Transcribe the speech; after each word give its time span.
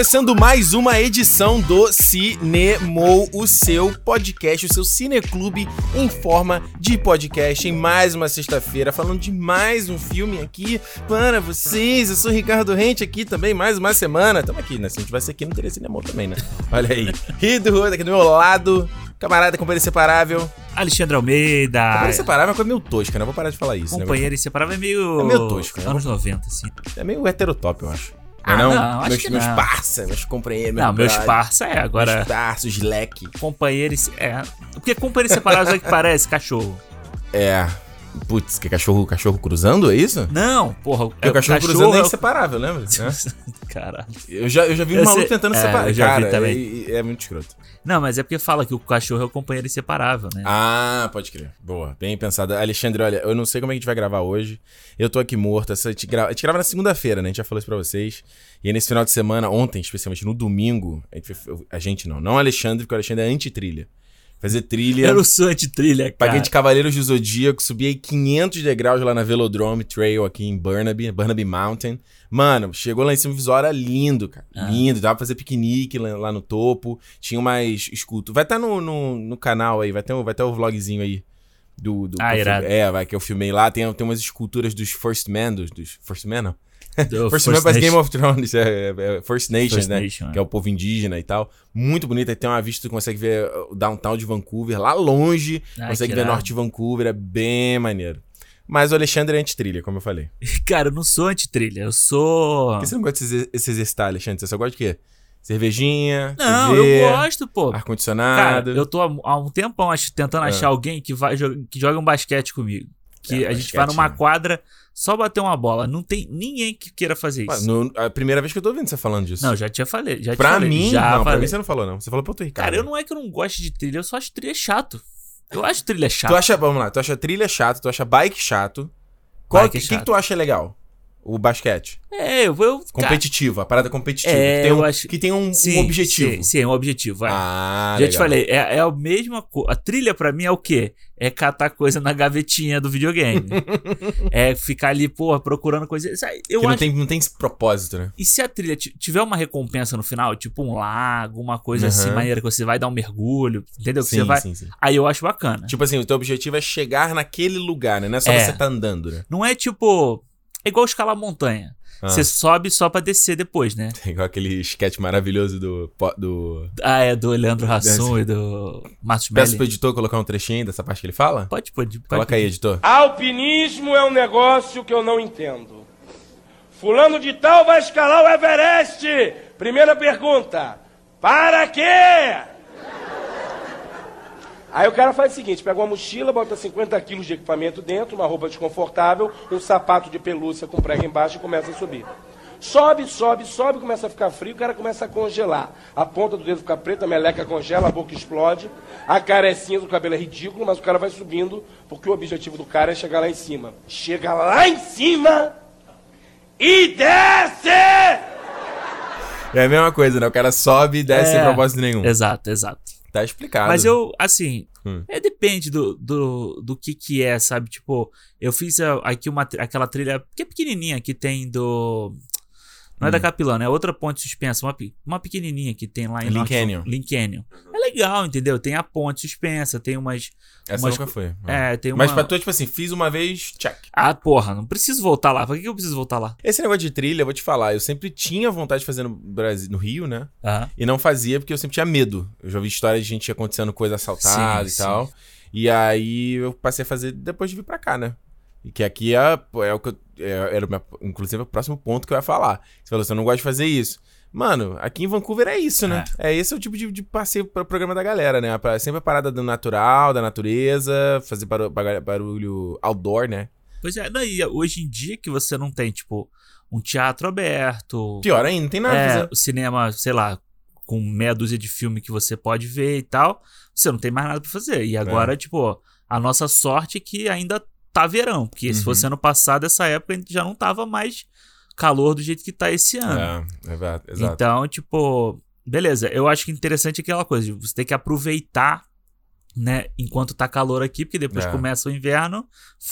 Começando 0.00 0.34
mais 0.34 0.72
uma 0.72 0.98
edição 0.98 1.60
do 1.60 1.92
Cinemou, 1.92 3.28
o 3.34 3.46
seu 3.46 3.94
podcast, 3.98 4.64
o 4.64 4.72
seu 4.72 4.82
cineclube 4.82 5.68
em 5.94 6.08
forma 6.08 6.62
de 6.80 6.96
podcast, 6.96 7.68
em 7.68 7.72
mais 7.72 8.14
uma 8.14 8.26
sexta-feira, 8.26 8.92
falando 8.92 9.20
de 9.20 9.30
mais 9.30 9.90
um 9.90 9.98
filme 9.98 10.40
aqui 10.40 10.80
para 11.06 11.38
vocês. 11.38 12.08
Eu 12.08 12.16
sou 12.16 12.30
Ricardo 12.30 12.72
Rente 12.72 13.04
aqui 13.04 13.26
também, 13.26 13.52
mais 13.52 13.76
uma 13.76 13.92
semana. 13.92 14.42
Tamo 14.42 14.58
aqui, 14.58 14.78
né? 14.78 14.88
Se 14.88 14.96
a 14.96 15.02
gente 15.02 15.12
vai 15.12 15.20
ser 15.20 15.32
aqui, 15.32 15.44
não 15.44 15.52
teria 15.52 15.70
Cinemou 15.70 16.00
também, 16.00 16.28
né? 16.28 16.36
Olha 16.72 16.94
aí. 16.94 17.12
E 17.42 17.58
do 17.58 17.84
aqui 17.84 18.02
do 18.02 18.10
meu 18.10 18.22
lado, 18.22 18.88
camarada, 19.18 19.58
companheiro 19.58 19.82
inseparável. 19.82 20.50
Alexandre 20.74 21.14
Almeida. 21.14 21.82
Companheiro 21.82 22.10
inseparável 22.14 22.46
é 22.46 22.50
uma 22.52 22.56
coisa 22.56 22.68
meio 22.68 22.80
tosca, 22.80 23.18
né? 23.18 23.24
Vou 23.26 23.34
parar 23.34 23.50
de 23.50 23.58
falar 23.58 23.76
isso. 23.76 23.98
né? 23.98 24.00
Companheiro 24.00 24.34
inseparável 24.34 24.76
é 24.76 24.78
meio. 24.78 25.20
É 25.20 25.24
meio 25.24 25.46
tosco, 25.46 25.78
né? 25.78 25.86
Anos 25.86 26.06
90, 26.06 26.46
assim. 26.46 26.68
É 26.96 27.04
meio 27.04 27.28
heterotop, 27.28 27.82
eu 27.82 27.90
acho. 27.90 28.19
Ah, 28.42 28.56
não, 28.56 28.74
não, 28.74 29.00
acho 29.00 29.08
meus, 29.10 29.28
meus 29.28 29.46
não. 29.46 29.56
parça, 29.56 30.06
meus 30.06 30.24
companheiros. 30.24 30.74
Não, 30.74 30.92
meus 30.92 31.16
parça 31.18 31.66
é, 31.66 31.78
agora. 31.78 32.16
Meus 32.16 32.28
parças, 32.28 32.78
leque. 32.78 33.26
Companheiro. 33.38 33.92
inse- 33.94 34.12
É. 34.16 34.42
Porque 34.72 34.94
companheiro 34.94 35.32
separado 35.34 35.70
é 35.70 35.78
que 35.78 35.88
parece 35.88 36.26
cachorro. 36.28 36.78
É. 37.32 37.66
Putz, 38.26 38.58
que 38.58 38.68
cachorro, 38.68 39.06
cachorro 39.06 39.38
cruzando, 39.38 39.90
é 39.90 39.96
isso? 39.96 40.28
Não, 40.32 40.72
porra. 40.74 41.10
Porque 41.10 41.28
o 41.28 41.32
cachorro, 41.32 41.60
cruzando 41.60 41.94
é 41.94 41.98
é 41.98 42.02
inseparável, 42.02 42.58
lembra? 42.58 42.80
Né? 42.82 42.86
Caralho. 43.70 44.06
Eu 44.28 44.48
já, 44.48 44.66
eu 44.66 44.74
já 44.74 44.84
vi 44.84 44.94
um 44.98 45.04
maluco 45.04 45.20
sei- 45.20 45.28
tentando 45.28 45.54
é, 45.54 45.60
separar. 45.60 45.88
eu 45.88 45.94
já 45.94 46.06
vi 46.16 46.22
Cara, 46.22 46.30
também. 46.30 46.56
e- 46.56 46.86
e 46.88 46.92
é 46.92 47.02
muito 47.02 47.20
escroto. 47.20 47.56
Não, 47.84 48.00
mas 48.00 48.18
é 48.18 48.22
porque 48.22 48.38
fala 48.38 48.66
que 48.66 48.74
o 48.74 48.78
cachorro 48.78 49.22
é 49.22 49.24
o 49.24 49.30
companheiro 49.30 49.66
inseparável, 49.66 50.28
né? 50.34 50.42
Ah, 50.44 51.08
pode 51.12 51.30
crer. 51.30 51.52
Boa, 51.60 51.96
bem 51.98 52.16
pensada. 52.18 52.60
Alexandre, 52.60 53.02
olha, 53.02 53.16
eu 53.18 53.34
não 53.34 53.46
sei 53.46 53.60
como 53.60 53.72
é 53.72 53.74
que 53.74 53.76
a 53.76 53.80
gente 53.80 53.86
vai 53.86 53.94
gravar 53.94 54.20
hoje. 54.20 54.60
Eu 54.98 55.08
tô 55.08 55.18
aqui 55.18 55.36
morto. 55.36 55.72
Essa, 55.72 55.88
a, 55.88 55.92
gente 55.92 56.06
grava, 56.06 56.28
a 56.28 56.32
gente 56.32 56.42
grava 56.42 56.58
na 56.58 56.64
segunda-feira, 56.64 57.22
né? 57.22 57.28
A 57.28 57.30
gente 57.30 57.36
já 57.38 57.44
falou 57.44 57.58
isso 57.60 57.66
pra 57.66 57.76
vocês. 57.76 58.22
E 58.62 58.68
aí, 58.68 58.72
nesse 58.72 58.88
final 58.88 59.04
de 59.04 59.10
semana, 59.12 59.48
ontem, 59.48 59.80
especialmente 59.80 60.24
no 60.24 60.34
domingo, 60.34 61.02
a 61.12 61.16
gente, 61.16 61.32
a 61.70 61.78
gente 61.78 62.08
não, 62.08 62.20
não 62.20 62.38
Alexandre, 62.38 62.84
porque 62.84 62.94
o 62.94 62.96
Alexandre 62.96 63.24
é 63.24 63.28
anti-trilha. 63.28 63.88
Fazer 64.40 64.62
trilha. 64.62 65.06
Eu 65.06 65.14
não 65.14 65.22
sou 65.22 65.48
anti-trilha, 65.48 66.04
cara. 66.04 66.16
Paguei 66.16 66.40
de 66.40 66.48
Cavaleiros 66.48 66.94
do 66.94 67.02
Zodíaco, 67.02 67.62
subi 67.62 67.86
aí 67.86 67.94
500 67.94 68.62
degraus 68.62 69.00
lá 69.02 69.12
na 69.12 69.22
Velodrome 69.22 69.84
Trail 69.84 70.24
aqui 70.24 70.44
em 70.46 70.56
Burnaby, 70.56 71.12
Burnaby 71.12 71.44
Mountain. 71.44 71.98
Mano, 72.30 72.72
chegou 72.72 73.04
lá 73.04 73.12
em 73.12 73.16
cima, 73.16 73.34
o 73.34 73.36
visual 73.36 73.58
era 73.58 73.70
lindo, 73.70 74.28
cara. 74.30 74.46
Ah. 74.56 74.70
Lindo, 74.70 74.98
dava 74.98 75.14
pra 75.14 75.26
fazer 75.26 75.34
piquenique 75.34 75.98
lá, 75.98 76.16
lá 76.16 76.32
no 76.32 76.40
topo. 76.40 76.98
Tinha 77.20 77.38
umas 77.38 77.88
esculturas. 77.92 78.34
Vai 78.34 78.44
estar 78.44 78.58
no, 78.58 78.80
no, 78.80 79.18
no 79.18 79.36
canal 79.36 79.82
aí, 79.82 79.92
vai 79.92 80.02
ter, 80.02 80.14
um- 80.14 80.24
vai 80.24 80.32
ter 80.34 80.42
o 80.42 80.54
vlogzinho 80.54 81.02
aí. 81.02 81.22
Do, 81.76 82.08
do 82.08 82.16
Ah, 82.20 82.36
irado. 82.36 82.66
É, 82.66 82.90
vai 82.90 83.04
que 83.06 83.14
eu 83.14 83.20
filmei 83.20 83.52
lá. 83.52 83.70
Tem, 83.70 83.90
tem 83.92 84.06
umas 84.06 84.20
esculturas 84.20 84.72
dos 84.74 84.90
First 84.90 85.28
Men, 85.28 85.54
dos, 85.54 85.70
dos 85.70 85.98
First 86.02 86.24
Men, 86.24 86.42
não? 86.42 86.54
First, 87.30 87.46
Man 87.46 87.62
parece. 87.62 87.80
Game 87.80 87.96
of 87.96 88.10
Thrones, 88.10 88.52
é, 88.54 88.90
é, 88.90 89.16
é 89.18 89.22
First 89.22 89.50
Nations, 89.50 89.74
First 89.74 89.88
né? 89.88 90.00
Nation, 90.00 90.28
é. 90.28 90.32
que 90.32 90.38
é 90.38 90.42
o 90.42 90.46
povo 90.46 90.68
indígena 90.68 91.18
e 91.18 91.22
tal. 91.22 91.50
Muito 91.72 92.06
bonito, 92.06 92.34
tem 92.34 92.50
uma 92.50 92.60
vista, 92.60 92.88
tu 92.88 92.90
consegue 92.90 93.18
ver 93.18 93.50
o 93.70 93.74
downtown 93.74 94.16
de 94.16 94.24
Vancouver, 94.26 94.78
lá 94.80 94.92
longe, 94.92 95.62
consegue 95.88 96.14
ver 96.14 96.26
norte 96.26 96.46
de 96.46 96.52
Vancouver, 96.52 97.06
é 97.06 97.12
bem 97.12 97.78
maneiro. 97.78 98.20
Mas 98.66 98.92
o 98.92 98.94
Alexandre 98.94 99.36
é 99.36 99.40
anti-trilha, 99.40 99.82
como 99.82 99.96
eu 99.96 100.00
falei. 100.00 100.28
Cara, 100.66 100.88
eu 100.88 100.92
não 100.92 101.02
sou 101.02 101.26
anti-trilha. 101.28 101.80
Eu 101.82 101.92
sou. 101.92 102.72
Por 102.74 102.80
que 102.80 102.86
você 102.86 102.94
não 102.94 103.02
gosta 103.02 103.18
de 103.24 103.28
se 103.28 103.34
exer- 103.36 103.50
se 103.54 103.70
exercitar, 103.72 104.06
Alexandre? 104.08 104.38
Você 104.40 104.46
só 104.46 104.56
gosta 104.56 104.70
de 104.70 104.76
quê? 104.76 104.98
Cervejinha, 105.42 106.36
Não, 106.38 106.70
TV, 106.74 107.02
eu 107.02 107.08
gosto, 107.10 107.48
pô. 107.48 107.72
Ar-condicionado. 107.72 108.70
eu 108.72 108.86
tô 108.86 109.00
há, 109.24 109.36
um 109.38 109.50
tempão 109.50 109.90
ach- 109.90 110.10
tentando 110.10 110.44
Ah. 110.44 110.48
achar 110.48 110.68
alguém 110.68 111.00
que, 111.00 111.12
vai, 111.14 111.34
que 111.70 111.80
joga 111.80 111.98
um 111.98 112.04
basquete 112.04 112.52
comigo. 112.54 112.88
Que 113.22 113.44
É, 113.44 113.48
a 113.48 113.52
gente 113.52 113.72
vai 113.74 113.86
numa 113.86 114.08
né? 114.08 114.14
quadra 114.16 114.62
só 114.94 115.16
bater 115.16 115.40
uma 115.40 115.56
bola. 115.56 115.86
Não 115.86 116.02
tem 116.02 116.26
ninguém 116.30 116.74
que 116.74 116.90
queira 116.92 117.14
fazer 117.14 117.46
isso. 117.50 117.66
no- 117.66 117.92
a 117.96 118.08
primeira 118.10 118.40
vez 118.40 118.52
que 118.52 118.58
eu 118.58 118.62
tô 118.62 118.70
ouvindo 118.70 118.88
você 118.88 118.96
falando 118.96 119.26
disso. 119.26 119.44
Não, 119.44 119.54
já 119.54 119.68
tinha 119.68 119.86
falei. 119.86 120.22
Já 120.22 120.34
pra 120.36 120.52
falei, 120.52 120.68
mim, 120.68 120.90
já 120.90 121.00
não, 121.02 121.10
pra 121.22 121.24
falei. 121.24 121.40
mim 121.40 121.46
você 121.46 121.56
não 121.58 121.64
falou, 121.64 121.86
não. 121.86 122.00
Você 122.00 122.08
falou 122.10 122.22
pro 122.22 122.30
outro 122.30 122.44
Ricardo. 122.46 122.64
Cara, 122.66 122.76
eu 122.76 122.82
não 122.84 122.96
é 122.96 123.04
que 123.04 123.12
eu 123.12 123.16
não 123.16 123.30
gosto 123.30 123.58
de 123.62 123.70
trilha, 123.70 123.98
eu 123.98 124.02
só 124.04 124.16
acho 124.16 124.32
trilha 124.32 124.54
chato. 124.54 125.00
Eu 125.50 125.64
acho 125.64 125.84
trilha 125.84 126.08
chato. 126.08 126.30
Tu 126.30 126.36
acha, 126.36 126.56
vamos 126.56 126.78
lá, 126.78 126.90
tu 126.90 127.00
acha 127.00 127.16
trilha 127.16 127.48
chato, 127.48 127.80
tu 127.80 127.88
acha 127.88 128.04
bike 128.04 128.38
chato. 128.40 128.90
Qual 129.48 129.64
Bike 129.64 129.80
que, 129.80 129.94
é 129.94 129.98
que, 129.98 130.04
tu 130.04 130.14
acha 130.14 130.34
legal? 130.34 130.78
O 131.22 131.38
basquete. 131.38 132.00
É, 132.12 132.46
eu 132.48 132.54
vou. 132.54 132.82
Competitivo, 132.92 133.60
a 133.60 133.66
parada 133.66 133.88
competitiva. 133.90 134.32
É, 134.34 134.56
que 134.56 134.62
tem 134.62 134.72
um, 134.72 134.82
acho- 134.84 135.08
que 135.08 135.18
tem 135.18 135.32
um, 135.32 135.48
um 135.50 135.54
sim, 135.54 135.78
objetivo. 135.78 136.30
Sim, 136.36 136.42
sim, 136.42 136.64
um 136.64 136.70
objetivo. 136.70 137.18
vai. 137.18 137.30
Ah, 137.32 137.96
Já 138.00 138.06
te 138.08 138.12
legal. 138.12 138.18
falei, 138.22 138.44
é, 138.48 138.76
é 138.76 138.80
a 138.80 138.90
mesma 138.90 139.42
coisa. 139.42 139.70
A 139.72 139.76
trilha 139.76 140.14
pra 140.14 140.32
mim 140.32 140.44
é 140.44 140.50
o 140.50 140.56
quê? 140.56 140.94
É 141.18 141.30
catar 141.30 141.68
coisa 141.70 142.00
na 142.00 142.12
gavetinha 142.14 142.80
do 142.80 142.88
videogame. 142.90 143.46
é 144.32 144.54
ficar 144.54 144.88
ali, 144.88 145.08
porra, 145.08 145.38
procurando 145.38 145.86
coisa. 145.86 146.08
Eu 146.48 146.60
que 146.60 146.66
não 146.66 146.70
acho. 146.70 146.78
tem, 146.78 146.94
não 146.94 147.06
tem 147.06 147.18
esse 147.18 147.36
propósito, 147.36 147.98
né? 147.98 148.10
E 148.18 148.24
se 148.24 148.40
a 148.40 148.48
trilha 148.48 148.74
ti- 148.74 148.94
tiver 148.98 149.20
uma 149.22 149.36
recompensa 149.36 149.96
no 149.96 150.02
final, 150.02 150.34
tipo 150.34 150.62
um 150.62 150.74
lago, 150.74 151.40
uma 151.40 151.58
coisa 151.58 151.88
assim, 151.88 152.06
Aham. 152.08 152.14
maneira 152.14 152.40
que 152.40 152.44
você 152.50 152.64
vai 152.64 152.78
dar 152.78 152.88
um 152.88 152.92
mergulho, 152.92 153.64
entendeu? 153.78 154.02
Que 154.02 154.08
Sim, 154.10 154.16
você 154.20 154.24
vai. 154.24 154.40
sim, 154.40 154.54
sim. 154.54 154.66
Aí 154.80 154.96
eu 154.96 155.06
acho 155.06 155.22
bacana. 155.22 155.66
Tipo 155.66 155.84
assim, 155.84 155.98
o 155.98 156.04
teu 156.06 156.16
objetivo 156.16 156.56
é 156.56 156.60
chegar 156.60 157.14
naquele 157.14 157.58
lugar, 157.58 158.00
né? 158.00 158.08
Não 158.08 158.16
é 158.16 158.20
só 158.20 158.32
É. 158.32 158.44
você 158.46 158.52
tá 158.54 158.64
andando, 158.64 159.10
né? 159.10 159.22
Não 159.28 159.44
é 159.44 159.54
tipo. 159.54 160.24
É 160.64 160.68
igual 160.68 160.84
escalar 160.84 161.16
montanha. 161.16 161.74
Ah. 162.02 162.08
Você 162.08 162.24
sobe 162.24 162.70
só 162.70 162.88
pra 162.88 163.00
descer 163.00 163.36
depois, 163.36 163.74
né? 163.74 163.90
Igual 164.06 164.24
aquele 164.24 164.60
sketch 164.60 164.98
maravilhoso 164.98 165.60
do. 165.60 165.92
do... 166.16 166.70
Ah, 166.82 167.00
é 167.00 167.14
do 167.14 167.30
Leandro 167.30 167.66
Hassum 167.70 168.18
e 168.18 168.24
do 168.24 168.82
Márcio 169.02 169.34
Peço 169.34 169.52
pro 169.52 169.60
Melli. 169.60 169.70
editor 169.70 169.94
colocar 169.94 170.18
um 170.18 170.24
trechinho 170.24 170.64
dessa 170.64 170.82
parte 170.82 171.02
que 171.02 171.06
ele 171.06 171.12
fala? 171.12 171.46
Pode, 171.46 171.70
pode. 171.72 171.98
pode 171.98 172.08
Coloca 172.08 172.34
aí, 172.34 172.44
editor. 172.44 172.78
Alpinismo 172.82 173.94
é 173.94 174.04
um 174.04 174.10
negócio 174.10 174.82
que 174.82 174.94
eu 174.94 175.02
não 175.02 175.20
entendo. 175.20 175.86
Fulano 176.80 177.20
de 177.20 177.34
tal 177.34 177.66
vai 177.66 177.78
escalar 177.78 178.24
o 178.24 178.28
Everest. 178.28 179.06
Primeira 179.58 179.94
pergunta: 179.94 180.78
para 181.20 181.66
quê? 181.68 181.82
Aí 184.72 184.88
o 184.88 184.92
cara 184.92 185.12
faz 185.12 185.32
o 185.32 185.34
seguinte: 185.34 185.62
pega 185.62 185.78
uma 185.80 185.86
mochila, 185.86 186.32
bota 186.32 186.56
50 186.56 187.00
quilos 187.00 187.26
de 187.26 187.34
equipamento 187.34 187.82
dentro, 187.82 188.16
uma 188.16 188.26
roupa 188.26 188.48
desconfortável, 188.48 189.30
um 189.50 189.60
sapato 189.60 190.10
de 190.10 190.18
pelúcia 190.18 190.66
com 190.66 190.80
prego 190.80 191.04
embaixo 191.04 191.36
e 191.36 191.40
começa 191.40 191.70
a 191.70 191.74
subir. 191.74 192.04
Sobe, 192.60 193.06
sobe, 193.06 193.46
sobe, 193.46 193.78
começa 193.80 194.06
a 194.06 194.10
ficar 194.10 194.30
frio, 194.30 194.52
o 194.52 194.56
cara 194.56 194.74
começa 194.74 195.06
a 195.06 195.08
congelar. 195.08 195.72
A 195.96 196.04
ponta 196.04 196.36
do 196.36 196.44
dedo 196.44 196.58
fica 196.58 196.76
preta, 196.76 197.06
a 197.06 197.08
meleca 197.08 197.42
congela, 197.46 197.88
a 197.88 197.90
boca 197.90 198.14
explode, 198.14 198.70
a 199.08 199.18
cara 199.18 199.48
é 199.48 199.54
cinza, 199.54 199.86
o 199.86 199.88
cabelo 199.88 200.14
é 200.14 200.18
ridículo, 200.18 200.66
mas 200.66 200.78
o 200.78 200.82
cara 200.82 200.98
vai 200.98 201.08
subindo, 201.08 201.64
porque 201.88 202.10
o 202.10 202.12
objetivo 202.12 202.58
do 202.58 202.66
cara 202.66 202.92
é 202.92 202.94
chegar 202.94 203.20
lá 203.20 203.30
em 203.30 203.34
cima. 203.34 203.72
Chega 203.88 204.34
lá 204.34 204.68
em 204.68 204.76
cima 204.76 205.54
e 206.58 206.88
desce! 206.88 207.70
É 209.54 209.64
a 209.64 209.68
mesma 209.68 209.90
coisa, 209.90 210.20
né? 210.20 210.26
O 210.26 210.30
cara 210.30 210.52
sobe 210.52 210.98
e 210.98 211.02
desce 211.02 211.32
sem 211.32 211.40
É, 211.40 211.44
propósito 211.44 211.80
nenhum. 211.80 212.04
Exato, 212.04 212.50
exato. 212.50 212.99
Tá 213.12 213.24
explicado. 213.24 213.68
Mas 213.68 213.84
eu, 213.84 214.12
assim, 214.18 214.66
Hum. 214.86 215.04
é, 215.08 215.20
depende 215.20 215.70
do, 215.70 215.94
do, 215.96 216.62
do 216.64 216.76
que 216.76 216.94
que 216.94 217.22
é, 217.22 217.38
sabe? 217.38 217.68
Tipo, 217.68 218.10
eu 218.40 218.52
fiz 218.52 218.78
a- 218.80 218.94
aqui 218.98 219.28
uma, 219.28 219.42
aquela 219.58 219.86
trilha 219.86 220.22
que 220.34 220.42
é 220.42 220.44
pequenininha 220.44 221.00
que 221.00 221.12
tem 221.12 221.50
do... 221.50 222.12
Não 223.00 223.08
é 223.08 223.10
da 223.10 223.18
Hum. 223.18 223.20
Capilano, 223.22 223.64
é 223.64 223.68
outra 223.68 223.92
ponte 223.94 224.20
suspensa, 224.20 224.66
uma, 224.66 224.76
uma 225.06 225.18
pequenininha 225.18 225.74
que 225.74 225.88
tem 225.88 226.06
lá 226.06 226.22
em 226.22 226.44
Canyon. 226.44 226.82
Link 226.84 227.08
Canyon. 227.08 227.42
É 227.72 227.78
legal, 227.78 228.26
entendeu? 228.26 228.58
Tem 228.58 228.74
a 228.74 228.82
ponte 228.82 229.22
suspensa, 229.22 229.80
tem 229.80 229.96
umas... 229.96 230.30
Essa 230.68 230.84
umas 230.84 230.98
nunca 230.98 231.10
foi. 231.10 231.34
É, 231.46 231.76
tem 231.78 231.92
uma... 231.92 232.04
Mas 232.04 232.12
pra 232.12 232.22
tu, 232.24 232.38
tipo 232.38 232.50
assim, 232.50 232.66
fiz 232.66 232.92
uma 232.92 233.08
vez, 233.08 233.54
check. 233.58 233.76
Ah, 233.92 234.14
porra, 234.14 234.54
não 234.54 234.66
preciso 234.66 235.02
voltar 235.02 235.32
lá. 235.32 235.46
Pra 235.46 235.58
que 235.58 235.66
eu 235.66 235.74
preciso 235.74 235.96
voltar 235.96 236.18
lá? 236.18 236.36
Esse 236.44 236.60
negócio 236.60 236.80
de 236.80 236.90
trilha, 236.90 237.22
eu 237.22 237.26
vou 237.26 237.32
te 237.32 237.42
falar, 237.42 237.72
eu 237.72 237.80
sempre 237.80 238.10
tinha 238.10 238.50
vontade 238.50 238.80
de 238.80 238.86
fazer 238.86 239.02
no 239.02 239.08
Brasil, 239.08 239.70
no 239.70 239.78
Rio, 239.78 240.06
né? 240.06 240.28
Aham. 240.44 240.70
E 240.76 240.84
não 240.84 240.98
fazia 240.98 241.40
porque 241.40 241.52
eu 241.52 241.58
sempre 241.58 241.74
tinha 241.74 241.86
medo. 241.86 242.30
Eu 242.42 242.50
já 242.50 242.58
ouvi 242.58 242.68
histórias 242.68 243.02
de 243.02 243.08
gente 243.08 243.32
acontecendo 243.32 243.72
coisa 243.72 243.94
assaltada 243.94 244.68
Sim, 244.68 244.74
e 244.74 244.84
tal. 244.84 245.10
E 245.52 245.70
aí 245.70 246.32
eu 246.34 246.52
passei 246.52 246.82
a 246.82 246.86
fazer 246.86 247.12
depois 247.12 247.50
de 247.50 247.56
vir 247.56 247.62
pra 247.62 247.78
cá, 247.78 247.96
né? 247.96 248.14
E 248.64 248.70
que 248.70 248.84
aqui 248.84 249.14
é, 249.14 249.40
é 249.64 249.72
o 249.74 249.80
que 249.80 249.88
eu, 249.88 249.92
é- 249.92 250.09
era 250.20 250.66
o 250.66 250.70
meu, 250.70 250.82
inclusive 251.00 251.42
o 251.42 251.46
próximo 251.46 251.76
ponto 251.76 252.06
que 252.06 252.12
eu 252.12 252.16
ia 252.16 252.22
falar. 252.22 252.60
Você 252.82 252.90
falou 252.90 253.02
assim, 253.02 253.12
eu 253.12 253.16
não 253.16 253.24
gosto 253.24 253.38
de 253.38 253.42
fazer 253.42 253.66
isso. 253.66 253.98
Mano, 254.32 254.76
aqui 254.80 255.04
em 255.04 255.08
Vancouver 255.08 255.48
é 255.48 255.58
isso, 255.58 255.88
né? 255.88 256.04
É, 256.16 256.32
esse 256.32 256.54
é 256.54 256.56
o 256.56 256.60
tipo 256.60 256.76
de, 256.76 256.90
de 256.92 257.02
passeio 257.02 257.44
para 257.44 257.62
o 257.62 257.66
programa 257.66 257.94
da 257.94 258.02
galera, 258.02 258.40
né? 258.40 258.48
Sempre 258.78 258.98
a 258.98 259.02
parada 259.02 259.32
do 259.32 259.42
natural, 259.42 260.14
da 260.14 260.22
natureza, 260.22 261.20
fazer 261.26 261.46
barulho, 261.46 261.70
barulho 262.00 262.78
outdoor, 262.80 263.28
né? 263.28 263.48
Pois 263.82 263.96
é, 263.96 264.08
daí 264.08 264.44
hoje 264.44 264.82
em 264.82 264.88
dia 264.88 265.16
que 265.16 265.30
você 265.30 265.58
não 265.58 265.70
tem, 265.72 265.90
tipo, 265.90 266.30
um 266.70 266.80
teatro 266.80 267.26
aberto, 267.26 268.20
Pior 268.22 268.44
ainda, 268.44 268.62
não 268.62 268.68
tem 268.68 268.80
nada 268.80 268.96
é, 268.96 269.28
o 269.30 269.34
cinema, 269.34 269.90
sei 269.90 270.12
lá, 270.12 270.38
com 270.86 271.00
meia 271.00 271.34
dúzia 271.34 271.58
de 271.58 271.68
filme 271.68 272.00
que 272.00 272.12
você 272.12 272.36
pode 272.36 272.66
ver 272.66 272.98
e 272.98 273.02
tal, 273.02 273.42
você 273.74 273.90
não 273.90 273.98
tem 273.98 274.10
mais 274.10 274.28
nada 274.28 274.40
pra 274.40 274.50
fazer. 274.50 274.82
É. 274.82 274.86
E 274.86 274.96
agora, 274.96 275.36
tipo, 275.36 275.80
a 276.08 276.20
nossa 276.20 276.46
sorte 276.46 276.98
é 276.98 277.00
que 277.00 277.28
ainda 277.28 277.62
tá 277.92 278.06
verão, 278.06 278.46
porque 278.46 278.72
se 278.72 278.80
Uhum. 278.80 278.84
fosse 278.84 279.06
ano 279.06 279.16
passado, 279.18 279.64
essa 279.66 279.86
época, 279.86 280.14
a 280.14 280.16
gente 280.16 280.32
já 280.32 280.44
não 280.44 280.54
tava 280.54 280.86
mais 280.86 281.24
calor 281.76 282.14
do 282.14 282.22
jeito 282.22 282.44
que 282.44 282.52
tá 282.52 282.70
esse 282.70 282.98
ano. 282.98 283.18
É, 283.18 283.46
é 283.72 283.76
verdade, 283.76 284.04
exato. 284.08 284.34
Então, 284.34 284.68
tipo, 284.68 285.40
beleza, 285.66 286.08
eu 286.08 286.28
acho 286.28 286.44
que 286.44 286.52
interessante 286.52 287.00
aquela 287.00 287.24
coisa, 287.24 287.52
você 287.54 287.74
ter 287.74 287.84
que 287.84 287.94
aproveitar 287.94 288.84
né? 289.56 289.86
Enquanto 289.98 290.32
tá 290.32 290.46
calor 290.46 290.80
aqui, 290.80 291.04
porque 291.04 291.18
depois 291.18 291.44
É. 291.44 291.50
começa 291.50 291.88
o 291.88 291.92
inverno, 291.92 292.36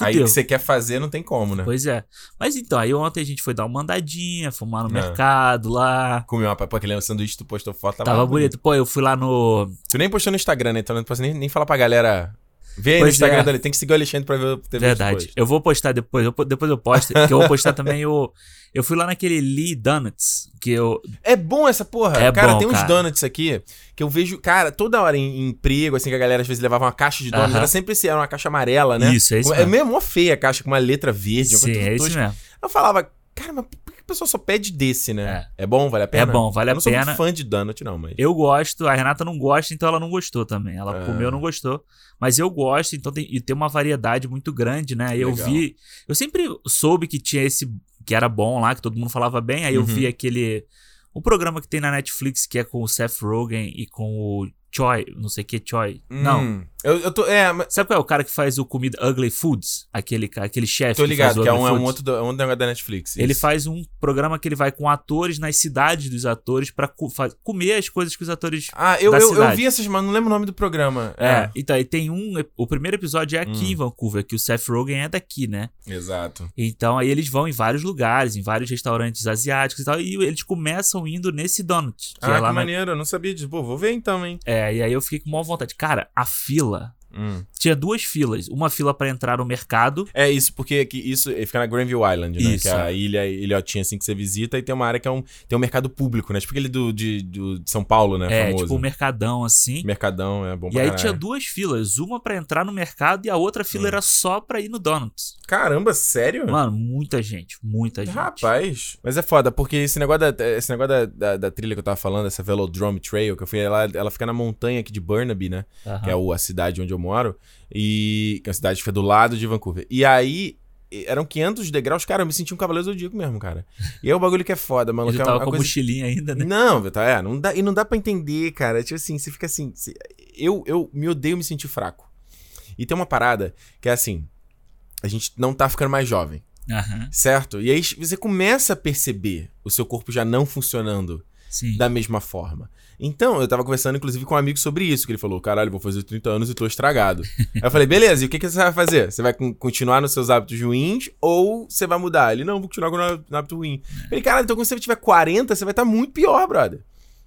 Aí 0.01 0.13
fudeu. 0.13 0.25
que 0.25 0.29
você 0.31 0.43
quer 0.43 0.59
fazer, 0.59 0.99
não 0.99 1.09
tem 1.09 1.23
como, 1.23 1.55
né? 1.55 1.63
Pois 1.63 1.87
é. 1.87 2.05
Mas 2.39 2.57
então, 2.57 2.77
aí 2.81 2.93
ontem 2.93 3.21
a 3.21 3.25
gente 3.25 3.41
foi 3.43 3.55
dar 3.55 3.65
uma 3.65 3.81
andadinha, 3.83 4.51
fumar 4.51 4.83
no 4.83 4.91
É. 4.91 4.93
mercado 4.93 5.69
lá. 5.69 6.25
Comi 6.27 6.43
uma 6.45 6.57
pô, 6.57 6.77
aquele 6.77 7.01
sanduíche 7.01 7.35
que 7.35 7.45
tu 7.45 7.45
postou 7.47 7.73
foto, 7.73 7.99
tava, 7.99 8.11
Tava 8.11 8.27
bonito. 8.27 8.59
Pô, 8.59 8.75
eu 8.75 8.85
fui 8.85 9.01
lá 9.01 9.15
no. 9.15 9.71
Tu 9.89 9.97
nem 9.99 10.11
postou 10.11 10.33
no 10.33 10.37
Instagram, 10.37 10.73
né? 10.73 10.81
Então 10.81 10.97
não 10.97 11.05
posso 11.05 11.23
nem, 11.23 11.33
nem 11.33 11.49
falar 11.49 11.65
pra 11.65 11.77
galera. 11.77 12.35
Vê 12.79 12.95
aí 12.97 13.01
no 13.03 13.09
Instagram 13.09 13.39
é. 13.41 13.43
dele, 13.45 13.59
tem 13.59 13.71
que 13.71 13.77
seguir 13.79 13.93
o 13.93 13.95
Alexandre 13.95 14.27
pra 14.27 14.37
ver 14.37 14.45
o 14.47 14.57
TV 14.59 14.87
Verdade. 14.87 15.17
depois. 15.19 15.33
Eu 15.37 15.47
vou 15.47 15.61
postar 15.61 15.93
depois. 15.93 16.25
eu 16.25 16.33
po- 16.33 16.45
depois 16.45 16.71
eu 16.71 16.79
posto. 16.79 17.13
que 17.13 17.33
eu 17.33 17.39
vou 17.39 17.49
postar 17.49 17.73
também 17.73 18.05
o. 18.07 18.33
Eu 18.75 18.85
fui 18.85 18.97
lá 18.97 19.07
naquele 19.07 19.41
Lee 19.41 19.75
Donuts. 19.75 20.51
Que 20.61 20.71
eu. 20.73 21.01
É 21.25 21.35
bom 21.37 21.69
essa 21.69 21.85
porra. 21.85 22.19
É 22.23 22.31
cara, 22.33 22.53
bom, 22.53 22.59
tem 22.59 22.69
uns 22.69 22.73
cara. 22.73 22.87
donuts 22.87 23.25
aqui 23.25 23.63
que 23.97 24.03
eu 24.03 24.09
vejo, 24.09 24.39
cara, 24.39 24.71
toda 24.71 25.01
hora 25.01 25.17
em, 25.17 25.41
em 25.41 25.49
emprego, 25.49 25.97
assim, 25.97 26.11
que 26.11 26.15
a 26.17 26.19
galera 26.19 26.43
às 26.43 26.49
vezes 26.49 26.63
levava 26.63 26.85
uma 26.85 26.93
caixa 26.93 27.25
de 27.25 27.31
donuts. 27.31 27.51
Aham. 27.51 27.59
Era 27.59 27.67
sempre 27.67 27.93
esse, 27.93 28.07
era 28.09 28.17
uma 28.19 28.27
caixa 28.29 28.49
amarela, 28.49 28.99
né? 28.99 29.13
Isso, 29.15 29.35
é 29.35 29.41
isso 29.41 29.55
É 29.55 29.65
mesmo. 29.67 29.93
mó 29.93 30.01
feia 30.01 30.35
a 30.35 30.37
caixa, 30.37 30.63
com 30.63 30.71
uma 30.71 30.79
letra 30.79 31.11
verde. 31.13 31.55
uma 31.57 31.61
Sim, 31.61 31.73
é 31.73 31.95
isso 31.95 32.11
mesmo. 32.11 32.35
Eu 32.63 32.69
falava, 32.69 33.11
cara, 33.35 33.53
mas 33.53 33.65
pessoa 34.09 34.27
só 34.27 34.39
pede 34.39 34.73
desse, 34.73 35.13
né? 35.15 35.47
É, 35.57 35.67
bom, 35.67 35.89
vale 35.89 36.05
a 36.05 36.09
pena? 36.09 36.31
É 36.31 36.35
bom, 36.35 36.51
vale 36.51 36.71
eu 36.71 36.73
a 36.73 36.75
não 36.75 36.81
sou 36.81 36.91
pena. 36.93 37.05
muito 37.05 37.17
fã 37.17 37.33
de 37.33 37.45
donut, 37.45 37.85
não, 37.85 37.97
mas. 37.99 38.15
Eu 38.19 38.35
gosto, 38.35 38.87
a 38.89 38.95
Renata 38.95 39.25
não 39.25 39.39
gosta, 39.39 39.73
então 39.75 39.89
ela 39.89 40.01
não 40.01 40.11
gostou 40.11 40.45
também. 40.45 40.77
Ela 40.77 41.03
Ah. 41.03 41.07
comeu, 41.07 41.31
não 41.31 41.41
gostou. 41.41 41.85
Mas 42.21 42.39
eu 42.39 42.51
gosto, 42.51 42.97
então 42.97 43.13
tem, 43.13 43.27
e 43.31 43.41
tem 43.41 43.55
uma 43.55 43.69
variedade 43.69 44.27
muito 44.27 44.53
grande, 44.53 44.97
né? 44.97 45.17
Eu 45.17 45.31
Legal. 45.31 45.47
vi. 45.47 45.77
Eu 46.09 46.15
sempre 46.15 46.45
soube 46.67 47.07
que 47.07 47.19
tinha 47.21 47.43
esse. 47.45 47.71
que 48.05 48.15
era 48.15 48.29
bom 48.29 48.59
lá, 48.61 48.75
que 48.75 48.81
todo 48.81 48.97
mundo 48.99 49.11
falava 49.11 49.39
bem. 49.41 49.67
Aí 49.67 49.75
eu 49.75 49.83
Uhum. 49.83 49.87
vi 49.87 50.07
aquele. 50.07 50.65
O 51.13 51.21
programa 51.21 51.61
que 51.61 51.69
tem 51.69 51.79
na 51.81 51.91
Netflix, 51.91 52.47
que 52.47 52.59
é 52.59 52.65
com 52.65 52.83
o 52.83 52.89
Seth 52.89 53.21
Rogen 53.21 53.71
e 53.77 53.87
com 53.87 54.19
o 54.19 54.49
Choi, 54.75 55.05
não 55.17 55.29
sei 55.29 55.43
o 55.45 55.47
que, 55.47 55.63
Choi. 55.65 56.01
Não. 56.09 56.65
Eu, 56.85 56.99
eu 57.01 57.11
tô. 57.13 57.27
É, 57.27 57.53
mas 57.53 57.67
Sabe 57.71 57.89
qual 57.89 57.99
é 57.99 58.01
o 58.01 58.05
cara 58.05 58.23
que 58.23 58.31
faz 58.31 58.57
o 58.59 58.65
comida 58.65 58.99
Ugly 59.05 59.31
Foods? 59.31 59.89
Aquele, 59.93 60.31
aquele 60.37 60.67
chefe 60.67 60.95
tô 60.97 61.03
que 61.03 61.09
ligado, 61.09 61.41
o 61.41 61.43
que 61.43 61.49
é 61.49 61.53
um, 61.53 61.67
é 61.67 61.73
um 61.73 61.83
outro, 61.83 62.03
do- 62.03 62.15
é 62.15 62.23
um 62.23 62.35
da 62.37 62.47
Netflix. 62.55 63.17
Ele 63.17 63.33
isso. 63.33 63.41
faz 63.41 63.67
um 63.67 63.83
programa 64.01 64.39
que 64.39 64.47
ele 64.47 64.55
vai 64.55 64.71
com 64.71 64.89
atores 64.89 65.39
nas 65.39 65.57
cidades 65.57 66.09
dos 66.09 66.25
atores 66.25 66.71
pra 66.71 66.87
co- 66.87 67.11
comer 67.43 67.73
as 67.75 67.89
coisas 67.89 68.15
que 68.15 68.23
os 68.23 68.29
atores 68.29 68.69
Ah, 68.73 68.97
eu, 69.01 69.13
eu, 69.15 69.35
eu 69.35 69.57
vi 69.57 69.67
essas, 69.67 69.87
mas 69.89 70.05
não 70.05 70.13
lembro 70.13 70.29
o 70.29 70.33
nome 70.33 70.47
do 70.47 70.53
programa. 70.53 71.15
É, 71.19 71.51
então, 71.57 71.77
e 71.77 71.85
tem 71.85 72.11
um. 72.11 72.35
O 72.57 72.67
primeiro 72.67 72.97
episódio 72.97 73.37
é 73.39 73.43
aqui 73.43 73.65
Hum. 73.65 73.71
em 73.71 73.75
Vancouver, 73.75 74.25
que 74.25 74.35
o 74.37 74.39
Seth 74.39 74.69
Rogen 74.69 75.01
é 75.03 75.09
daqui, 75.09 75.49
né? 75.49 75.71
Exato. 75.87 76.49
Então 76.57 76.97
aí 76.99 77.09
eles 77.09 77.29
vão 77.29 77.49
em 77.49 77.53
vários 77.53 77.83
lugares, 77.83 78.37
em 78.37 78.43
vários 78.43 78.71
restaurantes 78.71 79.27
asiáticos 79.27 79.83
e 79.83 79.85
tal, 79.85 80.01
e 80.01 80.15
eles 80.25 80.43
começam 80.45 81.07
indo 81.09 81.33
nesse 81.33 81.63
donut. 81.63 82.15
Que 82.15 82.27
ah, 82.27 82.29
é 82.31 82.35
que 82.37 82.41
lá 82.41 82.49
na... 82.49 82.53
maneiro, 82.53 82.93
eu 82.93 82.97
não 82.97 83.05
sabia 83.05 83.35
disso. 83.35 83.49
Pô, 83.49 83.63
vou 83.65 83.77
ver 83.77 83.93
então, 83.93 84.25
hein? 84.25 84.39
É, 84.47 84.73
e 84.75 84.83
aí 84.83 84.93
eu 84.93 85.01
fiquei 85.01 85.19
com 85.19 85.31
maior 85.31 85.43
vontade. 85.43 85.75
Cara, 85.75 86.09
a 86.15 86.25
fila. 86.25 86.68
сила 86.69 86.98
Hum. 87.19 87.43
Tinha 87.59 87.75
duas 87.75 88.03
filas. 88.05 88.49
Uma 88.49 88.71
fila 88.71 88.95
pra 88.95 89.09
entrar 89.09 89.39
no 89.39 89.45
mercado. 89.45 90.09
É 90.15 90.31
isso, 90.31 90.53
porque 90.55 90.77
aqui, 90.77 90.99
isso 90.99 91.31
fica 91.47 91.59
na 91.59 91.67
Granville 91.67 92.01
Island, 92.03 92.39
né? 92.43 92.51
Isso, 92.55 92.63
Que 92.65 92.69
é 92.69 92.73
a 92.81 92.91
é. 92.93 92.95
ilha, 92.97 93.27
ilhotinha 93.27 93.83
assim 93.83 93.99
que 93.99 94.05
você 94.05 94.15
visita 94.15 94.57
e 94.59 94.63
tem 94.63 94.75
uma 94.75 94.87
área 94.87 95.01
que 95.01 95.09
é 95.09 95.11
um, 95.11 95.23
tem 95.49 95.57
um 95.57 95.61
mercado 95.61 95.91
público, 95.91 96.33
né? 96.33 96.41
Tipo 96.41 96.53
aquele 96.53 96.69
do, 96.69 96.93
de, 96.93 97.23
do- 97.23 97.59
de 97.59 97.71
São 97.71 97.83
Paulo, 97.83 98.17
né? 98.19 98.27
é, 98.33 98.45
famoso. 98.47 98.65
tipo 98.65 98.75
um 98.77 98.79
mercadão 98.79 99.45
assim. 99.45 99.83
Mercadão, 99.85 100.47
é 100.47 100.57
bom 100.57 100.69
E 100.73 100.79
aí 100.79 100.85
caralho. 100.87 100.97
tinha 100.97 101.13
duas 101.13 101.45
filas, 101.45 101.99
uma 101.99 102.21
pra 102.21 102.37
entrar 102.37 102.65
no 102.65 102.73
mercado 102.73 103.27
e 103.27 103.31
a 103.31 103.37
outra 103.37 103.65
fila 103.65 103.85
Hum. 103.85 103.89
era 103.89 104.01
só 104.03 104.41
pra 104.41 104.61
ir 104.61 104.69
no 104.69 104.79
Donuts. 104.79 105.37
Caramba, 105.47 105.93
sério? 105.95 106.47
Mano, 106.51 106.73
muita 106.73 107.23
gente, 107.23 107.57
muita 107.63 108.05
gente. 108.05 108.15
Rapaz, 108.15 108.97
mas 109.03 109.17
é 109.17 109.23
foda, 109.23 109.51
porque 109.51 109.77
esse 109.77 109.99
negócio, 109.99 110.31
da, 110.33 110.49
esse 110.57 110.71
negócio 110.71 110.89
da, 110.89 111.05
da, 111.07 111.37
da 111.37 111.51
trilha 111.51 111.75
que 111.75 111.79
eu 111.81 111.83
tava 111.85 111.97
falando, 111.97 112.27
essa 112.27 112.43
Velodrome 112.43 113.01
Trail, 113.01 113.37
que 113.37 113.43
eu 113.43 113.47
fui 113.47 113.67
lá, 113.69 113.85
ela 113.93 114.11
fica 114.11 114.27
na 114.27 114.33
montanha 114.33 114.81
aqui 114.81 114.93
de 114.93 115.01
Burnaby, 115.01 115.49
né? 115.49 115.65
Que 116.05 116.11
é 116.11 116.15
o- 116.17 116.33
a 116.33 116.39
cidade 116.39 116.81
onde 116.83 116.93
eu 116.93 116.99
moro, 116.99 117.08
e 117.73 118.41
que 118.43 118.49
é 118.49 118.53
a 118.53 118.55
cidade 118.55 118.77
que 118.77 118.83
fica 118.83 118.93
do 118.93 119.03
lado 119.03 119.37
de 119.37 119.47
Vancouver. 119.47 119.87
E 119.91 120.05
aí, 120.05 120.57
eram 121.07 121.25
500 121.25 121.71
degraus, 121.71 122.05
cara, 122.05 122.23
eu 122.23 122.27
me 122.27 122.33
senti 122.33 122.55
um 122.55 122.57
cavaleiro 122.57 122.85
zodíaco 122.87 123.17
mesmo, 123.17 123.39
cara. 123.39 123.67
E 124.03 124.11
é 124.11 124.15
o 124.17 124.19
bagulho 124.19 124.45
que 124.45 124.53
é 124.53 124.57
foda, 124.57 124.93
mano. 124.93 125.11
Que 125.13 125.21
é 125.21 125.25
tava 125.25 125.37
uma 125.39 125.45
com 125.45 125.51
a 125.51 125.53
coisa- 125.53 125.65
mochilinha 125.65 126.07
ainda, 126.07 126.35
né? 126.35 126.45
Não, 126.45 126.81
Vitor, 126.83 127.03
é, 127.03 127.21
não 127.21 127.39
dá, 127.39 127.55
e 127.55 127.61
não 127.63 127.75
dá 127.75 127.85
pra 127.85 127.99
entender, 127.99 128.53
cara. 128.53 128.83
Tipo 128.83 128.95
assim, 128.97 129.19
você 129.19 129.31
fica 129.31 129.47
assim. 129.47 129.71
se- 129.75 129.95
eu, 130.37 130.63
eu 130.67 130.89
me 130.93 131.09
odeio 131.09 131.37
me 131.37 131.45
sentir 131.45 131.69
fraco. 131.69 132.11
E 132.79 132.87
tem 132.87 132.95
uma 132.95 133.05
parada 133.07 133.55
que 133.81 133.89
é 133.89 133.93
assim: 133.93 134.25
a 135.03 135.09
gente 135.09 135.33
não 135.37 135.53
tá 135.53 135.69
ficando 135.69 135.91
mais 135.91 136.09
jovem, 136.09 136.43
Aham. 136.71 137.09
certo? 137.13 137.61
E 137.61 137.71
aí 137.71 137.83
você 137.83 138.17
começa 138.17 138.73
a 138.73 138.77
perceber 138.77 139.51
o 139.65 139.71
seu 139.71 139.85
corpo 139.85 140.11
já 140.13 140.25
não 140.25 140.47
funcionando 140.47 141.23
Sim. 141.51 141.77
da 141.77 141.89
mesma 141.89 142.21
forma. 142.21 142.71
Então, 143.01 143.41
eu 143.41 143.47
tava 143.47 143.63
conversando, 143.63 143.97
inclusive, 143.97 144.25
com 144.25 144.35
um 144.35 144.39
amigo 144.39 144.59
sobre 144.59 144.85
isso, 144.85 145.07
que 145.07 145.13
ele 145.13 145.19
falou: 145.19 145.41
caralho, 145.41 145.71
vou 145.71 145.79
fazer 145.79 146.03
30 146.03 146.31
anos 146.31 146.51
e 146.51 146.55
tô 146.55 146.67
estragado. 146.67 147.23
Aí 147.55 147.61
eu 147.63 147.71
falei, 147.71 147.87
beleza, 147.87 148.25
e 148.25 148.27
o 148.27 148.29
que, 148.29 148.39
que 148.39 148.49
você 148.51 148.59
vai 148.59 148.73
fazer? 148.73 149.13
Você 149.13 149.23
vai 149.23 149.33
con- 149.33 149.55
continuar 149.55 150.01
nos 150.01 150.13
seus 150.13 150.31
hábitos 150.31 150.61
ruins 150.61 151.09
ou 151.21 151.69
você 151.71 151.87
vai 151.87 151.99
mudar? 151.99 152.33
Ele, 152.33 152.45
não, 152.45 152.55
vou 152.59 152.69
continuar 152.69 152.91
no 152.91 153.37
hábito 153.37 153.57
ruim. 153.57 153.81
Eu 154.03 154.09
falei, 154.09 154.23
caralho, 154.23 154.45
então 154.45 154.57
quando 154.57 154.67
você 154.67 154.79
tiver 154.81 154.97
40, 154.97 155.55
você 155.55 155.65
vai 155.65 155.73
estar 155.73 155.85
muito 155.85 156.13
pior, 156.13 156.47
brother. 156.49 156.81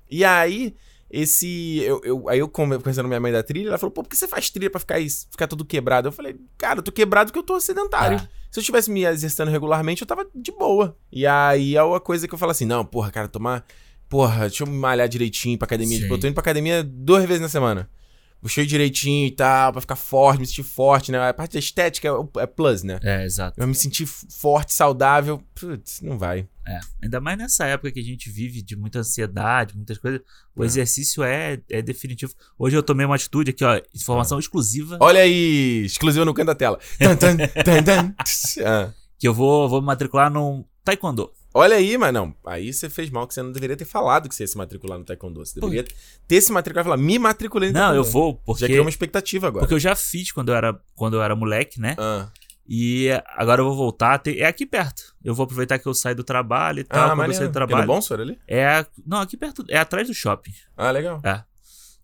E 0.09 0.25
aí, 0.25 0.75
esse. 1.09 1.79
Eu, 1.83 2.01
eu- 2.03 2.29
aí 2.29 2.39
eu 2.39 2.49
conver- 2.49 2.77
conversando 2.79 3.05
com 3.05 3.09
minha 3.09 3.19
mãe 3.19 3.31
da 3.31 3.41
trilha, 3.43 3.69
ela 3.69 3.77
falou, 3.77 3.91
pô, 3.91 4.03
por 4.03 4.09
que 4.09 4.17
você 4.17 4.27
faz 4.27 4.49
trilha 4.49 4.69
pra 4.69 4.79
ficar, 4.79 4.99
isso, 4.99 5.27
ficar 5.31 5.47
todo 5.47 5.63
quebrado? 5.63 6.07
Eu 6.07 6.11
falei, 6.11 6.35
cara, 6.57 6.79
eu 6.79 6.83
tô 6.83 6.91
quebrado 6.91 7.27
porque 7.31 7.39
eu 7.39 7.43
tô 7.43 7.59
sedentário. 7.61 8.17
Ah. 8.21 8.27
Se 8.51 8.59
eu 8.59 8.61
estivesse 8.61 8.91
me 8.91 9.05
exercitando 9.05 9.49
regularmente, 9.51 10.01
eu 10.01 10.07
tava 10.07 10.27
de 10.35 10.51
boa. 10.51 10.97
E 11.09 11.25
aí 11.25 11.77
é 11.77 11.83
uma 11.83 12.01
coisa 12.01 12.27
que 12.27 12.33
eu 12.33 12.37
falo 12.37 12.51
assim: 12.51 12.65
não, 12.65 12.83
porra, 12.85 13.09
cara, 13.09 13.29
tomar. 13.29 13.65
Porra, 14.11 14.41
deixa 14.49 14.63
eu 14.63 14.67
me 14.67 14.75
malhar 14.77 15.07
direitinho 15.07 15.57
pra 15.57 15.65
academia. 15.65 15.95
Sim. 15.95 16.03
Tipo, 16.03 16.15
eu 16.15 16.19
tô 16.19 16.27
indo 16.27 16.33
pra 16.33 16.41
academia 16.41 16.83
duas 16.83 17.23
vezes 17.25 17.41
na 17.41 17.47
semana. 17.47 17.89
Puxei 18.41 18.65
direitinho 18.65 19.25
e 19.27 19.31
tal, 19.31 19.71
pra 19.71 19.79
ficar 19.79 19.95
forte, 19.95 20.39
me 20.41 20.45
sentir 20.47 20.63
forte, 20.63 21.11
né? 21.13 21.29
A 21.29 21.33
parte 21.33 21.53
da 21.53 21.59
estética 21.59 22.09
é, 22.09 22.41
é 22.41 22.45
plus, 22.45 22.83
né? 22.83 22.99
É, 23.03 23.23
exato. 23.23 23.57
Eu 23.61 23.65
me 23.67 23.73
sentir 23.75 24.05
forte, 24.05 24.73
saudável. 24.73 25.41
Putz, 25.55 26.01
não 26.01 26.17
vai. 26.17 26.45
É. 26.67 26.79
Ainda 27.01 27.21
mais 27.21 27.37
nessa 27.37 27.65
época 27.67 27.89
que 27.91 27.99
a 28.01 28.03
gente 28.03 28.29
vive 28.29 28.61
de 28.61 28.75
muita 28.75 28.99
ansiedade, 28.99 29.77
muitas 29.77 29.97
coisas. 29.97 30.19
O 30.53 30.63
É. 30.63 30.65
exercício 30.65 31.23
é, 31.23 31.61
é 31.69 31.81
definitivo. 31.81 32.33
Hoje 32.59 32.75
eu 32.75 32.83
tomei 32.83 33.05
uma 33.05 33.15
atitude 33.15 33.51
aqui, 33.51 33.63
ó. 33.63 33.79
Informação 33.95 34.37
exclusiva. 34.39 34.97
Olha 34.99 35.21
aí, 35.21 35.83
exclusivo 35.85 36.25
no 36.25 36.33
canto 36.33 36.47
da 36.47 36.55
tela. 36.55 36.79
Tan, 36.99 37.15
tan, 37.15 37.37
tan, 37.37 37.83
tan. 37.83 38.15
Ah. 38.65 38.89
Que 39.19 39.27
eu 39.27 39.35
vou, 39.35 39.69
vou 39.69 39.79
me 39.81 39.85
matricular 39.85 40.31
num 40.31 40.65
Taekwondo. 40.83 41.31
Olha 41.53 41.75
aí, 41.75 41.97
mas 41.97 42.13
não. 42.13 42.33
Aí 42.45 42.71
você 42.73 42.89
fez 42.89 43.09
mal, 43.09 43.27
que 43.27 43.33
você 43.33 43.41
não 43.43 43.51
deveria 43.51 43.75
ter 43.75 43.83
falado 43.85 44.29
que 44.29 44.35
você 44.35 44.43
ia 44.43 44.47
se 44.47 44.57
matricular 44.57 44.97
no 44.97 45.03
Taekwondo. 45.03 45.45
Você 45.45 45.59
deveria 45.59 45.85
ter 46.27 46.39
se 46.41 46.51
matriculado 46.51 46.87
e 46.87 46.89
falar, 46.91 47.01
me 47.03 47.19
matriculei 47.19 47.69
no 47.71 47.79
Não, 47.79 47.93
eu 47.95 48.03
Taekwondo. 48.03 48.11
vou, 48.11 48.31
Já 48.33 48.39
porque. 48.45 48.65
criou 48.67 48.83
uma 48.85 48.89
expectativa 48.89 49.47
agora. 49.47 49.63
Porque 49.63 49.73
eu 49.73 49.79
já 49.79 49.95
fiz 49.95 50.31
quando 50.31 50.49
eu 50.49 50.55
era, 50.55 50.79
quando 50.95 51.15
eu 51.15 51.21
era 51.21 51.35
moleque, 51.35 51.79
né? 51.79 51.95
Ah, 51.99 52.29
E 52.73 53.09
agora 53.35 53.59
eu 53.61 53.65
vou 53.65 53.75
voltar. 53.75 54.17
Tem- 54.19 54.37
É 54.39 54.45
aqui 54.45 54.65
perto. 54.65 55.13
Eu 55.21 55.35
vou 55.35 55.43
aproveitar 55.43 55.77
que 55.77 55.85
eu 55.85 55.93
saio 55.93 56.15
do 56.15 56.23
trabalho 56.23 56.79
e 56.79 56.83
tal. 56.85 57.09
ah 57.11 57.15
quando 57.15 57.27
eu 57.29 57.33
saio 57.33 57.49
do 57.49 57.53
trabalho. 57.53 57.85
bom, 57.87 57.99
senhor, 57.99 58.21
ali? 58.21 58.39
É. 58.47 58.85
Não, 59.05 59.19
aqui 59.19 59.35
perto. 59.35 59.65
É 59.67 59.77
atrás 59.77 60.07
do 60.07 60.13
shopping. 60.13 60.53
Ah, 60.77 60.89
legal. 60.91 61.19
É. 61.25 61.43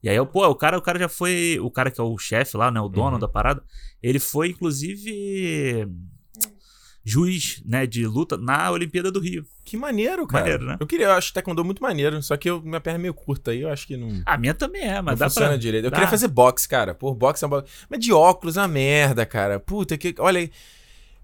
E 0.03 0.09
aí, 0.09 0.15
eu, 0.15 0.25
pô, 0.25 0.45
o 0.45 0.55
cara, 0.55 0.77
o 0.77 0.81
cara 0.81 0.99
já 0.99 1.07
foi. 1.07 1.57
O 1.61 1.71
cara 1.71 1.89
que 1.89 2.01
é 2.01 2.03
o 2.03 2.17
chefe 2.17 2.57
lá, 2.57 2.69
né? 2.69 2.81
O 2.81 2.89
dono 2.89 3.13
Uhum. 3.13 3.19
da 3.19 3.27
parada. 3.29 3.63
Ele 4.03 4.19
foi, 4.19 4.49
inclusive. 4.49 5.87
Juiz, 7.09 7.61
né? 7.65 7.85
De 7.87 8.05
luta 8.05 8.37
na 8.37 8.69
Olimpíada 8.69 9.09
do 9.09 9.19
Rio. 9.19 9.45
Que 9.63 9.77
maneiro, 9.77 10.27
cara. 10.27 10.43
Maneiro, 10.43 10.65
né? 10.65 10.77
Eu 10.79 10.85
queria, 10.85 11.05
eu 11.07 11.11
acho 11.13 11.31
Taekwondo 11.33 11.63
muito 11.63 11.81
maneiro, 11.81 12.21
só 12.21 12.35
que 12.35 12.49
eu, 12.49 12.61
minha 12.61 12.81
perna 12.81 12.99
é 12.99 13.01
meio 13.01 13.13
curta 13.13 13.51
aí, 13.51 13.61
eu 13.61 13.69
acho 13.69 13.87
que 13.87 13.95
não, 13.95 14.21
A 14.25 14.37
minha 14.37 14.53
também 14.53 14.81
é, 14.83 15.01
mas 15.01 15.13
não 15.13 15.25
dá 15.25 15.29
funciona 15.29 15.49
pra. 15.49 15.57
direito. 15.57 15.85
Eu 15.85 15.91
dá. 15.91 15.95
queria 15.97 16.09
fazer 16.09 16.27
boxe, 16.27 16.67
cara. 16.67 16.93
Pô, 16.93 17.13
boxe 17.13 17.43
é 17.43 17.47
uma... 17.47 17.63
Mas 17.89 17.99
de 17.99 18.11
óculos 18.11 18.57
é 18.57 18.61
uma 18.61 18.67
merda, 18.67 19.25
cara. 19.25 19.59
Puta, 19.59 19.97
que... 19.97 20.13
Olha 20.19 20.39
aí. 20.39 20.51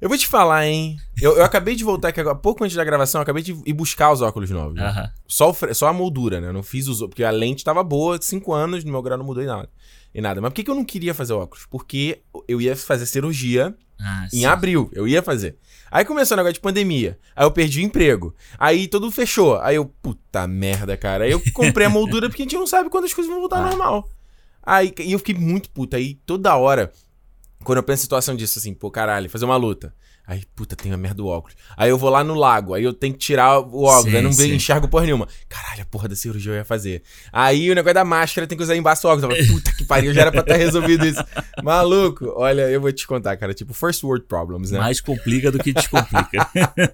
Eu 0.01 0.09
vou 0.09 0.17
te 0.17 0.27
falar, 0.27 0.65
hein. 0.67 0.97
Eu, 1.21 1.37
eu 1.37 1.43
acabei 1.45 1.75
de 1.75 1.83
voltar 1.83 2.09
aqui 2.09 2.19
agora, 2.19 2.35
pouco 2.35 2.63
antes 2.65 2.75
da 2.75 2.83
gravação, 2.83 3.19
eu 3.19 3.23
acabei 3.23 3.41
de 3.41 3.53
ir 3.65 3.71
buscar 3.73 4.11
os 4.11 4.21
óculos 4.21 4.49
novos. 4.49 4.75
né? 4.75 5.11
Só, 5.25 5.49
o 5.49 5.53
fre- 5.53 5.73
só 5.73 5.87
a 5.87 5.93
moldura, 5.93 6.41
né? 6.41 6.47
Eu 6.49 6.53
não 6.53 6.63
fiz 6.63 6.87
os... 6.89 6.99
Porque 6.99 7.23
a 7.23 7.31
lente 7.31 7.63
tava 7.63 7.81
boa, 7.83 8.17
cinco 8.21 8.53
anos, 8.53 8.83
no 8.83 8.91
meu 8.91 9.01
grau 9.01 9.17
não 9.17 9.25
mudou 9.25 9.41
em 9.41 9.45
nada. 9.47 9.69
E 10.13 10.19
nada. 10.19 10.41
Mas 10.41 10.49
por 10.49 10.55
que, 10.55 10.63
que 10.65 10.69
eu 10.69 10.75
não 10.75 10.83
queria 10.83 11.13
fazer 11.13 11.31
óculos? 11.33 11.65
Porque 11.65 12.19
eu 12.47 12.59
ia 12.59 12.75
fazer 12.75 13.05
cirurgia 13.05 13.73
Ah, 13.99 14.25
em 14.25 14.39
sim. 14.39 14.45
abril, 14.45 14.89
eu 14.93 15.07
ia 15.07 15.21
fazer. 15.23 15.55
Aí 15.89 16.03
começou 16.03 16.35
o 16.35 16.37
negócio 16.37 16.55
de 16.55 16.59
pandemia. 16.59 17.19
Aí 17.35 17.45
eu 17.45 17.51
perdi 17.51 17.79
o 17.79 17.83
emprego. 17.83 18.35
Aí 18.57 18.87
tudo 18.87 19.11
fechou. 19.11 19.59
Aí 19.61 19.75
eu, 19.75 19.85
puta 19.85 20.47
merda, 20.47 20.97
cara. 20.97 21.23
Aí 21.25 21.31
eu 21.31 21.41
comprei 21.53 21.85
a 21.85 21.89
moldura 21.89 22.27
porque 22.29 22.41
a 22.41 22.45
gente 22.45 22.55
não 22.57 22.65
sabe 22.65 22.89
quando 22.89 23.05
as 23.05 23.13
coisas 23.13 23.31
vão 23.31 23.39
voltar 23.39 23.57
Ah. 23.57 23.69
normal. 23.69 24.09
Aí 24.63 24.93
e 24.99 25.11
eu 25.11 25.19
fiquei 25.19 25.35
muito 25.35 25.69
puta. 25.69 25.97
Aí 25.97 26.15
toda 26.25 26.55
hora, 26.55 26.91
quando 27.63 27.77
eu 27.77 27.83
penso 27.83 28.01
em 28.01 28.05
situação 28.05 28.35
disso, 28.35 28.57
assim, 28.59 28.73
pô, 28.73 28.89
caralho, 28.89 29.29
fazer 29.29 29.45
uma 29.45 29.55
luta. 29.57 29.93
Aí, 30.25 30.43
puta, 30.55 30.73
tem 30.75 30.91
a 30.91 30.97
merda 30.97 31.17
do 31.17 31.27
óculos. 31.27 31.55
Aí 31.75 31.89
eu 31.89 31.97
vou 31.97 32.09
lá 32.09 32.23
no 32.23 32.33
lago, 32.33 32.73
aí 32.73 32.83
eu 32.83 32.93
tenho 32.93 33.13
que 33.13 33.19
tirar 33.19 33.59
o 33.59 33.83
óculos, 33.83 34.11
Sim, 34.11 34.17
aí 34.17 34.23
não 34.23 34.31
sim. 34.31 34.53
enxergo 34.53 34.87
porra 34.87 35.05
nenhuma. 35.05 35.27
Caralho, 35.49 35.81
a 35.81 35.85
porra 35.85 36.07
da 36.07 36.15
cirurgia 36.15 36.53
eu 36.53 36.55
ia 36.57 36.65
fazer. 36.65 37.03
Aí 37.31 37.69
o 37.69 37.75
negócio 37.75 37.93
da 37.95 38.05
máscara 38.05 38.47
tem 38.47 38.57
que 38.57 38.63
usar 38.63 38.75
embaixo 38.75 39.01
do 39.01 39.09
óculos. 39.09 39.37
Eu 39.37 39.47
puta 39.47 39.73
que 39.73 39.83
pariu, 39.83 40.13
já 40.13 40.21
era 40.21 40.31
pra 40.31 40.39
estar 40.39 40.55
resolvido 40.55 41.05
isso. 41.05 41.23
Maluco, 41.61 42.31
olha, 42.37 42.69
eu 42.69 42.79
vou 42.79 42.91
te 42.91 43.05
contar, 43.05 43.35
cara, 43.35 43.53
tipo, 43.53 43.73
first 43.73 44.01
world 44.03 44.25
problems, 44.25 44.71
né? 44.71 44.79
Mais 44.79 45.01
complica 45.01 45.51
do 45.51 45.59
que 45.59 45.73
descomplica. 45.73 46.49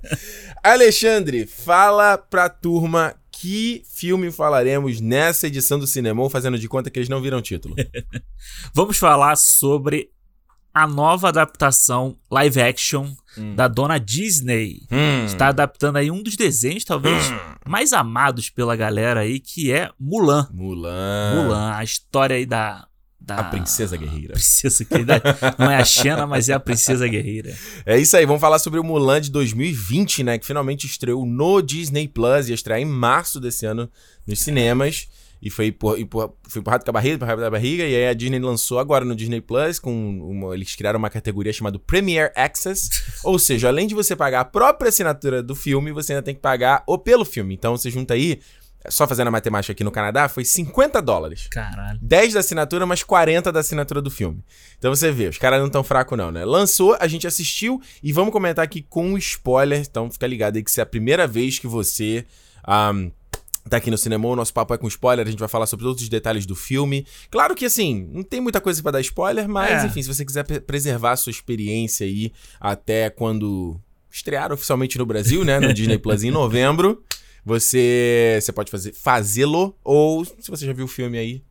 Alexandre, 0.64 1.46
fala 1.46 2.18
pra 2.18 2.50
turma 2.50 3.16
que 3.32 3.84
filme 3.94 4.32
falaremos 4.32 5.00
nessa 5.00 5.48
edição 5.48 5.80
do 5.80 5.88
Cinemon, 5.88 6.30
fazendo 6.30 6.60
de 6.60 6.68
conta 6.68 6.90
que 6.90 7.00
eles 7.00 7.08
não 7.08 7.22
viram 7.22 7.38
o 7.38 7.42
título? 7.42 7.76
Vamos 8.74 8.98
falar 8.98 9.36
sobre 9.38 10.10
a 10.74 10.88
nova 10.88 11.30
adaptação 11.30 12.18
live 12.32 12.62
action 12.62 13.14
Hum. 13.38 13.56
da 13.56 13.68
dona 13.68 14.00
Disney. 14.00 14.82
Hum. 14.92 15.26
Está 15.26 15.50
adaptando 15.50 15.98
aí 15.98 16.10
um 16.10 16.22
dos 16.24 16.36
desenhos, 16.36 16.84
talvez, 16.84 17.32
mais 17.68 17.94
amados 17.94 18.50
pela 18.50 18.76
galera 18.76 19.20
aí, 19.22 19.40
que 19.40 19.72
é 19.72 19.90
Mulan. 20.00 20.48
Mulan. 20.52 21.44
Mulan, 21.44 21.72
a 21.76 21.84
história 21.84 22.36
aí 22.36 22.46
da. 22.46 22.88
da 23.20 23.36
A 23.38 23.44
princesa 23.46 23.96
guerreira. 23.96 24.34
princesa 24.34 24.86
ainda 24.92 25.22
não 25.58 25.70
é 25.70 25.78
a 25.78 25.86
Xena, 25.86 26.26
mas 26.26 26.50
é 26.50 26.54
a 26.54 26.60
princesa 26.60 27.08
guerreira. 27.08 27.56
É 27.86 27.98
isso 28.00 28.18
aí, 28.18 28.26
vamos 28.26 28.42
falar 28.42 28.58
sobre 28.60 28.80
o 28.80 28.84
Mulan 28.84 29.22
de 29.22 29.30
2020, 29.30 30.24
né? 30.24 30.38
Que 30.40 30.46
finalmente 30.46 30.88
estreou 30.88 31.26
no 31.26 31.62
Disney 31.62 32.08
Plus, 32.08 32.50
ia 32.50 32.56
estrear 32.56 32.80
em 32.80 32.86
março 32.86 33.40
desse 33.40 33.66
ano 33.66 33.90
nos 34.26 34.40
cinemas. 34.40 35.08
E 35.42 35.50
foi, 35.50 35.68
empur, 35.68 35.98
empur, 35.98 36.34
foi 36.48 36.60
empurrado 36.60 36.84
com 36.84 36.90
a 36.90 36.94
barriga, 36.94 37.16
empurrado 37.16 37.42
da 37.42 37.50
barriga, 37.50 37.86
e 37.86 37.96
aí 37.96 38.08
a 38.08 38.14
Disney 38.14 38.40
lançou 38.40 38.78
agora 38.78 39.06
no 39.06 39.16
Disney 39.16 39.40
Plus, 39.40 39.80
com 39.80 40.20
uma, 40.20 40.54
eles 40.54 40.76
criaram 40.76 41.00
uma 41.00 41.10
categoria 41.10 41.54
chamada 41.54 41.80
Premier 41.80 42.32
Access. 42.36 42.90
ou 43.24 43.40
seja, 43.40 43.70
além 43.70 43.88
de 43.88 43.96
você 43.96 44.16
pagar 44.16 44.42
a 44.42 44.46
própria 44.46 44.90
assinatura 44.90 45.42
do 45.42 45.56
filme, 45.56 45.92
você 45.92 46.14
ainda 46.14 46.24
tem 46.24 46.36
que 46.36 46.42
pagar 46.42 46.84
o 46.86 46.98
pelo 46.98 47.24
filme. 47.24 47.54
Então 47.54 47.78
você 47.78 47.90
junta 47.90 48.16
aí, 48.16 48.42
só 48.90 49.08
fazendo 49.08 49.30
a 49.30 49.32
matemática 49.32 49.72
aqui 49.72 49.84
no 49.84 49.92
Canadá, 49.92 50.28
foi 50.28 50.44
50 50.44 51.02
dólares. 51.02 51.48
Caralho. 51.50 52.00
10 52.02 52.34
da 52.34 52.42
assinatura, 52.42 52.86
mais 52.86 53.02
40 53.02 53.50
da 53.50 53.62
assinatura 53.62 54.02
do 54.02 54.12
filme. 54.12 54.44
Então 54.78 54.94
você 54.94 55.10
vê, 55.10 55.30
os 55.30 55.38
caras 55.38 55.62
não 55.62 55.70
tão 55.70 55.86
fracos 55.86 56.18
não, 56.18 56.32
né? 56.32 56.44
Lançou, 56.44 56.98
a 57.00 57.08
gente 57.08 57.26
assistiu 57.26 57.82
e 58.04 58.12
vamos 58.12 58.34
comentar 58.34 58.66
aqui 58.66 58.82
com 58.82 59.18
spoiler. 59.18 59.80
Então 59.80 60.12
fica 60.12 60.28
ligado 60.28 60.58
aí 60.58 60.64
que 60.64 60.72
se 60.72 60.82
é 60.82 60.84
a 60.84 60.86
primeira 60.86 61.26
vez 61.26 61.60
que 61.60 61.68
você 61.68 62.26
um, 62.68 63.12
tá 63.70 63.78
aqui 63.78 63.90
no 63.92 63.98
cinema, 63.98 64.28
o 64.28 64.36
nosso 64.36 64.54
papo 64.54 64.74
é 64.74 64.78
com 64.78 64.88
spoiler, 64.88 65.26
a 65.26 65.30
gente 65.30 65.40
vai 65.40 65.48
falar 65.50 65.66
sobre 65.68 65.86
todos 65.86 66.02
os 66.04 66.10
detalhes 66.10 66.46
do 66.46 66.56
filme. 66.56 67.06
Claro 67.32 67.56
que 67.56 67.66
assim, 67.66 68.10
não 68.12 68.24
tem 68.24 68.42
muita 68.42 68.60
coisa 68.60 68.82
para 68.82 68.92
dar 68.94 69.02
spoiler, 69.02 69.48
mas 69.48 69.84
É. 69.84 69.88
enfim, 69.88 70.02
se 70.02 70.08
você 70.08 70.26
quiser 70.26 70.44
pre- 70.44 70.60
preservar 70.60 71.12
a 71.14 71.16
sua 71.16 71.32
experiência 71.32 72.06
aí 72.06 72.32
até 72.60 73.10
quando 73.10 73.80
estrear 74.12 74.52
oficialmente 74.52 74.98
no 74.98 75.06
Brasil, 75.06 75.46
né, 75.46 75.60
no 75.60 75.74
Disney 75.74 75.98
Plus 75.98 76.24
em 76.24 76.32
novembro, 76.32 77.04
você 77.46 78.40
você 78.42 78.52
pode 78.52 78.72
fazer 78.72 78.94
fazê-lo 78.94 79.76
ou 79.84 80.26
se 80.26 80.50
você 80.50 80.66
já 80.66 80.74
viu 80.74 80.86
o 80.86 80.88
filme 80.88 81.18
aí, 81.18 81.44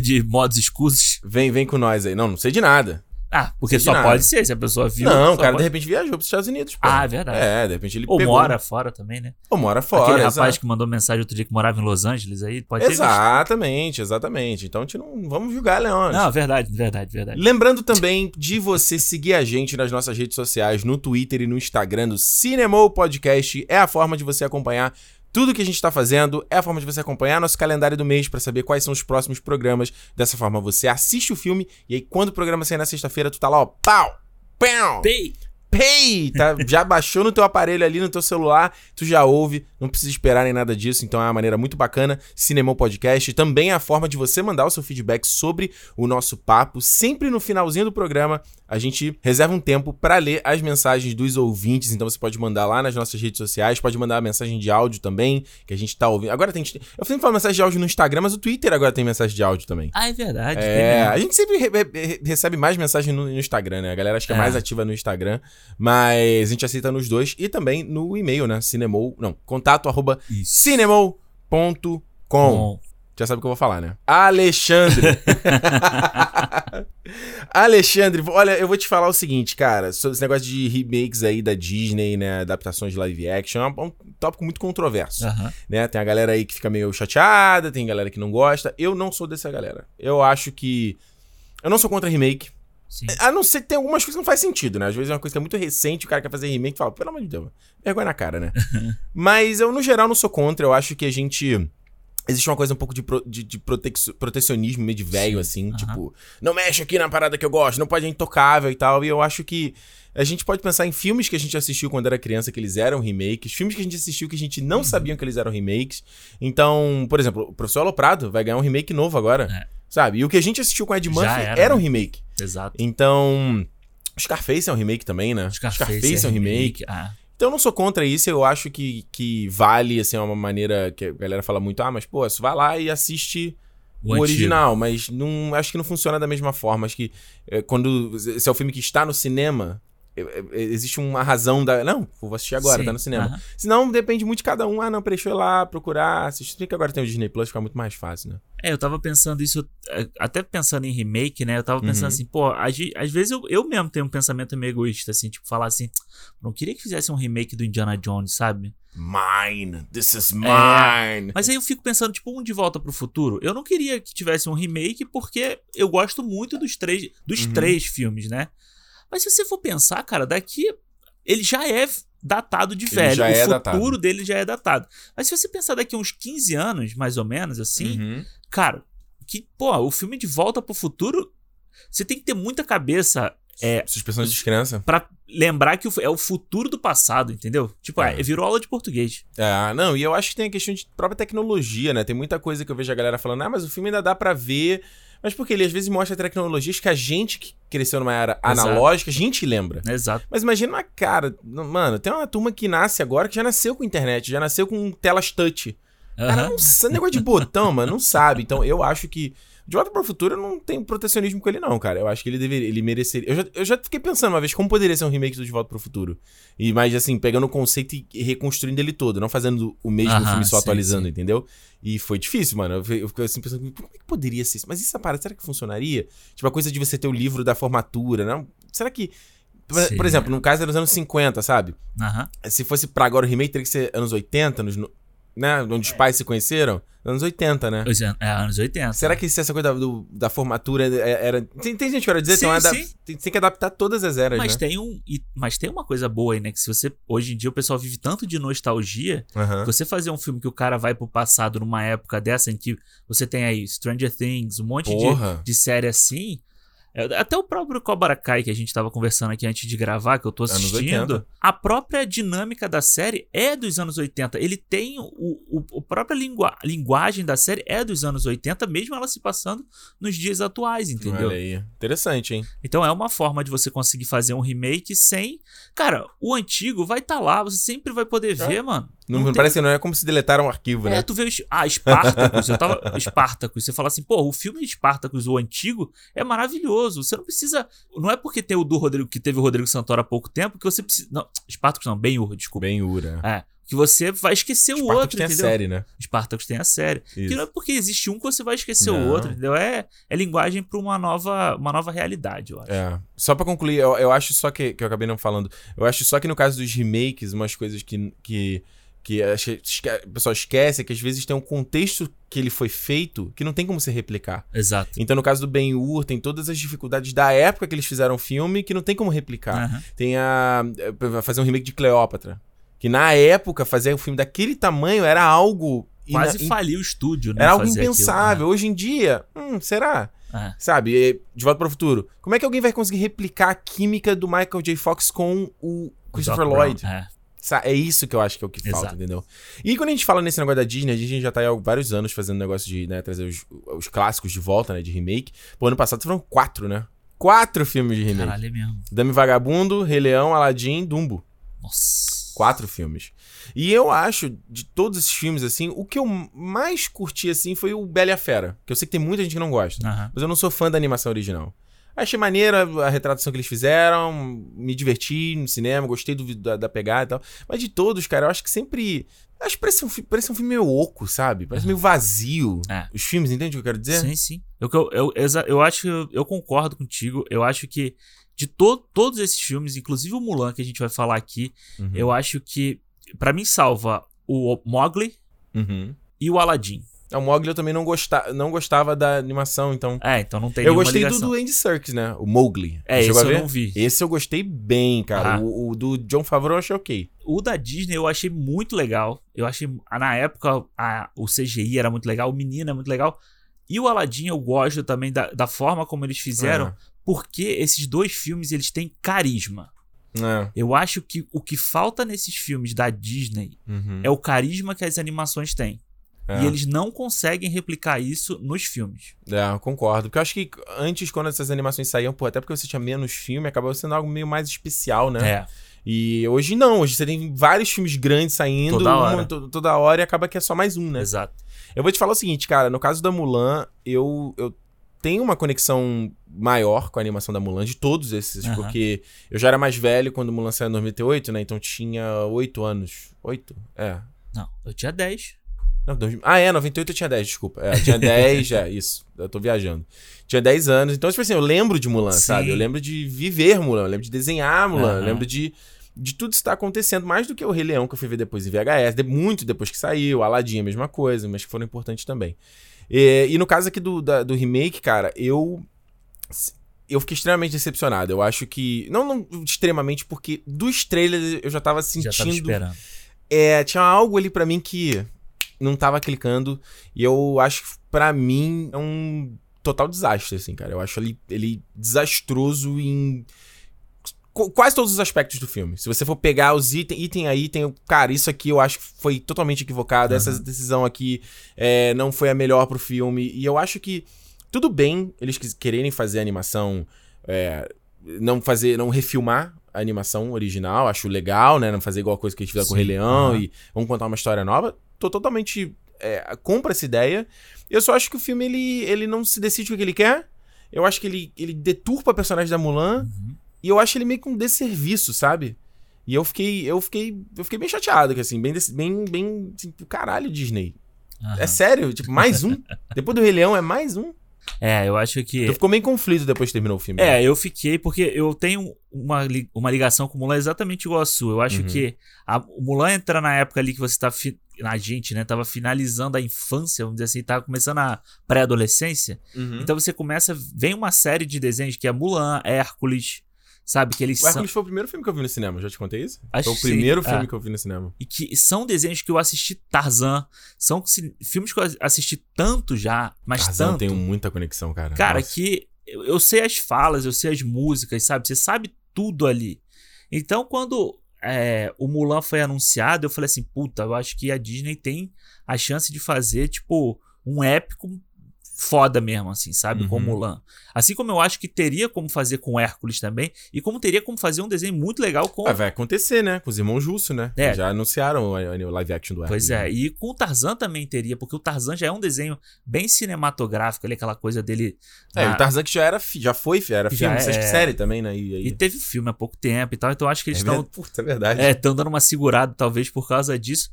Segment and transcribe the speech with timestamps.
[0.00, 1.20] de modos escusos.
[1.24, 2.14] Vem, vem com nós aí.
[2.14, 3.04] Não, não sei de nada.
[3.32, 4.10] Ah, porque só nada.
[4.10, 5.08] pode ser, se a pessoa viu.
[5.08, 5.58] não, o cara pode...
[5.58, 6.76] de repente viajou pros Estados Unidos.
[6.76, 6.80] pô.
[6.82, 7.38] Ah, é verdade.
[7.38, 8.34] É, de repente ele Ou pegou.
[8.34, 9.32] mora fora também, né?
[9.48, 10.12] Ou mora fora.
[10.12, 12.90] Aquele rapaz que mandou mensagem outro dia que morava em Los Angeles aí, pode ter
[12.90, 13.02] visto.
[13.02, 14.66] Exatamente, exatamente.
[14.66, 16.14] Então a gente não vamos julgar, Leões.
[16.14, 17.40] Não, verdade, verdade, verdade.
[17.40, 21.56] Lembrando também de você seguir a gente nas nossas redes sociais, no Twitter e no
[21.56, 23.64] Instagram do Cinemou Podcast.
[23.66, 24.92] É a forma de você acompanhar
[25.32, 28.04] tudo que a gente tá fazendo, é a forma de você acompanhar nosso calendário do
[28.04, 29.92] mês pra saber quais são os próximos programas.
[30.14, 33.40] Dessa forma você assiste o filme e aí quando o programa sair na sexta-feira, tu
[33.40, 34.18] tá lá, ó, pau,
[34.58, 35.34] pau, Pei!
[35.72, 36.30] Pay!
[36.32, 40.10] Tá, já baixou no teu aparelho ali, no teu celular, tu já ouve, não precisa
[40.12, 42.20] esperar nem nada disso, então é uma maneira muito bacana.
[42.36, 46.36] Cinemão Podcast também é a forma de você mandar o seu feedback sobre o nosso
[46.36, 46.80] papo.
[46.82, 51.36] Sempre no finalzinho do programa, a gente reserva um tempo pra ler as mensagens dos
[51.38, 54.70] ouvintes, então você pode mandar lá nas nossas redes sociais, pode mandar a mensagem de
[54.70, 56.30] áudio também, que a gente tá ouvindo.
[56.30, 56.62] Agora tem.
[56.98, 59.42] Eu sempre falo mensagem de áudio no Instagram, mas o Twitter agora tem mensagem de
[59.42, 59.90] áudio também.
[59.94, 60.60] Ah, é verdade.
[60.62, 61.12] É, mesmo.
[61.12, 63.92] a gente sempre re- re- recebe mais mensagem no, no Instagram, né?
[63.92, 64.38] A galera acho que é, É.
[64.38, 65.40] mais ativa no Instagram,
[65.78, 68.60] mas a gente aceita nos dois e também no e-mail, né?
[68.60, 72.00] Cinemou, não, contato arroba cinemou.com.
[73.18, 73.96] Já sabe o que eu vou falar, né?
[74.06, 75.18] Alexandre.
[77.52, 81.42] Alexandre, olha, eu vou te falar o seguinte, cara, sobre esse negócio de remakes aí
[81.42, 82.40] da Disney, né?
[82.40, 85.26] Adaptações de live action, é um, um tópico muito controverso
[85.68, 85.86] né?
[85.88, 88.74] Tem a galera aí que fica meio chateada, tem galera que não gosta.
[88.78, 89.86] Eu não sou dessa galera.
[89.98, 90.96] Eu acho que.
[91.62, 92.50] Eu não sou contra remake.
[92.92, 93.06] Sim.
[93.20, 94.86] A não ser que tem algumas coisas que não faz sentido, né?
[94.86, 96.78] Às vezes é uma coisa que é muito recente, o cara quer fazer remake e
[96.78, 97.48] fala, pelo amor de Deus,
[97.82, 98.52] vergonha na cara, né?
[99.14, 100.66] Mas eu, no geral, não sou contra.
[100.66, 101.70] Eu acho que a gente.
[102.28, 105.70] Existe uma coisa um pouco de, pro- de, de protex- protecionismo meio de velho, assim,
[105.70, 105.76] aham.
[105.76, 109.02] tipo, não mexe aqui na parada que eu gosto, não pode é intocável e tal.
[109.02, 109.74] E eu acho que
[110.14, 112.76] a gente pode pensar em filmes que a gente assistiu quando era criança, que eles
[112.76, 115.50] eram remakes, filmes que a gente assistiu que a gente não sabia que eles eram
[115.50, 116.04] remakes.
[116.40, 119.48] Então, por exemplo, o Professor Aloprado vai ganhar um remake novo agora.
[119.50, 119.66] É.
[119.88, 120.18] Sabe?
[120.20, 121.82] E o que a gente assistiu com Ed Murphy era, era, um né?
[121.82, 122.21] remake.
[122.40, 122.76] Exato.
[122.78, 123.66] Então.
[124.18, 125.48] Scarface é um remake também, né?
[125.50, 126.84] Scarface, é um remake.
[126.86, 130.36] Ah, Então eu não sou contra isso, eu acho que, que vale, assim, é uma
[130.36, 133.56] maneira que a galera fala muito, ah, mas pô, você vai lá e assiste
[134.04, 134.22] o, antigo.
[134.22, 136.86] original, mas não, acho que não funciona da mesma forma.
[136.86, 137.10] Acho que
[137.46, 138.18] é, quando.
[138.18, 139.91] Se é o filme que está no cinema, é, é,
[140.52, 141.82] existe uma razão da.
[141.82, 143.24] Não, vou assistir agora, Sim, tá no cinema.
[143.26, 143.40] aham.
[143.56, 144.80] Senão depende muito de cada um.
[144.80, 146.26] Ah, não, deixa eu ir lá procurar.
[146.26, 146.66] Assistir.
[146.66, 148.40] Que agora tem o Disney Plus, fica muito mais fácil, né?
[148.62, 151.58] É, eu tava pensando isso, é, até pensando em remake, né?
[151.58, 152.08] Eu tava pensando Uhum.
[152.08, 155.48] assim, pô, às, às vezes eu, eu mesmo tenho um pensamento meio egoísta, assim, tipo,
[155.48, 155.90] falar assim,
[156.40, 158.72] não queria que fizesse um remake do Indiana Jones, sabe?
[158.94, 161.32] Mine, this is mine.
[161.34, 163.38] Mas aí eu fico pensando, tipo, um De Volta pro Futuro.
[163.42, 167.52] Eu não queria que tivesse um remake porque eu gosto muito dos três, dos Uhum.
[167.52, 168.48] três filmes, né?
[169.12, 170.74] Mas se você for pensar, cara, daqui
[171.24, 171.86] ele já é
[172.22, 173.22] datado de velho.
[173.22, 173.98] o é futuro datado.
[173.98, 174.88] dele já é datado.
[175.16, 178.24] Mas se você pensar daqui a uns 15 anos, mais ou menos, assim, Uhum.
[178.50, 178.82] cara,
[179.26, 181.32] que, pô, o filme De Volta pro Futuro,
[181.90, 184.80] você tem que ter muita cabeça é, Suspensão de descrença.
[184.84, 187.70] pra lembrar que é o futuro do passado, entendeu?
[187.82, 188.10] Tipo, É.
[188.18, 189.24] ah, virou aula de português.
[189.36, 192.04] É, não, e eu acho que tem a questão de própria tecnologia, né?
[192.04, 194.14] Tem muita coisa que eu vejo a galera falando, ah, mas o filme ainda dá
[194.14, 194.82] pra ver.
[195.22, 199.08] Mas porque ele às vezes mostra tecnologias que a gente que cresceu numa era analógica,
[199.08, 199.80] a gente lembra.
[199.88, 200.26] Exato.
[200.28, 203.84] Mas imagina uma cara, mano, tem uma turma que nasce agora que já nasceu com
[203.84, 205.78] internet, já nasceu com telas touch.
[206.16, 206.48] Cara, Aham.
[206.50, 208.42] não sabe, negócio de botão, mano, não sabe.
[208.42, 209.32] Então eu acho que
[209.66, 212.00] De volta para o futuro, eu não tenho protecionismo com ele, não, cara.
[212.00, 212.68] Eu acho que ele deveria.
[212.68, 213.28] Ele mereceria.
[213.30, 215.50] Eu já, eu já fiquei pensando uma vez como poderia ser um remake do De
[215.52, 216.18] Volta para o Futuro.
[216.58, 220.24] E, mas, assim, pegando o conceito e reconstruindo ele todo, não fazendo o mesmo Aham,
[220.30, 221.10] filme só sim, atualizando, sim.
[221.10, 221.46] entendeu?
[221.82, 222.74] E foi difícil, mano.
[222.74, 224.66] Eu, eu fiquei assim pensando, como é que poderia ser isso?
[224.68, 226.06] Mas isso, parada, será que funcionaria?
[226.34, 228.46] Tipo, a coisa de você ter o livro da formatura, não?
[228.72, 229.10] Será que.
[229.68, 231.74] Por, Sim, por exemplo, no caso era nos anos 50, sabe?
[232.48, 234.90] Se fosse pra agora o remake, teria que ser anos 80, nos, no-
[235.36, 235.62] né?
[235.62, 236.80] Onde os pais se conheceram?
[237.04, 237.84] Anos 80, né?
[238.20, 238.92] É, é, anos 80.
[238.92, 241.42] Será que se essa coisa da, do- da formatura é- era.
[241.42, 244.38] Tem, tem gente que vai dizer, Sim, tem, tem, tem que adaptar todas as eras,
[244.38, 244.58] Mas né?
[244.68, 245.00] tem um.
[245.04, 246.52] e- Mas tem uma coisa boa aí, né?
[246.52, 246.92] Que se você.
[247.08, 249.26] Hoje em dia o pessoal vive tanto de nostalgia.
[249.34, 249.64] Aham.
[249.64, 252.78] Você fazer um filme que o cara vai pro passado numa época dessa em que
[253.08, 256.38] você tem aí Stranger Things, um monte de, de série assim.
[256.94, 260.18] É, Até o próprio Cobra Kai que a gente tava conversando aqui antes de gravar,
[260.18, 261.14] que eu tô assistindo.
[261.14, 261.26] 80.
[261.40, 264.38] A própria dinâmica da série é dos anos 80.
[264.38, 265.04] Ele tem o,
[265.48, 269.64] o, a própria lingua, linguagem da série é dos anos 80, mesmo ela se passando
[270.00, 271.28] nos dias atuais, entendeu?
[271.28, 271.54] Olha aí.
[271.76, 272.44] Interessante, hein?
[272.62, 275.40] Então é uma forma de você conseguir fazer um remake sem.
[275.74, 278.46] Cara, o antigo vai estar lá, você sempre vai poder É.
[278.46, 278.88] ver, mano.
[279.08, 281.02] Não, tem- parece que não é como se deletaram um arquivo, É, né?
[281.02, 281.24] tu vê.
[281.24, 282.48] os- Ah, Spartacus.
[282.48, 282.80] eu tava.
[283.00, 283.64] Spartacus.
[283.64, 287.02] Você fala assim, pô, o filme Spartacus, o antigo, é maravilhoso.
[287.02, 287.66] Você não precisa.
[287.96, 290.58] Não é porque tem o do Rodrigo, que teve o Rodrigo Santoro há pouco tempo,
[290.58, 291.08] que você precisa.
[291.10, 292.66] Não, Spartacus não, bem urro, desculpa.
[292.66, 293.20] Bem Ura.
[293.24, 293.42] É.
[293.64, 295.46] Que você vai esquecer o Spartacus outro, tem a entendeu?
[295.46, 295.84] série, né?
[296.00, 297.00] Spartacus tem a série.
[297.00, 297.36] Que Isso.
[297.36, 299.06] não é porque existe um que você vai esquecer Não.
[299.06, 299.54] o outro, entendeu?
[299.54, 302.70] É, é linguagem pra uma nova, uma nova realidade, eu acho.
[302.72, 303.00] É.
[303.16, 305.50] Só pra concluir, eu, eu acho só que, que eu acabei não falando.
[305.76, 308.12] Eu acho só que no caso dos remakes, umas coisas que.
[308.22, 308.62] que
[309.02, 309.20] que
[309.82, 313.32] que o pessoal esquece é que às vezes tem um contexto que ele foi feito
[313.36, 314.46] que não tem como se replicar.
[314.54, 314.90] Exato.
[314.96, 318.18] Então, no caso do Ben-Hur, tem todas as dificuldades da época que eles fizeram o
[318.18, 319.64] filme que não tem como replicar.
[319.70, 319.82] Aham.
[319.96, 320.64] Tem a.
[320.78, 322.40] eh, fazer um remake de Cleópatra.
[322.78, 325.86] Que na época, fazer um filme daquele tamanho era algo.
[326.10, 327.42] Quase ina- faliu o estúdio, né?
[327.42, 328.46] Era algo fazer aquilo, impensável.
[328.48, 330.10] Hoje em dia, hum, será?
[330.32, 330.48] né?
[330.48, 330.54] É.
[330.58, 331.20] Sabe?
[331.36, 332.08] De volta para o futuro.
[332.20, 334.74] Como é que alguém vai conseguir replicar a química do Michael J.
[334.76, 336.84] Fox com o Christopher Lloyd?
[336.86, 337.06] É.
[337.64, 338.94] É isso que eu acho que é o que falta, Exato.
[338.94, 339.24] entendeu?
[339.64, 341.52] E quando a gente fala nesse negócio da Disney, a Disney já tá aí há
[341.52, 343.44] vários anos fazendo negócio de né, trazer os,
[343.76, 344.82] os clássicos de volta, né?
[344.82, 345.32] De remake.
[345.58, 346.86] Pô, ano passado foram quatro, né?
[347.18, 348.26] Quatro filmes de remake.
[348.26, 348.80] Caralho, é mesmo.
[348.90, 351.24] Dame Vagabundo, Rei Leão, Aladdin, Dumbo.
[351.62, 352.32] Nossa.
[352.34, 353.12] Quatro filmes.
[353.54, 357.74] E eu acho, de todos esses filmes, assim, o que eu mais curti, assim, foi
[357.74, 358.58] o Bela e a Fera.
[358.64, 359.82] Que eu sei que tem muita gente que não gosta.
[360.14, 361.54] Mas eu não sou fã da animação original.
[361.96, 364.12] Achei maneira a retratação que eles fizeram,
[364.54, 367.22] me diverti no cinema, gostei do, da, da pegada e tal.
[367.48, 369.06] Mas de todos, cara, eu acho que sempre.
[369.40, 371.46] Acho que parece um, parece um filme meio oco, sabe?
[371.46, 372.62] Parece meio vazio.
[372.68, 372.88] É.
[372.94, 374.00] Os filmes, entende o que eu quero dizer?
[374.00, 374.42] Sim, sim.
[374.60, 377.24] Eu, eu, eu, eu acho que eu, eu concordo contigo.
[377.28, 377.96] Eu acho que
[378.36, 381.90] de to todos esses filmes, inclusive o Mulan que a gente vai falar aqui, Uhum.
[381.92, 382.80] eu acho que
[383.18, 385.14] pra mim salva o Mowgli
[385.54, 385.94] Uhum.
[386.20, 386.82] e o Aladdin.
[387.18, 389.98] O Mogli eu também não, gosta, não gostava da animação, então.
[390.02, 391.28] É, então não tem eu gostei do, ligação.
[391.28, 392.14] do Andy Serkis, né?
[392.18, 392.80] O Mowgli.
[392.86, 393.38] É, esse eu ver?
[393.40, 393.72] não vi.
[393.76, 395.34] Esse eu gostei bem, cara.
[395.34, 395.40] Ah.
[395.40, 397.10] O, o do John Favreau eu achei ok.
[397.24, 399.22] O da Disney eu achei muito legal.
[399.34, 399.68] Eu achei.
[399.90, 403.18] ah, Na época, a- o CGI era muito legal, o menino é muito legal.
[403.70, 408.12] E o Aladdin eu gosto também da, da forma como eles fizeram, porque esses dois
[408.12, 409.70] filmes eles têm carisma.
[410.14, 410.50] É.
[410.54, 414.00] Eu acho que o que falta nesses filmes da Disney Uhum.
[414.02, 415.80] é o carisma que as animações têm.
[416.28, 416.42] É.
[416.42, 419.14] E eles não conseguem replicar isso nos filmes.
[419.30, 420.04] É, eu concordo.
[420.08, 423.12] Porque eu acho que antes, quando essas animações saíam, pô, até porque você tinha menos
[423.12, 425.28] filme, acabava sendo algo meio mais especial, né?
[425.28, 425.46] É.
[425.84, 429.16] E hoje não, hoje você tem vários filmes grandes saindo Toda hora.
[429.16, 431.00] uma- to- toda hora e acaba que é só mais um, né?
[431.00, 431.34] Exato.
[431.74, 434.54] Eu vou te falar o seguinte, cara, no caso da Mulan, eu, eu
[435.00, 438.54] tenho uma conexão maior com a animação da Mulan, de todos esses, Aham.
[438.54, 441.40] porque eu já era mais velho quando Mulan saiu em 98, né?
[441.40, 443.08] Então tinha 8 anos.
[443.20, 443.56] 8?
[443.74, 443.98] É.
[444.32, 445.34] Não, eu tinha 10.
[445.86, 447.60] Não, dois- Ah, é, 98 eu tinha 10, desculpa.
[447.60, 449.04] É, eu tinha 10, é, isso.
[449.18, 449.84] Eu tô viajando.
[450.26, 450.94] Tinha 10 anos.
[450.94, 452.20] Então, tipo assim, eu lembro de Mulan, Sim.
[452.20, 452.48] sabe?
[452.50, 455.04] Eu lembro de viver Mulan, eu lembro de desenhar Mulan, eu Aham.
[455.04, 455.52] lembro de,
[455.96, 458.16] de tudo isso tá acontecendo, mais do que o Rei Leão que eu fui ver
[458.16, 461.64] depois em VHS, de- muito depois que saiu, Aladdin, a mesma coisa, mas que foram
[461.64, 462.36] importantes também.
[462.88, 465.62] E, e no caso aqui do, da- do remake, cara, eu.
[466.88, 468.12] Eu fiquei extremamente decepcionado.
[468.12, 468.86] Eu acho que.
[468.90, 472.74] Não, não extremamente, porque dos trailers eu já tava Já tava sentindo esperando.
[473.30, 475.04] é, tinha algo ali pra mim que
[475.62, 476.60] não tava clicando.
[476.94, 480.72] E eu acho que pra mim é um total desastre, assim, cara.
[480.72, 483.24] Eu acho ele, ele desastroso em
[484.32, 485.76] qu- quase todos os aspectos do filme.
[485.78, 488.84] Se você for pegar os itens, item a item, cara, isso aqui eu acho que
[488.98, 490.14] foi totalmente equivocado.
[490.14, 491.22] Essa decisão aqui
[491.56, 493.30] é, não foi a melhor pro filme.
[493.34, 494.04] E eu acho que
[494.50, 496.86] tudo bem eles quererem fazer animação.
[497.26, 497.68] é,
[498.04, 501.70] não fazer, não refilmar a animação original, acho legal, né?
[501.70, 503.38] Não fazer igual a coisa que a gente fizeram com o Rei Leão aham.
[503.38, 504.76] e vamos contar uma história nova.
[505.02, 507.26] Tô totalmente é, compra essa ideia.
[507.68, 510.28] Eu só acho que o filme ele, ele não se decide o que ele quer.
[510.70, 513.02] Eu acho que ele, ele deturpa a personagem da Mulan.
[513.02, 513.34] Uhum.
[513.60, 515.56] E eu acho ele meio que um desserviço, sabe?
[516.06, 519.72] E eu fiquei, eu fiquei, eu fiquei bem chateado, que assim, bem, bem, bem, assim,
[519.88, 520.74] caralho, Disney.
[521.20, 521.36] Aham.
[521.40, 522.56] É sério, tipo, mais um?
[522.94, 524.12] Depois do Rei Leão é mais um?
[524.60, 525.46] É, eu acho que.
[525.46, 527.00] Tu ficou meio conflito depois que terminou o filme.
[527.02, 527.22] É, né?
[527.22, 531.06] eu fiquei porque eu tenho uma, li- uma ligação com o Mulan exatamente igual a
[531.06, 531.32] sua.
[531.32, 531.66] Eu acho Uhum.
[531.66, 534.10] que a, o Mulan entra na época ali que você tá.
[534.10, 535.24] Fi, a gente, né?
[535.24, 539.18] Tava finalizando a infância, vamos dizer assim, tava começando a pré-adolescência.
[539.34, 539.60] Uhum.
[539.60, 540.36] Então você começa.
[540.56, 543.22] Vem uma série de desenhos que é Mulan, Hércules,
[543.64, 543.94] sabe?
[543.96, 544.28] Que eles O são.
[544.30, 546.20] Hércules foi o primeiro filme que eu vi no cinema, já te contei isso?
[546.32, 546.68] Acho foi o sim.
[546.68, 547.26] primeiro filme Ah.
[547.26, 547.94] que eu vi no cinema.
[547.98, 550.26] E que são desenhos que eu assisti Tarzan.
[550.58, 550.82] São
[551.22, 553.78] filmes que eu assisti tanto já, mas Tarzan tanto.
[553.78, 554.94] tem muita conexão, cara.
[554.94, 555.32] Cara, Nossa.
[555.34, 558.26] que eu, eu sei as falas, eu sei as músicas, sabe?
[558.26, 559.60] Você sabe tudo ali.
[560.10, 564.38] Então, quando é, o Mulan foi anunciado, eu falei assim: puta, eu acho que a
[564.38, 565.12] Disney tem
[565.46, 567.88] a chance de fazer, tipo, um épico
[568.64, 569.88] foda mesmo, assim, sabe?
[569.88, 570.02] Com Uhum.
[570.02, 570.40] Mulan.
[570.72, 574.16] Assim como eu acho que teria como fazer com Hércules também, e como teria como
[574.16, 575.46] fazer um desenho muito legal com.
[575.48, 576.38] Ah, vai acontecer, né?
[576.38, 577.32] Com os irmãos Jusso, né?
[577.36, 577.52] É.
[577.54, 579.46] Já anunciaram o, live action do Hércules.
[579.46, 579.70] Pois é, né?
[579.70, 583.86] e com o Tarzan também teria, porque o Tarzan já é um desenho bem cinematográfico,
[583.86, 584.78] ali, aquela coisa dele.
[585.16, 588.00] É, na- o Tarzan que já era, já foi, era Já filme, é- série também,
[588.00, 588.16] né?
[588.16, 590.38] E, aí- E teve filme há pouco tempo e tal, então eu acho que eles
[590.38, 590.72] é estão verdade.
[590.76, 591.40] Puta, é verdade.
[591.40, 593.70] É, estão dando uma segurada, talvez, por causa disso.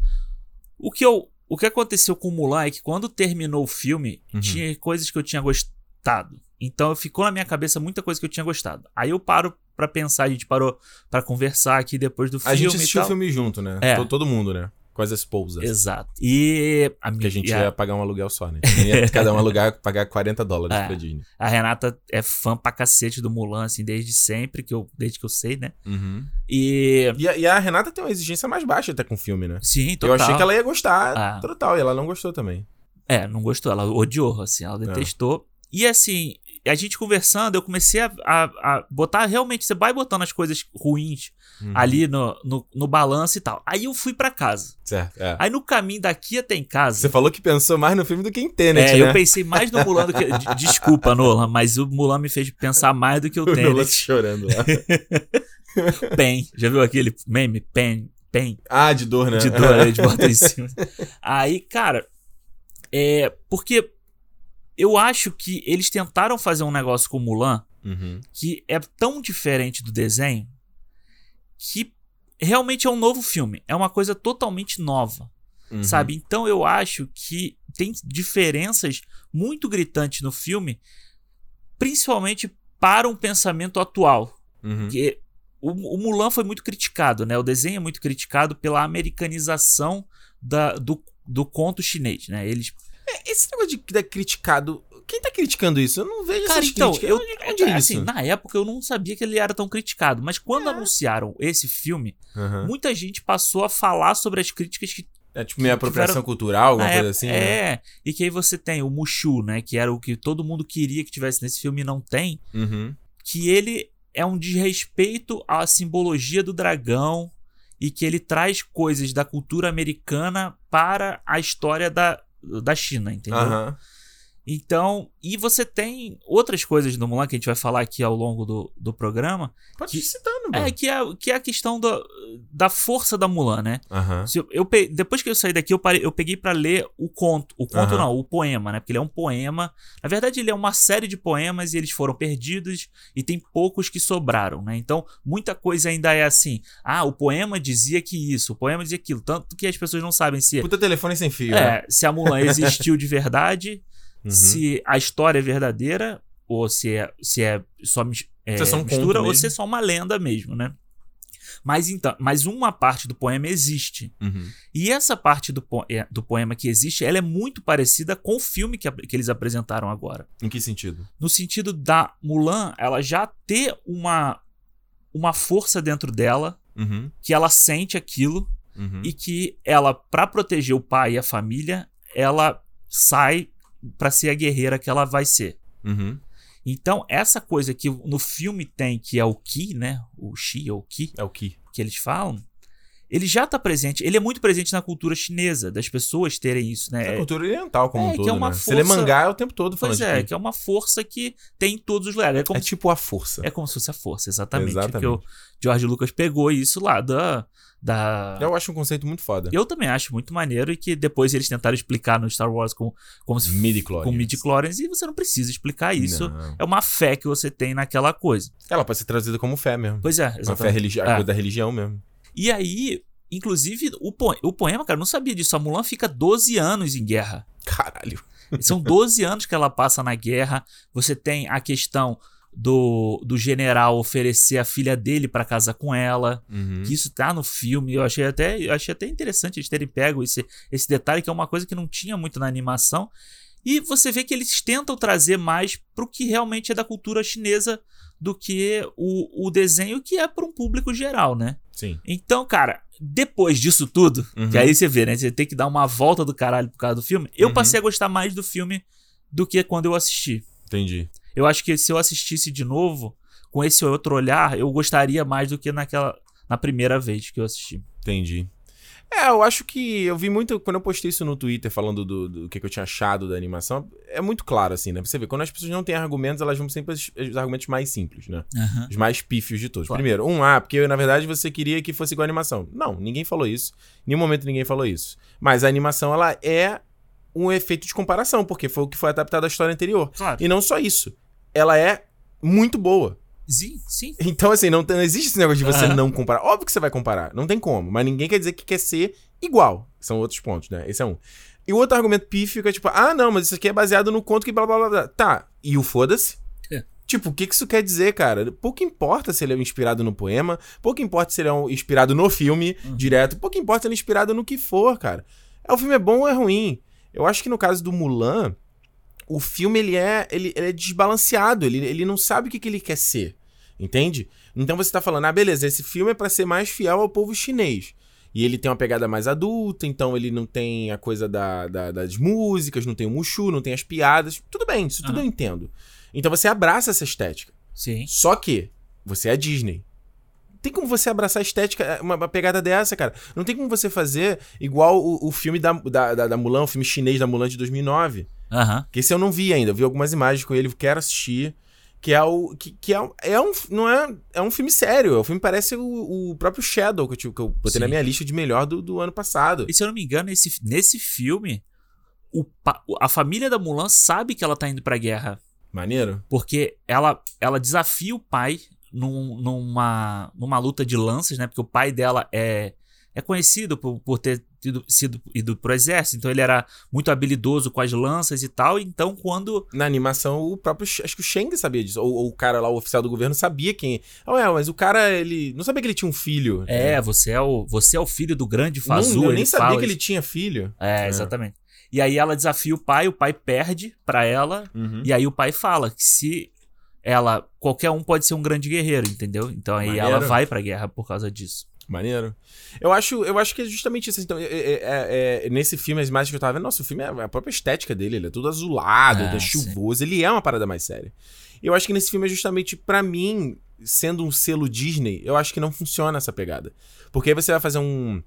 [0.77, 4.21] O que, eu, o que aconteceu com o Mulan é que quando terminou o filme,
[4.33, 4.39] Uhum.
[4.39, 6.39] tinha coisas que eu tinha gostado.
[6.61, 8.87] Então ficou na minha cabeça muita coisa que eu tinha gostado.
[8.95, 10.77] Aí eu paro pra pensar, a gente parou
[11.09, 12.57] pra conversar aqui depois do a filme.
[12.57, 13.79] gente e assistiu o filme junto, né?
[13.81, 13.95] É.
[13.95, 14.69] To- Todo mundo, né?
[14.99, 15.63] Com as esposas.
[15.63, 16.09] Exato.
[16.21, 18.59] E a, a gente a, ia pagar um aluguel só, né?
[19.13, 20.87] Cada um alugar, pagar 40 dólares É.
[20.87, 21.21] pra Disney.
[21.39, 25.23] a Renata é fã pra cacete do Mulan, assim, desde sempre, que eu, desde que
[25.25, 25.71] eu sei, né?
[25.85, 26.25] Uhum.
[26.49, 27.13] E.
[27.17, 29.57] E, a, e a Renata tem uma exigência mais baixa até com o filme, né?
[29.61, 30.17] Sim, total.
[30.17, 31.39] Eu achei que ela ia gostar Ah.
[31.39, 32.67] total, e ela não gostou também.
[33.07, 34.67] É, não gostou, ela odiou, assim, É.
[34.67, 35.47] ela detestou.
[35.71, 36.33] E assim,
[36.65, 40.65] a gente conversando, eu comecei a, a- a botar realmente, você vai botando as coisas
[40.75, 41.73] ruins Uhum.
[41.75, 43.61] ali no, no, no balanço e tal.
[43.65, 44.75] Aí eu fui pra casa.
[44.81, 45.35] Certo, é.
[45.37, 46.97] Aí no caminho daqui até em casa.
[46.99, 49.09] Você falou que pensou mais no filme do que em Tenet, é, né?
[49.09, 50.23] eu pensei mais no Mulan do que.
[50.23, 53.55] de- Desculpa, Nolan, mas o Mulan me fez pensar mais do que o O Nolan
[53.73, 53.91] Tenet.
[53.91, 54.63] chorando lá.
[56.15, 56.47] Pen.
[56.55, 57.59] Já viu aquele meme?
[57.61, 58.57] Pen, pen.
[58.69, 59.37] ah, de dor, né?
[59.37, 60.67] De dor, a gente bota em cima.
[61.21, 62.07] Aí, cara,
[62.91, 63.31] é.
[63.49, 63.91] Porque
[64.79, 68.19] eu acho que eles tentaram fazer um negócio com o Mulan Uhum.
[68.33, 70.45] que é tão diferente do desenho
[71.57, 71.93] que
[72.37, 73.63] realmente é um novo filme.
[73.67, 75.29] É uma coisa totalmente nova,
[75.71, 75.83] Uhum.
[75.83, 76.13] sabe?
[76.15, 80.79] Então eu acho que tem diferenças muito gritantes no filme,
[81.77, 84.37] principalmente para um pensamento atual.
[84.63, 84.77] Uhum.
[84.79, 85.19] Porque
[85.61, 87.37] o, o Mulan foi muito criticado, né?
[87.37, 90.05] O desenho é muito criticado pela americanização
[90.41, 92.47] da, do, do conto chinês, né?
[92.47, 92.73] Eles
[93.25, 94.83] Esse negócio de que é criticado.
[95.07, 96.01] Quem tá criticando isso?
[96.01, 97.09] Eu não vejo Cara, essas então, críticas.
[97.09, 98.05] eu, onde, onde é assim, isso?
[98.05, 100.71] na época eu não sabia que ele era tão criticado, mas quando É.
[100.71, 102.67] anunciaram esse filme, Aham.
[102.67, 106.69] muita gente passou a falar sobre as críticas que É tipo meio apropriação tiveram- cultural,
[106.73, 107.37] alguma na coisa assim, né?
[107.73, 110.63] É, e que aí você tem o Mushu, né, que era o que todo mundo
[110.63, 112.95] queria que tivesse nesse filme e não tem, Uhum.
[113.23, 117.31] que ele é um desrespeito à simbologia do dragão
[117.81, 123.39] e que ele traz coisas da cultura americana para a história da, da China, entendeu?
[123.39, 123.77] Aham.
[124.51, 128.15] Então, e você tem outras coisas do Mulan que a gente vai falar aqui ao
[128.15, 130.73] longo do, do programa, Pode Que- ir citando, é mano.
[130.73, 132.01] que, é que é a questão da,
[132.51, 133.79] da força da Mulan, né?
[134.27, 136.85] Se eu, eu pe- depois que eu saí daqui, eu, parei, eu peguei pra ler
[136.97, 137.53] o conto.
[137.57, 137.97] O conto Aham.
[137.97, 138.79] não, o poema, né?
[138.79, 139.71] Porque ele é um poema.
[140.01, 143.87] Na verdade, ele é uma série de poemas e eles foram perdidos e tem poucos
[143.89, 144.75] que sobraram, né?
[144.77, 146.61] Então, muita coisa ainda é assim.
[146.83, 149.21] Ah, o poema dizia que isso, o poema dizia aquilo.
[149.21, 151.77] Tanto que as pessoas não sabem se, Puta telefone sem fio, né?
[151.77, 153.83] é, se a Mulan existiu de verdade,
[154.23, 154.31] Uhum.
[154.31, 158.03] se a história é verdadeira, ou se é, se é só
[158.45, 160.73] é, Se é só um mistura, ou se é só uma lenda mesmo, né?
[161.63, 164.13] Mas então, mas uma parte do poema existe.
[164.21, 164.49] Uhum.
[164.73, 168.37] E essa parte do, po- é, do poema que existe, ela é muito parecida com
[168.37, 170.27] o filme que, que eles apresentaram agora.
[170.41, 171.05] Em que sentido?
[171.19, 174.39] No sentido da Mulan, ela já ter uma,
[175.13, 177.11] uma força dentro dela, Uhum.
[177.21, 179.01] que ela sente aquilo, Uhum.
[179.03, 183.49] e que ela, pra proteger o pai e a família, ela sai
[183.97, 185.57] pra ser a guerreira que ela vai ser.
[185.83, 186.19] Uhum.
[186.65, 189.99] Então, essa coisa que no filme tem, que é o Ki, né?
[190.17, 191.57] O Xi ou o Ki, É o que?
[191.71, 192.43] que eles falam,
[193.09, 196.95] ele já tá presente, ele é muito presente na cultura chinesa, das pessoas terem isso,
[196.95, 197.17] É a né?
[197.17, 198.55] cultura oriental como é, um que todo, é uma né?
[198.55, 200.37] Se ele é força- mangá, é o tempo todo falando Pois é, que que é
[200.37, 202.39] uma força que tem em todos os lugares.
[202.41, 203.41] É como, É tipo a força.
[203.43, 204.69] é como se fosse a força, exatamente.
[204.71, 204.91] Exatamente.
[204.91, 205.21] Porque o
[205.61, 207.45] George Lucas pegou isso lá da,
[207.81, 208.37] da.
[208.41, 209.49] Eu acho um conceito muito foda.
[209.51, 212.93] Eu também acho muito maneiro e que depois eles tentaram explicar no Star Wars com,
[213.25, 214.05] como se Midi-chlorians.
[214.05, 216.29] com midi-chlorians e você não precisa explicar isso.
[216.29, 216.55] Não.
[216.59, 218.51] É uma fé que você tem naquela coisa.
[218.69, 219.99] Ela pode ser traduzida como fé mesmo.
[220.01, 220.73] Pois é, Uma fé exatamente.
[220.73, 221.07] religi- a É.
[221.15, 222.01] coisa da religião mesmo.
[222.35, 225.55] E aí, inclusive, o, po- o poema, cara, eu não sabia disso.
[225.55, 227.45] A Mulan fica 12 anos em guerra.
[227.65, 228.21] Caralho.
[228.61, 230.65] São 12 anos que ela passa na guerra.
[230.93, 232.17] Você tem a questão
[232.51, 236.43] do, do general oferecer a filha dele pra casar com ela.
[236.49, 236.81] Uhum.
[236.83, 237.93] Que isso tá no filme.
[237.93, 241.33] Eu achei até, eu achei até interessante eles terem pego esse, esse detalhe, que é
[241.33, 243.09] uma coisa que não tinha muito na animação.
[243.63, 247.79] E você vê que eles tentam trazer mais pro que realmente é da cultura chinesa
[248.19, 251.57] do que o, o desenho que é para um público geral, né?
[251.79, 251.99] Sim.
[252.05, 254.49] Então, cara, depois disso tudo, Uhum.
[254.49, 255.15] que aí você vê, né?
[255.15, 257.29] Você tem que dar uma volta do caralho por causa do filme.
[257.37, 257.53] Eu Uhum.
[257.53, 258.83] passei a gostar mais do filme
[259.31, 260.43] do que quando eu assisti.
[260.65, 261.09] Entendi.
[261.35, 263.15] Eu acho que se eu assistisse de novo,
[263.49, 266.15] com esse outro olhar, eu gostaria mais do que naquela
[266.49, 267.81] na primeira vez que eu assisti.
[267.99, 268.47] Entendi.
[269.11, 270.59] É, eu acho que eu vi muito.
[270.59, 273.35] Quando eu postei isso no Twitter falando do, do que, que eu tinha achado da
[273.35, 275.01] animação, é muito claro, assim, né?
[275.01, 277.67] Pra você ver, quando as pessoas não têm argumentos, elas vão sempre os, os argumentos
[277.67, 278.43] mais simples, né?
[278.89, 279.87] Os mais pífios de todos.
[279.87, 280.01] Claro.
[280.01, 282.67] Primeiro, um, ah, porque na verdade você queria que fosse igual a animação.
[282.71, 283.73] Não, ninguém falou isso.
[284.05, 285.17] Em nenhum momento ninguém falou isso.
[285.39, 286.79] Mas a animação, ela é
[287.33, 290.11] um efeito de comparação, porque foi o que foi adaptado à história anterior.
[290.15, 290.43] Claro.
[290.43, 291.15] E não só isso.
[291.53, 292.05] Ela é
[292.41, 293.17] muito boa.
[293.49, 294.15] Sim, sim.
[294.19, 295.95] Então, assim, não, não existe esse negócio de você Aham.
[295.95, 296.41] não comparar.
[296.43, 297.89] Óbvio que você vai comparar, não tem como.
[297.91, 299.89] Mas ninguém quer dizer que quer ser igual.
[299.99, 300.83] São outros pontos, né?
[300.87, 301.17] Esse é um.
[301.67, 304.11] E o outro argumento pífio que é tipo, ah, não, mas isso aqui é baseado
[304.11, 304.89] no conto que blá blá blá.
[304.89, 305.07] blá.
[305.07, 306.37] Tá, e o foda-se?
[306.71, 306.83] É.
[307.07, 308.51] Tipo, o que que isso quer dizer, cara?
[308.51, 312.13] Pouco importa se ele é inspirado no poema, pouco importa se ele é um- inspirado
[312.13, 312.95] no filme Uhum.
[312.95, 315.25] direto, pouco importa se ele é inspirado no que for, cara.
[315.67, 316.79] É, o filme é bom ou é ruim?
[317.11, 318.55] Eu acho que no caso do Mulan,
[319.27, 322.67] o filme ele é, ele, ele é desbalanceado, ele, ele não sabe o que, que
[322.69, 323.35] ele quer ser,
[323.79, 324.27] entende?
[324.55, 327.33] Então você tá falando, ah, beleza, esse filme é pra ser mais fiel ao povo
[327.33, 327.93] chinês.
[328.33, 331.91] E ele tem uma pegada mais adulta, então ele não tem a coisa da, da-
[331.91, 334.41] das músicas, não tem o Mushu, não tem as piadas.
[334.51, 335.23] Tudo bem, isso tudo Aham.
[335.23, 335.71] eu entendo.
[336.13, 337.51] Então você abraça essa estética.
[337.73, 338.05] Sim.
[338.07, 338.69] Só que
[339.03, 339.83] você é a Disney.
[340.61, 343.13] Tem como você abraçar a estética, uma, uma pegada dessa, cara?
[343.35, 346.67] Não tem como você fazer igual o, o filme da, da, da, da Mulan, o
[346.67, 348.27] filme chinês da Mulan de 2009.
[348.51, 348.85] Aham.
[348.91, 349.71] Que esse eu não vi ainda.
[349.71, 351.55] Eu vi algumas imagens com ele, quero assistir.
[352.01, 352.55] Que é o.
[352.57, 353.51] Que, que é, um- é um.
[353.69, 354.15] Não é.
[354.33, 355.19] É um filme sério.
[355.19, 357.79] O filme parece o, o próprio Shadow, que eu, tive- que eu botei Sim.
[357.79, 359.65] na minha lista de melhor do, do ano passado.
[359.67, 361.61] E se eu não me engano, esse, nesse filme,
[362.31, 362.45] o
[363.01, 365.41] a família da Mulan sabe que ela tá indo pra guerra.
[365.71, 366.23] Maneiro?
[366.29, 368.59] Porque ela, ela desafia o pai
[368.93, 371.47] num- numa, numa luta de lanças, né?
[371.47, 372.73] Porque o pai dela é,
[373.13, 377.71] é conhecido por, por ter tido, sido ido pro exército, então ele era muito habilidoso
[377.71, 378.79] com as lanças e tal.
[378.79, 379.67] Então, quando.
[379.73, 380.87] Na animação, o próprio.
[381.03, 382.01] Acho que o Shang sabia disso.
[382.01, 384.01] Ou, ou o cara lá, o oficial do governo, sabia quem.
[384.25, 385.53] Oh, é, mas o cara, ele.
[385.53, 386.63] Não sabia que ele tinha um filho.
[386.67, 389.23] É, você é o, você é o filho do grande Não, Fazu.
[389.23, 390.73] eu ele nem sabia fala que ele tinha filho.
[390.79, 391.55] É, exatamente.
[391.91, 394.69] E aí ela desafia o pai, o pai perde pra ela.
[394.75, 395.01] Uhum.
[395.03, 396.51] E aí o pai fala que se
[397.03, 397.47] ela.
[397.59, 399.49] Qualquer um pode ser um grande guerreiro, entendeu?
[399.49, 400.07] Então aí Maneiro.
[400.07, 401.67] ela vai pra guerra por causa disso.
[401.91, 402.35] Maneiro.
[402.79, 404.21] Eu acho, eu acho que é justamente isso.
[404.21, 406.85] Então, é- é- é- é- nesse filme, as imagens que eu tava vendo, nossa, o
[406.85, 410.31] filme é a própria estética dele, ele é tudo azulado, É, é, chuvoso, ele é
[410.31, 411.11] uma parada mais séria.
[411.61, 415.35] E eu acho que nesse filme é justamente, pra mim, sendo um selo Disney, eu
[415.35, 416.71] acho que não funciona essa pegada.
[417.11, 418.21] Porque aí você vai fazer um.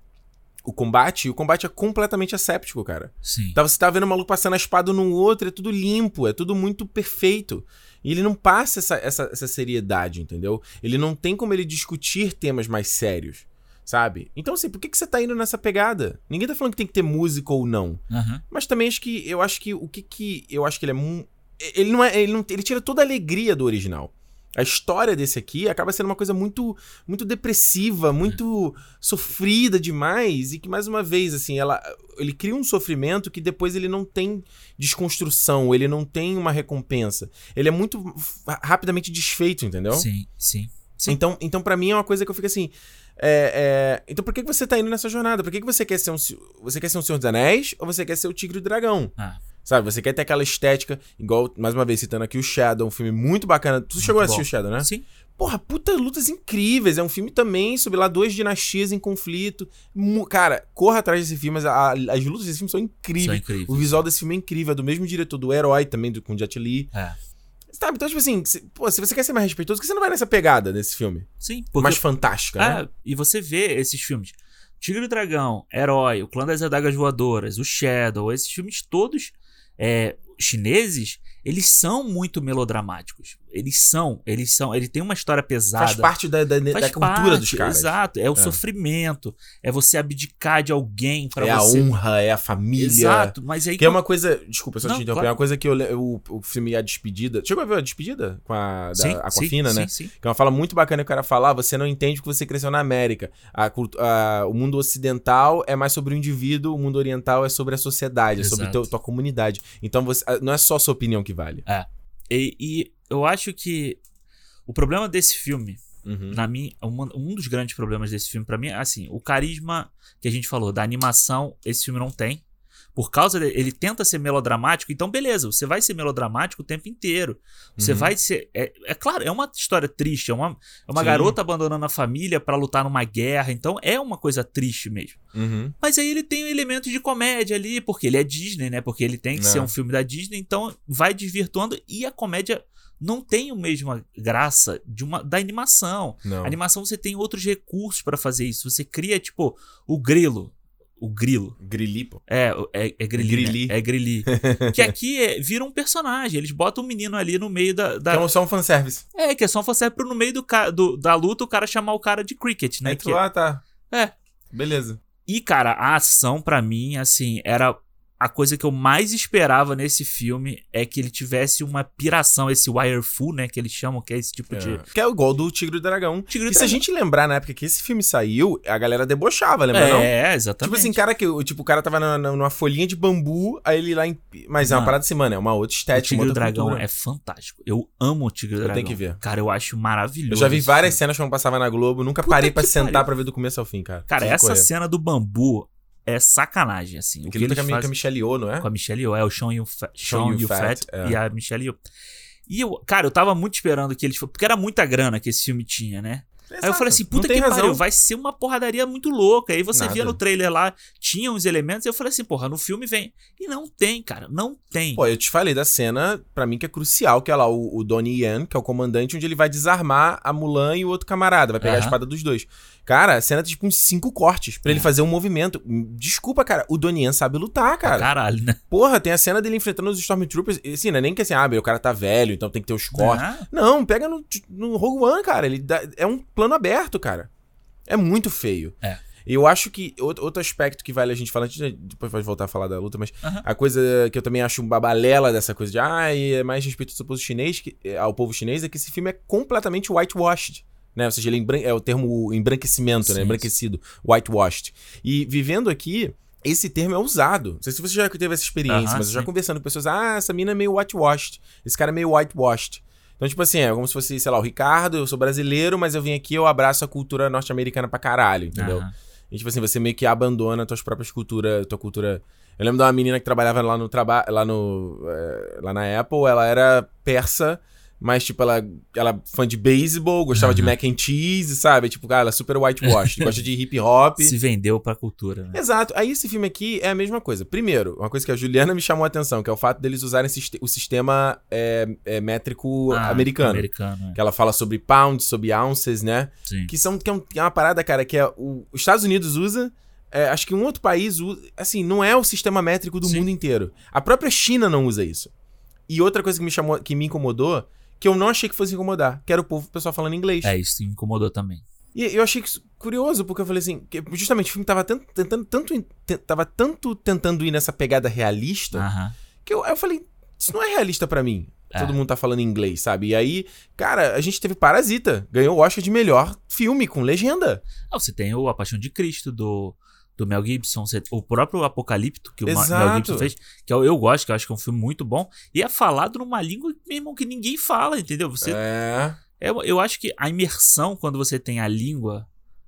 [0.64, 3.12] O combate, e o combate é completamente asséptico, cara.
[3.20, 3.53] Sim.
[3.53, 6.33] Tá, você tá vendo o maluco passando a espada num outro, é tudo limpo, é
[6.33, 7.64] tudo muito perfeito.
[8.05, 10.62] E ele não passa essa, essa, essa seriedade, entendeu?
[10.81, 13.44] Ele não tem como ele discutir temas mais sérios,
[13.85, 14.31] sabe?
[14.37, 16.21] Então, assim, por que, que você tá indo nessa pegada?
[16.29, 17.99] Ninguém tá falando que tem que ter música ou não.
[18.11, 18.42] Aham.
[18.51, 19.29] Mas também acho que.
[19.29, 20.47] Eu acho que o que que.
[20.49, 21.27] Eu acho que ele é.
[21.75, 22.21] Ele não é.
[22.21, 24.12] Ele, não, ele tira toda a alegria do original.
[24.55, 30.59] A história desse aqui acaba sendo uma coisa muito muito depressiva, muito sofrida demais e
[30.59, 31.83] que mais uma vez assim, ela
[32.18, 34.45] ele cria um sofrimento que depois ele não tem
[34.79, 37.31] desconstrução, ele não tem uma recompensa.
[37.57, 38.14] Ele é muito
[38.62, 39.95] rapidamente desfeito, entendeu?
[39.95, 40.68] Sim, sim.
[40.99, 41.12] Sim.
[41.12, 42.71] Então, então para mim é uma coisa que eu fico assim.
[43.18, 45.42] É, é, então por que que você tá indo nessa jornada?
[45.42, 46.16] Por que que você quer ser um.
[46.62, 48.62] Você quer ser um Senhor dos Anéis ou você quer ser o Tigre e o
[48.62, 49.11] Dragão?
[49.16, 49.85] Ah, Sabe?
[49.85, 53.12] Você quer ter aquela estética, igual, mais uma vez, citando aqui o Shadow, um filme
[53.12, 53.81] muito bacana.
[53.81, 54.46] Tu chegou a assistir bom.
[54.46, 54.83] o Shadow, né?
[54.83, 55.05] Sim.
[55.38, 56.98] Porra, puta lutas incríveis.
[56.98, 59.68] É um filme também sobre lá duas dinastias em conflito.
[60.29, 61.55] Cara, corra atrás desse filme.
[61.55, 63.40] mas a- as lutas desse filme são São incríveis.
[63.40, 63.68] incríveis.
[63.68, 64.72] O visual desse filme é incrível.
[64.72, 66.88] É do mesmo diretor do Herói também, do, com Jet Li.
[66.92, 67.12] É.
[67.83, 67.97] Sabe?
[67.97, 70.01] Então, tipo assim, se, pô, se você quer ser mais respeitoso, por que você não
[70.01, 71.27] vai nessa pegada desse filme?
[71.37, 71.83] Sim, porque.
[71.83, 72.83] mais fantástica, né?
[72.83, 74.31] Ah, e você vê esses filmes.
[74.79, 79.33] Tigre e Dragão, Herói, O Clã das Adagas Voadoras, O Shadow, esses filmes todos
[79.77, 83.37] é, chineses, eles são muito melodramáticos.
[83.53, 85.87] Eles são, eles são, ele tem uma história pesada.
[85.87, 87.79] Faz parte da, da, Faz da cultura parte, dos caras.
[87.79, 91.79] Exato, é o sofrimento, é você abdicar de alguém pra é você.
[91.79, 92.87] a honra, é a família.
[92.87, 94.41] Exato, mas aí Que é uma coisa.
[94.49, 95.21] Desculpa, só Não, te interromper.
[95.23, 95.27] claro.
[95.29, 97.43] É uma coisa que eu, le- o, filme A Despedida.
[97.45, 98.41] Chegou a ver a despedida?
[98.45, 99.88] Com a da sim, Aquafina, sim, né?
[99.88, 100.11] Sim, sim.
[100.21, 102.35] Que é uma fala muito bacana que o cara fala: ah, você não entende porque
[102.35, 103.31] você cresceu na América.
[103.53, 107.75] A a- o mundo ocidental é mais sobre o indivíduo, o mundo oriental é sobre
[107.75, 109.61] a sociedade, é sobre teu, tua comunidade.
[109.83, 111.65] Então você, ah, não é só a sua opinião que vale.
[112.31, 113.98] E, e eu acho que
[114.66, 116.33] o problema desse filme, Uhum.
[116.35, 119.90] na minha, uma- um dos grandes problemas desse filme pra mim é assim, o carisma
[120.20, 122.42] que a gente falou da animação, esse filme não tem.
[122.94, 126.88] Por causa dele, ele tenta ser melodramático, então beleza, você vai ser melodramático o tempo
[126.90, 127.40] inteiro.
[127.75, 127.98] Você Uhum.
[127.98, 128.51] vai ser.
[128.53, 130.51] É, é claro, é uma história triste, é uma,
[130.87, 131.07] é uma Sim.
[131.07, 135.18] garota abandonando a família pra lutar numa guerra, então é uma coisa triste mesmo.
[135.35, 135.72] Uhum.
[135.81, 138.83] Mas aí ele tem um elemento de comédia ali, porque ele é Disney, né?
[138.83, 139.48] Porque ele tem que É.
[139.48, 142.62] ser um filme da Disney, então vai desvirtuando e a comédia
[143.03, 146.17] não tem a mesma graça de uma da animação.
[146.25, 146.45] Não.
[146.45, 148.71] A animação você tem outros recursos pra fazer isso.
[148.71, 150.53] Você cria, tipo, o grilo.
[151.01, 151.57] O grilo.
[151.61, 152.23] Grilli, pô.
[152.31, 153.29] É, é, é Grilli.
[153.29, 153.67] Grilli.
[153.67, 153.77] né?
[153.77, 154.25] É Grilli.
[154.73, 156.38] que aqui é- vira um personagem.
[156.38, 157.99] Eles botam o menino ali no meio da.
[157.99, 159.05] da- Que é um- só um fanservice.
[159.17, 161.67] É, que é só um fanservice pro no meio do, do- da luta o cara
[161.67, 162.91] chamar o cara de cricket, né?
[162.91, 163.61] Aí Que- tu lá, tá.
[163.91, 164.12] é.
[164.53, 165.01] Beleza.
[165.27, 167.77] E, cara, a ação, pra mim, assim, era.
[168.25, 172.71] A coisa que eu mais esperava nesse filme é que ele tivesse uma piração, esse
[172.71, 173.49] wireful, né?
[173.49, 174.75] Que eles chamam, que é esse tipo de.
[174.75, 174.79] É.
[174.95, 176.23] Que é igual do Tigre e o Dragão.
[176.23, 176.69] Tigre E se a Dragão.
[176.69, 180.01] gente lembrar na época que esse filme saiu, a galera debochava, lembra não?
[180.01, 180.71] É, exatamente.
[180.73, 183.79] Tipo assim, cara que tipo, o cara tava na- na- numa folhinha de bambu, aí
[183.79, 184.17] ele lá em.
[184.49, 186.35] Mas é uma parada assim, mano, é uma outra o estética, uma Tigre e o
[186.35, 186.85] Dragão cultura.
[186.85, 187.63] é fantástico.
[187.67, 188.75] Eu amo o Tigre e o Eu Dragão.
[188.77, 189.17] tenho que ver.
[189.19, 190.35] Cara, eu acho maravilhoso.
[190.35, 190.99] Eu já vi várias filme.
[190.99, 193.07] cenas quando passava na Globo, nunca Puta parei pra que sentar pariu.
[193.07, 194.05] pra ver do começo ao fim, cara.
[194.07, 194.57] Cara, Preciso essa correr.
[194.67, 195.69] cena do bambu
[196.07, 197.21] é sacanagem, assim.
[197.27, 198.61] O que Que eles com a, Mi- com a fazem Michelle Yeoh, não é?
[198.61, 201.09] com a Michelle Yeoh, é o Sean Yu Fat, Sean Yu Fat, é.
[201.11, 201.77] e a Michelle Yeoh.
[202.49, 205.45] E eu, cara, eu tava muito esperando que eles porque era muita grana que esse
[205.45, 206.25] filme tinha, né?
[206.51, 206.75] Aí eu Exato.
[206.75, 207.57] falei assim, puta que razão.
[207.57, 209.55] pariu, vai ser uma porradaria muito louca.
[209.55, 209.95] Aí você Nada.
[209.95, 213.11] via no trailer lá, tinha uns elementos, e eu falei assim, porra, no filme vem.
[213.41, 214.95] E não tem, cara, não tem.
[214.95, 217.79] Pô, eu te falei da cena, pra mim, que é crucial, que é lá o,
[217.79, 220.88] o Donnie Yen, que é o comandante, onde ele vai desarmar a Mulan e o
[220.91, 221.85] outro camarada, vai pegar a Aham.
[221.87, 222.47] espada dos dois.
[222.85, 224.83] Cara, a cena tem tipo uns cinco cortes pra ele É.
[224.83, 225.62] fazer um movimento.
[225.97, 227.99] Desculpa, cara, o Donnie sabe lutar, cara.
[227.99, 228.57] Caralho, né?
[228.68, 230.59] Porra, tem a cena dele enfrentando os Stormtroopers.
[230.64, 232.61] e, Assim, não é nem que assim, ah, meu, o cara tá velho, então tem
[232.61, 233.25] que ter os cortes.
[233.25, 235.47] Ah, Não, pega no, no Rogue One, cara.
[235.47, 237.31] Ele dá- é um plano aberto, cara.
[237.87, 238.75] É muito feio.
[238.83, 238.99] É.
[239.25, 242.11] E eu acho que outro, outro aspecto que vale a gente falar, a gente depois
[242.11, 243.40] pode voltar a falar da luta, mas Aham.
[243.45, 246.64] a coisa que eu também acho uma balela dessa coisa de, ah, e é mais
[246.64, 250.64] respeito ao povo chinês, que, ao povo chinês, é que esse filme é completamente whitewashed.
[250.95, 251.07] Né?
[251.07, 253.21] Ou seja, ele embran- é o termo embranquecimento, né?
[253.21, 253.81] Sim, Embranquecido.
[254.07, 254.73] Whitewashed.
[255.03, 256.13] E vivendo aqui,
[256.45, 257.55] esse termo é usado.
[257.55, 259.87] Não sei se você já teve essa experiência, Aham, mas eu já conversando com pessoas,
[259.87, 261.41] ah, essa mina é meio whitewashed.
[261.65, 262.83] Esse cara é meio whitewashed.
[263.17, 265.95] Então, tipo assim, é como se fosse, sei lá, o Ricardo, eu sou brasileiro, mas
[265.95, 268.79] eu vim aqui eu abraço a cultura norte-americana pra caralho, entendeu?
[268.79, 268.93] aham.
[269.31, 272.21] E, tipo assim, você meio que abandona tuas próprias culturas, tua cultura.
[272.59, 275.01] Eu lembro de uma menina que trabalhava lá no trabalho, lá no.
[275.09, 277.59] eh, lá na Apple, ela era persa,
[278.03, 278.62] mas, tipo, ela,
[278.97, 280.71] ela é fã de beisebol, gostava de Aham.
[280.73, 281.88] mac and cheese, sabe?
[281.88, 284.19] Tipo, cara, ela é super whitewash, gosta de hip hop.
[284.21, 285.59] Se vendeu pra cultura, né?
[285.59, 285.93] Exato.
[285.97, 287.45] Aí esse filme aqui é a mesma coisa.
[287.45, 290.03] Primeiro, uma coisa que a Juliana me chamou a atenção, que é o fato deles
[290.03, 293.51] usarem o sistema é, é, métrico Ah, americano.
[293.51, 294.12] Americano, é.
[294.15, 296.31] Que ela fala sobre pounds, sobre ounces, né?
[296.45, 296.67] Sim.
[296.67, 299.05] Que, são, que, é um- que é uma parada, cara, que é o, os Estados
[299.05, 299.73] Unidos usa.
[300.11, 301.41] é, acho que um outro país usa.
[301.57, 303.21] Assim, não é o sistema métrico do Sim.
[303.21, 303.73] mundo inteiro.
[303.91, 305.31] A própria China não usa isso.
[305.88, 307.67] E outra coisa que me chamou, que me incomodou,
[308.03, 310.45] que eu não achei que fosse incomodar, que era o povo, o pessoal falando inglês.
[310.45, 311.62] É, isso me incomodou também.
[311.95, 312.43] E eu achei
[312.77, 315.87] curioso, porque eu falei assim, que justamente o filme tava tanto, tentando, tanto,
[316.27, 320.05] tava tanto tentando ir nessa pegada realista, que eu, eu falei,
[320.37, 321.47] isso não é realista pra mim.
[321.71, 321.79] É.
[321.79, 323.11] Todo mundo tá falando inglês, sabe?
[323.11, 327.62] E aí, cara, a gente teve Parasita, ganhou o Oscar de melhor filme com legenda.
[327.88, 329.77] Ah, você tem o A Paixão de Cristo, do,
[330.25, 332.71] do Mel Gibson, o próprio Apocalipto, que o Exato.
[332.85, 333.35] Mel Gibson fez,
[333.67, 335.69] que eu, eu gosto, que eu acho que é um filme muito bom, e é
[335.69, 338.31] falado numa língua, meu irmão, que ninguém fala, entendeu?
[338.31, 339.15] Você, É.
[339.41, 342.27] eu, eu acho que a imersão, quando você tem a língua,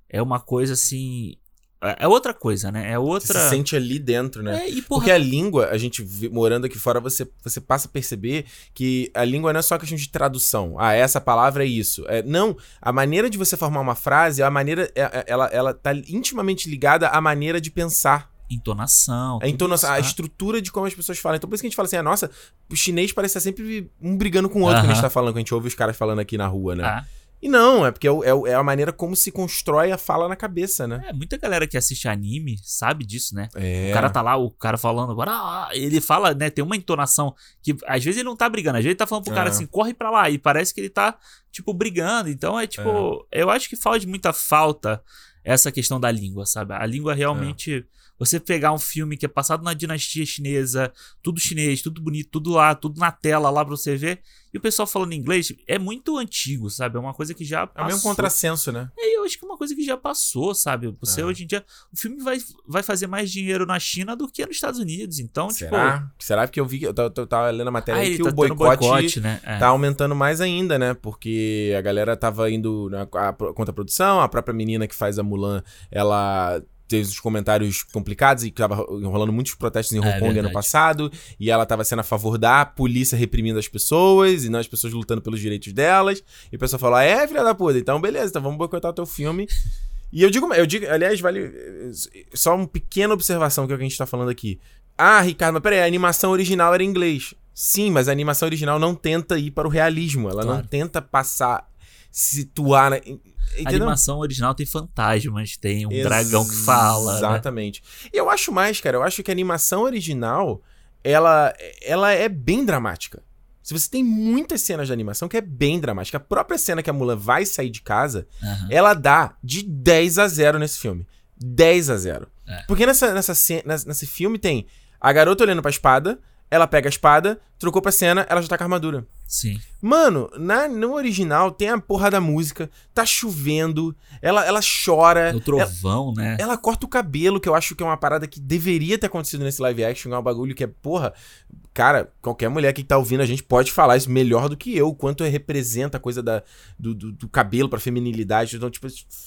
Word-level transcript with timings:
é 0.09 0.21
uma 0.21 0.41
coisa 0.41 0.73
assim. 0.75 1.37
É 1.85 2.05
é 2.05 2.09
outra 2.09 2.35
coisa, 2.35 2.71
né? 2.71 2.91
É 2.91 2.99
Você 2.99 3.33
outra. 3.33 3.41
se 3.41 3.49
sente 3.49 3.75
ali 3.75 3.99
dentro, 3.99 4.43
né? 4.43 4.65
É, 4.65 4.69
e 4.69 4.83
porra. 4.83 5.01
Porque 5.01 5.11
a 5.11 5.19
língua, 5.19 5.69
a 5.71 5.79
gente 5.79 6.07
morando 6.31 6.67
aqui 6.67 6.79
fora, 6.79 7.01
você, 7.01 7.29
você 7.43 7.61
passa 7.61 7.89
a 7.89 7.91
perceber 7.91 8.45
que 8.73 9.11
a 9.15 9.25
língua 9.25 9.53
não 9.53 9.61
é 9.61 9.63
só 9.63 9.79
questão 9.79 9.97
de 9.97 10.09
tradução. 10.09 10.77
Ah, 10.79 10.93
essa 10.93 11.21
palavra 11.21 11.65
é 11.65 11.67
isso. 11.67 12.05
É, 12.09 12.23
não, 12.23 12.57
a 12.81 12.93
maneira 12.93 13.29
de 13.29 13.39
você 13.39 13.57
formar 13.57 13.81
uma 13.81 13.95
frase, 13.95 14.43
a 14.43 14.51
maneira, 14.51 14.91
é- 14.95 15.03
é- 15.03 15.25
ela, 15.27 15.47
ela 15.47 15.75
tá 15.75 15.95
intimamente 15.95 16.69
ligada 16.69 17.09
à 17.09 17.21
maneira 17.21 17.61
de 17.61 17.71
pensar. 17.71 18.31
Entonação. 18.51 19.39
A, 19.43 19.49
entonação, 19.49 19.89
isso, 19.89 19.95
a 19.95 19.97
ah. 19.97 20.01
estrutura 20.01 20.61
de 20.61 20.71
como 20.71 20.87
as 20.87 20.95
pessoas 20.95 21.19
falam. 21.19 21.37
Então 21.37 21.49
por 21.49 21.55
isso 21.55 21.63
que 21.63 21.67
a 21.67 21.71
gente 21.71 21.77
fala 21.77 21.87
assim, 21.87 21.97
ah, 21.97 22.03
nossa, 22.03 22.31
o 22.71 22.77
chinês 22.77 23.13
parece 23.13 23.39
estar 23.39 23.41
sempre 23.41 23.91
um 24.01 24.17
brigando 24.17 24.49
com 24.49 24.61
o 24.61 24.63
outro 24.63 24.81
quando 24.81 24.91
a 24.91 24.95
gente 24.95 25.03
tá 25.03 25.11
falando, 25.11 25.31
quando 25.31 25.39
a 25.39 25.41
gente 25.41 25.55
ouve 25.55 25.69
os 25.69 25.75
caras 25.75 25.97
falando 25.97 26.19
aqui 26.19 26.37
na 26.37 26.47
rua, 26.47 26.77
né? 26.77 26.85
Ah, 26.85 27.05
E 27.45 27.49
não, 27.49 27.85
é 27.85 27.91
porque 27.91 28.09
é, 28.09 28.11
é 28.11 28.51
é 28.53 28.55
a 28.55 28.63
maneira 28.63 28.91
como 28.91 29.15
se 29.15 29.31
constrói 29.31 29.93
a 29.93 29.99
fala 29.99 30.27
na 30.27 30.35
cabeça, 30.35 30.89
né? 30.89 31.05
É, 31.09 31.13
muita 31.13 31.37
galera 31.37 31.67
que 31.67 31.77
assiste 31.77 32.09
anime 32.09 32.57
sabe 32.63 33.05
disso, 33.05 33.35
né? 33.35 33.51
É. 33.55 33.91
O 33.91 33.93
cara 33.93 34.09
tá 34.09 34.23
lá, 34.23 34.35
o 34.35 34.51
cara 34.51 34.79
falando, 34.79 35.15
"Ah", 35.21 35.69
ele 35.75 36.01
fala, 36.01 36.33
né? 36.33 36.49
Tem 36.49 36.65
uma 36.65 36.75
entonação 36.75 37.35
que 37.63 37.77
às 37.87 38.03
vezes 38.03 38.19
ele 38.21 38.29
não 38.31 38.35
tá 38.35 38.49
brigando, 38.49 38.79
às 38.79 38.83
vezes 38.83 38.93
ele 38.93 38.99
tá 38.99 39.07
falando 39.07 39.25
pro 39.25 39.35
cara 39.35 39.51
É. 39.51 39.53
assim, 39.53 39.67
corre 39.67 39.93
pra 39.93 40.11
lá, 40.11 40.31
e 40.31 40.39
parece 40.39 40.73
que 40.73 40.81
ele 40.81 40.89
tá, 40.89 41.19
tipo, 41.53 41.75
brigando. 41.75 42.31
Então 42.31 42.59
é 42.59 42.67
tipo, 42.67 43.27
eu 43.31 43.51
acho 43.51 43.69
que 43.69 43.77
faz 43.77 44.07
muita 44.07 44.33
falta 44.33 45.03
essa 45.45 45.71
questão 45.71 46.01
da 46.01 46.11
língua, 46.11 46.47
sabe? 46.47 46.73
A 46.73 46.87
língua 46.87 47.13
realmente. 47.15 47.85
Você 48.19 48.39
pegar 48.39 48.73
um 48.73 48.79
filme 48.79 49.17
que 49.17 49.27
é 49.27 49.29
passado 49.29 49.63
na 49.65 49.75
dinastia 49.75 50.25
chinesa, 50.25 50.93
tudo 51.23 51.41
chinês, 51.41 51.83
tudo 51.83 52.01
bonito, 52.01 52.31
tudo 52.31 52.51
lá, 52.51 52.75
tudo 52.75 52.99
na 53.01 53.11
tela 53.11 53.51
lá 53.51 53.65
pra 53.65 53.77
você 53.77 53.97
ver, 53.97 54.21
e 54.53 54.57
o 54.57 54.61
pessoal 54.61 54.87
falando 54.87 55.13
inglês, 55.15 55.53
é 55.67 55.81
muito 55.81 56.17
antigo, 56.17 56.71
sabe? 56.71 56.97
É 56.97 57.01
uma 57.01 57.13
coisa 57.13 57.35
que 57.35 57.45
já 57.45 57.63
É 57.63 57.67
passou. 57.67 57.87
mesmo 57.87 58.03
contrassenso, 58.03 58.71
né? 58.71 58.89
É, 58.97 59.17
eu 59.17 59.25
acho 59.25 59.37
que 59.37 59.45
é 59.45 59.49
uma 59.49 59.59
coisa 59.59 59.75
que 59.75 59.85
já 59.85 59.97
passou, 59.97 60.55
sabe? 60.55 60.95
Você 61.01 61.23
É. 61.23 61.25
hoje 61.25 61.43
em 61.43 61.47
dia. 61.49 61.65
O 61.93 61.97
filme 61.97 62.23
vai, 62.23 62.39
vai 62.69 62.83
fazer 62.85 63.09
mais 63.09 63.33
dinheiro 63.33 63.67
na 63.67 63.81
China 63.81 64.15
do 64.15 64.29
que 64.29 64.47
nos 64.47 64.55
Estados 64.55 64.79
Unidos. 64.79 65.19
Então, 65.19 65.49
tipo. 65.49 65.59
Será? 65.71 66.09
Será? 66.21 66.47
Porque 66.47 66.61
eu 66.61 66.67
vi 66.67 66.79
que 66.79 66.87
eu 66.87 66.95
tava, 66.95 67.13
eu 67.17 67.27
tava 67.27 67.51
lendo 67.51 67.67
a 67.67 67.71
matéria 67.73 68.01
Ah, 68.01 68.05
aí 68.05 68.17
que 68.17 68.23
tá 68.23 68.29
o 68.29 68.33
boicote, 68.33 68.79
boicote, 68.81 69.21
né? 69.21 69.41
É. 69.43 69.59
tá 69.59 69.67
aumentando 69.67 70.15
mais 70.15 70.41
ainda, 70.41 70.79
né? 70.79 70.95
Porque 70.95 71.75
a 71.77 71.81
galera 71.81 72.17
tava 72.17 72.49
indo 72.49 72.89
na 72.91 73.03
a, 73.03 73.33
contra 73.33 73.73
a 73.73 73.75
produção, 73.75 74.21
a 74.21 74.29
própria 74.29 74.55
menina 74.55 74.87
que 74.87 74.95
faz 74.95 75.19
a 75.19 75.23
Mulan, 75.25 75.65
ela 75.91 76.63
teve 76.87 77.09
os 77.09 77.19
comentários 77.21 77.83
complicados 77.83 78.45
e 78.45 78.51
tava 78.51 78.75
rolando 78.77 79.33
muitos 79.33 79.55
protestos 79.55 79.95
em 79.95 79.99
Hong 80.01 80.09
É, 80.09 80.13
Kong 80.15 80.25
ano 80.27 80.35
verdade. 80.35 80.53
passado, 80.55 81.11
e 81.41 81.51
ela 81.51 81.65
tava 81.67 81.85
sendo 81.85 82.01
a 82.01 82.03
favor 82.05 82.37
da 82.39 82.65
polícia 82.65 83.17
reprimindo 83.17 83.59
as 83.59 83.69
pessoas, 83.69 84.45
e 84.45 84.49
não 84.49 84.59
as 84.59 84.69
pessoas 84.69 84.93
lutando 84.93 85.23
pelos 85.23 85.41
direitos 85.41 85.73
delas, 85.73 86.23
e 86.53 86.57
o 86.57 86.59
pessoal 86.59 86.79
falou, 86.81 86.97
ah, 86.97 87.03
é, 87.05 87.27
filha 87.27 87.43
da 87.43 87.55
puta, 87.55 87.79
então 87.79 88.01
beleza, 88.01 88.27
então 88.29 88.43
vamos 88.43 88.59
boicotar 88.59 88.91
o 88.91 88.95
teu 88.95 89.07
filme. 89.07 89.49
E 90.13 90.23
eu 90.23 90.31
digo, 90.31 90.53
eu 90.55 90.65
digo, 90.67 90.87
aliás, 90.89 91.19
vale 91.21 91.41
eh, 91.41 91.91
só 92.35 92.55
uma 92.55 92.69
pequena 92.69 93.13
observação 93.15 93.67
que 93.67 93.73
é 93.73 93.75
o 93.75 93.79
que 93.79 93.85
a 93.85 93.89
gente 93.89 93.99
tá 93.99 94.07
falando 94.07 94.29
aqui. 94.31 94.61
Ah, 94.97 95.21
Ricardo, 95.21 95.55
mas 95.55 95.63
peraí, 95.63 95.81
a 95.81 95.87
animação 95.87 96.31
original 96.31 96.73
era 96.73 96.85
em 96.85 96.87
inglês. 96.89 97.35
Sim, 97.53 97.91
mas 97.91 98.09
a 98.09 98.13
animação 98.13 98.47
original 98.47 98.79
não 98.79 98.95
tenta 98.95 99.37
ir 99.39 99.51
para 99.51 99.67
o 99.67 99.71
realismo. 99.71 100.29
Ela 100.31 100.45
não 100.45 100.53
Claro. 100.55 100.69
tenta 100.69 101.03
passar, 101.03 101.69
situar. 102.19 102.91
Na, 102.91 102.97
A 102.97 103.01
entendeu? 103.01 103.77
animação 103.83 104.19
original 104.19 104.55
tem 104.55 104.65
fantasmas, 104.65 105.57
tem 105.57 105.85
um 105.85 106.03
dragão 106.03 106.49
que 106.49 106.55
fala. 106.55 107.13
né? 107.13 107.19
Exatamente. 107.19 107.83
E 108.13 108.17
eu 108.17 108.31
acho 108.31 108.53
mais, 108.53 108.81
cara, 108.81 108.97
eu 108.97 109.03
acho 109.03 109.23
que 109.23 109.31
a 109.31 109.35
animação 109.35 109.83
original, 109.83 110.63
ela, 111.03 111.53
ela 111.83 112.13
é 112.13 112.29
bem 112.29 112.65
dramática. 112.65 113.21
Se 113.63 113.73
você 113.73 113.91
tem 113.91 114.05
muitas 114.05 114.61
cenas 114.61 114.87
de 114.87 114.93
animação 114.93 115.27
que 115.29 115.37
é 115.37 115.41
bem 115.41 115.81
dramática. 115.81 116.19
A 116.19 116.21
própria 116.21 116.59
cena 116.59 116.83
que 116.83 116.91
a 116.91 116.93
Mulan 116.93 117.17
vai 117.17 117.45
sair 117.47 117.71
de 117.71 117.81
casa, 117.83 118.27
Aham. 118.43 118.69
ela 118.71 118.95
dá 118.95 119.37
de 119.43 119.63
10 119.63 120.19
a 120.19 120.29
0 120.29 120.59
nesse 120.59 120.79
filme. 120.79 121.07
10 121.37 121.91
a 121.91 121.97
0. 121.97 122.29
É. 122.47 122.63
Porque 122.69 122.85
nessa, 122.87 123.13
nessa, 123.15 123.33
nessa- 123.65 123.89
nesse 123.89 124.07
filme 124.07 124.39
tem 124.39 124.67
a 125.01 125.13
garota 125.13 125.43
olhando 125.45 125.63
pra 125.63 125.71
espada, 125.71 126.19
ela 126.55 126.69
pega 126.69 126.89
a 126.89 126.89
espada, 126.89 127.41
trocou 127.59 127.83
pra 127.83 127.91
cena, 127.91 128.25
ela 128.31 128.41
já 128.41 128.47
tá 128.47 128.57
com 128.57 128.63
a 128.63 128.67
armadura. 128.67 129.05
Sim. 129.27 129.59
Mano, 129.83 130.31
na, 130.39 130.69
no 130.69 130.95
original 130.95 131.51
tem 131.51 131.69
a 131.69 131.81
porra 131.81 132.13
da 132.13 132.21
música, 132.21 132.71
tá 132.95 133.05
chovendo, 133.05 133.95
ela, 134.23 134.47
ela 134.47 134.61
chora. 134.85 135.33
O 135.35 135.41
trovão, 135.41 136.15
né? 136.15 136.37
Ela 136.39 136.57
corta 136.57 136.87
o 136.87 136.89
cabelo, 136.89 137.41
que 137.41 137.49
eu 137.49 137.57
acho 137.57 137.75
que 137.75 137.83
é 137.83 137.87
uma 137.87 137.97
parada 137.97 138.29
que 138.29 138.39
deveria 138.39 138.97
ter 138.97 139.07
acontecido 139.07 139.43
nesse 139.43 139.61
live 139.61 139.85
action. 139.85 140.15
É 140.15 140.19
um 140.19 140.23
bagulho 140.23 140.55
que 140.55 140.63
é, 140.63 140.69
porra. 140.69 141.13
Cara, 141.75 142.09
qualquer 142.23 142.49
mulher 142.49 142.73
que 142.73 142.85
tá 142.85 142.97
ouvindo 142.97 143.21
a 143.21 143.27
gente 143.27 143.43
pode 143.43 143.73
falar 143.73 143.97
isso 143.97 144.09
melhor 144.09 144.49
do 144.49 144.57
que 144.57 144.77
eu, 144.77 144.87
o 144.87 144.95
quanto 144.95 145.25
representa 145.25 145.97
a 145.97 146.01
coisa 146.01 146.23
da, 146.23 146.41
do, 146.79 146.95
do, 146.95 147.11
do 147.11 147.29
cabelo 147.29 147.69
pra 147.69 147.81
feminilidade. 147.81 148.55
Então, 148.55 148.71
tipo, 148.71 148.87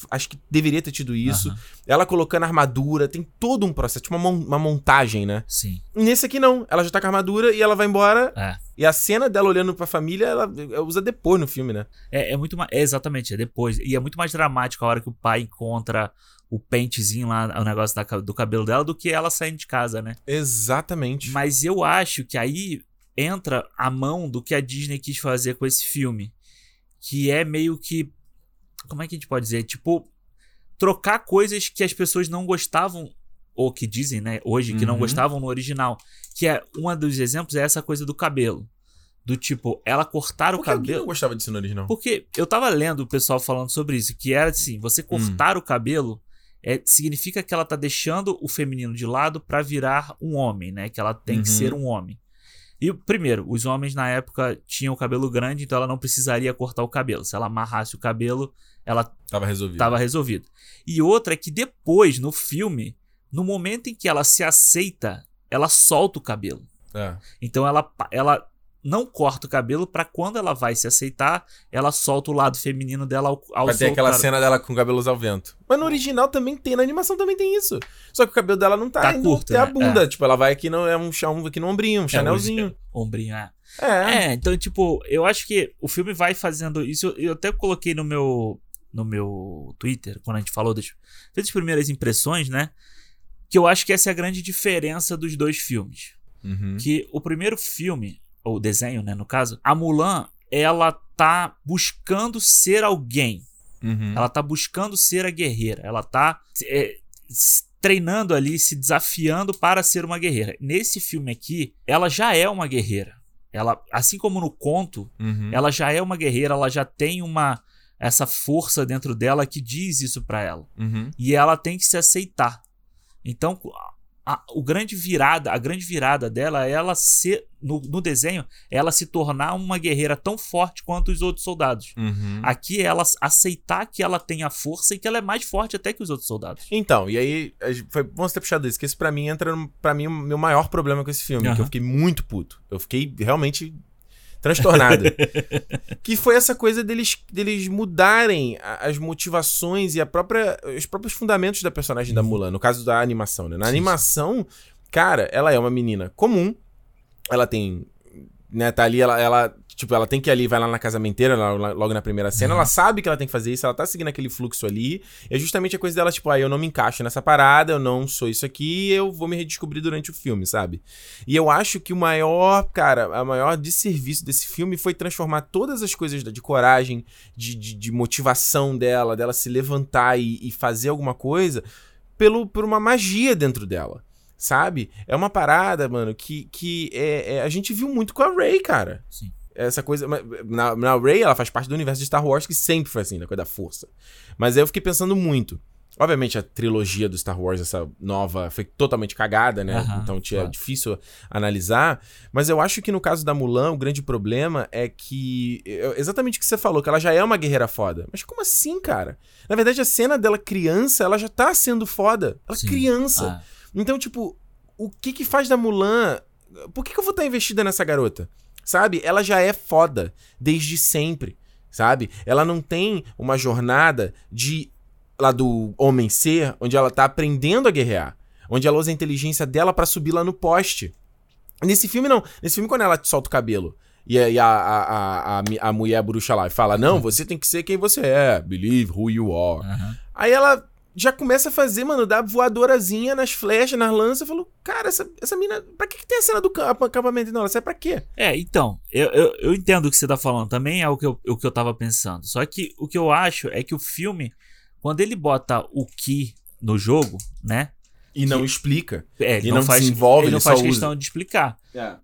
acho 0.09 0.29
que 0.29 0.39
deveria 0.49 0.81
ter 0.81 0.91
tido 0.91 1.13
isso. 1.13 1.49
Aham. 1.49 1.57
Ela 1.85 2.05
colocando 2.05 2.43
armadura, 2.43 3.05
tem 3.05 3.27
todo 3.37 3.65
um 3.65 3.73
processo, 3.73 4.03
tipo 4.03 4.15
uma, 4.15 4.29
uma 4.29 4.57
montagem, 4.57 5.25
né? 5.25 5.43
Sim. 5.45 5.81
E 5.93 6.01
nesse 6.01 6.25
aqui 6.25 6.39
não, 6.39 6.65
ela 6.69 6.85
já 6.85 6.89
tá 6.89 7.01
com 7.01 7.07
a 7.07 7.09
armadura 7.09 7.53
e 7.53 7.61
ela 7.61 7.75
vai 7.75 7.85
embora. 7.85 8.31
É. 8.33 8.55
E 8.77 8.85
a 8.85 8.93
cena 8.93 9.29
dela 9.29 9.49
olhando 9.49 9.73
pra 9.73 9.85
família, 9.85 10.27
ela, 10.27 10.43
ela 10.43 10.83
usa 10.83 11.01
depois 11.01 11.41
no 11.41 11.47
filme, 11.47 11.73
né? 11.73 11.85
É, 12.09 12.31
é 12.31 12.37
muito 12.37 12.55
mais. 12.55 12.69
É 12.71 12.79
exatamente, 12.79 13.33
é 13.33 13.37
depois. 13.37 13.77
E 13.79 13.93
é 13.93 13.99
muito 13.99 14.17
mais 14.17 14.31
dramático 14.31 14.85
a 14.85 14.87
hora 14.87 15.01
que 15.01 15.09
o 15.09 15.13
pai 15.13 15.41
encontra 15.41 16.13
o 16.49 16.59
pentezinho 16.59 17.27
lá, 17.27 17.59
o 17.59 17.63
negócio 17.63 17.95
da 17.95 18.03
do 18.03 18.33
cabelo 18.33 18.63
dela, 18.65 18.83
do 18.83 18.95
que 18.95 19.09
ela 19.09 19.29
saindo 19.29 19.57
de 19.57 19.67
casa, 19.67 20.01
né? 20.01 20.15
Exatamente. 20.25 21.29
Mas 21.31 21.63
eu 21.63 21.83
acho 21.83 22.23
que 22.25 22.37
aí 22.37 22.81
entra 23.15 23.67
a 23.77 23.89
mão 23.89 24.29
do 24.29 24.41
que 24.41 24.53
a 24.55 24.61
Disney 24.61 24.99
quis 24.99 25.17
fazer 25.17 25.55
com 25.55 25.65
esse 25.65 25.85
filme. 25.85 26.33
Que 26.99 27.29
é 27.31 27.43
meio 27.45 27.77
que. 27.77 28.11
Como 28.87 29.01
é 29.03 29.07
que 29.07 29.15
a 29.15 29.17
gente 29.17 29.27
pode 29.27 29.43
dizer? 29.45 29.63
Tipo, 29.63 30.09
trocar 30.77 31.19
coisas 31.19 31.67
que 31.69 31.83
as 31.83 31.93
pessoas 31.93 32.29
não 32.29 32.45
gostavam, 32.45 33.09
ou 33.53 33.71
que 33.73 33.85
dizem, 33.87 34.21
né, 34.21 34.39
hoje, 34.45 34.73
que 34.75 34.85
não 34.85 34.93
Uhum. 34.93 34.99
gostavam 34.99 35.39
no 35.39 35.47
original. 35.47 35.97
Que 36.35 36.47
é 36.47 36.63
um 36.77 36.95
dos 36.95 37.19
exemplos 37.19 37.55
é 37.55 37.61
essa 37.61 37.81
coisa 37.81 38.05
do 38.05 38.13
cabelo. 38.13 38.69
Do 39.25 39.35
tipo, 39.35 39.81
ela 39.85 40.05
cortar 40.05 40.53
o 40.53 40.59
Por 40.59 40.63
que 40.63 40.71
cabelo. 40.71 40.99
não 40.99 41.05
gostava 41.07 41.35
disso 41.35 41.51
no 41.51 41.57
original? 41.57 41.85
Porque 41.87 42.25
eu 42.37 42.45
tava 42.47 42.69
lendo 42.69 43.01
o 43.01 43.07
pessoal 43.07 43.39
falando 43.39 43.69
sobre 43.69 43.97
isso, 43.97 44.15
que 44.15 44.31
era 44.33 44.51
assim, 44.51 44.79
você 44.79 45.03
cortar 45.03 45.57
o 45.57 45.61
cabelo 45.61 46.21
é, 46.63 46.81
significa 46.85 47.41
que 47.43 47.53
ela 47.53 47.63
tá 47.65 47.75
deixando 47.75 48.37
o 48.41 48.47
feminino 48.47 48.93
de 48.93 49.05
lado 49.05 49.39
pra 49.39 49.61
virar 49.61 50.15
um 50.21 50.35
homem, 50.35 50.71
né? 50.71 50.89
Que 50.89 50.99
ela 50.99 51.13
tem 51.13 51.41
que 51.41 51.49
Uhum. 51.49 51.55
ser 51.55 51.73
um 51.73 51.85
homem. 51.85 52.19
E 52.79 52.93
primeiro, 52.93 53.43
os 53.49 53.65
homens 53.65 53.95
na 53.95 54.07
época 54.09 54.59
tinham 54.67 54.93
o 54.93 54.97
cabelo 54.97 55.29
grande, 55.31 55.63
então 55.63 55.77
ela 55.77 55.87
não 55.87 55.97
precisaria 55.97 56.53
cortar 56.53 56.83
o 56.83 56.87
cabelo. 56.89 57.25
Se 57.25 57.35
ela 57.35 57.47
amarrasse 57.47 57.95
o 57.95 57.99
cabelo, 57.99 58.53
ela 58.85 59.03
Tava 59.29 59.45
resolvido. 59.45 59.77
tava 59.79 59.97
resolvido. 59.97 60.47
E 60.85 61.01
outra 61.01 61.33
é 61.33 61.37
que 61.37 61.49
depois, 61.49 62.19
no 62.19 62.31
filme, 62.31 62.95
no 63.31 63.43
momento 63.43 63.87
em 63.87 63.95
que 63.95 64.07
ela 64.07 64.23
se 64.23 64.43
aceita, 64.43 65.25
ela 65.49 65.67
solta 65.67 66.19
o 66.19 66.21
cabelo. 66.21 66.67
É. 66.93 67.17
Então 67.41 67.67
ela, 67.67 67.91
ela 68.11 68.47
não 68.83 69.05
corta 69.05 69.47
o 69.47 69.49
cabelo 69.49 69.85
pra 69.85 70.05
quando 70.05 70.37
ela 70.37 70.53
vai 70.53 70.75
se 70.75 70.87
aceitar, 70.87 71.45
ela 71.71 71.91
solta 71.91 72.31
o 72.31 72.33
lado 72.33 72.57
feminino 72.57 73.05
dela 73.05 73.29
ao, 73.29 73.43
ao 73.53 73.65
Vai 73.65 73.75
ter 73.75 73.87
aquela 73.87 74.13
cena 74.13 74.39
dela 74.39 74.59
com 74.59 74.73
cabelos 74.75 75.07
ao 75.07 75.17
vento. 75.17 75.57
Mas 75.67 75.77
no 75.79 75.85
original 75.85 76.27
também 76.29 76.55
tem, 76.55 76.75
na 76.75 76.83
animação 76.83 77.17
também 77.17 77.35
tem 77.35 77.55
isso. 77.57 77.79
Só 78.13 78.25
que 78.25 78.31
o 78.31 78.35
cabelo 78.35 78.57
dela 78.57 78.77
não 78.77 78.89
tá, 78.89 79.01
Tá 79.01 79.13
curto, 79.19 79.51
até 79.53 79.59
a 79.61 79.65
né? 79.65 79.71
bunda. 79.73 80.07
Tipo, 80.07 80.23
ela 80.25 80.35
vai 80.35 80.51
aqui 80.53 80.69
no, 80.69 80.87
é 80.87 80.97
um 80.97 81.09
aqui 81.45 81.59
no 81.59 81.67
ombrinho, 81.67 82.01
um 82.03 82.05
É, 82.05 82.09
chanelzinho. 82.09 82.75
o- 82.93 83.01
Ombrinho, 83.03 83.35
é. 83.35 83.51
É. 83.81 84.13
É, 84.29 84.33
então, 84.33 84.57
tipo, 84.57 85.01
eu 85.07 85.25
acho 85.25 85.45
que 85.45 85.73
o 85.81 85.87
filme 85.87 86.13
vai 86.13 86.33
fazendo 86.33 86.81
isso. 86.83 87.13
Eu 87.17 87.33
até 87.33 87.51
coloquei 87.51 87.93
no 87.93 88.03
meu 88.03 88.59
no 88.93 89.03
meu 89.05 89.75
Twitter, 89.77 90.19
quando 90.23 90.37
a 90.37 90.39
gente 90.39 90.51
falou 90.51 90.73
das, 90.73 90.87
fez 91.33 91.45
as 91.47 91.51
primeiras 91.51 91.89
impressões, 91.89 92.47
né? 92.49 92.69
Que 93.49 93.57
eu 93.57 93.67
acho 93.67 93.85
que 93.85 93.93
essa 93.93 94.09
é 94.09 94.11
a 94.11 94.15
grande 94.15 94.41
diferença 94.41 95.15
dos 95.15 95.35
dois 95.35 95.57
filmes. 95.57 96.13
Uhum. 96.43 96.77
Que 96.79 97.07
o 97.11 97.19
primeiro 97.21 97.57
filme, 97.57 98.19
ou 98.47 98.59
desenho, 98.59 99.03
né, 99.03 99.13
no 99.13 99.25
caso, 99.25 99.59
a 99.63 99.75
Mulan, 99.75 100.27
ela 100.51 100.91
tá 101.15 101.55
buscando 101.65 102.39
ser 102.39 102.83
alguém. 102.83 103.41
Uhum. 103.83 104.13
Ela 104.15 104.29
tá 104.29 104.41
buscando 104.41 104.95
ser 104.95 105.25
a 105.25 105.29
guerreira. 105.29 105.81
Ela 105.83 106.01
tá 106.01 106.39
é, 106.65 106.97
treinando 107.81 108.33
ali, 108.33 108.57
se 108.57 108.75
desafiando 108.75 109.53
para 109.53 109.83
ser 109.83 110.05
uma 110.05 110.17
guerreira. 110.17 110.55
Nesse 110.59 110.99
filme 110.99 111.31
aqui, 111.31 111.73
ela 111.85 112.09
já 112.09 112.35
é 112.35 112.47
uma 112.49 112.67
guerreira. 112.67 113.15
Ela, 113.51 113.81
assim 113.91 114.17
como 114.17 114.39
no 114.39 114.51
conto, 114.51 115.09
Uhum. 115.19 115.49
ela 115.53 115.71
já 115.71 115.91
é 115.91 116.01
uma 116.01 116.15
guerreira, 116.17 116.53
ela 116.53 116.69
já 116.69 116.85
tem 116.85 117.21
uma 117.21 117.61
essa 117.99 118.27
força 118.27 118.85
dentro 118.85 119.15
dela 119.15 119.43
que 119.47 119.59
diz 119.59 120.01
isso 120.01 120.21
pra 120.21 120.41
ela. 120.41 120.67
Uhum. 120.77 121.09
E 121.17 121.33
ela 121.33 121.57
tem 121.57 121.77
que 121.79 121.85
se 121.85 121.97
aceitar. 121.97 122.61
Então, 123.25 123.59
a, 124.27 124.43
o 124.49 124.61
grande 124.61 124.93
virada, 124.93 125.53
a 125.53 125.57
grande 125.57 125.85
virada 125.85 126.29
dela 126.29 126.67
é 126.67 126.71
ela 126.71 126.93
ser 126.95 127.45
no, 127.61 127.79
no 127.79 128.01
desenho, 128.01 128.45
ela 128.69 128.91
se 128.91 129.05
tornar 129.05 129.53
uma 129.53 129.77
guerreira 129.77 130.17
tão 130.17 130.37
forte 130.37 130.83
quanto 130.83 131.11
os 131.11 131.21
outros 131.21 131.45
soldados. 131.45 131.93
Uhum. 131.95 132.41
Aqui 132.43 132.81
ela 132.81 133.03
aceitar 133.21 133.85
que 133.85 134.03
ela 134.03 134.19
tem 134.19 134.43
a 134.43 134.49
força 134.49 134.93
e 134.93 134.99
que 134.99 135.07
ela 135.07 135.19
é 135.19 135.21
mais 135.21 135.45
forte 135.45 135.77
até 135.77 135.93
que 135.93 136.03
os 136.03 136.09
outros 136.09 136.27
soldados. 136.27 136.67
Então, 136.69 137.09
e 137.09 137.17
aí, 137.17 137.53
foi 137.89 138.03
bom 138.03 138.27
você 138.27 138.33
ter 138.33 138.41
puxado 138.41 138.67
isso, 138.67 138.77
que 138.77 138.85
isso 138.85 138.97
pra 138.97 139.13
mim 139.13 139.27
entra, 139.27 139.55
pra 139.81 139.93
mim, 139.93 140.07
o 140.07 140.11
meu 140.11 140.37
maior 140.37 140.67
problema 140.67 141.05
com 141.05 141.09
esse 141.09 141.23
filme, 141.23 141.43
que 141.43 141.49
Aham. 141.49 141.59
eu 141.59 141.65
fiquei 141.65 141.81
muito 141.81 142.25
puto. 142.25 142.61
Eu 142.69 142.79
fiquei 142.79 143.15
realmente 143.17 143.73
transtornado. 144.41 145.03
que 146.03 146.15
foi 146.15 146.35
essa 146.35 146.55
coisa 146.55 146.83
deles, 146.83 147.17
deles 147.31 147.67
mudarem 147.67 148.57
as 148.79 148.97
motivações 148.97 149.95
e 149.95 150.01
a 150.01 150.05
própria, 150.05 150.57
os 150.75 150.85
próprios 150.85 151.13
fundamentos 151.13 151.61
da 151.61 151.71
personagem 151.71 152.13
da 152.13 152.23
Mulan, 152.23 152.51
no 152.51 152.59
caso 152.59 152.85
da 152.85 153.01
animação, 153.01 153.49
né? 153.49 153.57
Na 153.57 153.65
sim. 153.65 153.71
animação, 153.71 154.45
cara, 154.91 155.29
ela 155.31 155.51
é 155.51 155.59
uma 155.59 155.69
menina 155.69 156.11
comum, 156.15 156.55
ela 157.29 157.45
tem, 157.45 157.85
né, 158.49 158.71
tá 158.71 158.83
ali, 158.83 159.01
ela, 159.01 159.19
ela 159.19 159.55
Tipo, 159.77 159.93
ela 159.93 160.07
tem 160.07 160.19
que 160.19 160.27
ir 160.27 160.31
ali, 160.31 160.47
vai 160.47 160.59
lá 160.59 160.67
na 160.67 160.79
casamenteira, 160.79 161.35
logo 161.53 161.93
na 161.93 162.01
primeira 162.01 162.31
cena, 162.31 162.55
Uhum. 162.55 162.59
ela 162.59 162.65
sabe 162.65 162.99
que 162.99 163.07
ela 163.07 163.15
tem 163.15 163.27
que 163.27 163.31
fazer 163.31 163.53
isso, 163.53 163.63
ela 163.63 163.75
tá 163.75 163.85
seguindo 163.85 164.07
aquele 164.07 164.27
fluxo 164.27 164.65
ali. 164.65 165.03
E 165.29 165.35
é 165.35 165.37
justamente 165.37 165.75
a 165.75 165.79
coisa 165.79 165.95
dela, 165.95 166.11
tipo, 166.11 166.31
ah, 166.31 166.39
eu 166.39 166.49
não 166.49 166.57
me 166.57 166.65
encaixo 166.65 167.03
nessa 167.03 167.21
parada, 167.21 167.73
eu 167.73 167.79
não 167.79 168.07
sou 168.07 168.27
isso 168.27 168.43
aqui, 168.43 168.89
eu 168.91 169.11
vou 169.11 169.27
me 169.27 169.35
redescobrir 169.35 169.79
durante 169.83 170.09
o 170.09 170.13
filme, 170.15 170.47
sabe? 170.47 170.81
E 171.27 171.35
eu 171.35 171.47
acho 171.47 171.79
que 171.79 171.93
o 171.93 171.95
maior, 171.95 172.63
cara, 172.73 173.05
a 173.15 173.23
maior 173.23 173.55
desserviço 173.55 174.25
desse 174.25 174.47
filme 174.47 174.77
foi 174.77 174.95
transformar 174.95 175.41
todas 175.41 175.83
as 175.83 175.93
coisas 175.93 176.23
de 176.23 176.41
coragem, 176.41 177.05
de, 177.35 177.53
de, 177.53 177.75
de 177.75 177.91
motivação 177.91 178.75
dela, 178.75 179.15
dela 179.15 179.31
se 179.31 179.47
levantar 179.47 180.19
e, 180.19 180.39
e 180.41 180.51
fazer 180.51 180.89
alguma 180.89 181.13
coisa, 181.13 181.63
pelo, 182.17 182.47
por 182.47 182.65
uma 182.65 182.79
magia 182.79 183.35
dentro 183.35 183.63
dela. 183.67 184.03
Sabe? 184.39 184.89
É 185.07 185.15
uma 185.15 185.29
parada, 185.31 185.89
mano, 185.89 186.13
que, 186.13 186.47
que 186.51 186.89
é, 186.93 187.35
é- 187.37 187.41
a 187.41 187.49
gente 187.49 187.73
viu 187.73 187.89
muito 187.89 188.13
com 188.13 188.21
a 188.23 188.31
Ray, 188.35 188.59
cara. 188.59 189.03
Sim. 189.09 189.31
Essa 189.57 189.81
coisa. 189.81 190.07
Na, 190.45 190.75
na 190.75 190.95
Ray, 190.95 191.23
ela 191.23 191.33
faz 191.33 191.49
parte 191.49 191.67
do 191.67 191.73
universo 191.73 191.99
de 191.99 192.05
Star 192.05 192.23
Wars, 192.23 192.45
que 192.45 192.53
sempre 192.53 192.91
foi 192.91 193.01
assim, 193.01 193.17
na 193.17 193.25
coisa 193.25 193.39
da 193.39 193.45
força. 193.45 193.87
Mas 194.37 194.55
aí 194.55 194.61
eu 194.61 194.67
fiquei 194.67 194.81
pensando 194.81 195.15
muito. 195.15 195.59
Obviamente, 195.99 196.37
a 196.37 196.43
trilogia 196.43 197.09
do 197.09 197.17
Star 197.17 197.41
Wars, 197.41 197.59
essa 197.59 197.89
nova, 197.99 198.51
foi 198.51 198.63
totalmente 198.63 199.15
cagada, 199.15 199.63
né? 199.63 199.77
Aham, 199.79 200.01
então 200.03 200.21
tinha 200.21 200.41
claro. 200.41 200.51
difícil 200.51 200.99
analisar. 201.27 201.99
Mas 202.31 202.49
eu 202.49 202.61
acho 202.61 202.83
que 202.83 202.91
no 202.91 203.01
caso 203.01 203.25
da 203.25 203.33
Mulan, 203.33 203.71
o 203.71 203.77
grande 203.77 204.03
problema 204.03 204.69
é 204.71 204.87
que. 204.87 205.63
Exatamente 205.95 206.37
o 206.37 206.39
que 206.39 206.45
você 206.45 206.55
falou, 206.55 206.83
que 206.83 206.89
ela 206.89 206.99
já 206.99 207.11
é 207.11 207.23
uma 207.23 207.35
guerreira 207.35 207.67
foda. 207.67 208.07
Mas 208.11 208.21
como 208.21 208.41
assim, 208.41 208.79
cara? 208.79 209.17
Na 209.49 209.55
verdade, 209.55 209.81
a 209.81 209.85
cena 209.85 210.19
dela 210.19 210.37
criança, 210.37 211.03
ela 211.03 211.17
já 211.17 211.27
tá 211.27 211.51
sendo 211.55 211.87
foda. 211.87 212.39
Ela 212.47 212.55
é 212.55 212.59
Sim. 212.59 212.67
criança. 212.67 213.41
Ah, 213.41 213.43
Então, 213.73 213.97
tipo, 213.97 214.37
o 214.77 214.91
que 214.91 215.11
que 215.11 215.25
faz 215.25 215.49
da 215.49 215.57
Mulan? 215.57 216.19
Por 216.75 216.83
que, 216.83 216.93
que 216.93 216.99
eu 216.99 217.03
vou 217.03 217.11
estar 217.11 217.25
investida 217.25 217.63
nessa 217.63 217.83
garota? 217.83 218.29
Sabe? 218.67 218.99
Ela 219.01 219.23
já 219.23 219.39
é 219.39 219.53
foda 219.53 220.13
desde 220.37 220.77
sempre, 220.77 221.37
sabe? 221.71 222.09
Ela 222.25 222.43
não 222.43 222.61
tem 222.61 223.01
uma 223.17 223.37
jornada 223.37 224.13
de 224.29 224.69
lá 225.17 225.31
do 225.31 225.73
homem 225.77 226.09
ser, 226.09 226.53
onde 226.59 226.75
ela 226.75 226.91
tá 226.91 227.05
aprendendo 227.05 227.69
a 227.69 227.71
guerrear, 227.71 228.17
onde 228.49 228.67
ela 228.67 228.77
usa 228.77 228.91
a 228.91 228.93
inteligência 228.93 229.45
dela 229.45 229.71
pra 229.71 229.85
subir 229.85 230.11
lá 230.11 230.21
no 230.21 230.33
poste. 230.33 230.93
Nesse 231.63 231.87
filme 231.87 232.09
não. 232.09 232.21
Nesse 232.43 232.55
filme 232.55 232.67
quando 232.67 232.81
ela 232.81 232.99
solta 233.01 233.29
o 233.29 233.31
cabelo 233.31 233.73
e 234.05 234.37
a, 234.37 234.45
a, 234.45 235.39
a, 235.39 235.43
a, 235.61 235.71
mulher 235.71 236.03
bruxa 236.03 236.35
lá 236.35 236.47
e 236.47 236.49
fala: 236.49 236.77
"Não, 236.77 236.99
você 236.99 237.25
tem 237.25 237.37
que 237.37 237.47
ser 237.47 237.63
quem 237.63 237.77
você 237.77 238.01
é. 238.01 238.41
Believe 238.41 238.91
who 238.91 239.09
you 239.09 239.33
are." 239.33 239.65
Aí 240.13 240.33
ela 240.33 240.61
já 240.99 241.11
começa 241.11 241.49
a 241.49 241.51
fazer, 241.51 241.83
mano, 241.83 242.07
dar 242.07 242.23
voadorazinha 242.23 243.13
nas 243.13 243.31
flechas, 243.31 243.77
nas 243.77 243.91
lanças. 243.93 244.21
Eu 244.21 244.27
falo, 244.27 244.51
cara, 244.63 244.87
essa, 244.89 245.07
essa 245.21 245.37
mina. 245.37 245.61
Pra 245.77 245.85
que, 245.87 245.97
que 245.97 246.07
tem 246.07 246.17
a 246.17 246.21
cena 246.23 246.41
do 246.41 246.49
camp- 246.49 246.81
acampamento? 246.81 247.31
Não, 247.31 247.41
ela 247.41 247.49
serve 247.49 247.65
pra 247.65 247.73
quê? 247.75 248.01
É, 248.17 248.35
então, 248.35 248.79
eu, 248.91 249.07
eu, 249.11 249.35
eu 249.39 249.53
entendo 249.53 249.85
o 249.85 249.91
que 249.91 249.95
você 249.95 250.07
tá 250.07 250.17
falando 250.17 250.49
também, 250.49 250.81
é 250.81 250.89
o 250.89 250.97
que, 250.97 251.05
eu, 251.05 251.19
o 251.27 251.37
que 251.37 251.45
eu 251.45 251.51
tava 251.51 251.71
pensando. 251.73 252.25
Só 252.25 252.43
que 252.47 252.73
o 252.79 252.87
que 252.87 252.97
eu 252.97 253.11
acho 253.11 253.47
é 253.49 253.61
que 253.61 253.75
o 253.75 253.79
filme, 253.79 254.33
quando 254.81 254.99
ele 255.01 255.15
bota 255.15 255.63
o 255.71 255.85
Ki 255.85 256.33
no 256.59 256.77
jogo, 256.79 257.17
né? 257.43 257.69
E 258.15 258.25
não 258.25 258.43
explica. 258.43 259.05
É, 259.19 259.37
ele 259.37 259.49
E 259.49 259.51
não, 259.51 259.57
não 259.57 259.63
faz, 259.63 259.81
desenvolve, 259.81 260.23
ele 260.25 260.31
não 260.31 260.37
ele 260.37 260.43
só 260.43 260.49
faz 260.49 260.61
usa. 260.61 260.69
questão 260.69 260.95
de 260.95 261.03
explicar. 261.05 261.55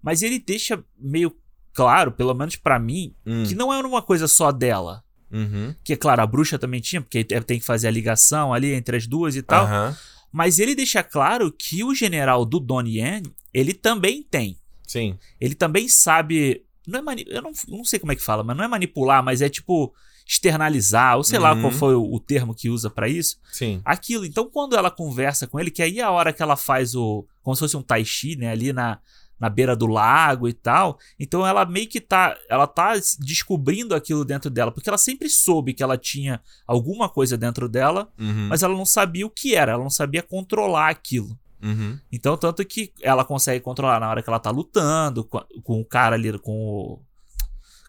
Mas 0.04 0.22
ele 0.22 0.38
deixa 0.38 0.84
meio 1.00 1.36
claro, 1.74 2.12
pelo 2.12 2.36
menos 2.36 2.56
pra 2.56 2.78
mim, 2.78 3.16
Hum. 3.26 3.44
que 3.48 3.56
não 3.56 3.74
é 3.74 3.80
uma 3.82 4.04
coisa 4.04 4.28
só 4.28 4.52
dela. 4.52 5.03
Uhum. 5.34 5.74
Que, 5.84 5.94
é 5.94 5.98
claro, 5.98 6.22
a 6.22 6.28
bruxa 6.28 6.60
também 6.60 6.80
tinha, 6.80 7.02
porque 7.02 7.24
tem 7.24 7.60
que 7.60 7.66
fazer 7.66 7.88
a 7.88 7.92
ligação 7.92 8.54
ali 8.54 8.72
entre 8.74 8.96
as 8.96 9.08
duas 9.08 9.36
e 9.36 9.42
tal. 9.42 9.66
Aham. 9.66 9.98
Mas 10.32 10.60
ele 10.60 10.74
deixa 10.76 11.04
claro 11.04 11.52
que 11.52 11.84
o 11.84 11.94
general 11.94 12.46
do 12.46 12.60
Donnie 12.60 13.00
Yen, 13.00 13.24
ele 13.54 13.74
também 13.74 14.24
tem. 14.24 14.58
Sim. 14.88 15.18
Ele 15.42 15.56
também 15.56 15.88
sabe. 15.90 16.64
Não 16.88 17.00
é 17.00 17.02
mani 17.02 17.26
Eu 17.28 17.42
não, 17.42 17.52
não 17.68 17.86
sei 17.86 18.00
como 18.00 18.12
é 18.12 18.16
que 18.16 18.22
fala, 18.22 18.44
mas 18.44 18.56
não 18.58 18.64
é 18.64 18.68
manipular, 18.68 19.24
mas 19.24 19.42
é 19.42 19.50
tipo 19.50 19.94
externalizar, 20.26 21.18
ou 21.18 21.24
sei 21.24 21.38
lá 21.38 21.54
Uhum. 21.54 21.62
qual 21.62 21.72
foi 21.72 21.96
o, 21.96 22.14
o 22.14 22.20
termo 22.20 22.54
que 22.56 22.70
usa 22.70 22.90
pra 22.90 23.08
isso. 23.10 23.38
Sim. 23.52 23.82
Aquilo. 23.86 24.26
Então, 24.26 24.50
quando 24.50 24.76
ela 24.76 24.90
conversa 24.90 25.46
com 25.48 25.60
ele, 25.60 25.70
que 25.72 25.82
aí 25.84 26.00
é 26.00 26.04
a 26.04 26.12
hora 26.12 26.34
que 26.34 26.42
ela 26.42 26.56
faz 26.56 26.96
o. 26.96 27.26
Como 27.42 27.56
se 27.56 27.60
fosse 27.60 27.78
um 27.78 27.82
tai 27.82 28.04
chi, 28.06 28.36
né? 28.36 28.50
Ali 28.50 28.72
na, 28.74 29.00
na 29.44 29.50
beira 29.50 29.76
do 29.76 29.86
lago 29.88 30.48
e 30.48 30.54
tal. 30.54 30.98
Então 31.20 31.46
ela 31.46 31.66
meio 31.66 31.86
que 31.90 32.00
tá. 32.00 32.38
Ela 32.50 32.66
tá 32.66 32.94
descobrindo 33.20 33.94
aquilo 33.94 34.24
dentro 34.24 34.50
dela. 34.50 34.72
Porque 34.72 34.88
ela 34.90 34.98
sempre 34.98 35.28
soube 35.30 35.74
que 35.74 35.84
ela 35.84 35.98
tinha 35.98 36.40
alguma 36.66 37.10
coisa 37.10 37.38
dentro 37.38 37.68
dela, 37.68 38.10
Uhum. 38.18 38.48
mas 38.50 38.64
ela 38.64 38.74
não 38.76 38.86
sabia 38.86 39.26
o 39.26 39.30
que 39.30 39.54
era, 39.54 39.74
ela 39.74 39.84
não 39.84 39.90
sabia 39.90 40.22
controlar 40.24 40.88
aquilo. 40.90 41.38
Uhum. 41.62 42.00
Então, 42.12 42.38
tanto 42.38 42.64
que 42.66 42.94
ela 43.02 43.26
consegue 43.26 43.60
controlar 43.62 44.00
na 44.00 44.10
hora 44.10 44.24
que 44.24 44.30
ela 44.30 44.40
tá 44.40 44.50
lutando 44.50 45.26
com, 45.26 45.40
com 45.64 45.82
o 45.82 45.86
cara 45.86 46.16
ali, 46.16 46.38
com 46.40 46.52
o. 46.58 47.02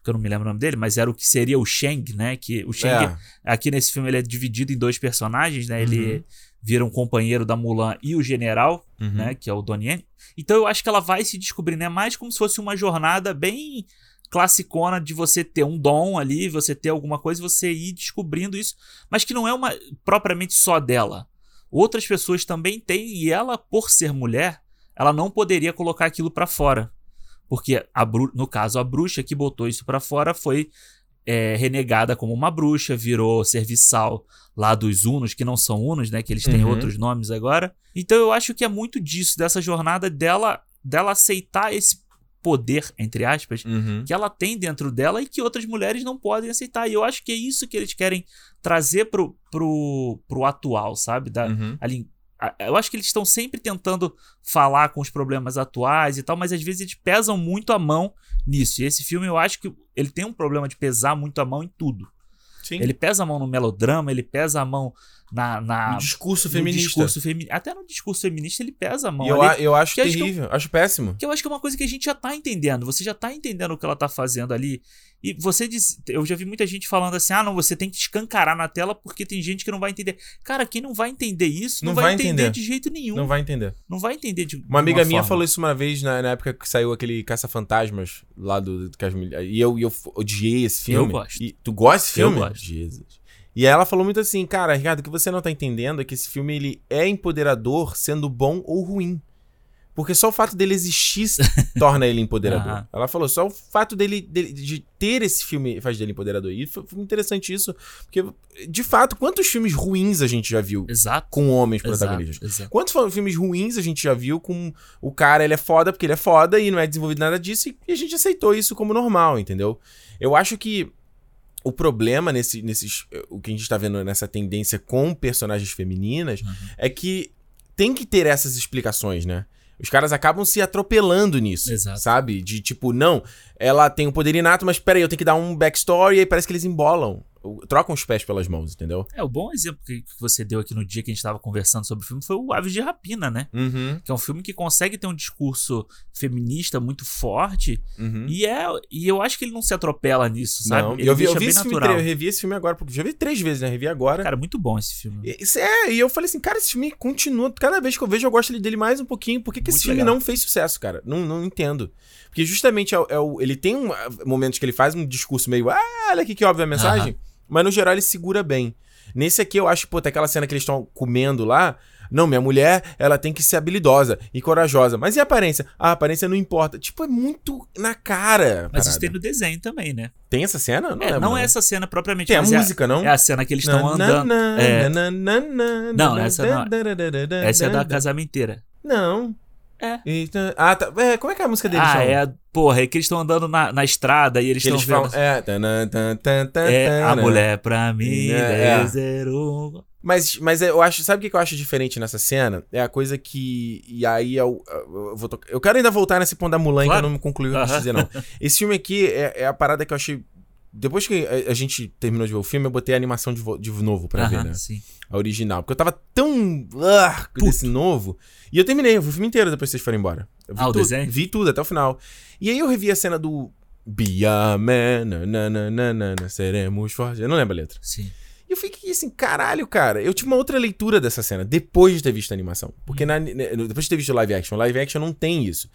Que 0.03 0.11
eu 0.11 0.15
não 0.15 0.21
me 0.21 0.29
lembro 0.29 0.45
o 0.45 0.49
nome 0.49 0.59
dele, 0.61 0.77
mas 0.77 0.99
era 0.99 1.09
o 1.09 1.15
que 1.15 1.27
seria 1.27 1.59
o 1.59 1.65
Shang, 1.65 2.15
né? 2.15 2.37
Que 2.37 2.65
o 2.67 2.73
Shang, 2.73 3.05
É. 3.07 3.17
aqui 3.45 3.71
nesse 3.71 3.93
filme, 3.93 4.09
ele 4.11 4.19
é 4.19 4.23
dividido 4.23 4.73
em 4.73 4.77
dois 4.77 4.99
personagens, 4.99 5.67
né? 5.69 5.81
Ele 5.81 6.17
Uhum. 6.17 6.23
Vira 6.67 6.83
um 6.85 6.91
companheiro 6.91 7.45
da 7.45 7.55
Mulan 7.55 7.97
e 8.03 8.17
o 8.17 8.23
general, 8.23 8.87
Uhum. 8.99 9.11
né? 9.11 9.35
Que 9.35 9.51
é 9.51 9.53
o 9.53 9.61
Donnie 9.61 9.89
Yen. 9.89 10.05
Então 10.37 10.57
eu 10.57 10.67
acho 10.67 10.83
que 10.83 10.89
ela 10.89 11.01
vai 11.01 11.23
se 11.23 11.37
descobrindo. 11.37 11.85
É 11.85 11.89
mais 11.91 12.17
como 12.17 12.33
se 12.33 12.39
fosse 12.39 12.59
uma 12.59 12.75
jornada 12.75 13.35
bem 13.35 13.85
classicona 14.31 14.99
de 14.99 15.13
você 15.13 15.45
ter 15.45 15.63
um 15.63 15.79
dom 15.79 16.19
ali, 16.19 16.49
você 16.49 16.75
ter 16.75 16.89
alguma 16.89 17.19
coisa 17.19 17.41
e 17.41 17.43
você 17.43 17.71
ir 17.71 17.93
descobrindo 17.93 18.57
isso, 18.57 18.75
mas 19.11 19.25
que 19.25 19.35
não 19.35 19.47
é 19.47 19.53
uma 19.53 19.73
propriamente 20.05 20.55
só 20.55 20.81
dela. 20.81 21.29
Outras 21.71 22.07
pessoas 22.07 22.45
também 22.45 22.81
têm 22.81 23.07
e 23.15 23.31
ela, 23.31 23.59
por 23.59 23.91
ser 23.91 24.13
mulher, 24.13 24.63
ela 24.97 25.13
não 25.13 25.31
poderia 25.31 25.73
colocar 25.73 26.07
aquilo 26.07 26.31
pra 26.31 26.47
fora. 26.47 26.91
Porque 27.49 27.87
a 27.95 28.07
no 28.35 28.47
caso 28.47 28.79
a 28.79 28.85
bruxa 28.85 29.23
que 29.23 29.35
botou 29.35 29.69
isso 29.69 29.85
pra 29.85 30.01
fora 30.01 30.33
foi 30.33 30.71
é, 31.27 31.57
renegada 31.57 32.15
como 32.15 32.33
uma 32.33 32.51
bruxa, 32.51 32.97
virou 32.97 33.45
serviçal 33.45 34.25
lá 34.57 34.75
dos 34.75 35.05
Unos, 35.05 35.35
que 35.35 35.45
não 35.45 35.57
são 35.57 35.83
Unos, 35.85 36.11
né? 36.11 36.23
Que 36.23 36.33
eles 36.33 36.45
têm 36.45 36.63
Uhum. 36.65 36.71
outros 36.71 36.97
nomes 36.99 37.31
agora. 37.31 37.75
Então 37.95 38.17
eu 38.19 38.31
acho 38.33 38.55
que 38.55 38.65
é 38.65 38.69
muito 38.69 39.01
disso, 39.01 39.37
dessa 39.39 39.61
jornada 39.61 40.09
dela, 40.11 40.61
dela 40.85 41.13
aceitar 41.13 41.73
esse 41.75 42.03
poder, 42.43 42.93
entre 42.99 43.25
aspas, 43.25 43.65
Uhum. 43.65 44.05
que 44.07 44.13
ela 44.13 44.29
tem 44.29 44.59
dentro 44.59 44.93
dela 44.93 45.23
e 45.23 45.27
que 45.27 45.41
outras 45.41 45.65
mulheres 45.65 46.05
não 46.05 46.19
podem 46.19 46.51
aceitar. 46.51 46.87
E 46.87 46.93
eu 46.93 47.03
acho 47.03 47.25
que 47.25 47.33
é 47.33 47.35
isso 47.35 47.67
que 47.67 47.75
eles 47.77 47.95
querem 47.95 48.25
trazer 48.61 49.07
pro, 49.07 49.35
pro, 49.51 50.21
pro 50.29 50.45
atual, 50.45 50.95
sabe? 50.95 51.31
Da, 51.31 51.47
Uhum. 51.47 51.77
ali, 51.81 52.07
eu 52.59 52.77
acho 52.77 52.91
que 52.91 52.97
eles 52.97 53.07
estão 53.07 53.25
sempre 53.25 53.61
tentando 53.61 54.15
falar 54.43 54.91
com 54.91 55.01
os 55.01 55.11
problemas 55.11 55.57
atuais 55.57 56.19
e 56.19 56.23
tal, 56.23 56.37
mas 56.37 56.53
às 56.53 56.63
vezes 56.63 56.81
eles 56.83 56.95
pesam 56.95 57.37
muito 57.37 57.73
a 57.73 57.79
mão 57.79 58.13
nisso. 58.47 58.83
E 58.83 58.85
esse 58.85 59.03
filme 59.05 59.27
eu 59.27 59.37
acho 59.39 59.61
que 59.61 59.73
ele 59.97 60.11
tem 60.11 60.25
um 60.25 60.33
problema 60.33 60.69
de 60.69 60.77
pesar 60.77 61.15
muito 61.17 61.41
a 61.41 61.45
mão 61.45 61.63
em 61.63 61.73
tudo. 61.79 62.07
Sim. 62.63 62.77
Ele 62.81 62.95
pesa 62.95 63.23
a 63.23 63.27
mão 63.27 63.39
no 63.39 63.47
melodrama, 63.47 64.11
ele 64.11 64.23
pesa 64.23 64.63
a 64.63 64.65
mão 64.65 64.93
na. 65.31 65.61
na 65.61 65.93
No 65.93 65.99
discurso 65.99 66.49
no 66.49 66.53
feminista. 66.53 66.87
discurso 66.87 67.21
femi- 67.21 67.47
Até 67.51 67.75
no 67.75 67.87
discurso 67.87 68.23
feminista 68.23 68.63
ele 68.63 68.73
pesa 68.73 69.09
a 69.09 69.13
mão. 69.13 69.27
Eu, 69.27 69.43
ali. 69.43 69.57
a- 69.57 69.61
eu 69.63 69.75
acho 69.75 69.95
que 69.95 70.01
acho 70.01 70.11
eu- 70.17 70.19
terrível, 70.19 70.49
acho 70.51 70.71
péssimo. 70.71 71.15
Que 71.15 71.27
eu 71.27 71.31
acho 71.31 71.43
que 71.43 71.47
é 71.49 71.51
uma 71.51 71.61
coisa 71.61 71.77
que 71.77 71.85
a 71.85 71.87
gente 71.87 72.05
já 72.07 72.15
tá 72.15 72.35
entendendo. 72.35 72.87
Você 72.87 73.05
já 73.05 73.13
tá 73.13 73.31
entendendo 73.35 73.73
o 73.73 73.79
que 73.79 73.85
ela 73.85 73.95
tá 73.95 74.09
fazendo 74.09 74.55
ali. 74.55 74.81
E 75.25 75.33
você 75.41 75.67
diz. 75.67 75.99
Eu 76.07 76.27
já 76.27 76.37
vi 76.37 76.45
muita 76.45 76.67
gente 76.67 76.87
falando 76.87 77.15
assim: 77.15 77.33
ah, 77.33 77.43
não, 77.43 77.55
você 77.55 77.75
tem 77.75 77.89
que 77.89 77.97
escancarar 77.97 78.55
na 78.55 78.69
tela 78.69 78.95
porque 78.95 79.25
tem 79.25 79.41
gente 79.41 79.65
que 79.65 79.71
não 79.71 79.81
vai 79.81 79.91
entender. 79.91 80.19
Cara, 80.45 80.67
quem 80.67 80.83
não 80.83 80.93
vai 80.93 81.09
entender 81.09 81.47
isso 81.47 81.83
não, 81.83 81.93
Não 81.93 81.95
vai, 81.95 82.05
vai 82.05 82.13
entender, 82.15 82.31
entender. 82.43 82.51
de 82.51 82.63
jeito 82.63 82.91
nenhum. 82.91 83.15
Não 83.17 83.23
Não, 83.23 83.29
vai 83.29 83.41
entender. 83.41 83.75
vai 83.89 84.15
entender 84.15 84.45
de. 84.45 84.57
Uma 84.69 84.81
amiga 84.81 85.03
minha 85.07 85.21
forma. 85.23 85.29
falou 85.29 85.45
isso 85.45 85.59
uma 85.59 85.75
vez 85.75 86.03
na, 86.03 86.21
na 86.21 86.33
época 86.33 86.53
que 86.53 86.69
saiu 86.69 86.93
aquele 86.93 87.25
Caça-Fantasmas 87.25 88.23
lá 88.37 88.61
do, 88.61 88.91
do 88.91 88.99
E 89.43 89.59
eu, 89.59 89.79
eu 89.79 89.91
odiei 90.15 90.65
esse 90.65 90.85
filme. 90.85 91.07
Eu 91.09 91.11
gosto. 91.11 91.43
E, 91.43 91.57
tu 91.65 91.73
gosta 91.73 92.07
desse 92.07 92.21
Eu 92.21 92.31
filme? 92.31 92.47
gosto. 92.47 92.63
Jesus. 92.63 93.25
E 93.57 93.67
aí 93.67 93.73
ela 93.73 93.87
falou 93.87 94.05
muito 94.05 94.21
assim, 94.21 94.45
cara, 94.45 94.75
Ricardo, 94.75 94.99
o 95.01 95.03
que 95.03 95.09
você 95.09 95.31
não 95.31 95.41
tá 95.41 95.51
entendendo 95.51 96.03
é 96.03 96.05
que 96.05 96.13
esse 96.13 96.29
filme 96.29 96.55
ele 96.57 96.83
é 96.91 97.07
empoderador 97.07 97.97
sendo 97.97 98.29
bom 98.29 98.61
ou 98.67 98.83
ruim. 98.85 99.21
Porque 99.95 100.13
só 100.15 100.29
o 100.29 100.33
fato 100.33 100.57
dele 100.57 100.75
existir 100.75 101.29
torna 101.79 102.05
ele 102.07 102.21
empoderador. 102.21 102.67
Aham. 102.73 102.89
Ela 102.93 103.07
falou, 103.07 103.29
só 103.29 103.47
o 103.47 103.51
fato 103.51 103.95
dele, 103.95 104.21
dele- 104.21 104.53
de 104.53 104.85
ter 104.99 105.23
esse 105.23 105.45
filme 105.45 105.81
faz 105.81 105.97
dele 105.97 106.11
empoderador. 106.11 106.51
E 106.51 106.67
foi, 106.67 106.85
foi 106.85 107.01
interessante 107.01 107.53
isso, 107.55 107.73
porque, 108.05 108.25
de 108.69 108.83
fato, 108.83 109.15
quantos 109.15 109.47
filmes 109.47 109.73
ruins 109.73 110.21
a 110.21 110.27
gente 110.27 110.51
já 110.51 110.61
viu 110.61 110.85
Exato. 110.89 111.29
com 111.31 111.49
homens 111.49 111.85
Exato, 111.85 111.99
protagonistas? 111.99 112.51
exato. 112.55 112.71
Quantos 112.71 112.93
fa- 112.93 113.09
filmes 113.09 113.37
ruins 113.37 113.79
a 113.79 113.83
gente 113.83 114.03
já 114.03 114.15
viu 114.15 114.41
com 114.41 114.73
o 115.01 115.13
cara, 115.13 115.45
ele 115.45 115.55
é 115.55 115.59
foda 115.59 115.93
porque 115.93 116.07
ele 116.07 116.13
é 116.15 116.17
foda 116.17 116.59
e 116.59 116.73
não 116.73 116.79
é 116.81 116.87
desenvolvido 116.89 117.21
nada 117.21 117.39
disso 117.39 117.69
e 117.87 117.93
a 117.93 117.95
gente 117.95 118.15
aceitou 118.17 118.53
isso 118.53 118.75
como 118.75 118.93
normal, 118.93 119.39
entendeu? 119.39 119.79
Eu 120.19 120.35
acho 120.35 120.59
que 120.59 120.91
o 121.63 121.71
problema 121.73 122.33
nesse, 122.33 122.63
nesses. 122.63 123.07
O 123.31 123.41
que 123.41 123.51
a 123.53 123.57
gente 123.57 123.69
tá 123.69 123.79
vendo 123.79 124.03
nessa 124.05 124.27
tendência 124.29 124.79
com 124.79 125.15
personagens 125.15 125.71
femininas 125.71 126.43
Uhum. 126.43 126.53
é 126.77 126.89
que 126.91 127.31
tem 127.77 127.95
que 127.95 128.05
ter 128.05 128.27
essas 128.27 128.57
explicações, 128.57 129.25
né? 129.25 129.47
Os 129.81 129.91
caras 129.91 130.13
acabam 130.13 130.45
se 130.45 130.63
atropelando 130.63 131.39
nisso, 131.39 131.73
Exato. 131.73 132.01
sabe? 132.01 132.41
De 132.43 132.61
tipo, 132.61 132.93
não, 132.93 133.23
ela 133.59 133.91
tem 133.91 134.07
um 134.07 134.13
poder 134.13 134.35
inato, 134.35 134.65
mas 134.65 134.79
peraí, 134.79 135.03
eu 135.03 135.09
tenho 135.09 135.19
que 135.19 135.25
dar 135.25 135.35
um 135.35 135.55
backstory 135.55 136.17
e 136.17 136.21
aí 136.21 136.27
parece 136.27 136.47
que 136.47 136.53
eles 136.53 136.65
embolam 136.65 137.23
trocam 137.69 137.95
os 137.95 138.05
pés 138.05 138.25
pelas 138.25 138.49
mãos, 138.49 138.73
entendeu? 138.73 139.07
É, 139.15 139.23
o 139.23 139.29
bom 139.29 139.53
exemplo 139.53 139.81
que, 139.85 140.03
que 140.03 140.21
você 140.21 140.45
deu 140.45 140.61
aqui 140.61 140.75
no 140.75 140.85
dia 140.85 141.03
que 141.03 141.11
a 141.11 141.15
gente 141.15 141.23
tava 141.23 141.39
conversando 141.39 141.87
sobre 141.87 142.05
o 142.05 142.07
filme 142.07 142.25
foi 142.25 142.37
o 142.37 142.53
Aves 142.53 142.73
de 142.73 142.81
Rapina, 142.81 143.31
né? 143.31 143.49
Uhum. 143.53 144.01
Que 144.05 144.11
é 144.11 144.15
um 144.15 144.19
filme 144.19 144.43
que 144.43 144.53
consegue 144.53 144.97
ter 144.99 145.07
um 145.07 145.15
discurso 145.15 145.87
feminista 146.13 146.79
muito 146.81 147.05
forte. 147.05 147.83
Uhum. 147.99 148.27
E, 148.29 148.47
é, 148.47 148.67
e 148.91 149.07
eu 149.07 149.21
acho 149.21 149.39
que 149.39 149.45
ele 149.45 149.53
não 149.53 149.63
se 149.63 149.75
atropela 149.75 150.29
nisso, 150.29 150.65
sabe? 150.65 150.83
Não, 150.83 150.95
Ele 150.99 151.09
eu 151.09 151.17
vi, 151.17 151.25
eu 151.25 151.35
vi 151.35 151.47
esse 151.47 151.61
filme, 151.63 151.75
natural. 151.75 151.99
eu 151.99 152.05
revi 152.05 152.27
esse 152.27 152.41
filme 152.41 152.55
agora, 152.55 152.75
porque 152.77 152.93
já 152.93 153.03
vi 153.03 153.13
três 153.13 153.41
vezes, 153.41 153.63
né? 153.63 153.69
Revi 153.69 153.87
agora. 153.89 154.23
Cara, 154.23 154.37
muito 154.37 154.59
bom 154.59 154.79
esse 154.79 154.95
filme. 154.95 155.21
E- 155.29 155.59
é, 155.59 155.93
e 155.93 155.99
eu 155.99 156.09
falei 156.09 156.27
assim, 156.29 156.41
cara, 156.41 156.59
esse 156.59 156.73
filme 156.73 156.91
continua. 156.93 157.53
Cada 157.53 157.81
vez 157.81 157.97
que 157.97 158.03
eu 158.05 158.09
vejo, 158.09 158.27
eu 158.27 158.31
gosto 158.31 158.59
dele 158.59 158.77
mais 158.77 159.01
um 159.01 159.05
pouquinho. 159.05 159.43
Por 159.43 159.53
que, 159.53 159.61
que 159.61 159.71
esse 159.71 159.83
filme 159.83 159.99
legal. 160.01 160.15
não 160.15 160.21
fez 160.21 160.41
sucesso, 160.41 160.79
cara? 160.81 161.03
Não, 161.05 161.21
não 161.27 161.45
entendo. 161.45 161.91
Porque 162.27 162.45
justamente 162.45 162.95
é, 162.95 162.99
o- 162.99 163.07
é 163.11 163.19
o- 163.19 163.41
ele 163.41 163.57
tem 163.57 163.77
um, 163.77 163.93
ah, 163.93 164.09
momentos 164.25 164.59
que 164.59 164.65
ele 164.65 164.73
faz 164.73 164.95
um 164.95 165.07
discurso 165.07 165.51
meio, 165.51 165.69
ah, 165.71 165.79
olha 166.11 166.23
aqui 166.23 166.35
que 166.35 166.45
óbvia 166.45 166.65
a 166.65 166.67
mensagem. 166.69 167.17
Mas 167.55 167.65
no 167.65 167.71
geral 167.71 167.95
ele 167.95 168.03
segura 168.03 168.43
bem. 168.43 168.75
Nesse 169.15 169.41
aqui 169.41 169.57
eu 169.59 169.69
acho, 169.69 169.87
pô, 169.89 170.01
tem 170.01 170.11
aquela 170.11 170.27
cena 170.27 170.47
que 170.47 170.53
eles 170.53 170.63
estão 170.63 170.87
comendo 170.93 171.45
lá. 171.45 171.77
Não, 172.11 172.27
minha 172.27 172.41
mulher, 172.41 172.83
ela 172.99 173.17
tem 173.17 173.33
que 173.33 173.43
ser 173.43 173.57
habilidosa 173.57 174.19
e 174.33 174.41
corajosa. 174.43 174.99
Mas 174.99 175.17
e 175.17 175.21
a 175.21 175.23
aparência? 175.23 175.67
A 175.79 175.91
aparência 175.93 176.29
não 176.29 176.37
importa. 176.37 176.79
Tipo, 176.79 177.05
é 177.05 177.07
muito 177.07 177.67
na 177.79 177.95
cara. 177.95 178.67
a 178.67 178.71
Mas 178.73 178.83
isso 178.87 178.91
parada. 178.91 179.01
tem 179.01 179.11
no 179.11 179.19
desenho 179.19 179.59
também, 179.61 179.93
né? 179.95 180.11
Tem 180.29 180.45
essa 180.45 180.59
cena? 180.59 180.91
Não, 180.95 181.03
é, 181.03 181.07
lembro, 181.07 181.21
não 181.21 181.37
é 181.37 181.43
essa 181.43 181.63
cena 181.63 181.87
propriamente, 181.87 182.29
Tem 182.29 182.37
a 182.37 182.41
é 182.41 182.43
música, 182.43 182.87
não? 182.87 183.05
É 183.05 183.09
a 183.09 183.19
cena 183.19 183.45
que 183.45 183.55
eles 183.55 183.65
estão 183.65 183.87
andando. 183.89 184.27
na, 184.27 184.61
é, 184.61 184.89
na, 184.89 185.11
na, 185.11 185.41
na, 185.41 185.93
Não, 185.93 186.19
essa 186.19 186.45
não 186.47 186.65
da- 186.69 186.79
essa 187.45 187.65
é 187.67 187.69
da 187.71 187.83
da- 187.83 187.85
casamenteira. 187.89 188.63
Não. 188.85 189.35
É. 189.85 190.01
Eita. 190.07 190.55
Ah, 190.57 190.75
tá. 190.77 190.93
É, 190.97 191.17
como 191.17 191.33
é 191.33 191.37
que 191.37 191.43
é 191.43 191.45
a 191.45 191.49
música 191.49 191.69
deles? 191.69 191.87
Ah, 191.87 191.93
chama? 191.93 192.05
é. 192.05 192.33
Porra, 192.53 192.83
é 192.83 192.87
que 192.87 192.97
eles 192.97 193.05
estão 193.07 193.19
andando 193.19 193.49
na, 193.49 193.73
na 193.73 193.85
estrada 193.85 194.41
e 194.41 194.49
eles 194.49 194.65
estão 194.65 194.79
vendo. 194.79 195.11
falam. 195.11 195.11
É. 195.13 195.43
Tan, 195.43 195.61
tan, 195.91 196.17
tan, 196.17 196.47
tan, 196.47 196.61
É, 196.71 197.03
a 197.03 197.15
tan. 197.17 197.23
mulher 197.23 197.59
pra 197.59 197.93
mim, 197.93 198.29
É, 198.31 198.37
é. 198.39 198.77
10 198.79 198.91
zero. 198.91 199.85
Mas, 200.03 200.37
mas 200.39 200.61
eu 200.63 200.83
acho. 200.83 201.03
Sabe 201.03 201.27
o 201.27 201.31
que 201.31 201.35
eu 201.35 201.41
acho 201.41 201.57
diferente 201.57 201.99
nessa 201.99 202.19
cena? 202.19 202.63
É 202.71 202.81
a 202.83 202.89
coisa 202.89 203.17
que. 203.19 203.83
E 203.89 204.05
aí 204.05 204.37
eu, 204.37 204.63
eu 204.69 205.17
vou 205.17 205.29
tocar. 205.29 205.51
Eu 205.51 205.61
quero 205.61 205.77
ainda 205.79 205.91
voltar 205.91 206.19
nesse 206.21 206.37
ponto 206.37 206.51
da 206.53 206.59
Mulan, 206.59 206.85
Claro. 206.85 207.01
que 207.01 207.07
eu 207.07 207.11
não 207.11 207.19
concluí 207.19 207.49
o 207.49 207.53
que 207.53 207.59
eu 207.59 207.65
quis 207.65 207.77
dizer, 207.79 207.93
não. 207.95 208.09
Esse 208.41 208.59
filme 208.59 208.75
aqui 208.75 209.07
é, 209.07 209.33
é 209.43 209.47
a 209.47 209.53
parada 209.55 209.85
que 209.87 209.93
eu 209.93 209.97
achei. 209.97 210.23
Depois 210.77 211.07
que 211.07 211.25
a, 211.49 211.55
gente 211.55 211.87
terminou 212.01 212.27
de 212.27 212.33
ver 212.33 212.39
o 212.39 212.43
filme, 212.43 212.67
eu 212.67 212.71
botei 212.71 212.95
a 212.95 212.99
animação 212.99 213.33
de, 213.33 213.41
vo- 213.41 213.57
de 213.57 213.71
novo 213.71 214.09
pra 214.09 214.27
ver, 214.27 214.43
né? 214.45 214.53
sim. 214.55 214.83
A 215.09 215.17
original. 215.17 215.63
Porque 215.63 215.73
eu 215.73 215.77
tava 215.77 215.99
tão. 216.13 216.67
Ah, 216.83 217.29
com 217.39 217.47
esse 217.47 217.67
novo. 217.67 218.19
E 218.55 218.59
eu 218.59 218.65
terminei, 218.65 218.97
eu 218.97 219.03
vi 219.03 219.09
o 219.09 219.13
filme 219.13 219.27
inteiro 219.27 219.51
depois 219.51 219.69
que 219.69 219.73
vocês 219.73 219.83
foram 219.83 219.99
embora. 219.99 220.29
Eu 220.47 220.55
vi 220.55 220.61
Ah, 220.63 220.69
o 220.69 220.73
tudo, 220.73 220.83
desenho? 220.83 221.11
Vi 221.11 221.27
tudo 221.27 221.51
até 221.51 221.61
o 221.61 221.65
final. 221.65 221.99
E 222.41 222.49
aí 222.51 222.59
eu 222.59 222.69
revi 222.69 222.89
a 222.91 222.95
cena 222.97 223.19
do. 223.19 223.51
Be 223.85 224.25
a 224.25 224.57
man, 224.57 225.05
na, 225.05 225.27
na, 225.27 225.51
na, 225.51 225.71
na, 225.71 225.93
na, 225.93 226.15
na, 226.21 226.29
seremos 226.29 226.93
fortes. 226.93 227.19
Eu 227.21 227.29
não 227.29 227.37
lembro 227.37 227.53
a 227.53 227.57
letra. 227.57 227.79
Sim. 227.83 228.11
E 228.49 228.53
eu 228.53 228.57
fiquei 228.57 228.93
assim, 228.93 229.11
caralho, 229.11 229.67
cara. 229.67 230.01
Eu 230.01 230.15
tive 230.15 230.29
uma 230.29 230.37
outra 230.37 230.57
leitura 230.59 231.01
dessa 231.01 231.23
cena, 231.23 231.45
depois 231.45 231.95
de 231.97 232.03
ter 232.03 232.13
visto 232.13 232.31
a 232.31 232.35
animação. 232.35 232.73
Porque 232.87 233.05
na- 233.05 233.19
né, 233.19 233.57
depois 233.57 233.87
de 233.87 233.89
ter 233.89 233.97
visto 233.97 234.11
o 234.11 234.15
live 234.15 234.35
action, 234.35 234.57
live 234.57 234.79
action 234.79 235.01
não 235.01 235.13
tem 235.13 235.45
isso. 235.45 235.69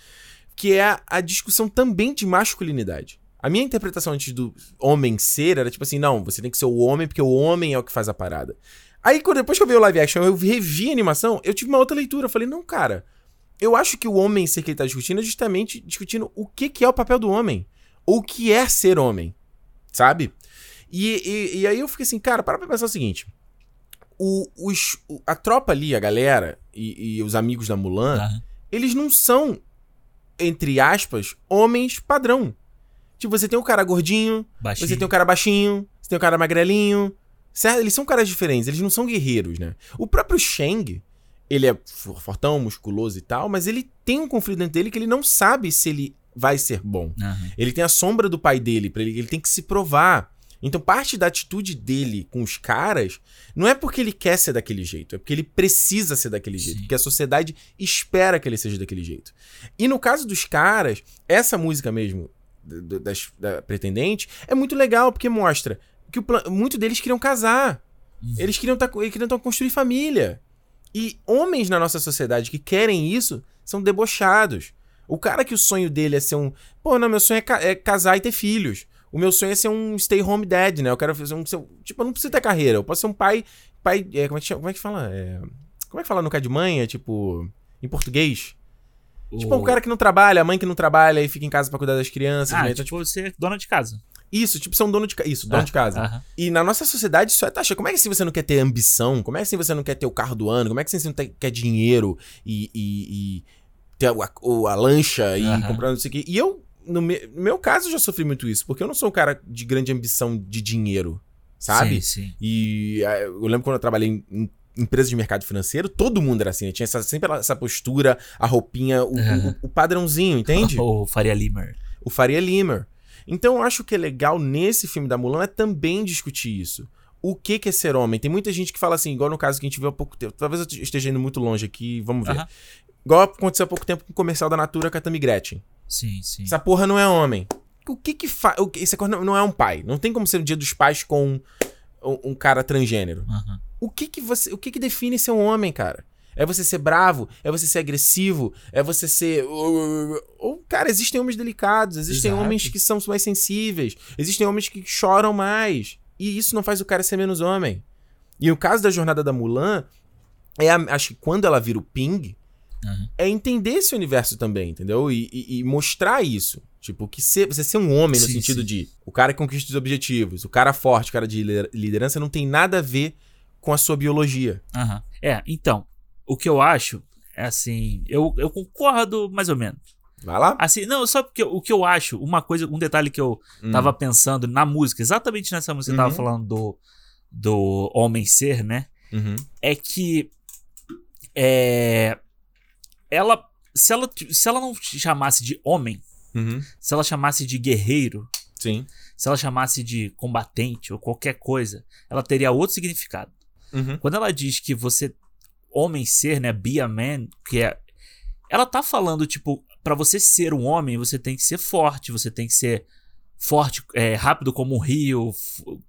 Que 0.56 0.74
é 0.74 0.84
a, 0.84 1.02
a 1.06 1.22
discussão 1.22 1.68
também 1.68 2.14
de 2.14 2.26
masculinidade. 2.26 3.20
A 3.42 3.50
minha 3.50 3.64
interpretação 3.64 4.14
antes 4.14 4.34
do 4.34 4.54
homem 4.80 5.18
ser 5.18 5.58
era 5.58 5.70
tipo 5.70 5.84
assim, 5.84 6.00
não, 6.00 6.24
você 6.24 6.42
tem 6.42 6.50
que 6.52 6.58
ser 6.58 6.66
o 6.66 6.76
homem 6.78 7.08
porque 7.08 7.22
o 7.22 7.30
homem 7.30 7.74
é 7.74 7.78
o 7.78 7.84
que 7.84 7.92
faz 7.92 8.10
a 8.10 8.14
parada. 8.14 8.56
Aí, 9.04 9.22
depois 9.34 9.58
que 9.58 9.64
eu 9.64 9.68
vi 9.68 9.76
o 9.76 9.80
live 9.80 10.00
action, 10.00 10.24
eu 10.24 10.36
revi 10.36 10.90
a 10.90 10.92
animação, 10.92 11.40
eu 11.44 11.54
tive 11.54 11.70
uma 11.70 11.78
outra 11.78 11.96
leitura. 11.96 12.26
Eu 12.26 12.30
falei, 12.30 12.48
não, 12.48 12.62
cara, 12.64 13.06
eu 13.60 13.76
acho 13.76 13.98
que 13.98 14.08
o 14.08 14.14
homem 14.14 14.46
ser 14.46 14.62
que 14.62 14.72
ele 14.72 14.78
tá 14.78 14.86
discutindo 14.86 15.20
é 15.20 15.24
justamente 15.24 15.80
discutindo 15.80 16.32
o 16.36 16.46
que, 16.46 16.70
que 16.70 16.84
é 16.84 16.88
o 16.90 16.94
papel 16.94 17.18
do 17.20 17.30
homem. 17.30 17.66
Ou 18.06 18.18
o 18.20 18.24
que 18.24 18.52
é 18.52 18.68
ser 18.68 19.00
homem. 19.00 19.34
Sabe? 19.92 20.34
E, 20.92 21.22
e, 21.56 21.58
e 21.60 21.68
aí 21.68 21.80
eu 21.80 21.88
fiquei 21.88 22.04
assim, 22.04 22.20
cara, 22.20 22.42
para 22.44 22.58
pra 22.58 22.68
pensar 22.68 22.86
o 22.86 22.90
seguinte. 22.90 23.26
O, 24.18 24.48
os, 24.58 24.98
o- 25.08 25.22
a 25.26 25.36
tropa 25.36 25.72
ali, 25.72 25.96
a 25.96 26.00
galera 26.00 26.60
e, 26.74 27.18
e 27.18 27.24
os 27.24 27.36
amigos 27.36 27.68
da 27.70 27.78
Mulan, 27.78 28.18
Aham. 28.18 28.42
eles 28.72 28.94
não 28.94 29.10
são, 29.10 29.60
entre 30.38 30.80
aspas, 30.80 31.36
homens 31.48 32.00
padrão. 32.00 32.54
Tipo, 33.18 33.38
você 33.38 33.48
tem 33.48 33.58
um 33.58 33.64
cara 33.64 33.84
gordinho, 33.84 34.46
Baixinho. 34.60 34.88
você 34.90 34.98
tem 34.98 35.06
um 35.06 35.10
cara 35.10 35.24
baixinho, 35.26 35.88
você 36.02 36.10
tem 36.10 36.18
um 36.18 36.22
cara 36.22 36.38
magrelinho. 36.38 37.16
Certo? 37.54 37.80
Eles 37.80 37.94
são 37.94 38.06
caras 38.06 38.28
diferentes, 38.28 38.68
eles 38.68 38.80
não 38.80 38.90
são 38.90 39.06
guerreiros, 39.06 39.60
né? 39.60 39.76
O 39.98 40.08
próprio 40.08 40.40
Shang, 40.40 41.02
ele 41.50 41.68
é 41.68 41.78
for- 41.86 42.22
fortão, 42.22 42.60
musculoso 42.60 43.18
e 43.18 43.22
tal, 43.22 43.50
mas 43.50 43.68
ele 43.68 43.90
tem 44.06 44.20
um 44.20 44.28
conflito 44.28 44.60
dentro 44.60 44.74
dele 44.74 44.92
que 44.92 44.98
ele 44.98 45.08
não 45.08 45.22
sabe 45.24 45.72
se 45.72 45.90
ele 45.90 46.16
vai 46.36 46.58
ser 46.58 46.80
bom. 46.82 47.14
Aham. 47.22 47.52
Ele 47.58 47.72
tem 47.74 47.84
a 47.84 47.90
sombra 47.90 48.30
do 48.30 48.38
pai 48.40 48.60
dele, 48.60 48.90
para 48.90 49.02
ele, 49.02 49.18
ele 49.18 49.28
tem 49.28 49.40
que 49.40 49.50
se 49.50 49.64
provar. 49.64 50.34
Então, 50.62 50.80
parte 50.80 51.18
da 51.18 51.28
atitude 51.28 51.74
dele 51.74 52.28
com 52.30 52.44
os 52.44 52.58
caras 52.58 53.20
não 53.56 53.66
é 53.68 53.74
porque 53.74 54.02
ele 54.02 54.12
quer 54.12 54.38
ser 54.38 54.52
daquele 54.54 54.84
jeito, 54.84 55.16
é 55.16 55.18
porque 55.18 55.32
ele 55.34 55.44
precisa 55.44 56.16
ser 56.18 56.30
daquele 56.30 56.58
jeito, 56.58 56.76
Sim. 56.78 56.82
porque 56.84 56.96
a 56.96 57.00
sociedade 57.00 57.56
espera 57.80 58.40
que 58.40 58.48
ele 58.48 58.58
seja 58.58 58.78
daquele 58.78 59.04
jeito. 59.04 59.34
E 59.78 59.88
no 59.88 59.98
caso 59.98 60.28
dos 60.28 60.44
caras, 60.46 61.02
essa 61.28 61.58
música 61.58 61.92
mesmo 61.94 62.30
das, 62.62 63.32
da 63.40 63.62
pretendente 63.62 64.28
é 64.48 64.54
muito 64.54 64.76
legal 64.76 65.12
porque 65.14 65.30
mostra 65.30 65.80
que 66.12 66.20
o 66.20 66.24
plan- 66.24 66.44
muito 66.50 66.78
deles 66.78 67.00
queriam 67.00 67.20
casar. 67.20 67.82
Uhum. 68.22 68.36
Eles 68.38 68.58
queriam 68.58 68.76
tá, 68.78 68.90
eles 68.98 69.12
queriam 69.12 69.28
tá 69.28 69.38
construir 69.40 69.70
família. 69.70 70.42
E 70.94 71.20
homens 71.26 71.70
na 71.70 71.80
nossa 71.80 72.00
sociedade 72.00 72.50
que 72.50 72.58
querem 72.60 73.12
isso 73.14 73.44
são 73.64 73.82
debochados. 73.82 74.74
O 75.08 75.18
cara 75.18 75.44
que 75.46 75.54
o 75.54 75.58
sonho 75.58 75.90
dele 75.90 76.16
é 76.16 76.20
ser 76.20 76.36
um. 76.36 76.52
Pô, 76.84 76.98
não, 77.00 77.10
meu 77.10 77.20
sonho 77.20 77.38
é, 77.38 77.42
ca- 77.42 77.62
é 77.62 77.76
casar 77.76 78.18
e 78.18 78.22
ter 78.22 78.32
filhos. 78.32 78.86
O 79.12 79.18
meu 79.18 79.32
sonho 79.32 79.52
é 79.52 79.56
ser 79.56 79.70
um 79.70 79.98
stay 79.98 80.22
home 80.22 80.46
dad, 80.46 80.80
né? 80.80 80.90
Eu 80.90 80.98
quero 80.98 81.16
fazer 81.16 81.34
um. 81.34 81.46
ser- 81.46 81.64
tipo, 81.84 82.02
eu 82.02 82.06
não 82.06 82.12
preciso 82.12 82.32
ter 82.32 82.42
carreira. 82.42 82.78
Eu 82.78 82.84
posso 82.84 83.02
ser 83.02 83.08
um 83.08 83.14
pai. 83.14 83.44
pai 83.82 84.06
é, 84.14 84.28
como, 84.28 84.38
é 84.38 84.42
que, 84.42 84.54
como 84.54 84.70
é 84.70 84.74
que 84.74 84.80
fala? 84.80 85.10
É, 85.14 85.40
como 85.90 86.00
é 86.00 86.04
que 86.04 86.08
fala 86.08 86.22
no 86.22 86.30
cara 86.30 86.42
de 86.42 86.50
mãe? 86.50 86.82
É 86.82 86.88
tipo. 86.88 87.50
Em 87.82 87.88
português? 87.88 88.56
Tipo, 89.38 89.56
O- 89.56 89.60
um 89.60 89.64
cara 89.64 89.80
que 89.82 89.88
não 89.90 89.98
trabalha, 89.98 90.42
a 90.42 90.44
mãe 90.44 90.58
que 90.60 90.66
não 90.66 90.76
trabalha 90.76 91.24
e 91.24 91.28
fica 91.28 91.46
em 91.46 91.50
casa 91.50 91.70
pra 91.70 91.78
cuidar 91.80 91.96
das 91.96 92.10
crianças. 92.10 92.54
Ah, 92.54 92.64
né? 92.64 92.74
tipo, 92.74 92.82
Então, 92.88 92.98
você 93.06 93.28
é 93.28 93.34
dona 93.38 93.58
de 93.58 93.68
casa. 93.68 94.00
Isso, 94.32 94.60
tipo, 94.60 94.76
ser 94.76 94.84
um 94.84 94.92
dono 94.92 95.08
de 95.08 95.16
casa. 95.16 95.30
Isso, 95.30 95.48
dono 95.50 95.62
Ah, 95.62 95.66
de 95.66 95.72
casa. 95.72 96.24
E 96.38 96.52
na 96.52 96.64
nossa 96.64 96.86
sociedade 96.86 97.32
isso 97.32 97.46
é 97.46 97.50
taxa. 97.50 97.76
Como 97.76 97.88
é 97.88 97.92
que 97.92 97.98
assim 97.98 98.10
você 98.10 98.24
não 98.24 98.32
quer 98.32 98.44
ter 98.44 98.60
ambição? 98.60 99.24
Como 99.24 99.38
é 99.38 99.40
que 99.40 99.44
assim 99.44 99.58
você 99.58 99.74
não 99.74 99.84
quer 99.84 99.96
ter 99.96 100.06
o 100.06 100.12
carro 100.12 100.36
do 100.36 100.50
ano? 100.50 100.70
Como 100.70 100.80
é 100.80 100.84
que 100.84 100.88
assim 100.96 101.00
você 101.00 101.08
não 101.08 101.16
quer 101.40 101.52
dinheiro 101.52 102.18
e, 102.46 102.70
e- 102.74 103.38
e 103.40 103.44
ter 103.98 104.08
a, 104.08 104.14
o- 104.42 104.68
a 104.68 104.76
lancha 104.76 105.38
e 105.38 105.44
comprar 105.68 105.90
não 105.90 105.98
sei 105.98 106.10
o 106.10 106.12
quê? 106.12 106.24
E 106.28 106.38
eu, 106.38 106.64
no, 106.86 107.02
me- 107.02 107.28
no 107.36 107.42
meu 107.42 107.58
caso, 107.58 107.88
eu 107.88 107.92
já 107.92 108.00
sofri 108.00 108.24
muito 108.24 108.48
isso, 108.48 108.66
porque 108.66 108.82
eu 108.84 108.88
não 108.88 108.94
sou 108.94 109.10
um 109.10 109.12
cara 109.12 109.42
de 109.48 109.66
grande 109.66 109.92
ambição 109.92 110.38
de 110.38 110.62
dinheiro, 110.62 111.20
sabe? 111.58 112.02
Sim, 112.02 112.22
sim. 112.24 112.34
E 112.40 113.04
ah, 113.06 113.20
eu 113.20 113.42
lembro 113.48 113.64
quando 113.64 113.76
eu 113.76 113.80
trabalhei 113.80 114.10
em, 114.10 114.24
em 114.32 114.50
empresa 114.78 115.10
de 115.10 115.16
mercado 115.16 115.44
financeiro, 115.44 115.90
todo 115.90 116.22
mundo 116.22 116.40
era 116.42 116.52
assim, 116.52 116.68
né? 116.68 116.72
tinha 116.72 116.86
essa- 116.86 117.04
sempre 117.04 117.30
essa 117.34 117.56
postura, 117.56 118.18
a 118.38 118.48
roupinha, 118.48 119.04
o, 119.04 119.12
o- 119.14 119.56
o 119.64 119.68
padrãozinho, 119.70 120.38
entende? 120.38 120.78
O 120.80 121.06
Faria 121.06 121.34
Limer. 121.34 121.76
o 122.02 122.10
Faria 122.10 122.40
Limer. 122.40 122.88
Então 123.30 123.58
eu 123.58 123.64
acho 123.64 123.84
que 123.84 123.96
é 123.96 123.98
legal 123.98 124.40
nesse 124.40 124.88
filme 124.88 125.08
da 125.08 125.18
Mulan 125.18 125.44
é 125.44 125.48
também 125.48 126.04
discutir 126.04 126.60
isso. 126.60 126.88
O 127.22 127.36
que, 127.36 127.60
que 127.60 127.70
é 127.70 127.72
ser 127.72 127.96
homem? 127.96 128.20
Tem 128.20 128.32
muita 128.32 128.52
gente 128.52 128.74
que 128.74 128.80
fala 128.80 128.96
assim, 128.96 129.12
igual 129.12 129.30
no 129.30 129.38
caso 129.38 129.60
que 129.60 129.66
a 129.66 129.70
gente 129.70 129.80
viu 129.80 129.90
há 129.90 129.92
pouco 129.92 130.18
tempo. 130.18 130.34
Talvez 130.34 130.62
eu 130.62 130.84
esteja 130.84 131.10
indo 131.10 131.20
muito 131.20 131.40
longe 131.40 131.66
aqui, 131.66 132.02
vamos 132.02 132.26
ver. 132.26 132.38
Aham. 132.38 132.48
Igual 133.06 133.22
aconteceu 133.22 133.66
há 133.66 133.68
pouco 133.68 133.86
tempo 133.86 134.04
com 134.04 134.12
o 134.12 134.16
comercial 134.16 134.50
da 134.50 134.58
Natura 134.58 134.90
com 134.90 134.98
a 134.98 135.02
Tammy 135.02 135.20
Gretchen. 135.20 135.64
Sim, 135.88 136.22
sim. 136.22 136.44
Essa 136.44 136.60
porra 136.60 136.88
não 136.88 136.98
é 136.98 137.08
homem. 137.08 137.48
O 137.88 137.96
que 137.96 138.14
que 138.14 138.28
faz. 138.28 138.56
Esse 138.76 138.96
coisa 138.96 139.16
não, 139.16 139.26
não 139.26 139.38
é 139.38 139.44
um 139.44 139.52
pai. 139.52 139.84
Não 139.86 139.98
tem 139.98 140.14
como 140.14 140.28
ser 140.28 140.40
o 140.40 140.44
dia 140.44 140.56
dos 140.56 140.74
pais 140.74 141.04
com 141.04 141.40
um, 142.04 142.20
um 142.24 142.36
cara 142.36 142.64
transgênero. 142.64 143.26
Aham. 143.28 143.60
O 143.80 143.90
que 143.90 144.08
que 144.08 144.22
você, 144.22 144.54
o 144.54 144.58
que 144.58 144.72
que 144.72 144.80
define 144.80 145.18
ser 145.18 145.32
um 145.32 145.40
homem, 145.40 145.72
cara? 145.72 146.06
É 146.36 146.46
você 146.46 146.64
ser 146.64 146.78
bravo? 146.78 147.28
É 147.44 147.52
você 147.52 147.68
ser 147.68 147.80
agressivo? 147.80 148.54
É 148.72 148.82
você 148.82 149.08
ser 149.08 149.44
ou 149.46 150.64
cara, 150.68 150.90
existem 150.90 151.20
homens 151.20 151.36
delicados, 151.36 151.98
existem 151.98 152.32
Exato. 152.32 152.44
homens 152.46 152.68
que 152.70 152.80
são 152.80 152.98
mais 153.08 153.22
sensíveis, 153.22 153.96
existem 154.18 154.46
homens 154.48 154.70
que 154.70 154.84
choram 154.86 155.34
mais. 155.34 155.98
E 156.18 156.38
isso 156.38 156.54
não 156.56 156.64
faz 156.64 156.82
o 156.82 156.86
cara 156.86 157.04
ser 157.04 157.18
menos 157.18 157.42
homem. 157.42 157.84
E 158.40 158.52
o 158.52 158.58
caso 158.58 158.82
da 158.84 158.90
jornada 158.90 159.24
da 159.24 159.34
Mulan 159.34 159.84
é 160.60 160.70
a- 160.70 160.86
acho 160.96 161.10
que 161.10 161.16
quando 161.16 161.46
ela 161.46 161.60
vira 161.60 161.78
o 161.80 161.82
Ping, 161.82 162.36
Aham. 162.86 163.10
é 163.18 163.28
entender 163.28 163.72
esse 163.72 163.94
universo 163.96 164.38
também, 164.38 164.70
entendeu? 164.70 165.12
E, 165.12 165.30
e- 165.32 165.60
e 165.60 165.64
mostrar 165.64 166.22
isso. 166.24 166.62
Tipo, 166.80 167.08
que 167.10 167.22
ser, 167.22 167.46
você 167.48 167.62
ser 167.64 167.78
um 167.78 167.94
homem 167.94 168.20
no 168.20 168.26
Sim, 168.26 168.34
sentido 168.34 168.62
sim. 168.62 168.66
de 168.68 168.90
o 169.06 169.12
cara 169.12 169.34
que 169.34 169.38
conquista 169.38 169.70
os 169.70 169.76
objetivos, 169.76 170.46
o 170.46 170.50
cara 170.50 170.72
forte, 170.72 171.10
o 171.10 171.12
cara 171.12 171.28
de 171.28 171.44
lider- 171.44 171.70
liderança, 171.74 172.20
não 172.22 172.30
tem 172.30 172.48
nada 172.48 172.78
a 172.78 172.82
ver 172.82 173.16
com 173.60 173.74
a 173.74 173.78
sua 173.78 173.98
biologia. 173.98 174.62
Aham. 174.74 175.04
É, 175.22 175.44
então, 175.46 175.86
o 176.30 176.38
que 176.38 176.48
eu 176.48 176.62
acho 176.62 177.02
é 177.36 177.46
assim, 177.46 178.04
eu, 178.08 178.34
eu 178.38 178.50
concordo 178.50 179.30
mais 179.32 179.50
ou 179.50 179.56
menos. 179.56 179.80
Vai 180.24 180.38
lá. 180.38 180.56
Assim, 180.60 180.86
não, 180.86 181.08
só 181.08 181.24
porque 181.24 181.42
o 181.44 181.62
que 181.62 181.72
eu 181.72 181.86
acho, 181.86 182.18
uma 182.22 182.42
coisa, 182.42 182.68
um 182.68 182.78
detalhe 182.78 183.10
que 183.10 183.22
eu 183.22 183.40
Hum. 183.64 183.72
tava 183.72 183.92
pensando 183.94 184.48
na 184.48 184.66
música, 184.66 185.02
exatamente 185.02 185.52
nessa 185.54 185.74
música 185.74 185.94
que 185.96 186.00
eu 186.00 186.04
tava 186.04 186.10
Uhum. 186.10 186.16
falando 186.26 186.46
do, 186.46 186.78
do 187.32 187.92
homem 187.96 188.26
ser, 188.26 188.64
né? 188.64 188.88
Uhum. 189.14 189.36
É 189.62 189.74
que 189.76 190.30
é, 191.36 192.20
ela, 193.10 193.44
se 193.74 193.94
ela, 193.94 194.10
se 194.30 194.50
ela 194.50 194.60
não 194.60 194.74
chamasse 194.76 195.44
de 195.44 195.60
homem, 195.64 196.02
Uhum. 196.36 196.62
se 196.80 196.94
ela 196.94 197.04
chamasse 197.04 197.46
de 197.46 197.58
guerreiro, 197.58 198.28
Sim. 198.60 198.86
Se 199.16 199.30
ela 199.30 199.38
chamasse 199.38 199.82
de 199.82 200.10
combatente 200.18 200.92
ou 200.92 201.00
qualquer 201.00 201.36
coisa, 201.36 201.86
ela 202.10 202.22
teria 202.22 202.52
outro 202.52 202.74
significado. 202.74 203.32
Uhum. 203.72 203.98
Quando 203.98 204.16
ela 204.16 204.34
diz 204.34 204.60
que 204.60 204.76
você, 204.76 205.16
homem 205.72 206.06
ser, 206.06 206.40
né, 206.40 206.52
be 206.52 206.80
a 206.80 206.88
man, 206.88 207.28
que 207.48 207.62
é. 207.62 207.78
Ela 208.50 208.66
tá 208.66 208.82
falando, 208.82 209.28
tipo, 209.28 209.64
pra 209.84 209.96
você 209.96 210.20
ser 210.20 210.54
um 210.54 210.64
homem, 210.64 210.98
você 210.98 211.20
tem 211.20 211.36
que 211.36 211.44
ser 211.44 211.58
forte, 211.58 212.12
você 212.12 212.32
tem 212.32 212.48
que 212.48 212.54
ser 212.54 212.86
forte, 213.40 213.82
é, 213.96 214.16
rápido 214.16 214.52
como 214.52 214.76
um 214.76 214.80
rio, 214.80 215.32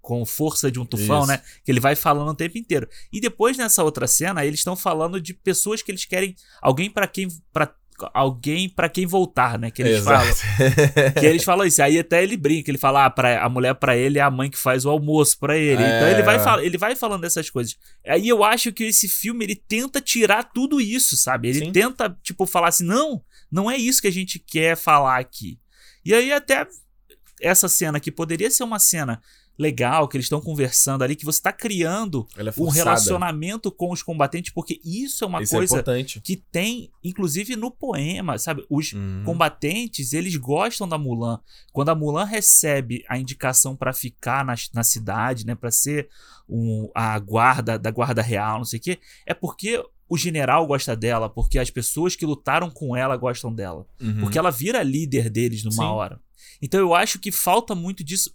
com 0.00 0.24
força 0.24 0.70
de 0.70 0.78
um 0.78 0.84
tufão, 0.84 1.20
Isso. 1.20 1.28
né? 1.28 1.42
Que 1.64 1.72
ele 1.72 1.80
vai 1.80 1.96
falando 1.96 2.28
o 2.28 2.34
tempo 2.34 2.56
inteiro. 2.56 2.88
E 3.12 3.20
depois 3.20 3.56
nessa 3.56 3.82
outra 3.82 4.06
cena, 4.06 4.44
eles 4.44 4.60
estão 4.60 4.76
falando 4.76 5.20
de 5.20 5.34
pessoas 5.34 5.82
que 5.82 5.90
eles 5.90 6.04
querem. 6.04 6.36
Alguém 6.62 6.88
pra 6.88 7.08
quem. 7.08 7.28
Pra, 7.52 7.74
alguém 8.14 8.68
para 8.68 8.88
quem 8.88 9.06
voltar, 9.06 9.58
né? 9.58 9.70
Que 9.70 9.82
eles 9.82 9.98
Exato. 9.98 10.26
falam. 10.36 11.12
Que 11.20 11.26
eles 11.26 11.44
falam 11.44 11.66
isso. 11.66 11.82
Aí 11.82 11.98
até 11.98 12.22
ele 12.22 12.36
brinca, 12.36 12.70
ele 12.70 12.78
fala, 12.78 13.04
ah, 13.06 13.10
pra, 13.10 13.44
a 13.44 13.48
mulher 13.48 13.74
pra 13.74 13.96
ele 13.96 14.18
é 14.18 14.22
a 14.22 14.30
mãe 14.30 14.48
que 14.50 14.56
faz 14.58 14.84
o 14.84 14.90
almoço 14.90 15.38
pra 15.38 15.56
ele. 15.56 15.82
Então 15.82 16.06
É. 16.08 16.12
ele 16.12 16.22
vai, 16.22 16.38
fal- 16.38 16.60
ele 16.60 16.78
vai 16.78 16.94
falando 16.96 17.22
dessas 17.22 17.50
coisas. 17.50 17.76
Aí 18.06 18.28
eu 18.28 18.42
acho 18.44 18.72
que 18.72 18.84
esse 18.84 19.08
filme, 19.08 19.44
ele 19.44 19.56
tenta 19.56 20.00
tirar 20.00 20.44
tudo 20.44 20.80
isso, 20.80 21.16
sabe? 21.16 21.48
Ele 21.48 21.66
Sim. 21.66 21.72
tenta, 21.72 22.16
tipo, 22.22 22.46
falar 22.46 22.68
assim, 22.68 22.84
não, 22.84 23.22
não 23.50 23.70
é 23.70 23.76
isso 23.76 24.00
que 24.00 24.08
a 24.08 24.12
gente 24.12 24.38
quer 24.38 24.76
falar 24.76 25.18
aqui. 25.18 25.58
E 26.04 26.14
aí 26.14 26.32
até 26.32 26.66
essa 27.40 27.68
cena 27.68 27.98
que 27.98 28.10
poderia 28.12 28.50
ser 28.50 28.64
uma 28.64 28.78
cena 28.78 29.20
legal, 29.60 30.08
que 30.08 30.16
eles 30.16 30.24
estão 30.24 30.40
conversando 30.40 31.04
ali, 31.04 31.14
que 31.14 31.24
você 31.24 31.40
tá 31.42 31.52
criando 31.52 32.26
é 32.34 32.42
um 32.58 32.68
relacionamento 32.68 33.70
com 33.70 33.92
os 33.92 34.02
combatentes, 34.02 34.52
porque 34.54 34.80
isso 34.82 35.22
é 35.22 35.26
uma 35.26 35.42
Isso 35.42 35.54
é 35.54 35.58
coisa 35.58 35.74
importante. 35.74 36.20
que 36.22 36.34
tem, 36.36 36.90
inclusive 37.04 37.56
no 37.56 37.70
poema, 37.70 38.38
sabe? 38.38 38.64
Os 38.70 38.92
Uhum. 38.94 39.22
combatentes, 39.24 40.14
eles 40.14 40.34
gostam 40.36 40.88
da 40.88 40.96
Mulan. 40.96 41.38
Quando 41.72 41.90
a 41.90 41.94
Mulan 41.94 42.24
recebe 42.24 43.04
a 43.06 43.18
indicação 43.18 43.76
pra 43.76 43.92
ficar 43.92 44.44
na, 44.44 44.54
na 44.72 44.82
cidade, 44.82 45.44
né, 45.44 45.54
Pra 45.54 45.70
ser 45.70 46.08
um, 46.48 46.88
a 46.94 47.18
guarda 47.18 47.78
da 47.78 47.90
guarda 47.90 48.22
real, 48.22 48.58
não 48.58 48.64
sei 48.64 48.78
o 48.78 48.82
quê, 48.82 48.98
é 49.26 49.34
porque 49.34 49.82
o 50.08 50.16
general 50.16 50.66
gosta 50.66 50.96
dela, 50.96 51.28
porque 51.28 51.58
as 51.58 51.70
pessoas 51.70 52.16
que 52.16 52.24
lutaram 52.24 52.70
com 52.70 52.96
ela 52.96 53.14
gostam 53.16 53.52
dela, 53.54 53.86
Uhum. 54.00 54.20
porque 54.20 54.38
ela 54.38 54.50
vira 54.50 54.82
líder 54.82 55.28
deles 55.28 55.62
numa 55.64 55.72
Sim. 55.84 55.90
hora. 55.90 56.18
Então 56.62 56.80
eu 56.80 56.94
acho 56.94 57.18
que 57.18 57.30
falta 57.30 57.74
muito 57.74 58.02
disso. 58.02 58.32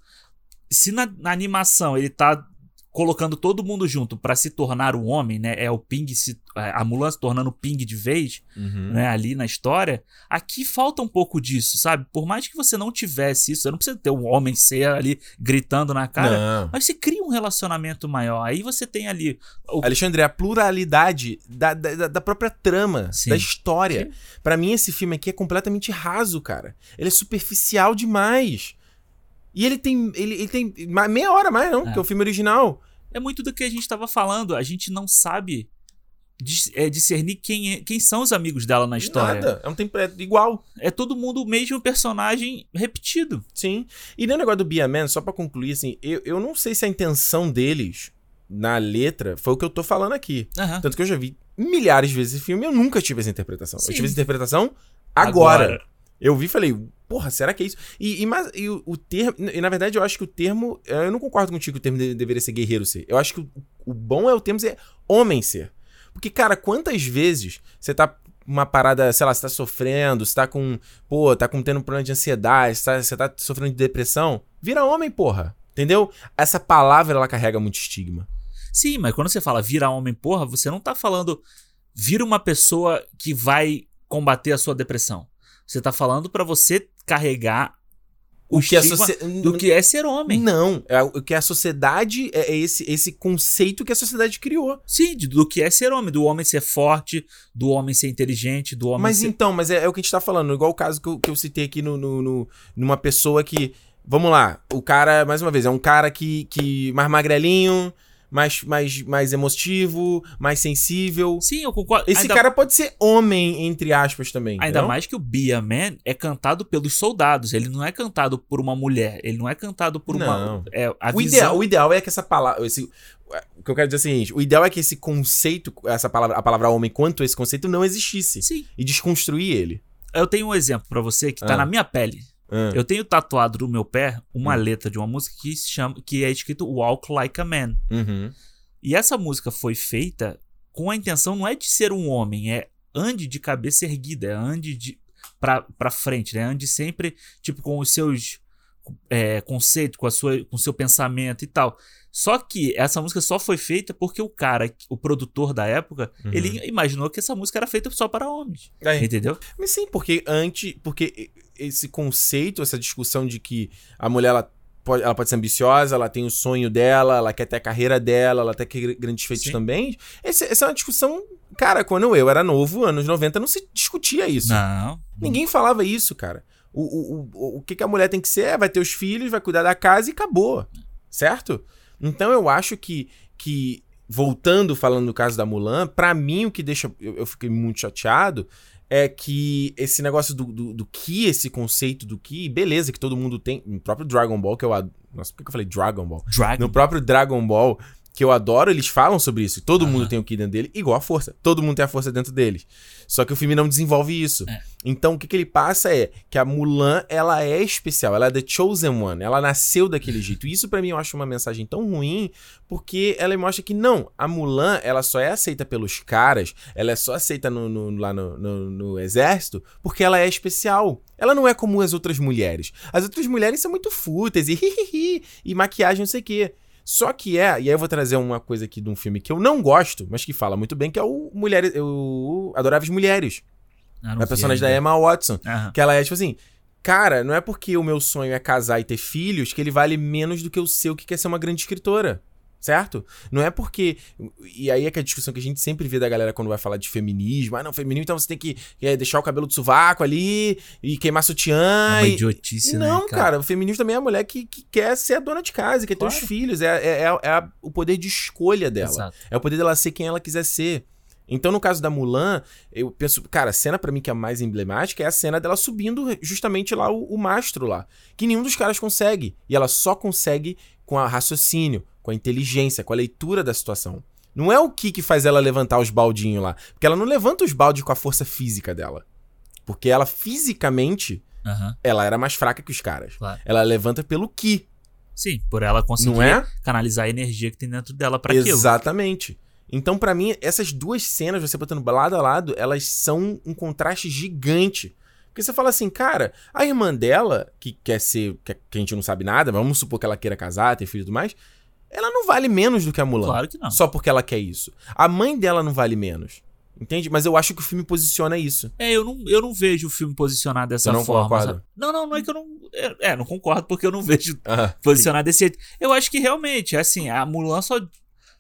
Se 0.76 0.92
na, 0.92 1.06
na 1.18 1.32
animação 1.32 1.98
ele 1.98 2.10
tá 2.10 2.46
colocando 2.92 3.36
todo 3.36 3.62
mundo 3.62 3.86
junto 3.90 4.16
pra 4.16 4.38
se 4.38 4.50
tornar 4.50 4.96
um 4.96 5.06
homem, 5.08 5.38
né? 5.38 5.54
É 5.58 5.70
o 5.70 5.78
Ping 5.78 6.08
se, 6.16 6.40
a 6.56 6.82
Mulan 6.86 7.12
se 7.12 7.20
tornando 7.20 7.52
Ping 7.52 7.76
de 7.76 7.94
vez 7.94 8.42
Uhum. 8.56 8.94
né, 8.94 9.06
ali 9.10 9.36
na 9.36 9.44
história, 9.44 10.02
aqui 10.30 10.64
falta 10.64 11.02
um 11.02 11.08
pouco 11.10 11.42
disso, 11.42 11.78
sabe? 11.78 12.06
Por 12.14 12.26
mais 12.26 12.48
que 12.48 12.56
você 12.56 12.78
não 12.78 12.90
tivesse 12.90 13.52
isso, 13.52 13.64
você 13.64 13.70
não 13.72 13.78
precisa 13.78 13.98
ter 13.98 14.12
um 14.12 14.26
homem 14.26 14.56
ser 14.56 14.88
ali 14.88 15.20
gritando 15.38 15.94
na 15.94 16.08
cara, 16.08 16.38
Não. 16.62 16.70
mas 16.72 16.86
você 16.86 16.94
cria 16.94 17.22
um 17.22 17.28
relacionamento 17.28 18.08
maior. 18.08 18.42
Aí 18.44 18.64
você 18.64 18.88
tem 18.88 19.10
ali. 19.10 19.38
o- 19.70 19.84
Alexandre, 19.84 20.22
a 20.22 20.30
pluralidade 20.30 21.38
da, 21.50 21.74
da, 21.74 22.08
da 22.08 22.22
própria 22.22 22.50
trama, 22.50 23.12
Sim. 23.12 23.32
da 23.32 23.36
história. 23.36 24.10
Pra 24.42 24.56
mim, 24.56 24.72
esse 24.72 24.94
filme 24.94 25.18
aqui 25.18 25.30
é 25.32 25.34
completamente 25.34 25.92
raso, 25.92 26.40
cara. 26.40 26.74
Ele 26.98 27.10
é 27.10 27.12
superficial 27.12 27.94
demais. 27.94 28.75
E 29.56 29.66
ele 29.66 29.78
tem. 29.78 30.12
Ele, 30.16 30.36
ele 30.36 30.48
tem 30.48 30.74
meia 31.10 31.32
hora 31.32 31.50
mais, 31.50 31.72
não, 31.72 31.88
É. 31.88 31.94
que 31.94 31.98
é 31.98 32.02
o 32.02 32.06
filme 32.06 32.22
original. 32.22 32.82
É 33.12 33.20
muito 33.20 33.42
do 33.42 33.54
que 33.54 33.64
a 33.64 33.70
gente 33.70 33.88
tava 33.88 34.08
falando. 34.08 34.56
A 34.56 34.62
gente 34.62 34.92
não 34.92 35.08
sabe 35.08 35.70
dis- 36.42 36.70
é, 36.76 36.90
discernir 36.90 37.36
quem, 37.36 37.74
é- 37.76 37.80
quem 37.80 37.98
são 38.00 38.22
os 38.22 38.34
amigos 38.34 38.66
dela 38.66 38.86
na 38.86 38.98
história. 38.98 39.40
Nada. 39.40 39.62
É 39.64 39.70
um 39.70 39.74
tempo 39.74 39.98
é 39.98 40.12
igual. 40.18 40.64
É 40.80 40.92
todo 40.92 41.16
mundo 41.16 41.42
o 41.42 41.48
mesmo 41.48 41.80
personagem 41.80 42.68
repetido. 42.74 43.44
Sim. 43.54 43.86
E 44.18 44.28
no 44.28 44.36
negócio 44.36 44.58
do 44.58 44.66
Be 44.66 44.82
a 44.82 44.88
Man, 44.88 45.08
só 45.08 45.22
pra 45.22 45.32
concluir, 45.32 45.72
assim, 45.72 45.98
eu, 46.02 46.22
eu 46.26 46.40
não 46.42 46.54
sei 46.54 46.76
se 46.76 46.84
a 46.84 46.88
intenção 46.90 47.50
deles 47.50 48.12
na 48.50 48.78
letra 48.78 49.38
foi 49.38 49.54
o 49.54 49.58
que 49.58 49.64
eu 49.64 49.70
tô 49.70 49.82
falando 49.82 50.12
aqui. 50.12 50.50
Aham. 50.60 50.82
Tanto 50.82 50.98
que 50.98 51.02
eu 51.02 51.06
já 51.08 51.16
vi 51.16 51.38
milhares 51.58 52.10
de 52.10 52.16
vezes 52.18 52.34
esse 52.34 52.44
filme 52.44 52.66
e 52.66 52.68
eu 52.68 52.72
nunca 52.74 53.02
tive 53.02 53.22
essa 53.22 53.30
interpretação. 53.30 53.80
Sim. 53.80 53.92
Eu 53.92 53.96
tive 53.96 54.06
essa 54.08 54.14
interpretação 54.14 54.76
agora. 55.16 55.82
Eu 56.20 56.36
vi 56.36 56.46
e 56.46 56.50
falei, 56.50 56.76
porra, 57.08 57.30
será 57.30 57.54
que 57.54 57.64
é 57.64 57.66
isso? 57.66 57.78
E, 58.00 58.22
e, 58.22 58.26
mas, 58.26 58.50
e 58.54 58.70
o, 58.70 58.82
o 58.86 58.98
termo. 58.98 59.36
E 59.38 59.62
na 59.62 59.70
verdade, 59.70 59.98
eu 59.98 60.04
acho 60.04 60.18
que 60.18 60.24
o 60.24 60.28
termo. 60.28 60.80
Eu 60.86 61.12
não 61.12 61.20
concordo 61.20 61.52
contigo 61.52 61.76
que 61.76 61.80
o 61.80 61.82
termo 61.82 61.98
de- 61.98 62.14
deveria 62.14 62.42
ser 62.42 62.52
guerreiro 62.52 62.86
ser. 62.86 63.06
Eu 63.08 63.18
acho 63.18 63.34
que 63.34 63.40
o, 63.40 63.50
o 63.86 63.94
bom 63.94 64.30
é 64.30 64.34
o 64.34 64.42
termo 64.42 64.60
ser 64.60 64.78
homem 65.08 65.42
ser. 65.42 65.72
Porque, 66.14 66.30
cara, 66.30 66.56
quantas 66.56 67.04
vezes 67.04 67.60
você 67.80 67.94
tá 67.94 68.18
uma 68.48 68.66
parada, 68.66 69.12
sei 69.12 69.26
lá, 69.26 69.34
você 69.34 69.42
tá 69.42 69.50
sofrendo, 69.50 70.26
você 70.26 70.36
tá 70.36 70.48
com. 70.48 70.80
Pô, 71.08 71.36
tá 71.36 71.48
com 71.48 71.62
tendo 71.62 71.80
um 71.80 71.84
problema 71.84 72.04
de 72.04 72.12
ansiedade, 72.12 72.78
você 72.78 72.84
tá, 72.86 73.02
você 73.04 73.18
tá 73.18 73.34
sofrendo 73.38 73.72
de 73.72 73.78
depressão. 73.78 74.42
Vira 74.62 74.86
homem, 74.86 75.10
porra. 75.12 75.56
Entendeu? 75.72 76.10
Essa 76.38 76.60
palavra, 76.60 77.18
ela 77.18 77.28
carrega 77.28 77.60
muito 77.60 77.76
estigma. 77.76 78.28
Sim, 78.72 78.98
mas 78.98 79.14
quando 79.14 79.30
você 79.30 79.42
fala 79.42 79.62
vira 79.62 79.90
homem, 79.90 80.14
porra, 80.14 80.46
você 80.46 80.70
não 80.70 80.80
tá 80.80 80.96
falando 80.96 81.42
vira 81.94 82.24
uma 82.26 82.40
pessoa 82.40 83.02
que 83.18 83.34
vai 83.34 83.88
combater 84.08 84.52
a 84.52 84.58
sua 84.58 84.76
depressão. 84.76 85.28
Você 85.66 85.82
tá 85.82 85.92
falando 85.92 86.30
pra 86.30 86.44
você 86.44 86.88
carregar 87.06 87.74
o, 88.48 88.60
O 88.60 88.62
que 88.62 88.76
a 88.78 88.82
do 89.42 89.58
que 89.58 89.72
é 89.72 89.82
ser 89.82 90.06
homem. 90.06 90.40
Não, 90.40 90.84
é 90.88 91.02
o 91.02 91.22
que 91.22 91.34
a 91.34 91.42
sociedade 91.42 92.30
é 92.32 92.52
é 92.52 92.58
esse, 92.58 92.84
esse 92.90 93.12
conceito 93.14 93.84
que 93.84 93.92
a 93.92 93.96
sociedade 93.96 94.40
criou. 94.40 94.80
Sim, 94.86 95.16
do 95.18 95.48
que 95.48 95.64
é 95.64 95.70
ser 95.72 95.92
homem, 95.92 96.12
do 96.12 96.24
homem 96.24 96.46
ser 96.46 96.62
forte, 96.62 97.26
do 97.56 97.70
homem 97.70 97.96
ser 97.96 98.08
inteligente, 98.08 98.76
do 98.76 98.90
homem 98.90 99.02
Mas 99.02 99.18
ser... 99.18 99.28
então, 99.28 99.52
mas 99.52 99.72
é, 99.72 99.84
é 99.84 99.88
o 99.90 99.94
que 99.94 100.00
a 100.00 100.04
gente 100.04 100.12
tá 100.12 100.22
falando, 100.22 100.54
igual 100.54 100.70
o 100.70 100.76
caso 100.76 101.02
que 101.02 101.10
eu, 101.10 101.20
que 101.20 101.30
eu 101.32 101.36
citei 101.36 101.66
aqui 101.66 101.82
no, 101.82 101.98
no- 101.98 102.22
no- 102.22 102.48
numa 102.76 102.98
pessoa 102.98 103.44
que. 103.44 103.74
Vamos 104.08 104.30
lá, 104.30 104.64
o 104.72 104.80
cara, 104.84 105.26
mais 105.26 105.42
uma 105.42 105.50
vez, 105.50 105.66
é 105.66 105.70
um 105.72 105.80
cara 105.80 106.12
que. 106.12 106.46
que 106.46 106.94
mais 106.94 107.10
magrelinho, 107.10 107.92
mais, 108.30 108.64
mais, 108.64 109.02
mais 109.04 109.34
emotivo, 109.34 110.24
mais 110.40 110.60
sensível. 110.60 111.40
Sim, 111.42 111.64
eu 111.64 111.74
concordo. 111.74 112.06
Esse 112.10 112.22
ainda, 112.24 112.34
cara 112.34 112.52
pode 112.52 112.74
ser 112.74 112.94
homem, 113.00 113.66
entre 113.68 113.94
aspas, 113.94 114.32
também. 114.32 114.54
ainda 114.56 114.66
entendeu? 114.68 114.88
mais 114.88 115.06
que 115.06 115.16
o 115.16 115.20
Be 115.20 115.54
a 115.54 115.62
Man 115.62 115.98
é 116.04 116.14
cantado 116.14 116.66
pelos 116.66 116.98
soldados. 116.98 117.54
Ele 117.54 117.70
não 117.70 117.84
é 117.84 117.92
cantado 117.92 118.38
por 118.38 118.60
uma 118.60 118.76
mulher. 118.76 119.20
Ele 119.24 119.38
não 119.38 119.48
é 119.48 119.56
cantado 119.56 120.00
por 120.00 120.16
uma. 120.16 120.26
Não. 120.46 120.64
É, 120.72 120.86
a 121.00 121.12
O 121.14 121.18
visão... 121.18 121.24
ideal, 121.40 121.58
o 121.58 121.64
ideal 121.64 121.94
é 121.94 122.02
que 122.02 122.10
essa 122.10 122.24
palavra. 122.24 122.66
Esse, 122.66 122.84
o 123.58 123.64
que 123.64 123.72
eu 123.72 123.76
quero 123.76 123.88
dizer 123.88 123.96
é 123.96 124.00
o 124.00 124.14
seguinte: 124.14 124.34
o 124.34 124.42
ideal 124.42 124.64
é 124.66 124.70
que 124.70 124.80
esse 124.80 124.96
conceito, 124.98 125.74
essa 125.86 126.10
palavra, 126.10 126.36
a 126.38 126.42
palavra 126.42 126.70
homem, 126.70 126.90
quanto 126.90 127.24
esse 127.24 127.36
conceito, 127.36 127.68
não 127.68 127.84
existisse. 127.86 128.42
Sim. 128.42 128.66
E 128.78 128.84
desconstruir 128.84 129.56
ele. 129.56 129.82
Eu 130.14 130.28
tenho 130.28 130.48
um 130.48 130.56
exemplo 130.56 130.88
pra 130.88 131.02
você 131.02 131.32
que 131.32 131.42
tá 131.46 131.56
Ah. 131.56 131.58
na 131.58 131.66
minha 131.66 131.84
pele. 131.84 132.20
Ah. 132.50 132.72
Eu 132.76 132.84
tenho 132.84 133.04
tatuado 133.04 133.60
no 133.60 133.68
meu 133.68 133.84
pé 133.86 134.22
uma 134.34 134.56
Hum. 134.56 134.60
letra 134.60 134.90
de 134.90 134.98
uma 134.98 135.08
música 135.08 135.36
que 135.42 135.56
se 135.56 135.70
chama 135.70 135.96
que 136.06 136.24
é 136.24 136.30
escrito 136.32 136.66
Walk 136.68 137.12
Like 137.12 137.42
a 137.42 137.46
Man. 137.46 137.76
Uhum. 137.90 138.32
E 138.84 138.96
essa 138.96 139.18
música 139.18 139.50
foi 139.52 139.74
feita 139.76 140.40
com 140.72 140.92
a 140.92 140.96
intenção 140.96 141.36
não 141.36 141.48
é 141.48 141.56
de 141.56 141.66
ser 141.66 141.92
um 141.92 142.08
homem, 142.10 142.54
é 142.54 142.70
ande 142.94 143.28
de 143.28 143.40
cabeça 143.40 143.86
erguida, 143.86 144.28
é 144.28 144.34
ande 144.34 144.76
de 144.76 145.00
pra, 145.40 145.62
pra 145.78 145.90
frente, 145.90 146.36
né? 146.36 146.44
Ande 146.44 146.68
sempre 146.68 147.16
tipo 147.42 147.62
com 147.62 147.80
os 147.80 147.92
seus 147.92 148.40
é, 149.10 149.42
conceitos, 149.42 149.98
com 149.98 150.06
a 150.06 150.12
sua 150.12 150.44
com 150.46 150.56
o 150.56 150.60
seu 150.60 150.74
pensamento 150.74 151.44
e 151.44 151.48
tal. 151.48 151.78
Só 152.12 152.38
que 152.38 152.74
essa 152.78 153.02
música 153.02 153.20
só 153.20 153.38
foi 153.40 153.58
feita 153.58 153.94
porque 153.94 154.22
o 154.22 154.30
cara, 154.30 154.74
o 154.90 154.96
produtor 154.96 155.54
da 155.54 155.66
época, 155.66 156.12
Uhum. 156.24 156.32
ele 156.34 156.66
imaginou 156.68 157.10
que 157.10 157.20
essa 157.20 157.36
música 157.36 157.60
era 157.60 157.68
feita 157.68 157.90
só 157.90 158.08
para 158.08 158.30
homens. 158.30 158.72
É. 158.80 159.04
Entendeu? 159.04 159.38
Mas 159.58 159.72
sim, 159.72 159.88
porque 159.88 160.24
antes. 160.28 160.76
Porque 160.84 161.32
esse 161.58 161.88
conceito, 161.88 162.62
essa 162.62 162.78
discussão 162.78 163.26
de 163.26 163.40
que 163.40 163.70
a 163.98 164.08
mulher 164.10 164.30
ela 164.30 164.52
pode, 164.84 165.04
ela 165.04 165.16
pode 165.16 165.30
ser 165.30 165.36
ambiciosa, 165.36 165.96
ela 165.96 166.08
tem 166.10 166.26
o 166.26 166.30
sonho 166.30 166.70
dela, 166.70 167.18
ela 167.18 167.34
quer 167.34 167.46
ter 167.46 167.56
a 167.56 167.60
carreira 167.60 168.00
dela, 168.00 168.42
ela 168.42 168.54
quer 168.54 168.66
ter 168.66 168.96
grandes 168.96 169.26
feitos 169.26 169.46
Sim. 169.46 169.52
também. 169.52 169.98
Esse- 170.24 170.46
essa 170.46 170.66
é 170.66 170.68
uma 170.68 170.74
discussão. 170.74 171.24
Cara, 171.58 171.84
quando 171.84 172.16
eu 172.16 172.30
era 172.30 172.44
novo, 172.44 172.86
anos 172.86 173.06
90, 173.06 173.40
não 173.40 173.48
se 173.48 173.68
discutia 173.74 174.28
isso. 174.28 174.50
Não. 174.50 175.00
Ninguém 175.20 175.48
falava 175.48 175.84
isso, 175.84 176.14
cara. 176.14 176.44
O, 176.72 176.82
o, 176.84 177.30
o, 177.34 177.58
o 177.58 177.62
que, 177.62 177.76
que 177.76 177.84
a 177.84 177.88
mulher 177.88 178.10
tem 178.10 178.20
que 178.20 178.28
ser 178.28 178.42
é 178.46 178.58
vai 178.58 178.70
ter 178.70 178.80
os 178.80 178.92
filhos, 178.92 179.32
vai 179.32 179.40
cuidar 179.42 179.64
da 179.64 179.74
casa 179.74 180.10
e 180.10 180.14
acabou. 180.14 180.68
Certo? 181.10 181.64
Então 182.02 182.32
eu 182.32 182.50
acho 182.50 182.76
que, 182.76 183.08
que 183.38 183.82
voltando 184.08 184.76
falando 184.76 185.06
no 185.06 185.14
caso 185.14 185.38
da 185.38 185.46
Mulan, 185.46 185.88
pra 185.88 186.14
mim 186.14 186.46
o 186.46 186.52
que 186.52 186.62
deixa. 186.62 186.92
Eu, 187.00 187.16
eu 187.18 187.26
fiquei 187.26 187.50
muito 187.50 187.80
chateado 187.80 188.48
é 188.90 189.08
que 189.08 189.74
esse 189.78 190.02
negócio 190.02 190.34
do, 190.36 190.46
do, 190.46 190.74
do 190.74 190.86
Ki, 190.86 191.26
esse 191.26 191.50
conceito 191.50 192.06
do 192.06 192.18
Ki, 192.18 192.48
beleza, 192.50 192.92
que 192.92 193.00
todo 193.00 193.18
mundo 193.18 193.40
tem. 193.40 193.64
No 193.66 193.80
próprio 193.80 194.08
Dragon 194.08 194.40
Ball, 194.40 194.58
que 194.58 194.66
eu. 194.66 194.74
ad- 194.74 194.90
Nossa, 195.14 195.32
por 195.32 195.38
que 195.38 195.44
que 195.46 195.50
eu 195.50 195.52
falei 195.54 195.66
Dragon 195.66 196.06
Ball? 196.06 196.24
Dragon. 196.36 196.62
No 196.64 196.70
próprio 196.70 197.02
Dragon 197.02 197.46
Ball, 197.46 197.80
que 198.16 198.24
eu 198.24 198.32
adoro, 198.32 198.72
eles 198.72 198.88
falam 198.88 199.20
sobre 199.20 199.44
isso. 199.44 199.62
Todo 199.62 199.84
Aham. 199.84 199.92
mundo 199.92 200.08
tem 200.08 200.18
o 200.18 200.24
Ki 200.24 200.38
dentro 200.38 200.54
dele, 200.54 200.72
igual 200.74 200.96
a 200.98 201.02
força. 201.02 201.36
Todo 201.44 201.62
mundo 201.62 201.76
tem 201.76 201.84
a 201.84 201.88
força 201.88 202.12
dentro 202.12 202.32
deles. 202.32 202.66
Só 203.08 203.26
que 203.26 203.34
o 203.34 203.36
filme 203.36 203.54
não 203.56 203.68
desenvolve 203.68 204.14
isso. 204.24 204.46
É. 204.50 204.62
Então 204.86 205.14
o 205.16 205.18
que, 205.20 205.28
que 205.28 205.36
ele 205.36 205.46
passa 205.46 205.94
é 205.94 206.12
que 206.30 206.38
a 206.38 206.46
Mulan, 206.46 207.04
ela 207.10 207.44
é 207.44 207.62
especial, 207.62 208.16
ela 208.16 208.28
é 208.28 208.32
the 208.32 208.44
chosen 208.48 208.90
one, 209.02 209.22
ela 209.24 209.42
nasceu 209.42 209.90
daquele 209.90 210.22
jeito. 210.22 210.48
E 210.48 210.52
isso 210.54 210.70
pra 210.70 210.82
mim 210.82 210.90
eu 210.90 210.98
acho 210.98 211.16
uma 211.18 211.26
mensagem 211.26 211.66
tão 211.66 211.88
ruim, 211.90 212.32
porque 212.68 213.16
ela 213.20 213.36
mostra 213.38 213.62
que 213.62 213.74
não, 213.74 214.10
a 214.18 214.28
Mulan, 214.28 214.80
ela 214.84 215.04
só 215.04 215.20
é 215.20 215.30
aceita 215.30 215.66
pelos 215.66 216.00
caras, 216.00 216.54
ela 216.74 216.92
é 216.92 216.96
só 216.96 217.16
aceita 217.16 217.50
no, 217.50 217.68
no- 217.68 217.98
lá 218.00 218.14
no, 218.14 218.38
no- 218.38 219.00
exército, 219.00 219.62
porque 219.84 220.04
ela 220.04 220.20
é 220.20 220.28
especial. 220.28 221.02
Ela 221.18 221.36
não 221.36 221.48
é 221.48 221.54
como 221.54 221.82
as 221.82 221.94
outras 221.94 222.18
mulheres. 222.20 222.72
As 222.94 223.04
outras 223.04 223.28
mulheres 223.28 223.60
são 223.60 223.72
muito 223.72 223.92
fúteis 223.92 224.48
e 224.48 224.54
hihihi, 224.54 225.24
e 225.44 225.54
maquiagem 225.56 226.00
não 226.00 226.06
sei 226.08 226.22
o 226.22 226.24
quê. 226.24 226.54
Só 226.86 227.12
que 227.12 227.40
é, 227.40 227.48
e 227.48 227.50
aí 227.50 227.68
eu 227.68 227.80
vou 227.80 227.88
trazer 227.88 228.16
uma 228.16 228.40
coisa 228.40 228.66
aqui 228.66 228.80
de 228.80 228.88
um 228.88 228.96
filme 228.96 229.20
que 229.20 229.32
eu 229.32 229.40
não 229.40 229.60
gosto, 229.60 230.08
mas 230.08 230.24
que 230.24 230.32
fala 230.32 230.56
muito 230.56 230.76
bem, 230.76 230.92
que 230.92 231.00
é 231.00 231.04
o 231.04 231.32
Mulheres, 231.34 231.74
o 231.76 232.54
Adoráveis 232.56 232.92
Mulheres. 232.92 233.42
Ah, 234.04 234.14
A 234.14 234.28
personagem 234.28 234.62
da. 234.62 234.72
Emma 234.76 234.96
Watson. 235.00 235.40
Aham. 235.44 235.72
Que 235.72 235.82
ela 235.82 235.96
é 235.96 236.04
tipo 236.04 236.14
assim, 236.14 236.36
cara, 236.84 237.24
não 237.24 237.34
é 237.34 237.42
porque 237.42 237.76
o 237.76 237.84
meu 237.84 238.00
sonho 238.00 238.32
é 238.32 238.38
casar 238.38 238.80
e 238.80 238.84
ter 238.84 238.98
filhos 238.98 239.52
que 239.52 239.60
ele 239.60 239.72
vale 239.72 239.98
menos 239.98 240.44
do 240.44 240.50
que 240.52 240.60
o 240.60 240.68
seu 240.68 240.96
que 240.96 241.08
quer 241.08 241.18
ser 241.18 241.28
uma 241.28 241.40
grande 241.40 241.62
escritora. 241.62 242.22
Certo? 242.66 243.06
Não 243.32 243.44
é 243.44 243.52
porque. 243.52 243.96
E 244.56 244.72
aí 244.72 244.88
é 244.88 244.90
que 244.92 244.98
a 244.98 245.04
discussão 245.04 245.32
que 245.32 245.40
a 245.40 245.44
gente 245.44 245.60
sempre 245.60 245.88
vê 245.88 246.00
da 246.00 246.10
galera 246.10 246.34
quando 246.34 246.48
vai 246.48 246.58
falar 246.58 246.78
de 246.78 246.90
feminismo. 246.90 247.56
Ah, 247.56 247.62
não, 247.62 247.72
feminismo, 247.72 248.02
então 248.02 248.18
você 248.18 248.28
tem 248.28 248.40
que 248.40 248.58
é, 248.82 248.98
deixar 248.98 249.20
o 249.20 249.22
cabelo 249.22 249.46
do 249.46 249.54
sovaco 249.54 250.02
ali 250.04 250.58
e 250.82 250.98
queimar 250.98 251.20
É 251.20 251.24
sutiã. 251.24 251.56
uma 252.00 252.08
e- 252.08 252.14
idiotice, 252.14 252.76
né? 252.76 252.88
não, 252.88 253.08
cara? 253.08 253.38
o 253.38 253.44
feminismo 253.44 253.78
também 253.78 253.94
é 253.94 253.98
a 254.00 254.02
mulher 254.02 254.24
que, 254.24 254.48
que 254.48 254.64
quer 254.72 254.98
ser 254.98 255.14
a 255.14 255.20
dona 255.20 255.44
de 255.44 255.52
casa, 255.52 255.86
quer 255.86 255.94
ter 255.96 256.06
os 256.08 256.14
Claro. 256.16 256.28
filhos. 256.28 256.60
É, 256.64 256.66
é, 256.84 257.02
é, 257.04 257.20
é 257.22 257.30
a- 257.30 257.48
o 257.62 257.70
poder 257.70 257.98
de 257.98 258.08
escolha 258.08 258.72
dela. 258.72 258.90
Exato. 258.90 259.16
É 259.30 259.38
o 259.38 259.40
poder 259.40 259.58
dela 259.58 259.76
ser 259.76 259.92
quem 259.92 260.08
ela 260.08 260.20
quiser 260.20 260.44
ser. 260.44 260.86
Então, 261.28 261.52
no 261.52 261.60
caso 261.60 261.82
da 261.82 261.90
Mulan, 261.90 262.42
eu 262.72 262.92
penso, 262.92 263.22
cara, 263.24 263.50
a 263.50 263.54
cena 263.54 263.80
pra 263.80 263.92
mim 263.92 264.00
que 264.00 264.10
é 264.10 264.14
a 264.14 264.16
mais 264.16 264.42
emblemática 264.42 265.04
é 265.04 265.08
a 265.08 265.12
cena 265.12 265.40
dela 265.40 265.56
subindo 265.56 266.16
justamente 266.22 266.74
lá 266.76 266.92
o, 266.92 267.04
o 267.06 267.18
mastro 267.18 267.66
lá. 267.68 267.88
Que 268.16 268.26
nenhum 268.28 268.44
dos 268.44 268.56
caras 268.56 268.78
consegue. 268.80 269.36
E 269.50 269.56
ela 269.56 269.68
só 269.68 269.96
consegue 269.96 270.56
com 270.86 270.98
a 270.98 271.08
raciocínio, 271.08 271.84
com 272.02 272.12
a 272.12 272.14
inteligência, 272.16 272.84
com 272.84 272.94
a 272.94 272.96
leitura 272.96 273.44
da 273.44 273.54
situação. 273.54 274.04
Não 274.34 274.52
é 274.52 274.60
o 274.60 274.70
que 274.70 274.92
que 274.92 275.02
faz 275.02 275.26
ela 275.26 275.40
levantar 275.40 275.80
os 275.80 275.90
baldinhos 275.90 276.44
lá. 276.44 276.56
Porque 276.74 276.86
ela 276.86 276.96
não 276.96 277.06
levanta 277.06 277.44
os 277.46 277.54
baldes 277.54 277.84
com 277.84 277.92
a 277.92 277.96
força 277.96 278.26
física 278.26 278.76
dela. 278.76 279.06
Porque 279.66 279.90
ela, 279.90 280.06
fisicamente, 280.06 281.24
Aham, 281.46 281.76
ela 281.84 282.06
era 282.06 282.18
mais 282.18 282.36
fraca 282.36 282.62
que 282.62 282.72
os 282.72 282.82
caras. 282.82 283.16
claro. 283.18 283.40
Ela 283.46 283.62
levanta 283.64 284.04
pelo 284.04 284.28
ki, 284.28 284.68
Sim, 285.16 285.40
por 285.50 285.64
ela 285.64 285.82
conseguir 285.82 286.22
é? 286.22 286.46
canalizar 286.62 287.06
a 287.06 287.10
energia 287.10 287.50
que 287.50 287.58
tem 287.58 287.70
dentro 287.70 287.94
dela 287.94 288.20
pra 288.20 288.34
aquilo. 288.34 288.50
Exatamente. 288.50 289.40
Então, 289.72 289.98
pra 289.98 290.14
mim, 290.14 290.36
essas 290.42 290.74
duas 290.74 291.04
cenas, 291.04 291.42
você 291.42 291.58
botando 291.58 291.84
lado 291.90 292.16
a 292.16 292.22
lado, 292.22 292.54
elas 292.58 292.84
são 292.86 293.40
um 293.46 293.54
contraste 293.54 294.10
gigante. 294.10 294.96
Porque 295.36 295.44
você 295.44 295.52
fala 295.52 295.68
assim, 295.68 295.90
cara, 295.90 296.32
a 296.54 296.66
irmã 296.66 296.96
dela, 296.96 297.52
que 297.60 297.78
quer 297.84 298.00
ser. 298.00 298.38
que, 298.46 298.54
a 298.54 298.78
gente 298.78 298.96
não 298.96 299.02
sabe 299.02 299.26
nada, 299.26 299.52
vamos 299.52 299.78
supor 299.78 300.00
que 300.00 300.06
ela 300.06 300.16
queira 300.16 300.38
casar, 300.38 300.78
ter 300.78 300.86
filho 300.86 301.02
e 301.02 301.04
tudo 301.04 301.14
mais, 301.14 301.36
ela 301.90 302.10
não 302.10 302.26
vale 302.26 302.48
menos 302.48 302.86
do 302.86 302.94
que 302.94 303.02
a 303.02 303.06
Mulan. 303.06 303.28
Claro 303.28 303.48
que 303.50 303.58
não. 303.58 303.70
Só 303.70 303.86
porque 303.86 304.10
ela 304.10 304.24
quer 304.24 304.40
isso. 304.40 304.72
A 304.96 305.10
mãe 305.10 305.38
dela 305.38 305.62
não 305.62 305.74
vale 305.74 305.98
menos. 305.98 306.42
Entende? 306.80 307.10
Mas 307.10 307.26
eu 307.26 307.36
acho 307.36 307.54
que 307.54 307.60
o 307.60 307.64
filme 307.66 307.84
posiciona 307.84 308.38
isso. 308.38 308.72
É, 308.80 308.94
eu 308.94 309.04
não, 309.04 309.22
eu 309.28 309.42
não 309.42 309.54
vejo 309.54 309.88
o 309.88 309.90
filme 309.90 310.16
posicionado 310.16 310.70
dessa 310.70 310.90
Você 310.90 310.98
não 310.98 311.04
forma. 311.04 311.24
concorda? 311.24 311.46
sabe? 311.48 311.62
Não, 311.76 311.92
não, 311.92 312.08
não 312.08 312.16
é 312.16 312.22
que 312.22 312.30
eu 312.30 312.34
não. 312.34 312.46
É, 312.74 312.96
é, 313.12 313.16
não 313.18 313.26
concordo 313.26 313.64
porque 313.68 313.86
eu 313.86 313.92
não 313.92 314.02
vejo 314.04 314.40
Ah, 314.46 314.74
posicionado 314.82 315.26
desse 315.26 315.40
jeito. 315.40 315.60
Eu 315.82 315.92
acho 315.92 316.10
que 316.10 316.20
realmente, 316.20 316.78
assim, 316.78 317.10
a 317.10 317.26
Mulan 317.26 317.62
só. 317.62 317.76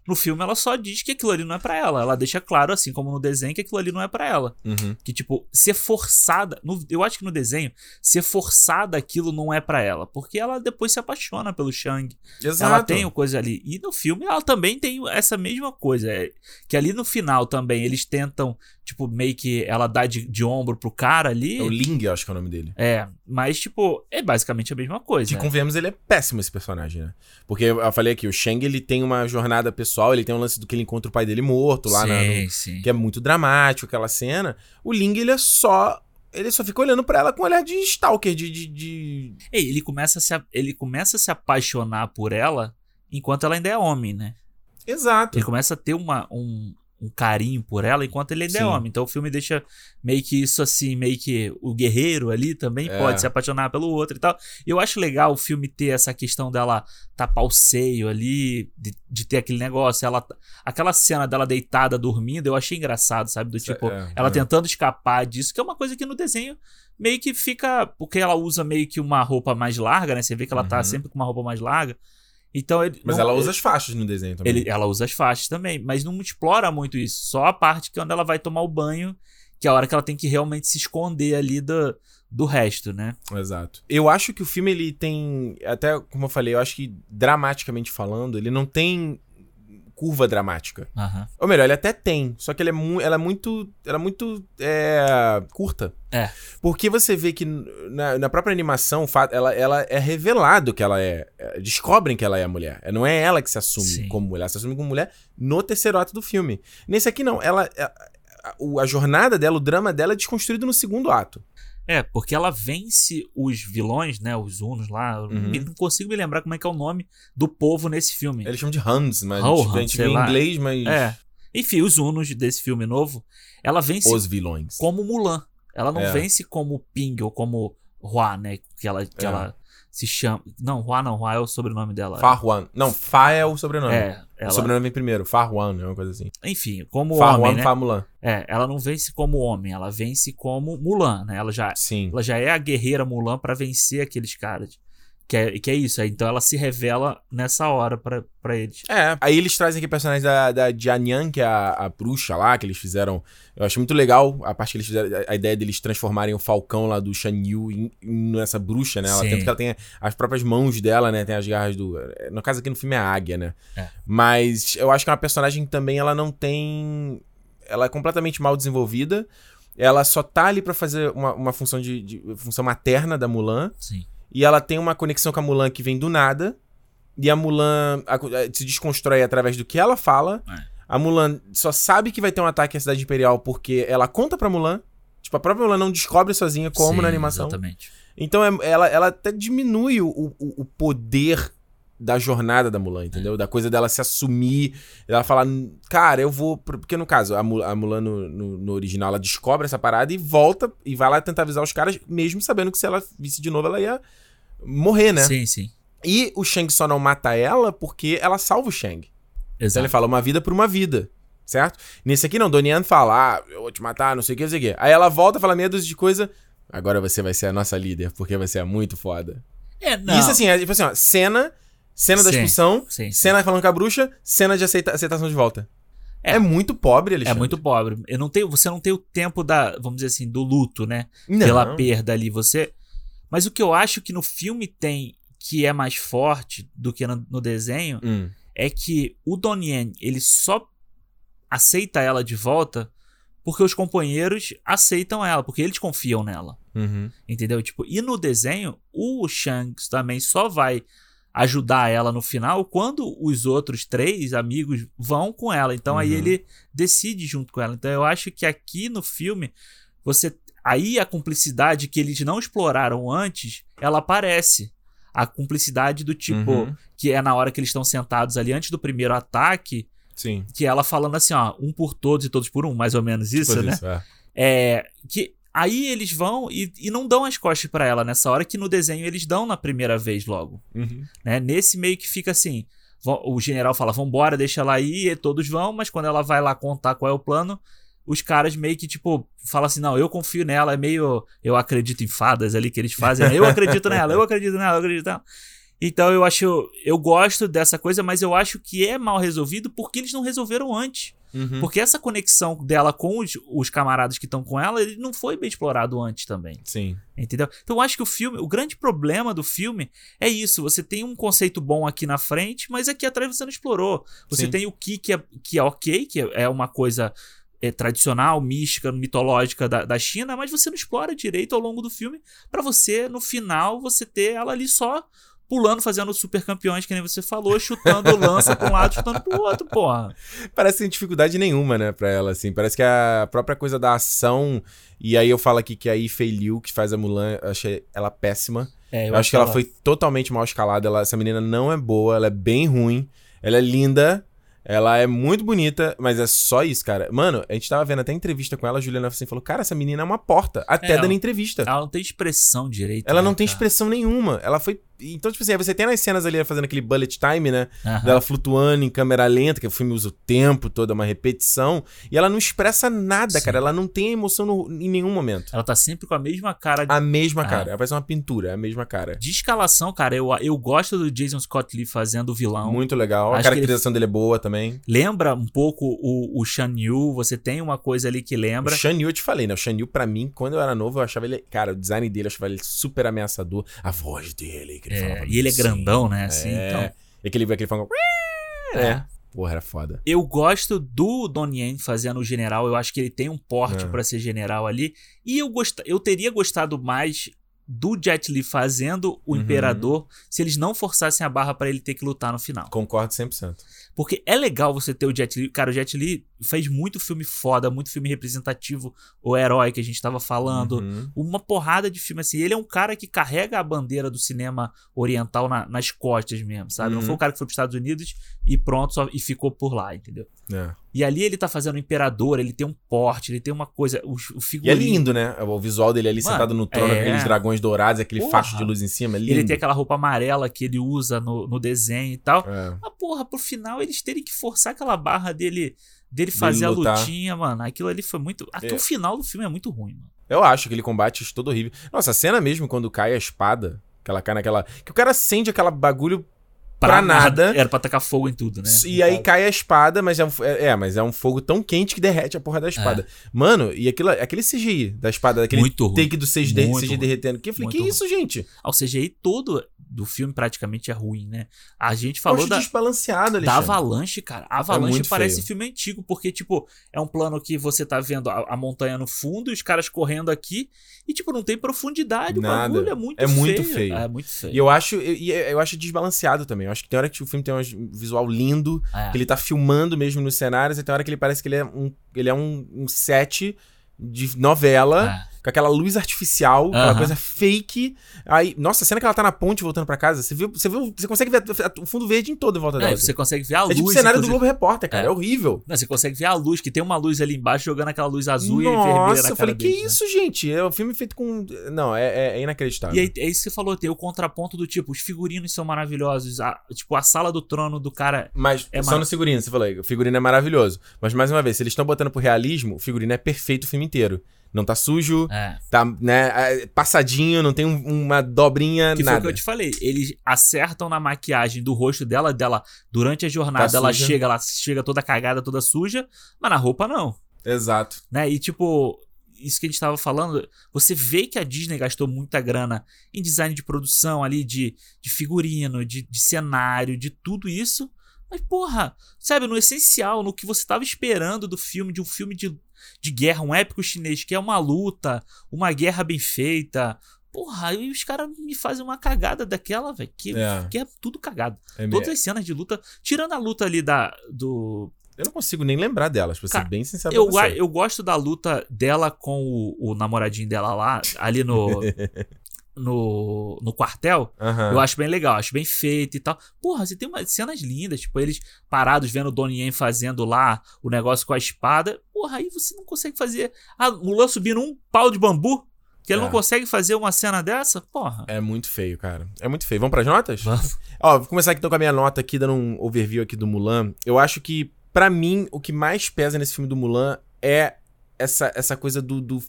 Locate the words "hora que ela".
79.74-80.02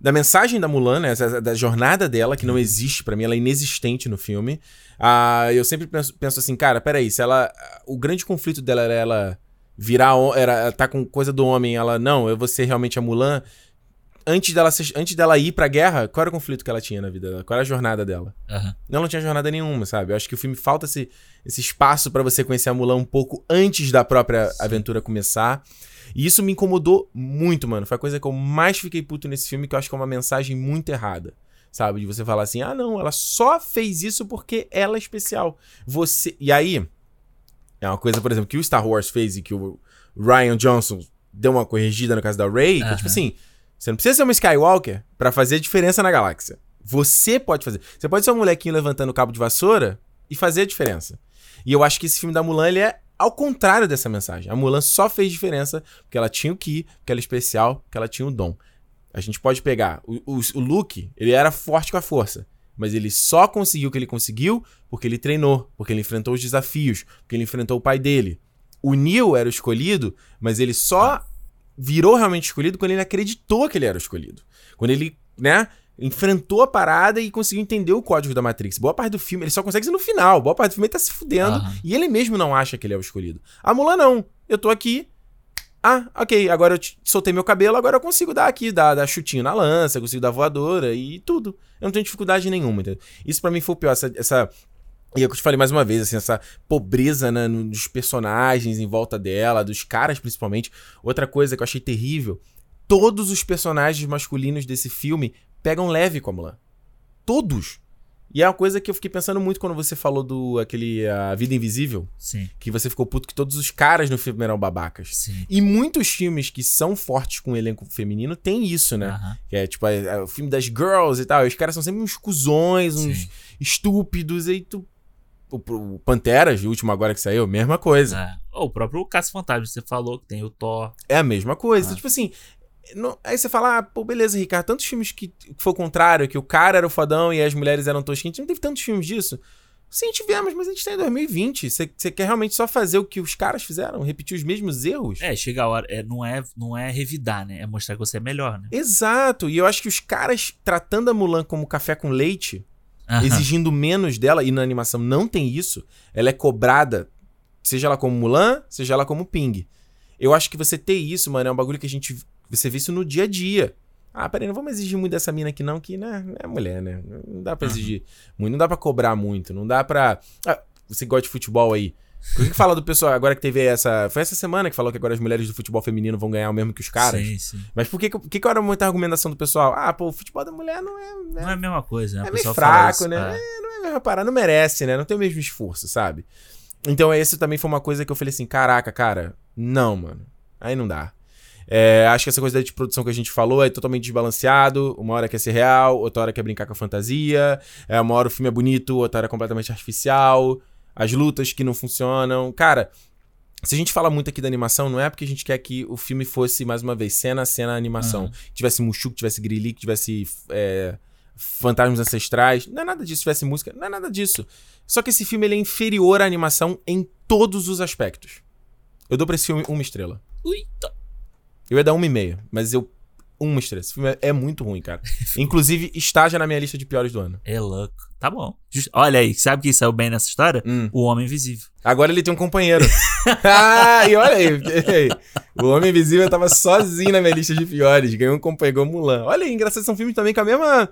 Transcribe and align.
da 0.00 0.10
mensagem 0.12 0.58
da 0.58 0.66
Mulan, 0.66 1.00
né? 1.00 1.14
Da 1.42 1.54
jornada 1.54 2.08
dela, 2.08 2.36
que 2.36 2.46
não 2.46 2.58
existe 2.58 3.04
pra 3.04 3.14
mim, 3.14 3.24
ela 3.24 3.34
é 3.34 3.38
inexistente 3.38 4.08
no 4.08 4.16
filme. 4.16 4.60
Ah, 4.98 5.52
eu 5.52 5.64
sempre 5.64 5.86
penso, 5.86 6.14
penso 6.14 6.38
assim, 6.40 6.56
cara, 6.56 6.80
peraí, 6.80 7.10
se 7.10 7.20
ela. 7.20 7.52
O 7.86 7.98
grande 7.98 8.24
conflito 8.24 8.62
dela 8.62 8.80
era 8.82 8.94
ela 8.94 9.38
virar. 9.76 10.14
Era, 10.36 10.72
tá 10.72 10.88
com 10.88 11.04
coisa 11.04 11.32
do 11.32 11.44
homem, 11.46 11.76
ela, 11.76 11.98
não, 11.98 12.28
eu 12.28 12.36
vou 12.36 12.48
ser 12.48 12.64
realmente 12.64 12.98
a 12.98 13.02
Mulan. 13.02 13.42
Antes 14.26 14.52
dela, 14.54 14.70
ser- 14.70 14.92
antes 14.94 15.14
dela 15.16 15.36
ir 15.38 15.50
pra 15.52 15.66
guerra, 15.66 16.06
qual 16.06 16.22
era 16.22 16.28
o 16.28 16.32
conflito 16.32 16.62
que 16.62 16.70
ela 16.70 16.80
tinha 16.80 17.00
na 17.00 17.08
vida 17.08 17.30
dela? 17.30 17.42
Qual 17.44 17.54
era 17.56 17.62
a 17.62 17.64
jornada 17.64 18.04
dela? 18.04 18.34
Aham. 18.50 18.74
Não, 18.88 19.00
não 19.00 19.08
tinha 19.08 19.20
jornada 19.22 19.50
nenhuma, 19.50 19.86
sabe? 19.86 20.12
Eu 20.12 20.16
acho 20.16 20.28
que 20.28 20.34
o 20.34 20.38
filme 20.38 20.54
falta 20.54 20.84
esse, 20.84 21.08
esse 21.44 21.60
espaço 21.62 22.10
pra 22.10 22.22
você 22.22 22.44
conhecer 22.44 22.68
a 22.68 22.74
Mulan 22.74 22.96
um 22.96 23.04
pouco 23.04 23.44
antes 23.48 23.90
da 23.90 24.04
própria 24.04 24.50
aventura 24.60 25.00
começar. 25.00 25.62
E 26.14 26.26
isso 26.26 26.42
me 26.42 26.52
incomodou 26.52 27.10
muito, 27.14 27.66
mano. 27.68 27.86
Foi 27.86 27.96
a 27.96 27.98
coisa 27.98 28.20
que 28.20 28.26
eu 28.26 28.32
mais 28.32 28.78
fiquei 28.78 29.02
puto 29.02 29.28
nesse 29.28 29.48
filme, 29.48 29.66
que 29.66 29.74
eu 29.74 29.78
acho 29.78 29.88
que 29.88 29.94
é 29.94 29.98
uma 29.98 30.06
mensagem 30.06 30.56
muito 30.56 30.88
errada. 30.90 31.34
Sabe? 31.72 32.00
De 32.00 32.06
você 32.06 32.24
falar 32.24 32.42
assim: 32.42 32.62
ah, 32.62 32.74
não, 32.74 32.98
ela 32.98 33.12
só 33.12 33.60
fez 33.60 34.02
isso 34.02 34.26
porque 34.26 34.66
ela 34.70 34.96
é 34.96 34.98
especial. 34.98 35.56
Você. 35.86 36.36
E 36.40 36.50
aí, 36.50 36.84
é 37.80 37.88
uma 37.88 37.98
coisa, 37.98 38.20
por 38.20 38.32
exemplo, 38.32 38.48
que 38.48 38.58
o 38.58 38.64
Star 38.64 38.86
Wars 38.86 39.08
fez 39.08 39.36
e 39.36 39.42
que 39.42 39.54
o 39.54 39.78
Ryan 40.16 40.56
Johnson 40.56 41.00
deu 41.32 41.52
uma 41.52 41.64
corrigida 41.64 42.16
no 42.16 42.22
caso 42.22 42.36
da 42.36 42.48
Rey, 42.48 42.78
que 42.78 42.88
é 42.88 42.96
tipo 42.96 43.08
assim: 43.08 43.34
você 43.78 43.90
não 43.90 43.96
precisa 43.96 44.16
ser 44.16 44.22
uma 44.24 44.32
Skywalker 44.32 45.02
pra 45.16 45.32
fazer 45.32 45.58
diferença 45.60 46.02
na 46.02 46.10
galáxia. 46.10 46.58
Você 46.84 47.38
pode 47.38 47.64
fazer. 47.64 47.80
Você 47.98 48.08
pode 48.08 48.24
ser 48.24 48.30
um 48.32 48.36
molequinho 48.36 48.74
levantando 48.74 49.10
o 49.10 49.14
cabo 49.14 49.32
de 49.32 49.38
vassoura 49.38 49.98
e 50.28 50.34
fazer 50.34 50.62
a 50.62 50.66
diferença. 50.66 51.18
E 51.64 51.72
eu 51.72 51.82
acho 51.82 52.00
que 52.00 52.06
esse 52.06 52.18
filme 52.18 52.34
da 52.34 52.42
Mulan, 52.42 52.68
ele 52.68 52.78
é 52.80 53.00
ao 53.20 53.30
contrário 53.30 53.86
dessa 53.86 54.08
mensagem. 54.08 54.50
A 54.50 54.56
Mulan 54.56 54.80
só 54.80 55.10
fez 55.10 55.30
diferença 55.30 55.84
porque 56.02 56.16
ela 56.16 56.30
tinha 56.30 56.50
o 56.50 56.56
Ki, 56.56 56.86
porque 56.98 57.12
ela 57.12 57.18
é 57.18 57.20
especial, 57.20 57.80
porque 57.80 57.98
ela 57.98 58.08
tinha 58.08 58.26
o 58.26 58.30
dom. 58.30 58.56
A 59.12 59.20
gente 59.20 59.38
pode 59.38 59.60
pegar 59.60 60.00
o, 60.06 60.14
o, 60.24 60.40
o 60.54 60.60
Luke, 60.60 61.12
ele 61.18 61.32
era 61.32 61.50
forte 61.50 61.92
com 61.92 61.98
a 61.98 62.02
força. 62.02 62.46
Mas 62.74 62.94
ele 62.94 63.10
só 63.10 63.46
conseguiu 63.46 63.90
o 63.90 63.92
que 63.92 63.98
ele 63.98 64.06
conseguiu 64.06 64.64
porque 64.88 65.06
ele 65.06 65.18
treinou, 65.18 65.70
porque 65.76 65.92
ele 65.92 66.00
enfrentou 66.00 66.32
os 66.32 66.40
desafios, 66.40 67.04
porque 67.20 67.36
ele 67.36 67.42
enfrentou 67.42 67.76
o 67.76 67.80
pai 67.80 67.98
dele. 67.98 68.40
O 68.82 68.94
Neil 68.94 69.36
era 69.36 69.46
o 69.46 69.50
escolhido, 69.50 70.16
mas 70.40 70.58
ele 70.58 70.72
só 70.72 71.22
virou 71.76 72.16
realmente 72.16 72.44
escolhido 72.44 72.78
quando 72.78 72.92
ele 72.92 73.02
acreditou 73.02 73.68
que 73.68 73.76
ele 73.76 73.84
era 73.84 73.98
o 73.98 74.00
escolhido. 74.00 74.40
Quando 74.78 74.92
ele, 74.92 75.18
né, 75.36 75.68
enfrentou 76.00 76.62
a 76.62 76.66
parada 76.66 77.20
e 77.20 77.30
conseguiu 77.30 77.62
entender 77.62 77.92
o 77.92 78.02
código 78.02 78.34
da 78.34 78.40
Matrix. 78.42 78.78
Boa 78.78 78.94
parte 78.94 79.12
do 79.12 79.18
filme, 79.18 79.44
ele 79.44 79.50
só 79.50 79.62
consegue 79.62 79.84
ser 79.84 79.92
no 79.92 79.98
final. 79.98 80.40
Boa 80.40 80.54
parte 80.54 80.72
do 80.72 80.74
filme 80.74 80.86
ele 80.86 80.92
tá 80.92 80.98
se 80.98 81.12
fudendo 81.12 81.56
Aham. 81.56 81.74
e 81.84 81.94
ele 81.94 82.08
mesmo 82.08 82.38
não 82.38 82.54
acha 82.54 82.78
que 82.78 82.86
ele 82.86 82.94
é 82.94 82.96
o 82.96 83.00
escolhido. 83.00 83.40
A 83.62 83.74
Mulan 83.74 83.96
não. 83.96 84.24
Eu 84.48 84.58
tô 84.58 84.70
aqui. 84.70 85.06
Ah, 85.82 86.10
ok, 86.14 86.50
agora 86.50 86.74
eu 86.74 86.78
te- 86.78 86.98
soltei 87.02 87.32
meu 87.32 87.42
cabelo, 87.42 87.74
agora 87.76 87.96
eu 87.96 88.00
consigo 88.00 88.34
dar 88.34 88.46
aqui, 88.46 88.70
dar, 88.70 88.94
dar 88.94 89.06
chutinho 89.06 89.42
na 89.42 89.54
lança, 89.54 89.98
consigo 90.00 90.20
dar 90.20 90.30
voadora 90.30 90.92
e 90.94 91.20
tudo. 91.20 91.56
Eu 91.80 91.86
não 91.86 91.90
tenho 91.90 92.04
dificuldade 92.04 92.50
nenhuma, 92.50 92.82
entendeu? 92.82 93.00
Isso 93.24 93.40
pra 93.40 93.50
mim 93.50 93.60
foi 93.60 93.72
o 93.74 93.76
pior, 93.76 93.92
essa... 93.92 94.12
essa 94.14 94.50
e 95.16 95.22
é 95.22 95.24
eu 95.24 95.28
te 95.34 95.40
falei 95.42 95.56
mais 95.56 95.70
uma 95.72 95.84
vez, 95.84 96.02
assim, 96.02 96.16
essa 96.16 96.38
pobreza 96.68 97.32
né, 97.32 97.48
nos 97.48 97.88
personagens 97.88 98.78
em 98.78 98.86
volta 98.86 99.18
dela, 99.18 99.64
dos 99.64 99.82
caras 99.82 100.18
principalmente. 100.20 100.70
Outra 101.02 101.26
coisa 101.26 101.56
que 101.56 101.62
eu 101.62 101.64
achei 101.64 101.80
terrível, 101.80 102.38
todos 102.86 103.30
os 103.30 103.42
personagens 103.42 104.06
masculinos 104.08 104.66
desse 104.66 104.88
filme 104.90 105.32
pegam 105.62 105.88
leve 105.88 106.20
com 106.20 106.30
a 106.30 106.32
Mulan. 106.32 106.58
Todos. 107.24 107.78
E 108.32 108.42
é 108.42 108.46
uma 108.46 108.54
coisa 108.54 108.80
que 108.80 108.88
eu 108.88 108.94
fiquei 108.94 109.10
pensando 109.10 109.40
muito 109.40 109.58
quando 109.58 109.74
você 109.74 109.96
falou 109.96 110.22
do 110.22 110.60
aquele 110.60 111.04
A 111.08 111.34
Vida 111.34 111.52
Invisível, 111.52 112.08
Sim, 112.16 112.48
que 112.60 112.70
você 112.70 112.88
ficou 112.88 113.04
puto 113.04 113.26
que 113.26 113.34
todos 113.34 113.56
os 113.56 113.72
caras 113.72 114.08
no 114.08 114.16
filme 114.16 114.44
eram 114.44 114.56
babacas. 114.56 115.16
sim. 115.16 115.44
E 115.50 115.60
muitos 115.60 116.08
filmes 116.10 116.48
que 116.48 116.62
são 116.62 116.94
fortes 116.94 117.40
com 117.40 117.56
elenco 117.56 117.84
feminino 117.86 118.36
tem 118.36 118.64
isso, 118.64 118.96
né? 118.96 119.08
Aham. 119.08 119.38
Que 119.48 119.56
é 119.56 119.66
tipo 119.66 119.84
é, 119.84 119.98
é 120.04 120.22
o 120.22 120.28
filme 120.28 120.48
das 120.48 120.64
girls 120.66 121.20
e 121.20 121.24
tal. 121.24 121.44
e 121.44 121.48
Os 121.48 121.54
caras 121.56 121.74
são 121.74 121.82
sempre 121.82 122.00
uns 122.00 122.16
cuzões, 122.16 122.94
uns 122.94 123.18
Sim. 123.22 123.28
estúpidos. 123.58 124.46
E 124.46 124.60
tu. 124.60 124.86
O, 125.50 125.56
o 125.96 125.98
Panteras, 125.98 126.62
o 126.62 126.68
último 126.68 126.92
agora 126.92 127.12
que 127.12 127.20
saiu, 127.20 127.44
mesma 127.48 127.76
coisa. 127.78 128.16
É. 128.16 128.36
O 128.56 128.70
próprio 128.70 129.04
Caça 129.04 129.32
Fantasma, 129.32 129.66
você 129.66 129.82
falou 129.82 130.20
que 130.20 130.26
tem 130.26 130.44
o 130.44 130.50
Thor. 130.50 130.92
É, 131.08 131.16
a 131.18 131.24
mesma 131.24 131.56
coisa. 131.56 131.86
Ah. 131.86 131.90
Então, 131.90 131.96
tipo 131.96 132.06
assim. 132.06 132.30
Não- 132.94 133.18
aí 133.24 133.36
você 133.38 133.48
fala, 133.48 133.78
ah, 133.78 133.82
pô, 133.82 134.04
beleza, 134.04 134.38
Ricardo, 134.38 134.66
tantos 134.66 134.86
filmes 134.86 135.12
que, 135.12 135.28
que 135.28 135.54
foi 135.58 135.72
o 135.72 135.76
contrário, 135.76 136.28
que 136.28 136.38
o 136.38 136.42
cara 136.42 136.78
era 136.78 136.86
o 136.86 136.90
fodão 136.90 137.32
e 137.32 137.42
as 137.42 137.54
mulheres 137.54 137.86
eram 137.86 138.02
tosquinhas. 138.02 138.38
Não 138.38 138.46
teve 138.46 138.60
tantos 138.60 138.82
filmes 138.82 139.06
disso. 139.06 139.38
Sim, 139.92 140.12
tivemos, 140.12 140.54
mas 140.54 140.68
a 140.68 140.70
gente 140.70 140.84
tá 140.84 140.92
em 140.92 140.96
2020. 140.96 141.68
Você 141.68 141.90
você 141.96 142.10
quer 142.12 142.24
realmente 142.24 142.54
só 142.54 142.68
fazer 142.68 142.98
o 142.98 143.04
que 143.04 143.20
os 143.20 143.34
caras 143.34 143.64
fizeram? 143.64 144.02
Repetir 144.02 144.36
os 144.36 144.44
mesmos 144.44 144.84
erros? 144.84 145.20
É, 145.20 145.34
chega 145.34 145.64
a 145.64 145.68
hora. 145.68 145.84
É, 145.90 146.00
não, 146.02 146.24
é, 146.24 146.42
não 146.56 146.76
é 146.78 146.88
revidar, 146.92 147.44
né? 147.44 147.60
É 147.60 147.66
mostrar 147.66 147.96
que 147.96 147.98
você 147.98 148.18
é 148.18 148.20
melhor, 148.20 148.60
né? 148.60 148.68
Exato. 148.70 149.50
E 149.50 149.56
eu 149.56 149.66
acho 149.66 149.82
que 149.82 149.88
os 149.88 149.98
caras 149.98 150.54
tratando 150.64 151.10
a 151.10 151.14
Mulan 151.14 151.42
como 151.42 151.66
café 151.66 151.96
com 151.96 152.08
leite, 152.08 152.64
Aham. 153.08 153.26
exigindo 153.26 153.72
menos 153.72 154.16
dela, 154.16 154.44
e 154.44 154.52
na 154.52 154.62
animação 154.62 155.00
não 155.00 155.26
tem 155.26 155.48
isso, 155.48 155.84
ela 156.14 156.28
é 156.28 156.32
cobrada, 156.32 157.10
seja 157.60 157.88
ela 157.88 157.96
como 157.96 158.14
Mulan, 158.14 158.62
seja 158.68 158.94
ela 158.94 159.04
como 159.04 159.24
Ping. 159.26 159.66
Eu 160.20 160.32
acho 160.32 160.48
que 160.48 160.56
você 160.56 160.78
ter 160.78 160.94
isso, 160.98 161.32
mano, 161.32 161.48
é 161.48 161.52
um 161.52 161.56
bagulho 161.56 161.80
que 161.80 161.86
a 161.86 161.90
gente. 161.90 162.16
Você 162.50 162.68
vê 162.68 162.78
isso 162.78 162.92
no 162.92 163.04
dia 163.04 163.24
a 163.24 163.26
dia. 163.26 163.74
Ah, 164.12 164.28
peraí, 164.28 164.48
não 164.48 164.54
vamos 164.54 164.72
exigir 164.72 164.98
muito 164.98 165.12
dessa 165.12 165.30
mina 165.30 165.50
aqui, 165.50 165.62
não, 165.62 165.78
que 165.80 165.96
né, 165.96 166.24
é 166.40 166.46
mulher, 166.46 166.82
né? 166.82 167.00
Não 167.26 167.42
dá 167.42 167.54
pra 167.54 167.66
Uhum. 167.66 167.72
exigir 167.72 168.02
muito, 168.36 168.50
não 168.52 168.58
dá 168.58 168.66
pra 168.66 168.76
cobrar 168.76 169.14
muito, 169.14 169.54
não 169.54 169.66
dá 169.66 169.84
pra. 169.84 170.18
Ah, 170.46 170.60
você 170.88 171.06
gosta 171.06 171.22
de 171.22 171.28
futebol 171.28 171.72
aí. 171.72 171.94
O 172.34 172.42
que, 172.42 172.48
que 172.50 172.54
fala 172.54 172.74
do 172.74 172.82
pessoal 172.82 173.12
agora 173.14 173.34
que 173.34 173.40
teve 173.40 173.60
essa. 173.64 174.10
Foi 174.10 174.20
essa 174.20 174.34
semana 174.34 174.68
que 174.68 174.76
falou 174.76 174.90
que 174.92 174.98
agora 174.98 175.14
as 175.14 175.20
mulheres 175.20 175.46
do 175.48 175.54
futebol 175.54 175.80
feminino 175.80 176.18
vão 176.18 176.30
ganhar 176.30 176.50
o 176.50 176.52
mesmo 176.52 176.72
que 176.74 176.80
os 176.82 176.90
caras? 176.90 177.24
Sim, 177.26 177.38
sim. 177.38 177.60
Mas 177.74 177.88
por 177.88 177.98
que, 177.98 178.10
que, 178.10 178.40
que 178.40 178.48
era 178.48 178.60
muita 178.60 178.84
argumentação 178.84 179.30
do 179.30 179.36
pessoal? 179.36 179.72
Ah, 179.74 179.90
pô, 179.92 180.08
o 180.08 180.12
futebol 180.12 180.44
da 180.44 180.52
mulher 180.52 180.82
não 180.82 180.98
é. 180.98 181.14
Não 181.40 181.48
é 181.48 181.52
a 181.52 181.56
mesma 181.56 181.82
coisa, 181.82 182.20
né? 182.22 182.28
É 182.28 182.30
meio 182.32 182.52
fraco, 182.52 182.90
isso, 182.90 183.08
né? 183.08 183.16
é. 183.16 183.36
É, 183.36 183.60
não 183.62 183.70
é 183.72 183.78
a 183.78 183.82
mesma 183.84 184.00
parada, 184.00 184.26
não 184.26 184.32
merece, 184.34 184.84
né? 184.84 184.96
Não 184.98 185.04
tem 185.06 185.16
o 185.16 185.20
mesmo 185.20 185.38
esforço, 185.40 185.88
sabe? 185.88 186.26
Então, 186.86 187.14
esse 187.14 187.38
também 187.38 187.56
foi 187.56 187.68
uma 187.68 187.80
coisa 187.80 188.04
que 188.04 188.12
eu 188.12 188.16
falei 188.16 188.30
assim: 188.30 188.44
caraca, 188.44 188.90
cara, 188.92 189.34
não, 189.56 189.96
mano. 189.96 190.26
Aí 190.60 190.76
não 190.76 190.86
dá. 190.86 191.12
É, 191.72 192.04
acho 192.08 192.24
que 192.24 192.30
essa 192.30 192.40
coisa 192.40 192.64
de 192.64 192.72
produção 192.72 193.04
que 193.04 193.10
a 193.10 193.14
gente 193.14 193.30
falou 193.30 193.62
é 193.62 193.70
totalmente 193.70 194.02
desbalanceado. 194.02 194.92
Uma 194.98 195.14
hora 195.14 195.28
quer 195.28 195.38
ser 195.38 195.52
real, 195.52 196.00
outra 196.00 196.22
hora 196.22 196.32
quer 196.32 196.42
brincar 196.42 196.66
com 196.66 196.72
a 196.72 196.76
fantasia. 196.76 197.60
É, 197.88 198.00
uma 198.00 198.14
hora 198.16 198.26
o 198.26 198.30
filme 198.30 198.48
é 198.48 198.50
bonito, 198.50 198.96
outra 198.96 199.20
hora 199.20 199.26
é 199.26 199.28
completamente 199.28 199.70
artificial. 199.70 200.60
As 200.96 201.12
lutas 201.12 201.52
que 201.52 201.62
não 201.62 201.72
funcionam. 201.72 202.50
Cara, 202.50 202.90
se 203.62 203.76
a 203.76 203.78
gente 203.78 203.92
fala 203.92 204.10
muito 204.10 204.28
aqui 204.28 204.40
da 204.40 204.48
animação, 204.48 204.90
não 204.90 204.98
é 204.98 205.08
porque 205.08 205.24
a 205.24 205.28
gente 205.28 205.44
quer 205.44 205.58
que 205.58 205.84
o 205.88 205.96
filme 205.96 206.24
fosse, 206.24 206.64
mais 206.64 206.82
uma 206.82 206.96
vez, 206.96 207.14
cena 207.14 207.42
a 207.42 207.46
cena 207.46 207.76
animação. 207.76 208.24
Aham. 208.24 208.32
Tivesse 208.52 208.82
Mushu, 208.82 209.10
que 209.10 209.16
tivesse 209.16 209.40
Grilli, 209.40 209.72
tivesse 209.72 210.26
é, 210.48 210.98
fantasmas 211.36 212.00
ancestrais. 212.00 212.66
Não 212.66 212.82
é 212.82 212.84
nada 212.84 213.04
disso. 213.04 213.22
Tivesse 213.22 213.44
música, 213.44 213.72
não 213.76 213.86
é 213.86 213.88
nada 213.88 214.10
disso. 214.10 214.44
Só 214.86 215.02
que 215.02 215.10
esse 215.10 215.24
filme 215.24 215.46
ele 215.46 215.54
é 215.54 215.58
inferior 215.58 216.20
à 216.20 216.24
animação 216.24 216.80
em 216.84 217.08
todos 217.28 217.68
os 217.68 217.80
aspectos. 217.80 218.42
Eu 219.08 219.16
dou 219.16 219.26
pra 219.26 219.36
esse 219.36 219.46
filme 219.46 219.62
uma 219.68 219.82
estrela. 219.82 220.20
Ui, 220.44 220.66
tá. 220.80 220.90
Eu 221.70 221.78
ia 221.78 221.84
dar 221.84 221.94
uma 221.94 222.04
e 222.04 222.08
meia, 222.08 222.38
mas 222.50 222.72
eu. 222.74 222.90
Uma 223.42 223.58
estrela. 223.58 223.80
Esse 223.80 223.94
filme 223.94 224.10
é, 224.10 224.18
é 224.20 224.32
muito 224.34 224.62
ruim, 224.64 224.82
cara. 224.82 225.00
Inclusive, 225.38 225.90
está 225.94 226.28
já 226.28 226.38
na 226.38 226.46
minha 226.46 226.58
lista 226.58 226.76
de 226.76 226.84
piores 226.84 227.10
do 227.10 227.20
ano. 227.20 227.40
É 227.42 227.58
louco. 227.58 227.94
Tá 228.18 228.28
bom. 228.30 228.54
Just- 228.70 228.90
Olha 228.92 229.18
aí, 229.20 229.32
sabe 229.32 229.62
quem 229.62 229.72
saiu 229.72 229.92
bem 229.92 230.10
nessa 230.10 230.28
história? 230.28 230.62
Hum. 230.66 230.90
O 230.92 231.04
Homem 231.04 231.24
Invisível. 231.24 231.66
Agora 231.82 232.12
ele 232.12 232.22
tem 232.22 232.34
um 232.34 232.36
companheiro. 232.36 232.84
ah, 233.42 234.06
e 234.06 234.14
olha 234.14 234.36
aí. 234.36 235.08
O 235.58 235.68
Homem 235.68 235.88
Invisível 235.88 236.28
tava 236.28 236.50
sozinho 236.50 237.12
na 237.12 237.22
minha 237.22 237.34
lista 237.34 237.54
de 237.54 237.64
piores. 237.64 238.14
Ganhou 238.14 238.36
um 238.36 238.38
companheiro 238.38 238.82
igual 238.82 238.92
Mulan. 238.92 239.24
Olha 239.24 239.44
aí, 239.46 239.52
engraçado, 239.54 239.84
são 239.84 239.96
filmes 239.96 240.14
também 240.14 240.34
com 240.34 240.40
a 240.42 240.44
mesma, 240.44 240.90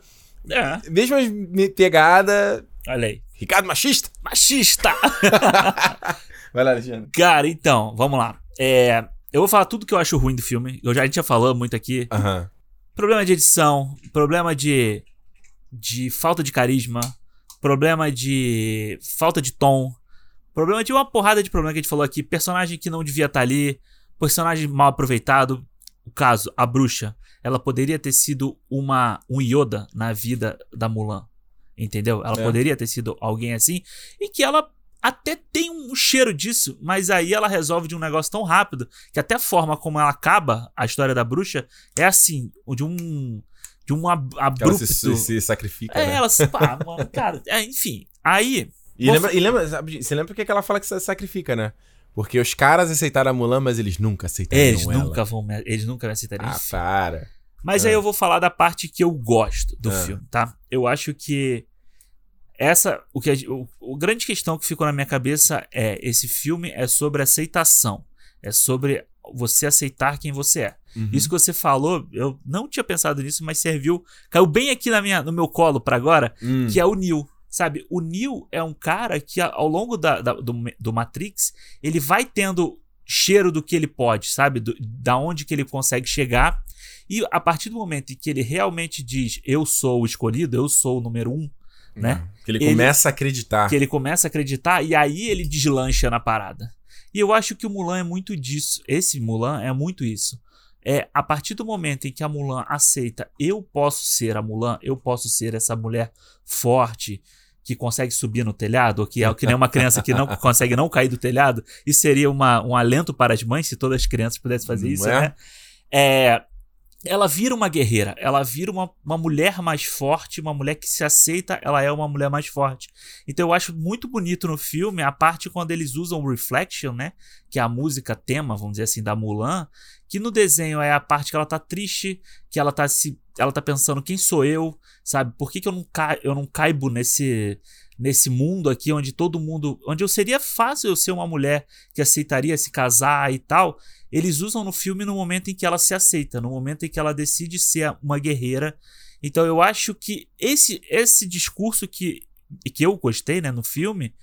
É, 0.50 0.90
mesma 0.90 1.20
me- 1.20 1.68
pegada. 1.68 2.64
olha 2.88 3.08
aí. 3.08 3.20
Ricardo 3.34 3.66
Machista. 3.66 4.08
Machista! 4.22 4.90
Vai 6.54 6.64
lá, 6.64 6.70
Alexandre. 6.70 7.10
Cara, 7.12 7.46
então, 7.46 7.94
vamos 7.94 8.18
lá. 8.18 8.38
É, 8.58 9.04
eu 9.32 9.40
vou 9.40 9.48
falar 9.48 9.64
tudo 9.66 9.86
que 9.86 9.94
eu 9.94 9.98
acho 9.98 10.16
ruim 10.16 10.34
do 10.34 10.42
filme. 10.42 10.80
Eu 10.82 10.94
já, 10.94 11.02
a 11.02 11.04
gente 11.06 11.14
já 11.16 11.22
falou 11.22 11.54
muito 11.54 11.74
aqui. 11.76 12.06
Aham. 12.10 12.50
Problema 12.94 13.24
de 13.24 13.32
edição, 13.32 13.94
problema 14.12 14.54
de, 14.56 15.04
de 15.72 16.10
falta 16.10 16.42
de 16.42 16.50
carisma, 16.50 17.00
problema 17.60 18.10
de 18.10 18.98
falta 19.18 19.40
de 19.40 19.52
tom, 19.52 19.94
problema 20.52 20.82
de 20.82 20.92
uma 20.92 21.04
porrada 21.08 21.42
de 21.42 21.50
problema 21.50 21.72
que 21.72 21.78
a 21.78 21.82
gente 21.82 21.88
falou 21.88 22.04
aqui. 22.04 22.22
Personagem 22.22 22.76
que 22.78 22.90
não 22.90 23.04
devia 23.04 23.26
estar 23.26 23.40
ali, 23.40 23.80
personagem 24.18 24.66
mal 24.66 24.88
aproveitado. 24.88 25.64
O 26.04 26.10
caso, 26.10 26.52
a 26.56 26.66
bruxa, 26.66 27.14
ela 27.44 27.58
poderia 27.58 27.98
ter 27.98 28.12
sido 28.12 28.58
uma 28.68 29.20
um 29.28 29.40
Yoda 29.40 29.86
na 29.94 30.12
vida 30.12 30.58
da 30.74 30.88
Mulan. 30.88 31.24
Entendeu? 31.76 32.24
Ela 32.24 32.40
É. 32.40 32.42
poderia 32.44 32.74
ter 32.76 32.86
sido 32.88 33.16
alguém 33.20 33.54
assim. 33.54 33.82
E 34.18 34.28
que 34.28 34.42
ela 34.42 34.68
até 35.02 35.36
tem 35.52 35.70
um 35.70 35.94
cheiro 35.94 36.34
disso, 36.34 36.78
mas 36.82 37.08
aí 37.10 37.32
ela 37.32 37.46
resolve 37.48 37.86
de 37.88 37.94
um 37.94 37.98
negócio 37.98 38.30
tão 38.32 38.42
rápido 38.42 38.88
que 39.12 39.20
até 39.20 39.36
a 39.36 39.38
forma 39.38 39.76
como 39.76 39.98
ela 40.00 40.10
acaba 40.10 40.70
a 40.76 40.84
história 40.84 41.14
da 41.14 41.22
bruxa 41.24 41.66
é 41.96 42.04
assim, 42.04 42.50
de 42.76 42.82
um 42.84 43.42
de 43.86 43.94
um 43.94 44.06
ab- 44.06 44.28
Ela 44.36 44.46
abrupto. 44.48 44.86
se, 44.86 45.16
se 45.16 45.40
sacrifica, 45.40 45.98
é, 45.98 46.06
né? 46.06 46.14
ela 46.16 46.28
se 46.28 46.46
pá, 46.46 46.78
mano, 46.84 47.08
cara, 47.12 47.40
é, 47.48 47.62
enfim. 47.62 48.06
Aí, 48.22 48.70
E 48.98 49.10
lembra, 49.10 49.32
e 49.32 49.40
lembra, 49.40 49.66
sabe, 49.68 50.02
você 50.02 50.14
lembra 50.14 50.34
por 50.34 50.44
que 50.44 50.50
ela 50.50 50.60
fala 50.62 50.78
que 50.78 50.86
se 50.86 51.00
sacrifica, 51.00 51.56
né? 51.56 51.72
Porque 52.12 52.38
os 52.38 52.52
caras 52.52 52.90
aceitaram 52.90 53.30
a 53.30 53.32
Mulan, 53.34 53.60
mas 53.60 53.78
eles 53.78 53.96
nunca 53.98 54.26
aceitaram 54.26 54.60
eles 54.62 54.82
ela. 54.82 54.92
nunca 54.92 55.24
vão 55.24 55.42
me, 55.42 55.62
eles 55.64 55.86
nunca 55.86 56.06
me 56.06 56.12
aceitariam. 56.12 56.50
Ah, 56.50 56.56
Enfim. 56.56 56.70
para. 56.70 57.28
Mas 57.64 57.84
Ah. 57.84 57.88
aí 57.88 57.94
eu 57.94 58.02
vou 58.02 58.12
falar 58.12 58.40
da 58.40 58.50
parte 58.50 58.88
que 58.88 59.02
eu 59.02 59.10
gosto 59.10 59.74
do 59.80 59.88
Ah. 59.90 60.02
filme, 60.04 60.22
tá? 60.30 60.54
Eu 60.70 60.86
acho 60.86 61.14
que 61.14 61.64
essa 62.58 63.02
o 63.14 63.20
que 63.20 63.30
a, 63.30 63.34
o, 63.48 63.68
o 63.80 63.96
grande 63.96 64.26
questão 64.26 64.58
que 64.58 64.66
ficou 64.66 64.86
na 64.86 64.92
minha 64.92 65.06
cabeça 65.06 65.66
é 65.72 65.98
esse 66.06 66.26
filme 66.28 66.70
é 66.72 66.86
sobre 66.86 67.22
aceitação, 67.22 68.04
é 68.42 68.50
sobre 68.50 69.04
você 69.34 69.66
aceitar 69.66 70.18
quem 70.18 70.32
você 70.32 70.60
é. 70.62 70.76
Uhum. 70.96 71.10
Isso 71.12 71.28
que 71.28 71.32
você 71.38 71.52
falou, 71.52 72.08
eu 72.12 72.40
não 72.44 72.66
tinha 72.68 72.82
pensado 72.82 73.22
nisso, 73.22 73.44
mas 73.44 73.58
serviu, 73.58 74.02
caiu 74.30 74.46
bem 74.46 74.70
aqui 74.70 74.90
na 74.90 75.00
minha, 75.02 75.22
no 75.22 75.32
meu 75.32 75.46
colo 75.46 75.80
pra 75.80 75.96
agora, 75.96 76.34
Hum. 76.42 76.66
que 76.70 76.80
é 76.80 76.84
o 76.86 76.94
Neo. 76.94 77.28
Sabe, 77.50 77.86
o 77.88 78.00
Neo 78.00 78.46
é 78.52 78.62
um 78.62 78.74
cara 78.74 79.18
que 79.20 79.40
ao 79.40 79.68
longo 79.68 79.96
da, 79.96 80.20
da- 80.20 80.34
do, 80.34 80.52
do 80.78 80.92
Matrix, 80.92 81.52
ele 81.82 81.98
vai 82.00 82.24
tendo 82.24 82.78
cheiro 83.06 83.50
do 83.50 83.62
que 83.62 83.74
ele 83.76 83.86
pode, 83.86 84.28
sabe? 84.28 84.60
Do- 84.60 84.76
da 84.80 85.16
onde 85.16 85.44
que 85.46 85.54
ele 85.54 85.64
consegue 85.64 86.06
chegar. 86.06 86.62
E 87.08 87.24
a 87.30 87.40
partir 87.40 87.70
do 87.70 87.76
momento 87.76 88.12
em 88.12 88.16
que 88.16 88.28
ele 88.28 88.42
realmente 88.42 89.02
diz, 89.02 89.40
eu 89.44 89.64
sou 89.64 90.02
o 90.02 90.06
escolhido, 90.06 90.56
eu 90.56 90.68
sou 90.68 90.98
o 90.98 91.00
número 91.00 91.32
um, 91.32 91.48
né? 92.00 92.28
Que 92.44 92.50
ele 92.52 92.58
Ele- 92.58 92.70
começa 92.70 93.08
a 93.08 93.10
acreditar. 93.10 93.68
que 93.68 93.76
ele 93.76 93.86
começa 93.86 94.26
a 94.26 94.28
acreditar 94.28 94.82
e 94.82 94.94
aí 94.94 95.28
ele 95.28 95.44
deslancha 95.46 96.08
na 96.10 96.18
parada. 96.20 96.72
E 97.14 97.18
eu 97.20 97.32
acho 97.32 97.54
que 97.56 97.66
o 97.66 97.70
Mulan 97.70 97.98
é 97.98 98.02
muito 98.02 98.36
disso. 98.36 98.82
Esse 98.86 99.18
Mulan 99.20 99.60
é 99.62 99.72
muito 99.72 100.04
isso. 100.04 100.40
É 100.84 101.08
a 101.12 101.22
partir 101.22 101.54
do 101.54 101.64
momento 101.64 102.06
em 102.06 102.12
que 102.12 102.22
a 102.22 102.28
Mulan 102.28 102.64
aceita, 102.68 103.28
eu 103.38 103.62
posso 103.62 104.04
ser 104.06 104.36
a 104.36 104.42
Mulan, 104.42 104.78
eu 104.82 104.96
posso 104.96 105.28
ser 105.28 105.54
essa 105.54 105.74
mulher 105.76 106.12
forte 106.44 107.20
que 107.64 107.76
consegue 107.76 108.10
subir 108.10 108.44
no 108.44 108.52
telhado, 108.54 109.00
ou 109.00 109.06
que 109.06 109.22
é 109.22 109.34
que 109.34 109.44
nem 109.44 109.54
uma 109.54 109.68
criança 109.68 110.00
que 110.00 110.14
não 110.14 110.26
consegue 110.38 110.74
não 110.74 110.88
cair 110.88 111.08
do 111.08 111.18
telhado, 111.18 111.62
isso 111.86 112.00
seria 112.00 112.30
uma, 112.30 112.62
um 112.64 112.74
alento 112.74 113.12
para 113.12 113.34
as 113.34 113.42
mães 113.42 113.66
se 113.66 113.76
todas 113.76 114.00
as 114.00 114.06
crianças 114.06 114.38
pudessem 114.38 114.66
fazer 114.66 114.86
Não 114.86 114.92
isso, 114.94 115.08
é? 115.08 115.20
né? 115.20 115.34
É, 115.92 116.42
ela 117.04 117.28
vira 117.28 117.54
uma 117.54 117.68
guerreira, 117.68 118.14
ela 118.18 118.42
vira 118.42 118.72
uma, 118.72 118.90
uma 119.04 119.16
mulher 119.16 119.62
mais 119.62 119.84
forte, 119.84 120.40
uma 120.40 120.52
mulher 120.52 120.74
que 120.74 120.88
se 120.88 121.04
aceita, 121.04 121.58
ela 121.62 121.80
é 121.80 121.92
uma 121.92 122.08
mulher 122.08 122.28
mais 122.28 122.48
forte. 122.48 122.88
Então 123.26 123.48
eu 123.48 123.52
acho 123.52 123.72
muito 123.72 124.08
bonito 124.08 124.48
no 124.48 124.58
filme 124.58 125.02
a 125.02 125.12
parte 125.12 125.48
quando 125.48 125.70
eles 125.70 125.94
usam 125.94 126.20
o 126.20 126.28
Reflection, 126.28 126.92
né? 126.92 127.12
Que 127.48 127.60
é 127.60 127.62
a 127.62 127.68
música 127.68 128.16
tema, 128.16 128.56
vamos 128.56 128.72
dizer 128.72 128.82
assim, 128.82 129.02
da 129.02 129.14
Mulan. 129.14 129.68
Que 130.08 130.18
no 130.18 130.30
desenho 130.30 130.80
é 130.80 130.90
a 130.90 130.98
parte 130.98 131.30
que 131.30 131.36
ela 131.36 131.46
tá 131.46 131.58
triste, 131.58 132.20
que 132.50 132.58
ela 132.58 132.72
tá 132.72 132.88
se. 132.88 133.20
Ela 133.38 133.52
tá 133.52 133.62
pensando 133.62 134.02
quem 134.02 134.18
sou 134.18 134.44
eu, 134.44 134.76
sabe? 135.04 135.32
Por 135.38 135.52
que, 135.52 135.60
que 135.60 135.68
eu, 135.68 135.72
não 135.72 135.84
ca, 135.92 136.18
eu 136.24 136.34
não 136.34 136.46
caibo 136.46 136.90
nesse, 136.90 137.60
nesse 137.98 138.30
mundo 138.30 138.70
aqui 138.70 138.92
onde 138.92 139.12
todo 139.12 139.40
mundo. 139.40 139.80
Onde 139.86 140.04
eu 140.04 140.08
seria 140.08 140.38
fácil 140.38 140.88
eu 140.88 140.96
ser 140.96 141.10
uma 141.10 141.26
mulher 141.26 141.66
que 141.92 142.00
aceitaria 142.00 142.56
se 142.56 142.70
casar 142.70 143.32
e 143.32 143.38
tal. 143.38 143.78
Eles 144.10 144.40
usam 144.40 144.64
no 144.64 144.72
filme 144.72 145.04
no 145.04 145.14
momento 145.14 145.48
em 145.48 145.54
que 145.54 145.66
ela 145.66 145.78
se 145.78 145.92
aceita, 145.92 146.40
no 146.40 146.50
momento 146.50 146.84
em 146.84 146.88
que 146.88 146.98
ela 146.98 147.12
decide 147.12 147.58
ser 147.58 147.96
uma 148.02 148.18
guerreira. 148.18 148.78
Então 149.22 149.44
eu 149.44 149.60
acho 149.60 149.94
que 149.94 150.28
esse, 150.38 150.80
esse 150.88 151.26
discurso 151.26 151.88
que, 151.88 152.22
que 152.72 152.86
eu 152.86 152.96
gostei 152.96 153.40
né, 153.40 153.50
no 153.50 153.62
filme 153.62 154.14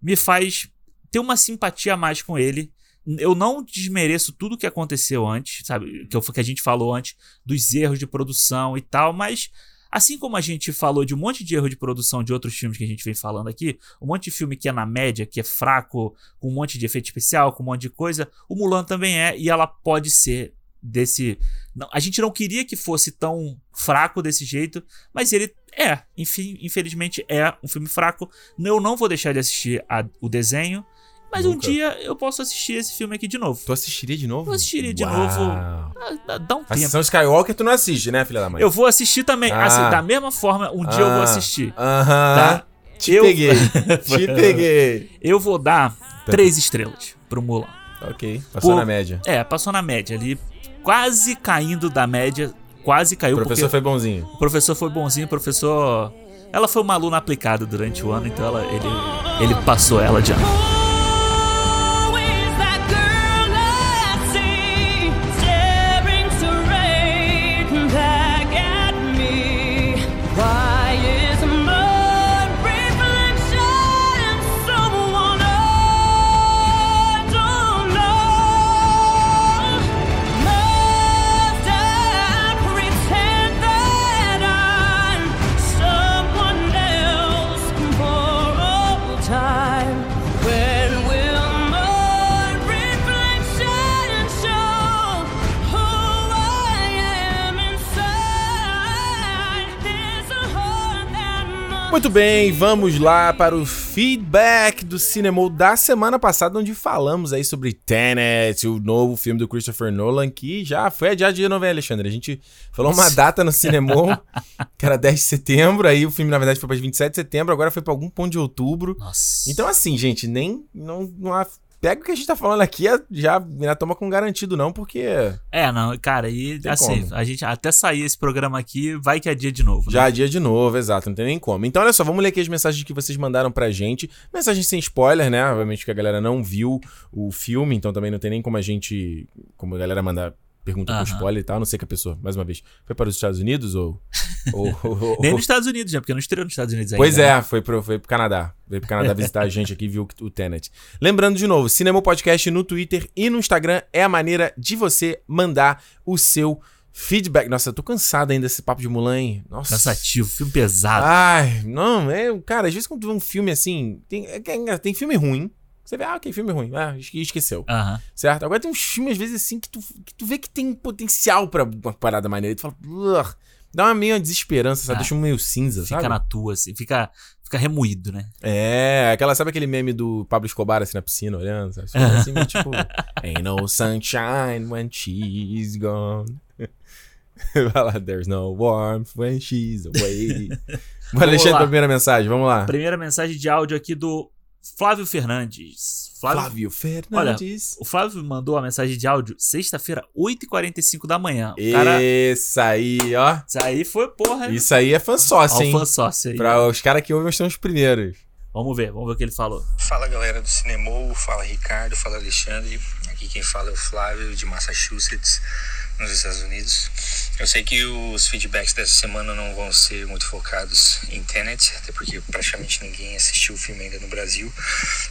me 0.00 0.16
faz 0.16 0.68
ter 1.10 1.18
uma 1.18 1.36
simpatia 1.36 1.94
a 1.94 1.96
mais 1.96 2.22
com 2.22 2.38
ele. 2.38 2.72
Eu 3.06 3.34
não 3.34 3.62
desmereço 3.62 4.32
tudo 4.32 4.56
que 4.56 4.66
aconteceu 4.66 5.26
antes, 5.26 5.66
sabe? 5.66 6.06
Que, 6.06 6.16
eu, 6.16 6.22
que 6.22 6.40
a 6.40 6.44
gente 6.44 6.62
falou 6.62 6.94
antes 6.94 7.16
dos 7.44 7.74
erros 7.74 7.98
de 7.98 8.06
produção 8.06 8.78
e 8.78 8.80
tal, 8.80 9.12
mas 9.12 9.50
assim 9.94 10.18
como 10.18 10.36
a 10.36 10.40
gente 10.40 10.72
falou 10.72 11.04
de 11.04 11.14
um 11.14 11.16
monte 11.16 11.44
de 11.44 11.54
erro 11.54 11.68
de 11.68 11.76
produção 11.76 12.24
de 12.24 12.32
outros 12.32 12.54
filmes 12.54 12.76
que 12.76 12.82
a 12.82 12.86
gente 12.86 13.04
vem 13.04 13.14
falando 13.14 13.48
aqui, 13.48 13.78
um 14.02 14.06
monte 14.06 14.24
de 14.24 14.32
filme 14.32 14.56
que 14.56 14.68
é 14.68 14.72
na 14.72 14.84
média, 14.84 15.24
que 15.24 15.38
é 15.38 15.44
fraco, 15.44 16.14
com 16.40 16.48
um 16.48 16.52
monte 16.52 16.76
de 16.78 16.84
efeito 16.84 17.04
especial, 17.06 17.52
com 17.52 17.62
um 17.62 17.66
monte 17.66 17.82
de 17.82 17.90
coisa, 17.90 18.28
o 18.48 18.56
Mulan 18.56 18.82
também 18.82 19.18
é 19.18 19.38
e 19.38 19.48
ela 19.48 19.68
pode 19.68 20.10
ser 20.10 20.52
desse. 20.82 21.38
Não, 21.74 21.88
a 21.92 22.00
gente 22.00 22.20
não 22.20 22.30
queria 22.30 22.64
que 22.64 22.76
fosse 22.76 23.12
tão 23.12 23.56
fraco 23.72 24.20
desse 24.20 24.44
jeito, 24.44 24.82
mas 25.14 25.32
ele 25.32 25.54
é. 25.76 26.02
Enfim, 26.16 26.58
infelizmente 26.60 27.24
é 27.28 27.54
um 27.62 27.68
filme 27.68 27.88
fraco. 27.88 28.28
Eu 28.58 28.80
não 28.80 28.96
vou 28.96 29.08
deixar 29.08 29.32
de 29.32 29.38
assistir 29.38 29.84
a- 29.88 30.04
o 30.20 30.28
desenho, 30.28 30.84
mas 31.34 31.44
um 31.46 31.50
Nunca. 31.50 31.66
dia 31.70 31.98
eu 32.02 32.14
posso 32.14 32.40
assistir 32.42 32.74
esse 32.74 32.92
filme 32.94 33.16
aqui 33.16 33.26
de 33.26 33.36
novo. 33.38 33.60
Tu 33.66 33.72
assistiria 33.72 34.16
de 34.16 34.26
novo? 34.26 34.50
Eu 34.50 34.54
assistiria 34.54 34.94
de 34.94 35.02
Uau. 35.04 35.12
novo. 35.16 35.40
Ah, 35.50 35.90
dá- 36.26 36.38
Dá 36.38 36.56
um 36.56 36.64
tempo. 36.64 36.78
sessão 36.80 37.00
Skywalker 37.00 37.54
tu 37.54 37.64
não 37.64 37.72
assiste, 37.72 38.10
né, 38.10 38.24
filha 38.24 38.40
da 38.40 38.48
mãe? 38.50 38.62
Eu 38.62 38.70
vou 38.70 38.86
assistir 38.86 39.24
também. 39.24 39.50
Ah. 39.52 39.64
assim, 39.64 39.90
da 39.90 40.00
mesma 40.02 40.30
forma, 40.30 40.70
um 40.72 40.84
dia 40.86 41.00
eu 41.00 41.10
vou 41.10 41.20
Ah. 41.20 41.24
assistir. 41.24 41.74
Aham. 41.76 42.34
Tá? 42.36 42.62
Te 42.98 43.12
Eu- 43.12 43.24
peguei. 43.24 43.50
Te 44.06 44.26
peguei. 44.26 45.10
Eu 45.20 45.40
vou 45.40 45.58
dar 45.58 45.94
três 46.26 46.56
estrelas 46.56 47.14
pro 47.28 47.42
Mulan. 47.42 47.66
Ok. 48.02 48.42
Passou 48.52 48.70
Pô, 48.70 48.76
na 48.76 48.84
média. 48.84 49.20
É, 49.26 49.42
passou 49.42 49.72
na 49.72 49.82
média 49.82 50.16
ali, 50.16 50.38
quase 50.82 51.34
caindo 51.36 51.88
da 51.90 52.06
média, 52.06 52.52
quase 52.84 53.16
caiu 53.16 53.36
O 53.36 53.40
professor 53.40 53.68
foi 53.70 53.80
bonzinho. 53.80 54.24
o 54.34 54.36
professor 54.38 54.74
foi 54.74 54.90
bonzinho, 54.90 55.26
o 55.26 55.28
professor 55.28 56.12
ela 56.52 56.68
foi 56.68 56.82
uma 56.82 56.94
aluna 56.94 57.16
aplicada 57.16 57.64
durante 57.66 58.04
o 58.04 58.12
ano, 58.12 58.26
então 58.28 58.44
ela, 58.46 58.62
ele, 58.66 58.86
ele 59.42 59.54
passou 59.62 60.00
ela 60.00 60.20
de 60.22 60.32
ano. 60.32 60.73
Muito 101.94 102.10
bem, 102.10 102.50
vamos 102.50 102.98
lá 102.98 103.32
para 103.32 103.54
o 103.54 103.64
feedback 103.64 104.84
do 104.84 104.98
cinema 104.98 105.48
da 105.48 105.76
semana 105.76 106.18
passada, 106.18 106.58
onde 106.58 106.74
falamos 106.74 107.32
aí 107.32 107.44
sobre 107.44 107.72
Tenet, 107.72 108.66
o 108.66 108.80
novo 108.80 109.16
filme 109.16 109.38
do 109.38 109.46
Christopher 109.46 109.92
Nolan, 109.92 110.28
que 110.28 110.64
já 110.64 110.90
foi 110.90 111.10
adiado 111.10 111.36
de 111.36 111.48
novo, 111.48 111.64
hein, 111.64 111.70
Alexandre? 111.70 112.08
A 112.08 112.10
gente 112.10 112.40
falou 112.72 112.92
uma 112.92 113.08
data 113.10 113.44
no 113.44 113.52
cinema, 113.52 114.20
que 114.76 114.84
era 114.84 114.98
10 114.98 115.14
de 115.14 115.20
setembro, 115.20 115.86
aí 115.86 116.04
o 116.04 116.10
filme 116.10 116.32
na 116.32 116.38
verdade 116.38 116.58
foi 116.58 116.66
para 116.66 116.76
27 116.76 117.10
de 117.10 117.16
setembro, 117.16 117.52
agora 117.52 117.70
foi 117.70 117.80
para 117.80 117.92
algum 117.92 118.10
ponto 118.10 118.32
de 118.32 118.40
outubro. 118.40 118.96
Nossa. 118.98 119.48
Então 119.48 119.68
assim, 119.68 119.96
gente, 119.96 120.26
nem 120.26 120.66
não, 120.74 121.08
não 121.16 121.32
há 121.32 121.46
pega 121.84 122.00
o 122.00 122.04
que 122.04 122.12
a 122.12 122.14
gente 122.14 122.26
tá 122.26 122.34
falando 122.34 122.62
aqui, 122.62 122.88
é- 122.88 122.98
já, 123.10 123.46
já 123.60 123.74
toma 123.74 123.94
com 123.94 124.08
garantido 124.08 124.56
não, 124.56 124.72
porque 124.72 125.04
É, 125.52 125.70
não, 125.70 125.94
cara, 125.98 126.30
e 126.30 126.58
Tem 126.58 126.72
assim, 126.72 127.02
como. 127.02 127.14
a 127.14 127.22
gente 127.24 127.44
até 127.44 127.70
sair 127.70 128.00
esse 128.02 128.16
programa 128.16 128.58
aqui, 128.58 128.94
vai 128.96 129.20
que 129.20 129.28
é 129.28 129.34
dia 129.34 129.52
de 129.52 129.62
novo. 129.62 129.90
Já 129.90 130.04
né? 130.04 130.08
é 130.08 130.12
dia 130.12 130.26
de 130.26 130.40
novo, 130.40 130.78
exato, 130.78 131.10
não 131.10 131.14
tem 131.14 131.26
nem 131.26 131.38
como. 131.38 131.66
Então, 131.66 131.82
olha 131.82 131.92
só, 131.92 132.02
vamos 132.02 132.22
ler 132.22 132.30
aqui 132.30 132.40
as 132.40 132.48
mensagens 132.48 132.82
que 132.82 132.94
vocês 132.94 133.18
mandaram 133.18 133.52
pra 133.52 133.70
gente. 133.70 134.10
Mensagens 134.32 134.66
sem 134.66 134.78
spoiler, 134.78 135.30
né? 135.30 135.44
Obviamente 135.44 135.84
que 135.84 135.90
a 135.90 135.94
galera 135.94 136.22
não 136.22 136.42
viu 136.42 136.80
o 137.12 137.30
filme, 137.30 137.76
então 137.76 137.92
também 137.92 138.10
não 138.10 138.18
tem 138.18 138.30
nem 138.30 138.40
como 138.40 138.56
a 138.56 138.62
gente. 138.62 139.28
Como 139.54 139.74
a 139.74 139.78
galera 139.78 140.02
mandar 140.02 140.32
pergunta 140.64 140.92
com 140.92 140.98
Aham. 140.98 141.04
spoiler 141.04 141.40
e 141.40 141.44
tal. 141.44 141.58
Não 141.58 141.66
sei 141.66 141.78
que 141.78 141.84
a 141.84 141.88
pessoa, 141.88 142.18
mais 142.22 142.36
uma 142.36 142.44
vez, 142.44 142.62
foi 142.84 142.94
para 142.96 143.08
os 143.08 143.14
Estados 143.14 143.38
Unidos 143.38 143.74
ou. 143.74 144.00
ou, 144.52 144.76
ou- 144.82 145.18
Nem 145.20 145.32
nos 145.32 145.42
Estados 145.42 145.68
Unidos, 145.68 145.92
né? 145.92 146.00
Porque 146.00 146.12
não 146.12 146.18
estreou 146.18 146.44
nos 146.44 146.52
Estados 146.52 146.72
Unidos 146.72 146.92
ainda. 146.92 147.02
Pois 147.02 147.16
né? 147.16 147.24
é, 147.24 147.42
foi 147.42 147.60
pro, 147.60 147.82
foi 147.82 147.98
pro 147.98 148.08
Canadá. 148.08 148.54
Veio 148.66 148.80
pro 148.80 148.88
Canadá 148.88 149.12
visitar 149.12 149.42
a 149.42 149.48
gente 149.48 149.72
aqui 149.72 149.84
e 149.84 149.88
viu 149.88 150.08
o 150.20 150.30
Tenet. 150.30 150.70
Lembrando 151.00 151.36
de 151.36 151.46
novo, 151.46 151.68
Cinema 151.68 152.00
Podcast 152.00 152.50
no 152.50 152.64
Twitter 152.64 153.08
e 153.14 153.28
no 153.28 153.38
Instagram 153.38 153.82
é 153.92 154.02
a 154.02 154.08
maneira 154.08 154.52
de 154.56 154.74
você 154.74 155.20
mandar 155.28 155.82
o 156.04 156.16
seu 156.16 156.60
feedback. 156.92 157.48
Nossa, 157.48 157.70
eu 157.70 157.72
tô 157.74 157.82
cansado 157.82 158.30
ainda 158.30 158.46
desse 158.46 158.62
papo 158.62 158.80
de 158.80 158.88
Mulan, 158.88 159.18
hein? 159.18 159.44
Nossa. 159.50 159.74
Cansativo, 159.74 160.28
filme 160.28 160.52
pesado. 160.52 161.04
Ai, 161.04 161.62
não, 161.64 162.10
é. 162.10 162.26
Cara, 162.46 162.68
às 162.68 162.74
vezes 162.74 162.86
quando 162.86 163.02
tu 163.02 163.08
vê 163.08 163.12
um 163.12 163.20
filme 163.20 163.50
assim. 163.50 164.00
Tem, 164.08 164.26
é, 164.26 164.40
é 164.68 164.78
tem 164.78 164.94
filme 164.94 165.16
ruim. 165.16 165.50
Você 165.84 165.96
vê, 165.96 166.04
ah, 166.04 166.16
ok, 166.16 166.32
filme 166.32 166.50
ruim. 166.52 166.70
Ah, 166.74 166.96
esque- 166.98 167.20
esqueceu. 167.20 167.64
Certo? 168.14 168.44
Agora 168.44 168.58
tem 168.60 168.70
uns 168.70 168.80
filmes, 168.82 169.12
às 169.12 169.18
vezes, 169.18 169.42
assim, 169.42 169.60
que 169.60 169.68
tu, 169.68 169.80
que 170.04 170.14
tu 170.14 170.24
vê 170.26 170.38
que 170.38 170.48
tem 170.48 170.72
potencial 170.74 171.46
pra 171.48 171.64
uma 171.64 171.92
parada 171.92 172.28
maneira. 172.28 172.52
E 172.52 172.56
tu 172.56 172.62
fala, 172.62 172.74
"Ugh", 172.86 173.34
dá 173.74 173.84
uma 173.86 173.94
meio 173.94 174.18
desesperança, 174.18 174.84
sabe? 174.84 174.96
Ah, 174.96 175.00
Deixa 175.00 175.14
um 175.14 175.20
meio 175.20 175.38
cinza, 175.38 175.82
Fica 175.82 175.96
sabe? 175.96 176.08
na 176.08 176.18
tua, 176.20 176.54
assim, 176.54 176.74
fica, 176.74 177.10
fica 177.42 177.58
remoído, 177.58 178.12
né? 178.12 178.26
É, 178.40 179.10
aquela, 179.12 179.34
sabe 179.34 179.50
aquele 179.50 179.66
meme 179.66 179.92
do 179.92 180.24
Pablo 180.26 180.46
Escobar 180.46 180.80
assim 180.80 180.96
na 180.96 181.02
piscina 181.02 181.36
olhando? 181.36 181.74
Sabe? 181.74 181.88
Fica 181.90 182.06
assim, 182.18 182.32
meio 182.32 182.46
tipo, 182.46 182.70
Ain't 183.22 183.42
no 183.42 183.68
sunshine 183.68 184.66
when 184.70 184.88
she's 184.90 185.76
gone. 185.76 186.34
Vai 187.72 187.82
lá, 187.84 188.00
there's 188.00 188.28
no 188.28 188.54
warmth 188.56 189.10
when 189.16 189.40
she's 189.40 189.84
away. 189.86 190.48
Alexandre, 191.14 191.50
lá. 191.52 191.56
pra 191.58 191.66
primeira 191.66 191.88
mensagem, 191.88 192.28
vamos 192.28 192.46
lá. 192.46 192.64
Primeira 192.64 192.96
mensagem 192.96 193.36
de 193.36 193.48
áudio 193.48 193.76
aqui 193.76 193.94
do 193.94 194.30
Flávio 194.78 195.06
Fernandes. 195.06 196.12
Flávio, 196.20 196.40
Flávio 196.40 196.70
Fernandes. 196.70 197.76
o 197.78 197.84
Flávio 197.84 198.24
mandou 198.24 198.56
a 198.56 198.62
mensagem 198.62 198.96
de 198.96 199.06
áudio 199.06 199.36
sexta-feira, 199.38 200.02
8h45 200.16 201.06
da 201.06 201.18
manhã. 201.18 201.54
O 201.58 201.72
cara, 201.72 202.02
Isso 202.02 202.58
aí, 202.60 203.14
ó. 203.14 203.38
isso 203.46 203.58
aí 203.62 203.84
foi 203.84 204.08
porra. 204.08 204.48
Isso 204.48 204.74
aí 204.74 204.94
é 204.94 204.98
fã 204.98 205.18
sócio, 205.18 205.62
hein? 205.62 205.72
Alfa 205.74 205.84
sócio 205.86 206.30
aí. 206.30 206.36
Pra 206.36 206.66
os 206.66 206.80
caras 206.80 207.02
que 207.02 207.12
ouvem 207.12 207.30
são 207.30 207.46
os 207.46 207.56
primeiros. 207.58 208.16
Vamos 208.54 208.76
ver, 208.76 208.90
vamos 208.92 209.08
ver 209.08 209.14
o 209.14 209.16
que 209.16 209.24
ele 209.24 209.32
falou. 209.32 209.62
Fala 209.78 210.08
galera 210.08 210.40
do 210.40 210.48
Cinemou, 210.48 211.12
fala 211.14 211.42
Ricardo, 211.44 211.94
fala 211.96 212.16
Alexandre. 212.16 212.80
Aqui 213.10 213.28
quem 213.28 213.42
fala 213.42 213.68
é 213.68 213.72
o 213.72 213.76
Flávio 213.76 214.34
de 214.34 214.46
Massachusetts, 214.46 215.42
nos 215.98 216.10
Estados 216.10 216.42
Unidos. 216.42 216.90
Eu 217.38 217.46
sei 217.46 217.62
que 217.62 217.84
os 217.84 218.28
feedbacks 218.28 218.72
dessa 218.72 218.92
semana 218.92 219.34
não 219.34 219.54
vão 219.54 219.72
ser 219.72 220.06
muito 220.06 220.26
focados 220.26 221.00
em 221.08 221.22
Tenet, 221.24 221.72
até 221.76 221.92
porque 221.92 222.20
praticamente 222.20 222.82
ninguém 222.82 223.16
assistiu 223.16 223.54
o 223.54 223.58
filme 223.58 223.84
ainda 223.84 223.98
no 223.98 224.08
Brasil. 224.08 224.52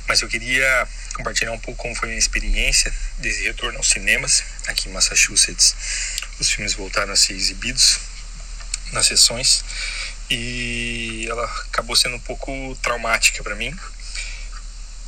Mas 0.08 0.22
eu 0.22 0.28
queria 0.28 0.88
compartilhar 1.16 1.52
um 1.52 1.60
pouco 1.60 1.82
como 1.82 1.96
foi 1.96 2.08
a 2.08 2.10
minha 2.10 2.20
experiência 2.20 2.94
desse 3.18 3.44
retorno 3.44 3.78
aos 3.78 3.90
cinemas 3.90 4.44
aqui 4.68 4.90
em 4.90 4.92
Massachusetts. 4.92 5.76
Os 6.40 6.50
filmes 6.50 6.74
voltaram 6.74 7.14
a 7.14 7.16
ser 7.16 7.34
exibidos 7.34 8.00
nas 8.92 9.06
sessões 9.06 9.64
e 10.30 11.26
ela 11.30 11.46
acabou 11.46 11.96
sendo 11.96 12.16
um 12.16 12.20
pouco 12.20 12.76
traumática 12.82 13.44
para 13.44 13.56
mim 13.56 13.78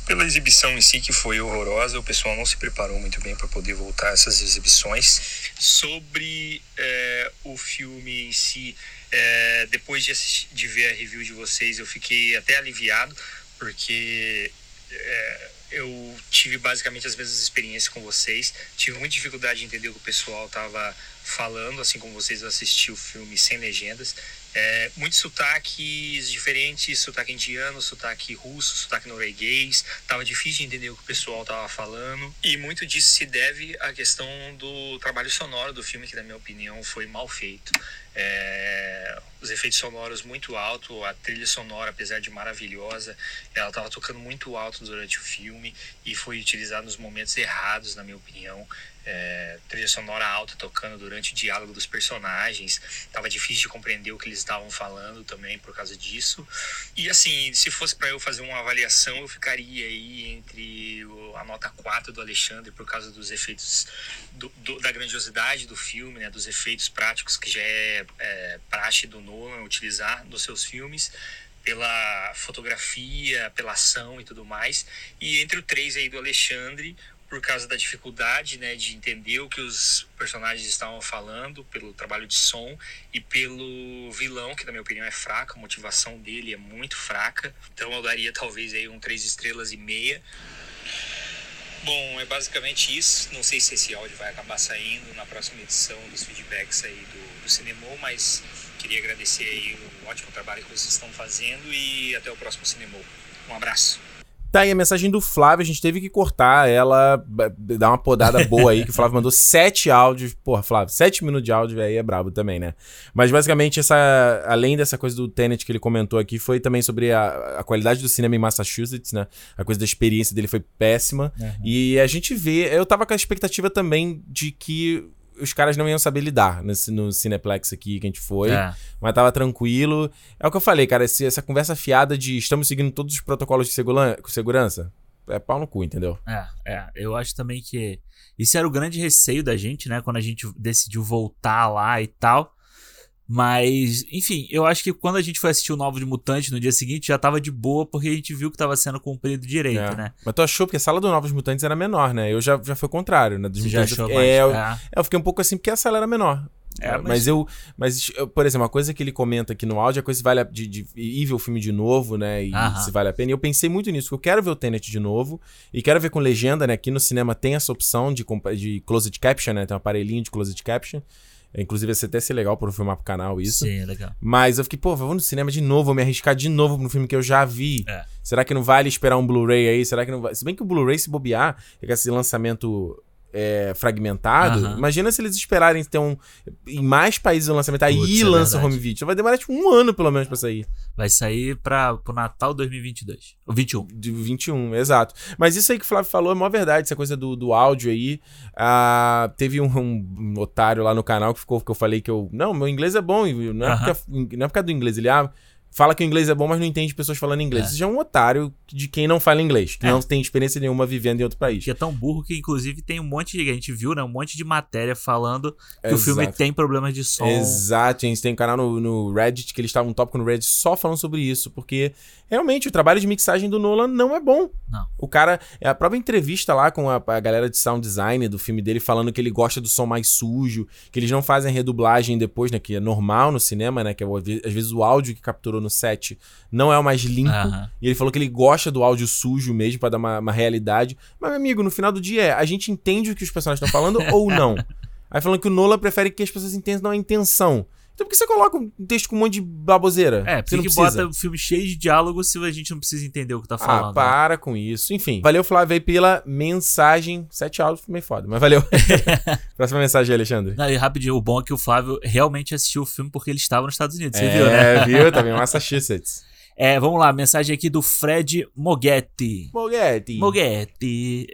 pela 0.06 0.24
exibição 0.24 0.70
em 0.78 0.80
si 0.80 1.00
que 1.00 1.12
foi 1.12 1.40
horrorosa, 1.40 1.98
o 1.98 2.02
pessoal 2.02 2.36
não 2.36 2.46
se 2.46 2.56
preparou 2.56 2.98
muito 3.00 3.20
bem 3.20 3.34
para 3.34 3.48
poder 3.48 3.74
voltar 3.74 4.10
a 4.10 4.12
essas 4.12 4.40
exibições. 4.40 5.50
Sobre 5.58 6.62
é, 6.76 7.32
o 7.42 7.56
filme 7.58 8.28
em 8.28 8.32
si, 8.32 8.76
é, 9.10 9.66
depois 9.68 10.04
de, 10.04 10.12
assistir, 10.12 10.48
de 10.52 10.68
ver 10.68 10.92
a 10.92 10.94
review 10.94 11.22
de 11.24 11.32
vocês, 11.32 11.80
eu 11.80 11.86
fiquei 11.86 12.36
até 12.36 12.56
aliviado, 12.56 13.14
porque 13.58 14.52
é, 14.92 15.50
eu 15.72 16.16
tive 16.30 16.56
basicamente 16.58 17.06
as 17.06 17.16
mesmas 17.16 17.42
experiências 17.42 17.88
com 17.88 18.00
vocês. 18.00 18.54
Tive 18.76 18.98
muita 18.98 19.14
dificuldade 19.14 19.58
de 19.58 19.66
entender 19.66 19.88
o 19.88 19.92
que 19.92 19.98
o 19.98 20.02
pessoal 20.02 20.46
estava 20.46 20.96
falando, 21.24 21.80
assim 21.80 21.98
como 21.98 22.14
vocês 22.14 22.42
eu 22.42 22.48
assisti 22.48 22.92
o 22.92 22.96
filme 22.96 23.36
sem 23.36 23.58
legendas. 23.58 24.14
É, 24.54 24.90
muitos 24.96 25.18
sotaques 25.18 26.30
diferentes, 26.30 26.98
sotaque 26.98 27.32
indiano, 27.32 27.82
sotaque 27.82 28.34
russo, 28.34 28.76
sotaque 28.76 29.08
norueguês. 29.08 29.84
Tava 30.06 30.24
difícil 30.24 30.58
de 30.60 30.64
entender 30.64 30.90
o 30.90 30.96
que 30.96 31.02
o 31.02 31.06
pessoal 31.06 31.44
tava 31.44 31.68
falando. 31.68 32.34
E 32.42 32.56
muito 32.56 32.86
disso 32.86 33.08
se 33.08 33.26
deve 33.26 33.76
à 33.80 33.92
questão 33.92 34.26
do 34.56 34.98
trabalho 34.98 35.30
sonoro 35.30 35.72
do 35.72 35.82
filme, 35.82 36.06
que 36.06 36.16
na 36.16 36.22
minha 36.22 36.36
opinião 36.36 36.82
foi 36.82 37.06
mal 37.06 37.28
feito. 37.28 37.70
É, 38.14 39.20
os 39.42 39.50
efeitos 39.50 39.78
sonoros 39.78 40.22
muito 40.22 40.56
alto, 40.56 41.04
a 41.04 41.12
trilha 41.12 41.46
sonora, 41.46 41.90
apesar 41.90 42.18
de 42.18 42.30
maravilhosa, 42.30 43.14
ela 43.54 43.68
estava 43.68 43.90
tocando 43.90 44.18
muito 44.18 44.56
alto 44.56 44.82
durante 44.84 45.18
o 45.18 45.20
filme 45.20 45.74
e 46.04 46.14
foi 46.14 46.40
utilizada 46.40 46.82
nos 46.82 46.96
momentos 46.96 47.36
errados, 47.36 47.94
na 47.94 48.02
minha 48.02 48.16
opinião. 48.16 48.66
É, 49.08 49.58
trilha 49.68 49.86
sonora 49.86 50.26
alta 50.26 50.56
tocando 50.56 50.98
durante 50.98 51.32
o 51.32 51.36
diálogo 51.36 51.72
dos 51.72 51.86
personagens, 51.86 52.80
tava 53.12 53.28
difícil 53.28 53.62
de 53.62 53.68
compreender 53.68 54.10
o 54.10 54.18
que 54.18 54.26
eles 54.28 54.40
estavam 54.40 54.68
falando 54.68 55.22
também 55.22 55.60
por 55.60 55.72
causa 55.72 55.96
disso. 55.96 56.46
E 56.96 57.08
assim, 57.08 57.52
se 57.54 57.70
fosse 57.70 57.94
para 57.94 58.08
eu 58.08 58.18
fazer 58.18 58.42
uma 58.42 58.58
avaliação, 58.58 59.16
eu 59.18 59.28
ficaria 59.28 59.86
aí 59.86 60.32
entre 60.32 61.02
a 61.36 61.44
nota 61.44 61.68
4 61.70 62.12
do 62.12 62.20
Alexandre 62.20 62.72
por 62.72 62.84
causa 62.84 63.12
dos 63.12 63.30
efeitos 63.30 63.86
do- 64.32 64.48
do- 64.56 64.80
da 64.80 64.90
grandiosidade 64.90 65.68
do 65.68 65.76
filme, 65.76 66.18
né, 66.18 66.28
dos 66.28 66.48
efeitos 66.48 66.88
práticos 66.88 67.36
que 67.36 67.48
já 67.48 67.60
é, 67.60 68.04
é 68.18 68.60
praxe 68.68 69.06
do 69.06 69.20
Nolan 69.20 69.62
utilizar 69.62 70.24
nos 70.26 70.42
seus 70.42 70.64
filmes 70.64 71.12
pela 71.62 72.32
fotografia, 72.34 73.50
pela 73.54 73.72
ação 73.72 74.20
e 74.20 74.24
tudo 74.24 74.44
mais. 74.44 74.86
E 75.20 75.40
entre 75.40 75.58
o 75.58 75.62
3 75.62 75.96
aí 75.96 76.08
do 76.08 76.16
Alexandre, 76.18 76.96
por 77.28 77.40
causa 77.40 77.66
da 77.66 77.76
dificuldade, 77.76 78.58
né, 78.58 78.76
de 78.76 78.94
entender 78.94 79.40
o 79.40 79.48
que 79.48 79.60
os 79.60 80.06
personagens 80.16 80.66
estavam 80.66 81.00
falando, 81.00 81.64
pelo 81.64 81.92
trabalho 81.92 82.26
de 82.26 82.34
som 82.34 82.78
e 83.12 83.20
pelo 83.20 84.10
vilão, 84.12 84.54
que 84.54 84.64
na 84.64 84.72
minha 84.72 84.82
opinião 84.82 85.04
é 85.04 85.10
fraco, 85.10 85.54
a 85.56 85.60
motivação 85.60 86.18
dele 86.18 86.54
é 86.54 86.56
muito 86.56 86.96
fraca. 86.96 87.54
Então 87.72 87.92
eu 87.92 88.02
daria 88.02 88.32
talvez 88.32 88.72
aí 88.74 88.88
um 88.88 89.00
3 89.00 89.24
estrelas 89.24 89.72
e 89.72 89.76
meia. 89.76 90.22
Bom, 91.84 92.20
é 92.20 92.24
basicamente 92.24 92.96
isso. 92.96 93.32
Não 93.32 93.42
sei 93.42 93.60
se 93.60 93.74
esse 93.74 93.94
áudio 93.94 94.16
vai 94.16 94.30
acabar 94.30 94.58
saindo 94.58 95.14
na 95.14 95.24
próxima 95.24 95.62
edição 95.62 95.98
dos 96.10 96.24
feedbacks 96.24 96.84
aí 96.84 97.06
do, 97.12 97.44
do 97.44 98.00
mas 98.00 98.42
queria 98.78 98.98
agradecer 98.98 99.44
aí 99.44 99.78
o 100.02 100.08
ótimo 100.08 100.30
trabalho 100.32 100.62
que 100.64 100.68
vocês 100.68 100.92
estão 100.92 101.08
fazendo 101.12 101.72
e 101.72 102.14
até 102.16 102.30
o 102.30 102.36
próximo 102.36 102.66
Cinemol. 102.66 103.04
Um 103.48 103.54
abraço. 103.54 104.00
Tá 104.50 104.60
aí 104.60 104.70
a 104.70 104.74
mensagem 104.74 105.10
do 105.10 105.20
Flávio, 105.20 105.62
a 105.62 105.66
gente 105.66 105.80
teve 105.80 106.00
que 106.00 106.08
cortar 106.08 106.68
ela, 106.68 107.22
dar 107.58 107.90
uma 107.90 107.98
podada 107.98 108.44
boa 108.44 108.70
aí, 108.70 108.84
que 108.84 108.90
o 108.90 108.92
Flávio 108.92 109.14
mandou 109.14 109.30
sete 109.32 109.90
áudios. 109.90 110.34
Porra, 110.34 110.62
Flávio, 110.62 110.92
sete 110.92 111.24
minutos 111.24 111.44
de 111.44 111.52
áudio 111.52 111.80
aí 111.80 111.96
é 111.96 112.02
brabo 112.02 112.30
também, 112.30 112.58
né? 112.58 112.74
Mas 113.12 113.30
basicamente, 113.30 113.80
essa, 113.80 114.44
além 114.46 114.76
dessa 114.76 114.96
coisa 114.96 115.16
do 115.16 115.28
Tenet 115.28 115.64
que 115.64 115.72
ele 115.72 115.78
comentou 115.78 116.18
aqui, 116.18 116.38
foi 116.38 116.60
também 116.60 116.82
sobre 116.82 117.12
a, 117.12 117.58
a 117.58 117.64
qualidade 117.64 118.00
do 118.00 118.08
cinema 118.08 118.34
em 118.34 118.38
Massachusetts, 118.38 119.12
né? 119.12 119.26
A 119.56 119.64
coisa 119.64 119.78
da 119.78 119.84
experiência 119.84 120.34
dele 120.34 120.48
foi 120.48 120.60
péssima. 120.60 121.32
E 121.64 121.98
a 121.98 122.06
gente 122.06 122.34
vê, 122.34 122.74
eu 122.74 122.86
tava 122.86 123.04
com 123.04 123.12
a 123.12 123.16
expectativa 123.16 123.68
também 123.68 124.22
de 124.26 124.50
que 124.50 125.10
os 125.40 125.52
caras 125.52 125.76
não 125.76 125.88
iam 125.88 125.98
saber 125.98 126.20
lidar 126.20 126.62
nesse, 126.62 126.90
no 126.90 127.12
Cineplex 127.12 127.72
aqui 127.72 127.98
que 128.00 128.06
a 128.06 128.08
gente 128.08 128.20
foi 128.20 128.50
É. 128.50 128.74
mas 129.00 129.14
tava 129.14 129.30
tranquilo. 129.32 130.10
É 130.38 130.46
o 130.46 130.50
que 130.50 130.56
eu 130.56 130.60
falei, 130.60 130.86
cara, 130.86 131.04
esse- 131.04 131.24
essa 131.26 131.42
conversa 131.42 131.74
fiada 131.76 132.16
de 132.16 132.36
estamos 132.36 132.68
seguindo 132.68 132.90
todos 132.90 133.14
os 133.14 133.20
protocolos 133.20 133.66
de 133.68 133.72
segura- 133.74 134.18
segurança, 134.26 134.92
é 135.28 135.38
pau 135.38 135.58
no 135.58 135.66
cu, 135.66 135.82
entendeu? 135.84 136.18
É, 136.26 136.46
é. 136.66 136.86
Eu 136.94 137.16
acho 137.16 137.34
também 137.34 137.60
que 137.60 137.98
isso 138.38 138.56
era 138.56 138.66
o 138.66 138.70
grande 138.70 139.00
receio 139.00 139.42
da 139.42 139.56
gente, 139.56 139.88
né? 139.88 140.00
Quando 140.00 140.16
a 140.16 140.20
gente 140.20 140.46
decidiu 140.56 141.02
voltar 141.02 141.68
lá 141.68 142.00
e 142.00 142.06
tal. 142.06 142.52
Mas, 143.28 144.04
enfim, 144.12 144.46
eu 144.50 144.64
acho 144.64 144.84
que 144.84 144.92
quando 144.92 145.16
a 145.16 145.22
gente 145.22 145.40
foi 145.40 145.50
assistir 145.50 145.72
o 145.72 145.76
Novo 145.76 145.98
de 145.98 146.04
Mutante 146.06 146.52
no 146.52 146.60
dia 146.60 146.70
seguinte, 146.70 147.08
já 147.08 147.18
tava 147.18 147.40
de 147.40 147.50
boa, 147.50 147.84
porque 147.84 148.08
a 148.08 148.12
gente 148.14 148.32
viu 148.34 148.50
que 148.52 148.56
tava 148.56 148.76
sendo 148.76 149.00
cumprido 149.00 149.44
direito, 149.46 149.80
É. 149.80 149.96
né? 149.96 150.12
Mas 150.24 150.34
tu 150.34 150.42
achou 150.42 150.66
porque 150.66 150.76
a 150.76 150.80
sala 150.80 151.00
do 151.00 151.08
Novos 151.08 151.32
Mutantes 151.32 151.64
era 151.64 151.74
menor, 151.74 152.14
né? 152.14 152.32
Eu 152.32 152.40
já, 152.40 152.60
já 152.62 152.76
foi 152.76 152.86
o 152.86 152.90
contrário, 152.90 153.38
né? 153.38 153.48
Dos 153.48 153.62
Você 153.62 153.68
já 153.68 153.80
Mutantes, 153.80 153.92
achou 153.98 154.08
eu- 154.10 154.14
mais. 154.14 154.28
é, 154.28 154.40
eu, 154.42 154.54
É. 154.54 154.80
eu 154.96 155.04
fiquei 155.04 155.18
um 155.18 155.22
pouco 155.22 155.40
assim 155.40 155.56
porque 155.56 155.70
a 155.70 155.76
sala 155.76 155.96
era 155.96 156.06
menor. 156.06 156.46
É, 156.78 156.92
mas... 156.98 157.02
mas- 157.04 157.26
eu. 157.26 157.48
Mas, 157.76 158.10
eu- 158.16 158.28
por 158.28 158.44
exemplo, 158.46 158.62
uma 158.62 158.68
coisa 158.68 158.92
que 158.94 159.02
ele 159.02 159.10
comenta 159.10 159.54
aqui 159.54 159.64
no 159.66 159.80
áudio 159.80 159.98
é 159.98 160.02
a 160.02 160.04
coisa 160.04 160.18
se 160.18 160.22
vale 160.22 160.40
a, 160.40 160.44
de, 160.44 160.66
de 160.66 160.86
ir 160.94 161.24
ver 161.24 161.32
o 161.34 161.38
filme 161.38 161.58
de 161.58 161.72
novo, 161.72 162.16
né? 162.18 162.44
E 162.44 162.54
Aham. 162.54 162.80
se 162.80 162.90
vale 162.92 163.08
a 163.08 163.12
pena. 163.14 163.30
E 163.30 163.32
eu 163.32 163.38
pensei 163.38 163.68
muito 163.68 163.90
nisso, 163.90 164.10
porque 164.10 164.28
eu 164.28 164.32
quero 164.34 164.42
ver 164.42 164.50
o 164.50 164.56
Tenet 164.56 164.88
de 164.90 165.00
novo. 165.00 165.40
E 165.72 165.80
quero 165.82 165.98
ver 166.00 166.10
com 166.10 166.20
legenda, 166.20 166.66
né? 166.66 166.74
Aqui 166.74 166.90
no 166.90 167.00
cinema 167.00 167.34
tem 167.34 167.54
essa 167.56 167.72
opção 167.72 168.12
de, 168.12 168.24
de 168.56 168.80
closed 168.86 169.18
caption, 169.18 169.54
né? 169.54 169.64
Tem 169.66 169.74
um 169.74 169.78
aparelhinho 169.78 170.22
de 170.22 170.30
closed 170.30 170.62
caption. 170.62 171.00
Inclusive, 171.56 171.90
ia 171.90 171.94
ser 171.94 172.06
até 172.06 172.20
ser 172.20 172.34
legal 172.34 172.56
por 172.56 172.68
eu 172.68 172.72
filmar 172.72 172.96
pro 172.96 173.04
canal 173.04 173.40
isso. 173.40 173.64
Sim, 173.64 173.78
é 173.78 173.86
legal. 173.86 174.12
Mas 174.20 174.58
eu 174.58 174.64
fiquei, 174.64 174.78
pô, 174.78 174.94
vou 174.94 175.14
no 175.14 175.20
cinema 175.20 175.50
de 175.50 175.60
novo, 175.60 175.84
vou 175.84 175.94
me 175.94 176.02
arriscar 176.02 176.34
de 176.34 176.48
novo 176.48 176.76
no 176.76 176.90
filme 176.90 177.06
que 177.06 177.16
eu 177.16 177.22
já 177.22 177.44
vi. 177.44 177.84
É. 177.88 178.04
Será 178.22 178.44
que 178.44 178.52
não 178.52 178.62
vale 178.62 178.88
esperar 178.88 179.16
um 179.16 179.26
Blu-ray 179.26 179.68
aí? 179.68 179.86
Será 179.86 180.04
que 180.04 180.10
não 180.10 180.20
vai? 180.20 180.34
Se 180.34 180.44
bem 180.44 180.54
que 180.54 180.62
o 180.62 180.66
Blu-ray, 180.66 180.98
se 180.98 181.08
bobear, 181.08 181.56
é 181.80 181.86
que 181.86 181.92
esse 181.92 182.10
lançamento 182.10 183.02
é, 183.38 183.74
fragmentado, 183.74 184.64
Aham. 184.64 184.78
imagina 184.78 185.12
se 185.12 185.20
eles 185.20 185.36
esperarem 185.36 185.84
ter 185.84 185.98
um. 185.98 186.16
Em 186.66 186.82
mais 186.82 187.18
países 187.18 187.50
o 187.50 187.54
lançamento, 187.54 187.82
aí 187.82 187.96
Putz, 187.96 188.20
é 188.22 188.24
lança 188.24 188.58
o 188.58 188.64
home 188.64 188.78
video. 188.78 189.06
Vai 189.06 189.14
demorar 189.14 189.36
tipo 189.36 189.52
um 189.52 189.70
ano, 189.70 189.92
pelo 189.92 190.10
menos, 190.10 190.26
pra 190.26 190.36
sair. 190.36 190.66
Vai 190.96 191.10
sair 191.10 191.54
pra, 191.56 191.94
pro 191.98 192.14
Natal 192.14 192.54
2022. 192.54 193.36
O 193.46 193.52
21. 193.52 193.86
De 193.92 194.10
21, 194.10 194.74
exato. 194.74 195.14
Mas 195.36 195.54
isso 195.54 195.70
aí 195.70 195.78
que 195.78 195.84
o 195.84 195.88
Flávio 195.88 196.10
falou 196.10 196.32
é 196.32 196.34
mó 196.34 196.48
verdade, 196.48 196.86
essa 196.86 196.96
coisa 196.96 197.14
do, 197.14 197.36
do 197.36 197.52
áudio 197.52 197.90
aí. 197.90 198.20
Ah, 198.56 199.30
teve 199.36 199.60
um, 199.60 199.66
um 199.66 200.34
otário 200.38 200.82
lá 200.82 200.94
no 200.94 201.02
canal 201.02 201.34
que 201.34 201.40
ficou 201.40 201.60
que 201.60 201.70
eu 201.70 201.74
falei 201.74 202.00
que 202.00 202.10
eu. 202.10 202.30
Não, 202.32 202.54
meu 202.54 202.66
inglês 202.66 202.94
é 202.94 203.02
bom. 203.02 203.26
Não 203.26 203.66
é, 203.66 203.70
Aham. 203.70 203.94
porque, 203.94 204.36
não 204.36 204.46
é 204.46 204.48
por 204.48 204.54
causa 204.54 204.66
do 204.66 204.72
inglês. 204.72 204.96
Ele 204.96 205.10
ah, 205.10 205.30
fala 205.76 205.94
que 205.94 206.02
o 206.02 206.06
inglês 206.06 206.28
é 206.30 206.34
bom, 206.34 206.48
mas 206.48 206.58
não 206.58 206.66
entende 206.66 206.94
pessoas 206.94 207.18
falando 207.18 207.42
inglês. 207.42 207.66
É. 207.66 207.68
Isso 207.68 207.76
já 207.76 207.84
é 207.84 207.88
um 207.88 207.98
otário 207.98 208.50
de 208.66 208.88
quem 208.88 209.06
não 209.06 209.20
fala 209.20 209.42
inglês, 209.42 209.76
que 209.76 209.86
É. 209.86 209.90
não 209.90 210.00
tem 210.00 210.20
experiência 210.20 210.58
nenhuma 210.58 210.86
vivendo 210.86 211.20
em 211.20 211.24
outro 211.24 211.38
país. 211.38 211.62
Que 211.62 211.70
é 211.70 211.74
tão 211.74 211.92
burro 211.92 212.22
que, 212.22 212.34
inclusive, 212.36 212.80
tem 212.80 212.98
um 212.98 213.04
monte 213.04 213.36
de. 213.36 213.50
A 213.50 213.52
gente 213.52 213.70
viu, 213.72 213.94
né? 213.94 214.02
Um 214.02 214.08
monte 214.08 214.36
de 214.36 214.42
matéria 214.44 214.96
falando 214.96 215.52
que 215.82 215.88
o 215.88 215.94
Exato. 215.94 216.02
filme 216.02 216.26
tem 216.32 216.50
problemas 216.52 216.94
de 216.94 217.04
som. 217.04 217.26
Exato, 217.26 218.00
gente. 218.06 218.22
Tem 218.22 218.32
um 218.32 218.36
canal 218.36 218.56
no, 218.56 218.80
no 218.80 219.12
Reddit 219.12 219.52
que 219.52 219.60
eles 219.60 219.68
estavam 219.68 219.90
um 219.90 219.94
tópico 219.94 220.16
no 220.16 220.24
Reddit 220.24 220.46
só 220.48 220.76
falando 220.76 220.96
sobre 220.98 221.20
isso, 221.20 221.50
porque 221.50 221.92
realmente 222.28 222.68
o 222.68 222.70
trabalho 222.70 222.98
de 222.98 223.06
mixagem 223.06 223.48
do 223.50 223.58
Nolan 223.58 223.86
não 223.86 224.16
é 224.16 224.20
bom. 224.20 224.48
Não. 224.68 224.86
O 224.98 225.06
cara, 225.06 225.38
a 225.62 225.74
própria 225.74 225.98
entrevista 225.98 226.54
lá 226.54 226.70
com 226.70 226.88
a, 226.88 226.96
a 227.06 227.20
galera 227.20 227.48
de 227.50 227.56
sound 227.58 227.80
design 227.80 228.26
do 228.28 228.38
filme 228.38 228.62
dele 228.62 228.80
falando 228.80 229.12
que 229.12 229.20
ele 229.20 229.30
gosta 229.30 229.60
do 229.60 229.68
som 229.68 229.86
mais 229.86 230.08
sujo, 230.08 230.66
que 230.90 230.98
eles 230.98 231.10
não 231.10 231.22
fazem 231.22 231.52
redublagem 231.52 232.16
depois, 232.18 232.50
né? 232.50 232.58
Que 232.58 232.76
é 232.76 232.80
normal 232.80 233.30
no 233.30 233.38
cinema, 233.38 233.84
né? 233.84 233.94
Que 233.94 234.02
é, 234.02 234.06
o- 234.06 234.16
às 234.16 234.24
vezes 234.52 234.72
o 234.72 234.82
áudio 234.82 235.14
que 235.14 235.20
capturou 235.20 235.60
no 235.60 235.65
set 235.70 236.18
não 236.50 236.72
é 236.72 236.78
o 236.78 236.84
mais 236.84 237.02
limpo. 237.02 237.30
Aham. 237.30 237.70
E 237.80 237.86
ele 237.86 237.94
falou 237.94 238.12
que 238.12 238.18
ele 238.18 238.28
gosta 238.28 238.70
do 238.70 238.82
áudio 238.82 239.06
sujo 239.06 239.52
mesmo 239.52 239.80
pra 239.80 239.88
dar 239.88 239.98
uma, 239.98 240.18
uma 240.18 240.32
realidade. 240.32 240.96
Mas, 241.20 241.30
meu 241.30 241.36
amigo, 241.36 241.62
no 241.62 241.70
final 241.70 241.92
do 241.92 242.00
dia 242.00 242.22
é, 242.22 242.32
a 242.32 242.44
gente 242.44 242.70
entende 242.70 243.10
o 243.10 243.14
que 243.14 243.24
os 243.24 243.30
personagens 243.30 243.62
estão 243.64 243.80
falando 243.80 244.00
ou 244.14 244.30
não? 244.30 244.56
Aí 245.10 245.20
falando 245.20 245.40
que 245.40 245.48
o 245.48 245.50
Nolan 245.50 245.78
prefere 245.78 246.10
que 246.10 246.22
as 246.22 246.30
pessoas 246.30 246.54
entendam 246.54 246.90
a 246.90 246.96
intenção. 246.96 247.66
Então 247.96 248.06
por 248.06 248.10
que 248.10 248.16
você 248.16 248.26
coloca 248.26 248.58
um 248.58 248.70
texto 248.86 249.08
com 249.08 249.16
um 249.16 249.20
monte 249.20 249.32
de 249.34 249.40
baboseira? 249.40 250.22
É, 250.26 250.36
não 250.36 250.42
que 250.42 250.56
precisa. 250.58 250.82
bota 250.82 251.06
um 251.06 251.14
filme 251.14 251.38
cheio 251.38 251.66
de 251.66 251.76
diálogo 251.76 252.22
se 252.22 252.38
a 252.44 252.50
gente 252.50 252.70
não 252.70 252.78
precisa 252.78 253.06
entender 253.06 253.32
o 253.34 253.40
que 253.40 253.48
tá 253.48 253.54
Ah, 253.54 253.58
falando. 253.58 253.86
né? 253.86 253.92
para 253.94 254.36
com 254.36 254.54
isso. 254.54 254.92
Enfim, 254.92 255.22
valeu, 255.22 255.42
Flávio, 255.42 255.72
aí 255.72 255.80
pela 255.80 256.22
mensagem. 256.26 257.26
Sete 257.30 257.62
áudios 257.62 257.84
foi 257.86 257.92
meio 257.94 258.04
foda, 258.04 258.28
mas 258.28 258.38
valeu. 258.38 258.62
Próxima 259.56 259.80
mensagem, 259.80 260.14
Alexandre. 260.14 260.54
Não, 260.56 260.70
e 260.70 260.76
rapidinho, 260.76 261.16
o 261.16 261.22
bom 261.22 261.40
é 261.40 261.42
que 261.42 261.54
o 261.54 261.58
Flávio 261.58 261.98
realmente 262.02 262.54
assistiu 262.54 262.82
o 262.82 262.86
filme 262.86 263.10
porque 263.10 263.30
ele 263.30 263.38
estava 263.38 263.64
nos 263.64 263.74
Estados 263.74 263.96
Unidos. 263.96 264.18
Você 264.18 264.26
é, 264.26 264.30
viu, 264.36 264.46
né? 264.46 264.84
viu? 264.84 265.10
Tá 265.10 265.22
vendo? 265.22 265.38
Massachusetts. 265.38 266.22
É, 266.58 266.80
vamos 266.80 266.98
lá, 266.98 267.12
mensagem 267.12 267.52
aqui 267.52 267.68
do 267.68 267.82
Fred 267.82 268.48
Moghetti. 268.56 269.50
Moguete. 269.52 270.16
Moghetti. 270.16 271.26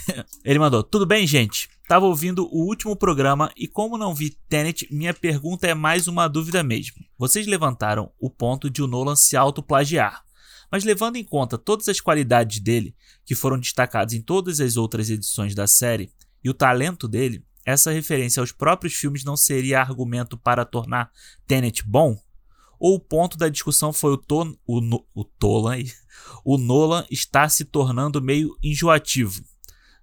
Ele 0.42 0.58
mandou: 0.58 0.82
Tudo 0.82 1.04
bem, 1.04 1.26
gente? 1.26 1.68
Tava 1.86 2.06
ouvindo 2.06 2.46
o 2.46 2.64
último 2.66 2.96
programa 2.96 3.52
e, 3.54 3.68
como 3.68 3.98
não 3.98 4.14
vi 4.14 4.30
Tenet, 4.48 4.88
minha 4.90 5.12
pergunta 5.12 5.66
é 5.66 5.74
mais 5.74 6.08
uma 6.08 6.28
dúvida 6.28 6.62
mesmo. 6.62 7.04
Vocês 7.18 7.46
levantaram 7.46 8.10
o 8.18 8.30
ponto 8.30 8.70
de 8.70 8.82
o 8.82 8.86
Nolan 8.86 9.16
se 9.16 9.36
autoplagiar. 9.36 10.24
Mas 10.72 10.82
levando 10.82 11.16
em 11.16 11.24
conta 11.24 11.58
todas 11.58 11.86
as 11.88 12.00
qualidades 12.00 12.60
dele, 12.60 12.94
que 13.26 13.34
foram 13.34 13.58
destacadas 13.58 14.14
em 14.14 14.22
todas 14.22 14.60
as 14.60 14.78
outras 14.78 15.10
edições 15.10 15.54
da 15.54 15.66
série, 15.66 16.10
e 16.42 16.48
o 16.48 16.54
talento 16.54 17.06
dele, 17.06 17.44
essa 17.66 17.90
referência 17.90 18.40
aos 18.40 18.52
próprios 18.52 18.94
filmes 18.94 19.24
não 19.24 19.36
seria 19.36 19.80
argumento 19.80 20.38
para 20.38 20.64
tornar 20.64 21.10
Tenet 21.46 21.82
bom? 21.86 22.16
Ou 22.80 22.94
o 22.94 23.00
ponto 23.00 23.36
da 23.36 23.48
discussão 23.48 23.92
foi 23.92 24.12
o, 24.14 24.16
ton, 24.16 24.54
o, 24.66 24.80
o 25.14 25.24
Tolan 25.24 25.76
o 26.44 26.58
Nolan 26.58 27.04
está 27.10 27.48
se 27.48 27.64
tornando 27.64 28.22
meio 28.22 28.56
enjoativo. 28.62 29.42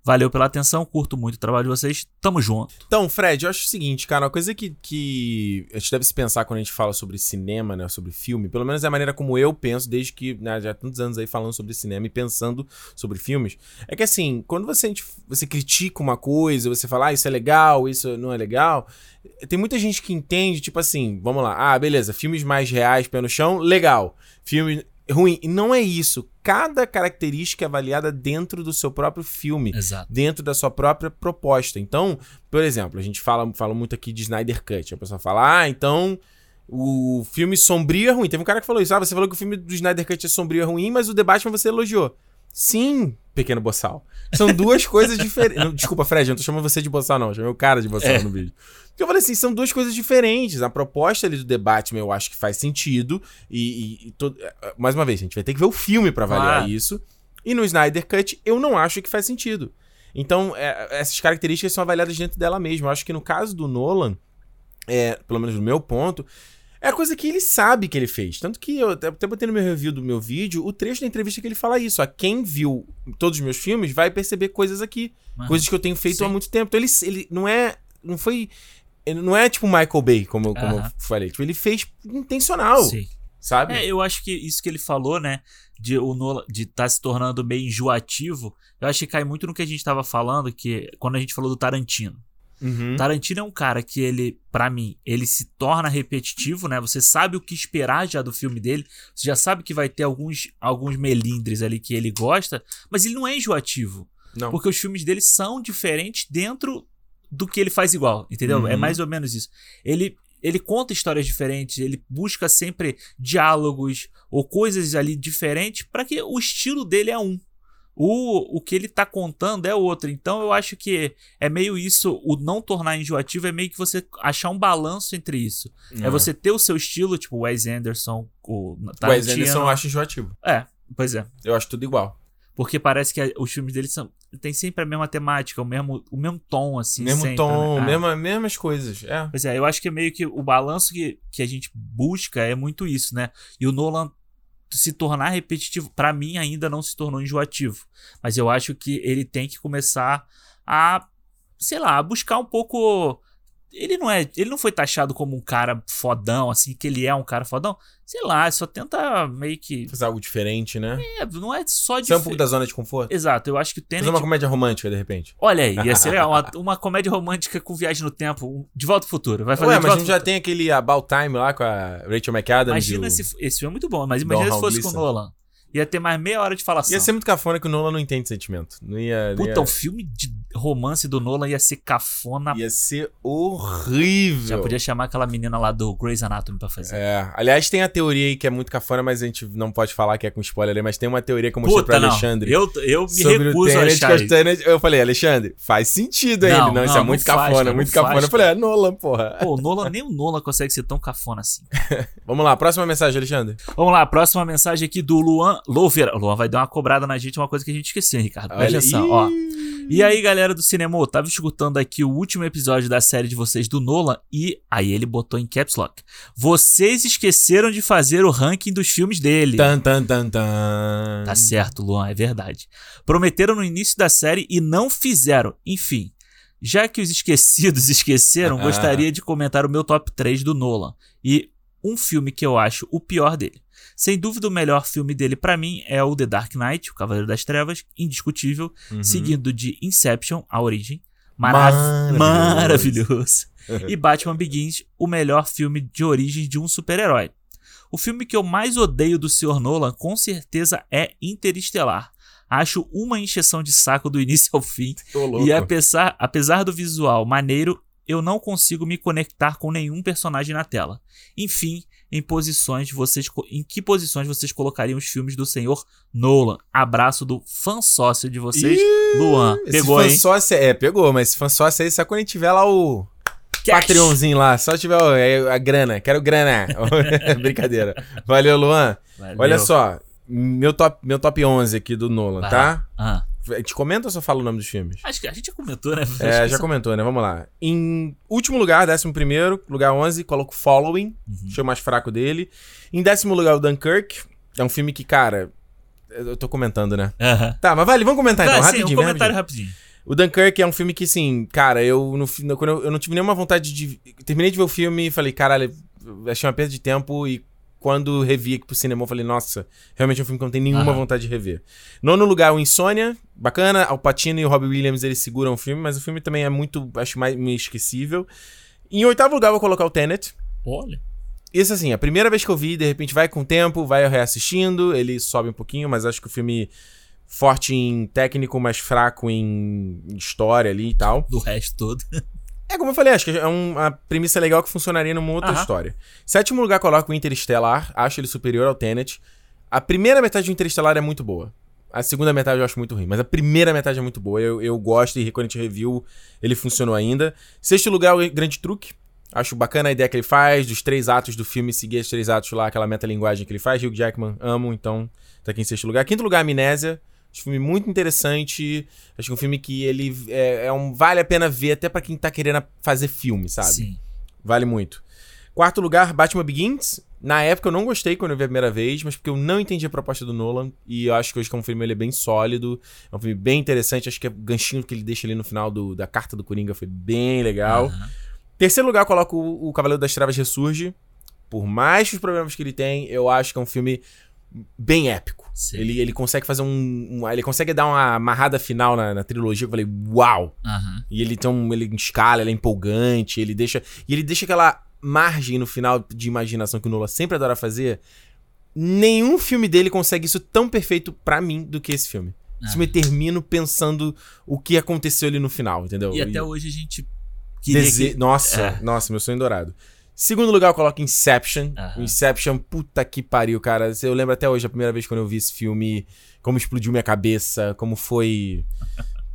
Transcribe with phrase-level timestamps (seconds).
[0.07, 2.73] Valeu pela atenção, curto muito o trabalho de vocês, tamo junto.
[2.87, 6.13] Então, Fred, eu acho o seguinte, cara, uma coisa que, que a gente deve se
[6.13, 9.13] pensar quando a gente fala sobre cinema, né, sobre filme, pelo menos é a maneira
[9.13, 12.09] como eu penso, desde que, né, já há tantos anos aí falando sobre cinema e
[12.09, 12.65] pensando
[12.95, 14.93] sobre filmes, é que assim, quando você,
[15.27, 18.87] você critica uma coisa, você fala, ah, isso é legal, isso não é legal,
[19.49, 23.19] tem muita gente que entende, tipo assim, vamos lá, ah, beleza, filmes mais reais, pé
[23.19, 24.15] no chão, legal.
[24.45, 25.39] Filme ruim.
[25.41, 26.27] E não é isso.
[26.43, 30.11] Cada característica é avaliada dentro do seu próprio filme Exato.
[30.11, 31.79] dentro da sua própria proposta.
[31.79, 32.17] Então,
[32.49, 34.93] por exemplo, a gente fala, fala muito aqui de Snyder Cut.
[34.93, 36.17] A pessoa fala, ah, então
[36.67, 38.29] o filme sombrio é ruim.
[38.29, 38.93] Teve um cara que falou isso.
[38.93, 41.13] Ah, você falou que o filme do Snyder Cut é sombrio é ruim, mas o
[41.15, 42.15] The Batman você elogiou.
[42.51, 44.05] Sim, pequeno boçal.
[44.33, 45.73] São duas coisas diferentes.
[45.75, 47.27] Desculpa, Fred, eu não tô chamando você de boçal, não.
[47.29, 48.23] Eu chamei o cara de boçal É.
[48.23, 48.51] no vídeo.
[48.97, 50.63] Porque eu falei assim, são duas coisas diferentes.
[50.63, 53.21] A proposta ali do Batman eu acho que faz sentido.
[53.47, 53.59] E,
[54.05, 54.35] e- e todo-
[54.75, 56.69] mais uma vez, a gente vai ter que ver o filme pra avaliar Claro.
[56.71, 56.99] isso.
[57.45, 59.71] E no Snyder Cut eu não acho que faz sentido.
[60.15, 62.87] Então, é, essas características são avaliadas dentro dela mesma.
[62.87, 64.17] Eu acho que no caso do Nolan,
[64.87, 66.25] é, pelo menos no meu ponto,
[66.81, 68.39] é a coisa que ele sabe que ele fez.
[68.39, 71.39] Tanto que eu até botei no meu review do meu vídeo o trecho da entrevista
[71.39, 72.01] que ele fala isso.
[72.01, 72.87] A quem viu
[73.19, 75.13] todos os meus filmes vai perceber coisas aqui.
[75.47, 76.25] Coisas que eu tenho feito Sim.
[76.25, 76.69] há muito tempo.
[76.75, 77.75] Então ele, ele não é.
[78.03, 78.47] Não foi.
[79.07, 80.91] Ele não é tipo Michael Bay, como, como eu Aham.
[80.99, 81.29] falei.
[81.29, 82.83] Tipo, ele fez intencional.
[82.83, 83.07] Sim.
[83.39, 83.73] Sabe?
[83.73, 85.39] É, eu acho que isso que ele falou, né?
[85.79, 89.53] De o Nolan de estar se tornando meio enjoativo, eu acho que cai muito no
[89.53, 92.21] que a gente tava falando, que quando a gente falou do Tarantino.
[92.59, 92.95] Uhum.
[92.97, 96.81] Tarantino é um cara que ele, pra mim, ele se torna repetitivo, né?
[96.81, 98.85] Você sabe o que esperar já do filme dele,
[99.15, 103.13] você já sabe que vai ter alguns, alguns melindres ali que ele gosta, mas ele
[103.13, 104.09] não é enjoativo.
[104.35, 104.51] Não.
[104.51, 106.87] Porque os filmes dele são diferentes dentro
[107.31, 108.59] do que ele faz igual, entendeu?
[108.59, 108.67] Uhum.
[108.67, 109.49] É mais ou menos isso.
[109.83, 116.21] Ele, ele conta histórias diferentes, ele busca sempre diálogos ou coisas ali diferentes para que
[116.21, 117.39] o estilo dele é um.
[117.99, 120.07] O, o que ele tá contando é outro.
[120.07, 124.05] Então eu acho que é meio isso, o não tornar enjoativo é meio que você
[124.21, 125.73] achar um balanço entre isso.
[125.99, 129.27] É, você ter o seu estilo, tipo o Wes Anderson, o Wes.
[129.27, 130.37] Anderson eu acho enjoativo.
[130.45, 131.25] É, pois é.
[131.43, 132.19] Eu acho tudo igual.
[132.57, 134.11] Porque parece que os filmes dele são,
[134.41, 137.03] tem sempre a mesma temática, o mesmo, o mesmo tom, assim.
[137.03, 137.81] mesmo sempre, tom, né?
[137.81, 137.85] Ah.
[137.85, 139.03] mesma, mesmas coisas.
[139.03, 139.27] É.
[139.29, 142.41] Pois é, eu acho que é meio que o balanço que, que a gente busca
[142.41, 143.29] é muito isso, né?
[143.59, 144.11] E o Nolan
[144.71, 147.85] se tornar repetitivo, pra mim ainda não se tornou enjoativo.
[148.23, 150.25] Mas eu acho que ele tem que começar
[150.65, 151.07] a,
[151.59, 153.21] sei lá, a buscar um pouco.
[153.77, 154.27] Ele não é.
[154.35, 157.77] Ele não foi taxado como um cara fodão, assim, que ele é um cara fodão.
[158.05, 159.87] Sei lá, só tenta meio que.
[159.87, 160.97] Fazer algo diferente, né?
[161.19, 162.07] É, não é só de.
[162.07, 163.11] Sair um pouco da zona de conforto.
[163.11, 164.05] Exato, eu acho que o Tenet.
[164.05, 165.35] Fazer uma comédia romântica, de repente.
[165.39, 166.27] Olha aí, ia ser legal.
[166.27, 168.67] Uma, uma comédia romântica com viagem no tempo.
[168.75, 169.45] De volta ao futuro.
[169.45, 172.33] Vai fazer Ué, mas a gente já tem aquele About Time lá com a Rachel
[172.33, 172.89] McAdams.
[172.89, 173.11] Imagina e o...
[173.11, 173.35] se.
[173.39, 174.97] Esse filme é muito bom, mas imagina se Don fosse Gleason.
[174.97, 175.31] com o Nolan.
[175.73, 176.93] Ia ter mais meia hora de falação.
[176.93, 178.77] Ia ser muito cafona que o Nolan não entende sentimento.
[178.81, 179.29] Não ia.
[179.29, 179.61] não Puta, ia...
[179.61, 182.53] o filme de romance do Nolan ia ser cafona.
[182.55, 184.47] Ia ser horrível.
[184.47, 186.95] Já podia chamar aquela menina lá do Grey's Anatomy pra fazer.
[186.95, 189.93] É, aliás, tem a teoria aí que é muito cafona, mas a gente não pode
[189.93, 192.01] falar que é com spoiler aí, mas tem uma teoria que eu mostrei Puta, pro
[192.01, 192.09] não.
[192.09, 192.51] Alexandre.
[192.51, 196.53] Eu, eu me sobre recuso o a achar Eu falei, Alexandre, faz sentido aí.
[196.53, 198.13] Não, Ele, não, isso não, é muito não faz, cafona, cara, muito não cafona.
[198.13, 199.37] faz, eu falei, é Nolan, porra.
[199.41, 201.61] Pô, Nolan, nem o Nolan consegue ser tão cafona assim.
[202.25, 203.57] Vamos lá, próxima mensagem, Alexandre.
[203.75, 206.15] Vamos lá, próxima mensagem aqui do Luan Louveira.
[206.15, 208.55] O Luan vai dar uma cobrada na gente, uma coisa que a gente esqueceu, Ricardo.
[208.55, 209.29] Presta atenção, ó.
[209.89, 213.35] E aí, galera do cinema, eu tava escutando aqui o último episódio da série de
[213.35, 216.03] vocês do Nolan e aí ele botou em caps lock.
[216.35, 219.55] Vocês esqueceram de fazer o ranking dos filmes dele.
[219.55, 221.23] Tan, tan, tan, tan.
[221.25, 222.67] Tá certo, Luan, é verdade.
[223.05, 225.53] Prometeram no início da série e não fizeram.
[225.65, 226.11] Enfim,
[226.61, 230.93] já que os esquecidos esqueceram, gostaria de comentar o meu top 3 do Nolan
[231.23, 231.49] e
[231.83, 233.61] um filme que eu acho o pior dele.
[233.99, 237.25] Sem dúvida, o melhor filme dele pra mim é o The Dark Knight, o Cavaleiro
[237.27, 239.03] das Trevas, indiscutível, Uhum.
[239.03, 241.01] seguido de Inception, A Origem,
[241.35, 241.73] marav-
[242.15, 242.55] Maravilhoso.
[242.55, 243.45] maravilhoso,
[243.89, 247.31] e Batman Begins, o melhor filme de origem de um super-herói.
[247.91, 249.59] O filme que eu mais odeio do Sr.
[249.59, 252.11] Nolan com certeza é Interestelar.
[252.49, 254.93] Acho uma encheção de saco do início ao fim.
[255.43, 260.63] E apesar, apesar do visual maneiro, eu não consigo me conectar com nenhum personagem na
[260.63, 261.01] tela.
[261.35, 266.57] Enfim, em posições vocês em que posições vocês colocariam os filmes do senhor Nolan?
[266.71, 268.79] Abraço do fã sócio de vocês,
[269.17, 269.57] Luan.
[269.65, 270.17] Esse Pegou, hein?
[270.17, 273.05] sócio, é, pegou, mas esse fã sócio aí só quando a gente tiver lá o
[273.67, 273.81] Cash.
[273.81, 276.67] Patreonzinho lá, só tiver é, a grana, quero grana.
[277.41, 277.93] Brincadeira.
[278.25, 278.95] Valeu, Luan.
[279.19, 279.35] Valeu.
[279.39, 282.85] Olha só, meu top, meu top 11 aqui do Nolan, Vai tá?
[282.97, 284.99] Ah, A gente comenta ou só fala o nome dos filmes?
[285.03, 286.03] acho que a gente já comentou, né?
[286.03, 287.03] Acho É, já isso- comentou, né?
[287.03, 287.47] Vamos lá.
[287.61, 291.47] Em último lugar, décimo primeiro, lugar 11, coloco Following, Uhum.
[291.49, 292.49] achei o mais fraco dele.
[292.91, 294.21] Em décimo lugar, o Dunkirk.
[294.57, 295.51] É um filme que, cara,
[296.09, 297.13] eu tô comentando, né?
[297.61, 299.67] Tá, mas vale, vamos comentar então, Tá, sim, um rapidinho, bem comentário rapidinho.
[299.67, 299.87] rapidinho.
[300.05, 303.13] O Dunkirk é um filme que, assim, cara, eu, no, quando eu, eu não tive
[303.13, 303.97] nenhuma vontade de.
[304.25, 305.69] Terminei de ver o filme e falei, caralho,
[306.27, 307.43] achei uma perda de tempo e
[307.79, 310.51] quando revi aqui pro cinema, eu falei, nossa, realmente é um filme que eu não
[310.51, 310.93] tenho nenhuma Aham.
[310.93, 311.61] vontade de rever.
[312.01, 313.83] Nono lugar, o Insônia, bacana.
[313.83, 316.49] Al Pacino e o Robbie Williams eles seguram o filme, mas o filme também é
[316.49, 318.27] muito, acho mais meio esquecível.
[318.91, 320.33] Em oitavo lugar, eu vou colocar o Tenet.
[320.65, 320.99] Olha.
[321.53, 324.07] Isso assim, a primeira vez que eu vi, de repente vai com o tempo, vai
[324.07, 326.69] reassistindo, ele sobe um pouquinho, mas acho que o filme
[327.25, 331.25] forte em técnico, mas fraco em história ali e tal.
[331.29, 332.03] Do resto todo.
[332.69, 335.51] É como eu falei, acho que é um- uma premissa legal que funcionaria numa outra
[335.51, 335.59] Aham.
[335.61, 335.95] história.
[336.25, 339.21] Sétimo lugar, coloco o Interestelar, acho ele superior ao Tenet.
[339.71, 341.53] A primeira metade do Interestelar é muito boa.
[341.97, 344.39] A segunda metade eu acho muito ruim, mas a primeira metade é muito boa.
[344.39, 346.05] Eu, eu gosto e quando a gente review,
[346.43, 347.33] ele funcionou ainda.
[347.59, 348.93] Sexto lugar, o Grande Truque.
[349.33, 352.29] Acho bacana a ideia que ele faz, dos três atos do filme, seguir os três
[352.29, 353.81] atos lá, aquela metalinguagem que ele faz.
[353.81, 355.09] Hugh Jackman, amo, então
[355.43, 356.05] tá aqui em sexto lugar.
[356.05, 357.01] Quinto lugar, Amnésia.
[357.33, 358.87] Acho um filme muito interessante.
[359.17, 361.89] Acho que é um filme que ele é, é um, vale a pena ver, até
[361.89, 363.69] pra quem tá querendo fazer filme, sabe?
[363.69, 363.97] Sim.
[364.45, 365.03] Vale muito.
[365.55, 366.99] Quarto lugar, Batman Begins.
[367.21, 369.59] Na época eu não gostei quando eu vi a primeira vez, mas porque eu não
[369.59, 370.71] entendi a proposta do Nolan.
[370.85, 372.79] E eu acho que hoje é um filme ele é bem sólido.
[373.11, 374.07] É um filme bem interessante.
[374.07, 376.73] Acho que o ganchinho que ele deixa ali no final do- da carta do Coringa
[376.75, 377.85] foi bem legal.
[377.87, 378.09] Aham.
[378.57, 380.93] Terceiro lugar, eu coloco o, o Cavaleiro das Trevas Ressurge.
[381.49, 384.01] Por mais que os problemas que ele tem, eu acho que é um filme
[384.77, 385.49] bem épico.
[385.53, 385.77] Sim.
[385.77, 389.65] Ele, ele consegue fazer um, um- Ele consegue dar uma amarrada final na, na trilogia.
[389.65, 390.55] Eu falei, uau!
[390.65, 391.03] Aham.
[391.09, 393.81] E ele tem um, ele escala, ele é empolgante, ele deixa.
[394.07, 397.99] E ele deixa aquela margem no final de imaginação que o Nolan sempre adora fazer.
[398.75, 402.33] Nenhum filme dele consegue isso tão perfeito pra mim do que esse filme.
[402.61, 402.71] Esse Ah.
[402.71, 404.15] filme eu termino pensando
[404.45, 406.13] o que aconteceu ali no final, entendeu?
[406.13, 407.07] E até hoje a gente
[407.61, 408.17] queria Dese- que...
[408.17, 408.81] Nossa, É.
[408.81, 409.73] nossa, meu sonho dourado.
[410.15, 411.71] Segundo lugar, eu coloco Inception.
[411.97, 413.91] Inception, puta que pariu, cara.
[414.01, 416.07] Eu lembro até hoje, a primeira vez quando eu vi esse filme,
[416.41, 418.65] como explodiu minha cabeça, como foi.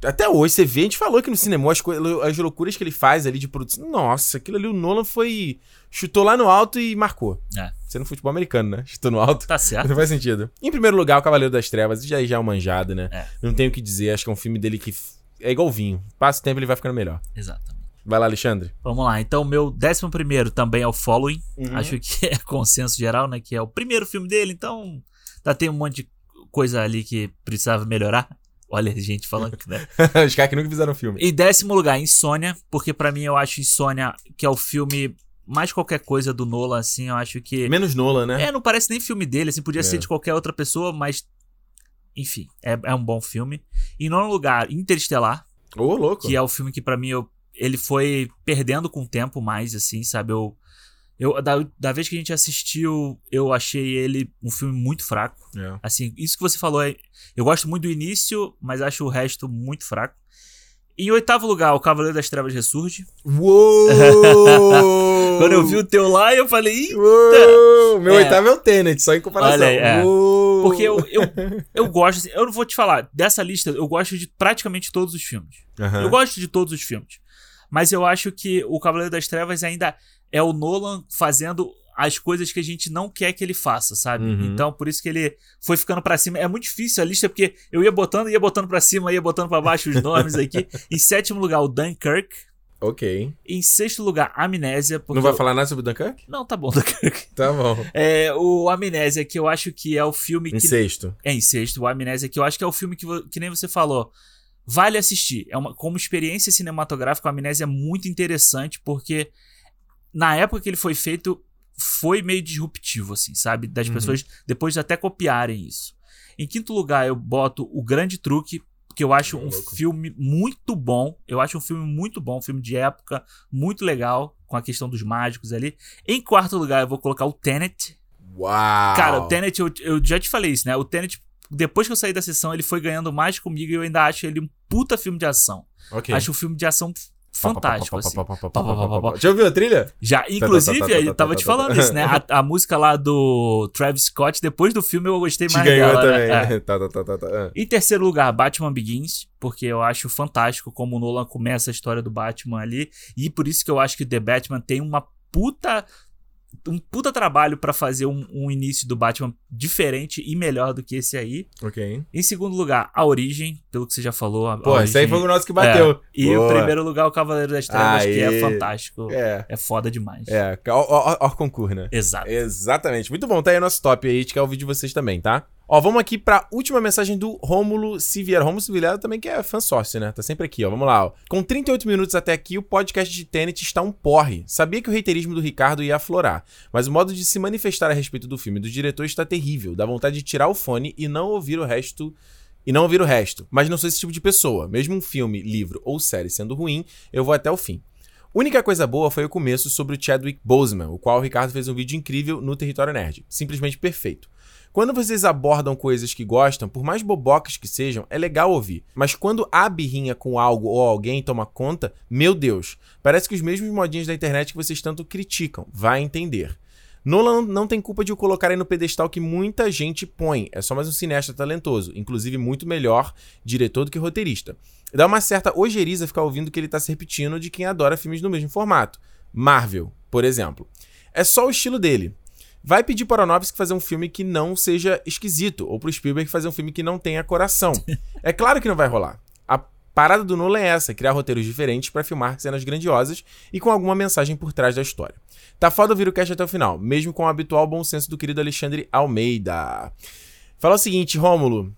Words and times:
Até 0.05 0.29
hoje, 0.29 0.55
você 0.55 0.65
vê, 0.65 0.81
a 0.81 0.85
gente 0.85 0.99
falou 0.99 1.19
aqui 1.19 1.31
no 1.31 1.37
cinema, 1.37 1.71
as, 1.71 1.81
as 2.25 2.39
loucuras 2.39 2.77
que 2.77 2.83
ele 2.83 2.91
faz 2.91 3.27
ali 3.27 3.39
de 3.39 3.47
produção. 3.47 3.89
Nossa, 3.89 4.39
aquilo 4.39 4.57
ali, 4.57 4.67
o 4.67 4.73
Nolan 4.73 5.05
foi. 5.05 5.61
Chutou 5.91 6.25
lá 6.25 6.37
no 6.37 6.49
alto 6.49 6.81
e 6.81 6.97
marcou. 6.97 7.41
É. 7.57 7.71
Você 7.87 7.99
no 7.99 8.05
futebol 8.05 8.31
americano, 8.31 8.77
né? 8.77 8.85
Chutou 8.87 9.11
no 9.11 9.21
alto. 9.21 9.47
Tá 9.47 9.59
certo. 9.59 9.89
Não 9.89 9.95
faz 9.95 10.09
sentido. 10.09 10.51
Em 10.63 10.71
primeiro 10.71 10.97
lugar, 10.97 11.19
o 11.19 11.23
Cavaleiro 11.23 11.53
das 11.53 11.69
Trevas. 11.69 12.05
Já, 12.05 12.25
já 12.25 12.37
é 12.37 12.39
uma 12.39 12.53
manjada, 12.53 12.95
né? 12.95 13.09
É. 13.13 13.27
Não 13.43 13.53
tenho 13.53 13.69
o 13.69 13.73
que 13.73 13.81
dizer. 13.81 14.11
Acho 14.11 14.25
que 14.25 14.31
é 14.31 14.33
um 14.33 14.37
filme 14.37 14.59
dele 14.59 14.79
que 14.79 14.95
é 15.41 15.51
igual 15.51 15.71
vinho. 15.71 16.03
Passa 16.19 16.41
o 16.41 16.43
tempo 16.43 16.59
ele 16.59 16.67
vai 16.67 16.77
ficando 16.77 16.95
melhor. 16.95 17.21
Exatamente. 17.37 17.83
Vai 18.05 18.19
lá, 18.19 18.27
Alexandre. 18.27 18.73
Vamos 18.83 19.05
lá. 19.05 19.21
Então, 19.21 19.45
meu 19.45 19.71
décimo 19.71 20.11
primeiro 20.11 20.51
também 20.51 20.83
é 20.83 20.87
o 20.87 20.93
Following. 20.93 21.41
Uhum. 21.57 21.77
Acho 21.77 21.99
que 22.01 22.27
é 22.33 22.39
consenso 22.39 22.97
geral, 22.99 23.29
né? 23.29 23.39
Que 23.39 23.55
é 23.55 23.63
o 23.63 23.67
primeiro 23.67 24.07
filme 24.07 24.27
dele, 24.27 24.53
então... 24.53 25.03
Ainda 25.45 25.55
tem 25.57 25.69
um 25.69 25.73
monte 25.73 25.97
de 25.97 26.09
coisa 26.51 26.83
ali 26.83 27.03
que 27.03 27.31
precisava 27.45 27.85
melhorar. 27.85 28.29
Olha, 28.75 28.99
gente 28.99 29.29
falando 29.29 29.55
que, 29.55 29.69
né? 29.69 29.87
Os 30.27 30.35
caras 30.35 30.49
que 30.49 30.57
nunca 30.57 30.71
fizeram 30.71 30.95
filme. 30.95 31.21
Em 31.21 31.31
décimo 31.33 31.75
lugar, 31.75 32.01
Insônia, 32.01 32.57
porque 32.71 32.95
pra 32.95 33.13
mim 33.13 33.21
eu 33.23 33.37
acho 33.37 33.61
Insônia 33.61 34.15
que 34.35 34.47
é 34.47 34.49
o 34.49 34.57
filme 34.57 35.15
mais 35.47 35.71
qualquer 35.73 35.99
coisa 35.99 36.33
do 36.33 36.47
Nolan, 36.47 36.79
assim, 36.79 37.09
eu 37.09 37.15
acho 37.17 37.43
que... 37.43 37.69
Menos 37.69 37.95
Nolan, 37.95 38.25
né? 38.25 38.45
É, 38.45 38.53
não 38.53 38.63
parece 38.63 38.89
nem 38.89 38.99
filme 38.99 39.27
dele, 39.27 39.51
assim, 39.51 39.61
podia 39.61 39.81
É. 39.81 39.83
ser 39.83 39.99
de 39.99 40.09
qualquer 40.09 40.33
outra 40.33 40.53
pessoa, 40.55 40.91
mas... 40.91 41.27
Enfim, 42.17 42.47
é, 42.65 42.79
é 42.85 42.95
um 42.95 43.05
bom 43.05 43.21
filme. 43.21 43.63
Em 44.01 44.09
nono 44.09 44.29
lugar, 44.31 44.71
Interestelar, 44.73 45.45
Ô, 45.77 45.95
louco. 45.97 46.27
que 46.27 46.35
é 46.35 46.41
o 46.41 46.49
filme 46.49 46.73
que 46.73 46.81
pra 46.81 46.97
mim 46.97 47.09
eu, 47.09 47.29
ele 47.55 47.77
foi 47.77 48.31
perdendo 48.45 48.89
com 48.89 49.03
o 49.03 49.09
tempo 49.09 49.41
mais, 49.43 49.75
assim, 49.75 50.03
sabe? 50.03 50.33
Eu, 50.33 50.57
eu 51.23 51.41
da, 51.41 51.65
da 51.79 51.93
vez 51.93 52.09
que 52.09 52.17
a 52.17 52.19
gente 52.19 52.33
assistiu, 52.33 53.17
eu 53.31 53.53
achei 53.53 53.97
ele 53.97 54.29
um 54.43 54.51
filme 54.51 54.75
muito 54.75 55.05
fraco. 55.07 55.37
É. 55.57 55.79
Assim, 55.83 56.13
isso 56.17 56.37
que 56.37 56.43
você 56.43 56.59
falou 56.59 56.83
é. 56.83 56.97
Eu 57.37 57.45
gosto 57.45 57.69
muito 57.69 57.85
do 57.85 57.91
início, 57.91 58.55
mas 58.61 58.83
acho 58.83 59.05
o 59.05 59.09
resto 59.09 59.49
muito 59.49 59.85
fraco. 59.87 60.17
Em 60.99 61.11
oitavo 61.11 61.47
lugar, 61.47 61.75
o 61.75 61.81
Cavaleiro 61.81 62.15
das 62.15 62.29
Trevas 62.29 62.53
ressurge. 62.53 63.07
Uou! 63.25 63.89
Quando 65.39 65.53
eu 65.53 65.65
vi 65.67 65.77
o 65.77 65.85
teu 65.85 66.09
lá, 66.09 66.35
eu 66.35 66.47
falei! 66.49 66.95
Uou! 66.95 68.01
Meu 68.01 68.15
É. 68.15 68.19
oitavo 68.19 68.49
é 68.49 68.53
o 68.53 68.59
Tenet, 68.59 69.01
só 69.01 69.15
em 69.15 69.21
comparação. 69.21 69.55
Olha 69.55 69.67
aí, 69.69 69.77
é. 69.77 70.03
Porque 70.63 70.83
eu, 70.83 70.99
eu, 71.11 71.23
eu 71.75 71.89
gosto, 71.89 72.19
assim, 72.19 72.31
eu 72.35 72.45
não 72.45 72.53
vou 72.53 72.65
te 72.65 72.75
falar, 72.75 73.09
dessa 73.13 73.43
lista, 73.43 73.71
eu 73.71 73.87
gosto 73.89 74.19
de 74.19 74.27
praticamente 74.39 74.93
todos 74.93 75.15
os 75.15 75.23
filmes. 75.23 75.57
Aham. 75.81 76.03
Eu 76.03 76.11
gosto 76.11 76.39
de 76.39 76.47
todos 76.49 76.73
os 76.73 76.83
filmes. 76.83 77.19
Mas 77.71 77.91
eu 77.91 78.05
acho 78.05 78.31
que 78.31 78.63
o 78.67 78.79
Cavaleiro 78.79 79.11
das 79.11 79.27
Trevas 79.27 79.65
ainda 79.65 79.97
é 80.33 80.43
o 80.43 80.53
Nolan 80.53 81.05
fazendo 81.09 81.71
as 81.95 82.19
coisas 82.19 82.51
que 82.51 82.59
a 82.59 82.65
gente 82.65 82.91
não 82.91 83.09
quer 83.09 83.33
que 83.35 83.45
ele 83.45 83.53
faça, 83.53 83.95
sabe? 83.95 84.25
Uhum. 84.25 84.47
Então, 84.47 84.73
por 84.73 84.89
isso 84.89 85.03
que 85.03 85.09
ele 85.11 85.37
foi 85.61 85.77
ficando 85.77 86.01
pra 86.01 86.17
cima. 86.17 86.39
É 86.39 86.49
muito 86.49 86.65
difícil 86.65 87.03
a 87.03 87.07
lista, 87.07 87.29
porque 87.29 87.55
eu 87.71 87.85
ia 87.85 87.93
botando, 87.93 88.31
ia 88.31 88.41
botando 88.41 88.67
pra 88.67 88.81
cima, 88.81 89.13
ia 89.13 89.21
botando 89.21 89.49
pra 89.51 89.61
baixo 89.61 89.91
os 89.91 90.03
nomes 90.03 90.35
aqui. 90.35 90.67
em 90.91 90.99
sétimo 90.99 91.39
lugar, 91.39 91.61
o 91.61 91.69
Dunkirk. 91.69 92.35
Ok. 92.81 93.33
Em 93.47 93.63
sexto 93.63 94.03
lugar, 94.03 94.33
Amnésia. 94.35 94.99
Porque 94.99 95.15
Não 95.15 95.23
vai 95.23 95.35
falar 95.35 95.55
nada 95.55 95.69
sobre 95.69 95.85
Dunkirk? 95.85 96.25
Não, 96.27 96.45
tá 96.45 96.57
bom, 96.57 96.71
Dunkirk. 96.75 97.29
Tá 97.35 97.53
bom. 97.53 97.87
É, 97.95 98.33
o 98.35 98.69
Amnésia, 98.69 99.25
que 99.25 99.39
eu 99.39 99.47
acho 99.47 99.71
que 99.71 99.97
é 99.97 100.05
o 100.05 100.13
filme 100.13 100.49
Em 100.49 100.55
que 100.55 100.61
sexto. 100.61 101.15
é, 101.23 101.33
em 101.33 101.41
sexto, 101.41 101.83
o 101.83 101.87
Amnésia, 101.87 102.29
que 102.29 102.39
eu 102.41 102.43
acho 102.43 102.59
que 102.59 102.65
é 102.65 102.67
o 102.67 102.73
filme 102.73 102.97
que, 102.97 103.07
que 103.29 103.39
nem 103.39 103.51
você 103.51 103.69
falou. 103.69 104.11
Vale 104.67 104.99
assistir. 104.99 105.47
É 105.51 105.57
uma, 105.57 105.75
como 105.75 105.97
experiência 105.97 106.51
cinematográfica, 106.51 107.29
o 107.29 107.31
Amnésia 107.31 107.65
é 107.65 107.67
muito 107.67 108.09
interessante, 108.09 108.81
porque 108.85 109.31
na 110.13 110.35
época 110.37 110.61
que 110.61 110.69
ele 110.69 110.77
foi 110.77 110.95
feito, 110.95 111.43
foi 111.79 112.23
meio 112.23 112.43
disruptivo, 112.43 113.15
assim, 113.15 113.35
sabe? 113.35 113.67
Das 113.67 113.89
Uhum. 113.89 113.95
pessoas 113.95 114.25
depois 114.47 114.77
até 114.79 114.97
copiarem 114.97 115.67
isso. 115.67 115.95
Em 116.39 116.47
quinto 116.47 116.73
lugar, 116.73 117.07
eu 117.07 117.15
boto 117.17 117.69
O 117.73 117.83
Grande 117.83 118.19
Truque, 118.19 118.63
que 118.95 119.03
eu 119.03 119.13
acho 119.13 119.39
um 119.39 119.49
louco. 119.49 119.75
filme 119.75 120.15
muito 120.19 120.77
bom. 120.77 121.19
Eu 121.27 121.41
acho 121.41 121.57
um 121.57 121.61
filme 121.61 121.85
muito 121.85 122.21
bom, 122.21 122.39
um 122.39 122.43
filme 122.43 122.61
de 122.61 122.77
época, 122.77 123.25
muito 123.51 123.85
legal, 123.85 124.37
com 124.47 124.57
a 124.57 124.63
questão 124.63 124.89
dos 124.89 125.03
mágicos 125.03 125.53
ali. 125.53 125.77
Em 126.07 126.21
quarto 126.21 126.59
lugar, 126.59 126.83
eu 126.83 126.89
vou 126.89 126.99
colocar 126.99 127.25
o 127.25 127.33
Tenet, 127.33 127.99
Uau! 128.35 128.97
Cara, 128.97 129.21
o 129.21 129.29
Tenet, 129.29 129.59
eu, 129.61 129.71
eu 129.81 130.03
já 130.03 130.19
te 130.19 130.29
falei 130.29 130.53
isso, 130.53 130.67
né? 130.67 130.75
O 130.75 130.85
Tenet, 130.85 131.23
depois 131.51 131.87
que 131.87 131.93
eu 131.93 131.97
saí 131.97 132.15
da 132.15 132.23
sessão, 132.23 132.55
ele 132.55 132.63
foi 132.63 132.81
ganhando 132.81 133.13
mais 133.13 133.39
comigo 133.39 133.71
e 133.71 133.75
eu 133.75 133.83
ainda 133.83 134.07
acho 134.07 134.27
ele 134.27 134.41
um 134.41 134.49
puta 134.69 134.97
filme 134.97 135.19
de 135.19 135.27
ação. 135.27 135.67
Ok. 135.91 136.15
Acho 136.15 136.31
um 136.31 136.35
filme 136.35 136.57
de 136.57 136.65
ação 136.65 136.93
fantástico, 137.33 137.99
assim. 137.99 138.17
Já 139.17 139.31
ouviu 139.31 139.47
a 139.47 139.51
trilha? 139.51 139.93
Já, 140.01 140.25
inclusive, 140.29 140.79
tá, 140.79 140.87
tá, 140.87 140.93
tá, 140.93 141.01
eu 141.01 141.15
tava 141.15 141.35
te 141.35 141.45
falando 141.45 141.79
isso, 141.79 141.93
né? 141.93 142.05
A, 142.05 142.39
a 142.39 142.43
música 142.43 142.77
lá 142.77 142.97
do 142.97 143.69
Travis 143.75 144.05
Scott, 144.05 144.41
depois 144.41 144.75
do 144.75 144.83
filme 144.83 145.09
eu 145.09 145.19
gostei 145.19 145.49
Te 145.49 145.55
mais 145.55 145.67
ganhou 145.67 145.89
dela. 145.89 146.01
também. 146.03 146.29
né? 146.29 146.55
É. 146.57 146.61
Tá, 146.63 146.79
tá, 146.79 146.89
tá, 146.89 147.05
tá, 147.05 147.19
tá. 147.19 147.27
Ah. 147.27 147.51
Em 147.57 147.67
terceiro 147.67 148.05
lugar, 148.05 148.31
Batman 148.33 148.73
Begins, 148.73 149.27
porque 149.41 149.67
eu 149.67 149.83
acho 149.83 150.09
fantástico 150.09 150.71
como 150.71 150.97
o 150.97 151.01
Nolan 151.01 151.25
começa 151.25 151.71
a 151.71 151.73
história 151.73 152.01
do 152.03 152.11
Batman 152.11 152.61
ali. 152.61 152.91
E 153.17 153.29
por 153.29 153.49
isso 153.49 153.65
que 153.65 153.71
eu 153.71 153.81
acho 153.81 153.97
que 153.97 154.07
The 154.07 154.21
Batman 154.21 154.61
tem 154.61 154.81
uma 154.81 155.05
puta. 155.33 155.85
Um 156.69 156.79
puta 156.79 157.13
trabalho 157.13 157.57
pra 157.57 157.73
fazer 157.73 158.07
um, 158.07 158.27
um 158.33 158.51
início 158.51 158.87
do 158.87 158.95
Batman 158.95 159.35
diferente 159.51 160.23
e 160.25 160.37
melhor 160.37 160.73
do 160.73 160.83
que 160.83 160.97
esse 160.97 161.17
aí. 161.17 161.47
Ok. 161.63 162.03
Em 162.13 162.23
segundo 162.23 162.55
lugar, 162.57 162.91
A 162.95 163.05
Origem, 163.05 163.63
pelo 163.71 163.87
que 163.87 163.93
você 163.95 164.03
já 164.03 164.13
falou. 164.13 164.49
A, 164.49 164.59
Pô, 164.59 164.77
a 164.77 164.85
esse 164.85 164.97
aí 164.99 165.09
foi 165.09 165.19
o 165.19 165.27
nosso 165.27 165.47
que 165.47 165.53
bateu. 165.53 165.93
É. 165.93 165.99
E 166.15 166.37
o 166.37 166.49
primeiro 166.49 166.83
lugar, 166.83 167.07
O 167.07 167.11
Cavaleiro 167.11 167.53
das 167.53 167.67
Trevas, 167.67 168.05
que 168.05 168.21
é 168.21 168.41
fantástico. 168.41 169.09
É, 169.11 169.45
É. 169.49 169.57
foda 169.57 169.91
demais. 169.91 170.27
É, 170.29 170.59
ó, 170.69 170.87
ó, 170.89 171.17
ó, 171.21 171.31
concurso, 171.31 171.75
né? 171.75 171.89
Exato. 171.93 172.29
Exatamente. 172.31 173.11
Muito 173.11 173.27
bom, 173.27 173.43
tá 173.43 173.51
aí 173.51 173.57
o 173.59 173.61
nosso 173.61 173.81
top 173.83 174.07
aí, 174.09 174.19
a 174.19 174.21
gente 174.23 174.35
quer 174.35 174.41
ouvir 174.43 174.57
de 174.57 174.65
vocês 174.65 174.93
também, 174.93 175.21
tá? 175.21 175.47
Ó, 175.69 175.81
vamos 175.81 176.01
aqui 176.01 176.19
pra 176.19 176.47
última 176.53 176.81
mensagem 176.81 177.17
do 177.17 177.39
Rômulo 177.43 177.99
Siviero. 178.01 178.45
Rômulo 178.45 178.61
Siviero 178.61 178.99
também 178.99 179.19
que 179.19 179.29
é 179.29 179.43
fã 179.43 179.61
sócio, 179.61 179.99
né? 179.99 180.13
Tá 180.13 180.23
sempre 180.23 180.45
aqui, 180.45 180.65
ó. 180.65 180.71
Vamos 180.71 180.87
lá, 180.87 181.07
ó. 181.07 181.13
Com 181.29 181.43
38 181.43 181.87
minutos 181.89 182.15
até 182.15 182.33
aqui, 182.33 182.59
o 182.59 182.63
podcast 182.63 183.15
de 183.15 183.25
Tenet 183.25 183.63
está 183.63 183.81
um 183.81 183.93
porre. 183.93 184.45
Sabia 184.47 184.83
que 184.83 184.91
o 184.91 184.93
reiterismo 184.93 185.35
do 185.35 185.41
Ricardo 185.41 185.83
ia 185.83 185.97
aflorar, 185.97 186.45
mas 186.73 186.87
o 186.87 186.93
modo 186.93 187.15
de 187.15 187.25
se 187.25 187.39
manifestar 187.39 187.91
a 187.91 187.95
respeito 187.95 188.27
do 188.27 188.37
filme 188.37 188.61
do 188.61 188.69
diretor 188.69 189.05
está 189.05 189.25
terrível. 189.25 189.75
Dá 189.75 189.87
vontade 189.87 190.17
de 190.17 190.23
tirar 190.23 190.49
o 190.49 190.55
fone 190.55 190.95
e 190.99 191.09
não 191.09 191.29
ouvir 191.29 191.59
o 191.59 191.65
resto 191.65 192.15
e 192.67 192.73
não 192.73 192.83
ouvir 192.83 193.01
o 193.01 193.05
resto. 193.05 193.47
Mas 193.51 193.69
não 193.69 193.79
sou 193.79 193.89
esse 193.89 193.99
tipo 193.99 194.13
de 194.13 194.21
pessoa. 194.21 194.69
Mesmo 194.69 194.95
um 194.95 195.01
filme, 195.01 195.43
livro 195.43 195.81
ou 195.85 195.99
série 195.99 196.29
sendo 196.31 196.55
ruim, 196.55 196.85
eu 197.13 197.25
vou 197.25 197.35
até 197.35 197.51
o 197.51 197.57
fim. 197.57 197.83
Única 198.35 198.63
coisa 198.63 198.87
boa 198.87 199.11
foi 199.11 199.27
o 199.27 199.29
começo 199.29 199.69
sobre 199.69 199.95
o 199.95 200.03
Chadwick 200.03 200.41
Boseman, 200.43 200.89
o 200.89 200.99
qual 200.99 201.19
o 201.19 201.21
Ricardo 201.21 201.53
fez 201.53 201.69
um 201.69 201.75
vídeo 201.75 201.97
incrível 201.97 202.41
no 202.41 202.57
Território 202.57 202.93
Nerd. 202.93 203.25
Simplesmente 203.29 203.77
perfeito. 203.77 204.32
Quando 204.73 204.95
vocês 204.95 205.23
abordam 205.23 205.77
coisas 205.77 206.15
que 206.15 206.25
gostam, 206.25 206.67
por 206.67 206.83
mais 206.83 207.03
bobocas 207.03 207.59
que 207.59 207.69
sejam, 207.69 208.07
é 208.09 208.17
legal 208.17 208.51
ouvir. 208.51 208.83
Mas 208.95 209.15
quando 209.15 209.47
a 209.53 209.69
birrinha 209.69 210.15
com 210.15 210.39
algo 210.39 210.67
ou 210.67 210.81
alguém 210.81 211.23
toma 211.23 211.45
conta, 211.45 211.93
meu 212.09 212.35
Deus, 212.35 212.79
parece 213.03 213.29
que 213.29 213.35
os 213.35 213.43
mesmos 213.43 213.71
modinhos 213.71 214.07
da 214.07 214.15
internet 214.15 214.53
que 214.53 214.57
vocês 214.57 214.81
tanto 214.81 215.05
criticam. 215.05 215.67
Vai 215.71 216.01
entender. 216.01 216.59
Nolan 217.05 217.43
não 217.43 217.67
tem 217.67 217.83
culpa 217.83 218.03
de 218.03 218.15
o 218.15 218.17
colocarem 218.17 218.57
no 218.57 218.65
pedestal 218.65 219.11
que 219.11 219.21
muita 219.21 219.71
gente 219.71 220.07
põe. 220.07 220.49
É 220.53 220.63
só 220.63 220.75
mais 220.75 220.89
um 220.89 220.93
cineasta 220.93 221.35
talentoso, 221.35 221.93
inclusive 221.95 222.39
muito 222.39 222.67
melhor 222.67 223.13
diretor 223.45 223.85
do 223.85 223.91
que 223.91 223.99
roteirista. 223.99 224.57
Dá 224.95 225.05
uma 225.07 225.21
certa 225.21 225.53
ojeriza 225.55 226.07
ficar 226.07 226.23
ouvindo 226.23 226.51
que 226.51 226.59
ele 226.59 226.69
tá 226.69 226.81
se 226.81 226.91
repetindo 226.91 227.39
de 227.39 227.51
quem 227.51 227.67
adora 227.67 227.99
filmes 227.99 228.23
no 228.23 228.31
mesmo 228.31 228.49
formato. 228.49 228.99
Marvel, 229.31 229.93
por 230.11 230.25
exemplo. 230.25 230.67
É 231.13 231.25
só 231.25 231.47
o 231.47 231.51
estilo 231.51 231.79
dele. 231.79 232.15
Vai 232.65 232.85
pedir 232.85 233.05
para 233.05 233.21
o 233.21 233.23
Aronofsky 233.23 233.57
fazer 233.57 233.75
um 233.75 233.81
filme 233.81 234.09
que 234.09 234.23
não 234.23 234.55
seja 234.55 235.03
esquisito, 235.05 235.67
ou 235.69 235.81
pro 235.81 235.93
Spielberg 235.93 236.31
fazer 236.31 236.49
um 236.49 236.53
filme 236.53 236.71
que 236.71 236.83
não 236.83 236.99
tenha 236.99 237.25
coração. 237.25 237.73
É 238.25 238.33
claro 238.33 238.61
que 238.61 238.69
não 238.69 238.77
vai 238.77 238.87
rolar. 238.87 239.19
A 239.49 239.59
parada 239.93 240.23
do 240.23 240.37
Nolan 240.37 240.61
é 240.61 240.69
essa, 240.69 240.95
criar 240.95 241.11
roteiros 241.11 241.45
diferentes 241.45 241.91
para 241.91 242.05
filmar 242.05 242.39
cenas 242.39 242.63
grandiosas 242.63 243.25
e 243.53 243.59
com 243.59 243.69
alguma 243.69 243.97
mensagem 243.97 244.37
por 244.37 244.53
trás 244.53 244.77
da 244.77 244.83
história. 244.83 245.17
Tá 245.59 245.73
foda 245.73 245.93
ouvir 245.93 246.07
o 246.07 246.13
cast 246.13 246.33
até 246.33 246.45
o 246.45 246.47
final, 246.47 246.79
mesmo 246.79 247.13
com 247.13 247.25
o 247.25 247.27
habitual 247.27 247.67
bom 247.67 247.83
senso 247.83 248.09
do 248.09 248.17
querido 248.17 248.41
Alexandre 248.41 248.89
Almeida. 248.93 249.93
Fala 250.57 250.77
o 250.77 250.79
seguinte, 250.79 251.19
Rômulo. 251.19 251.75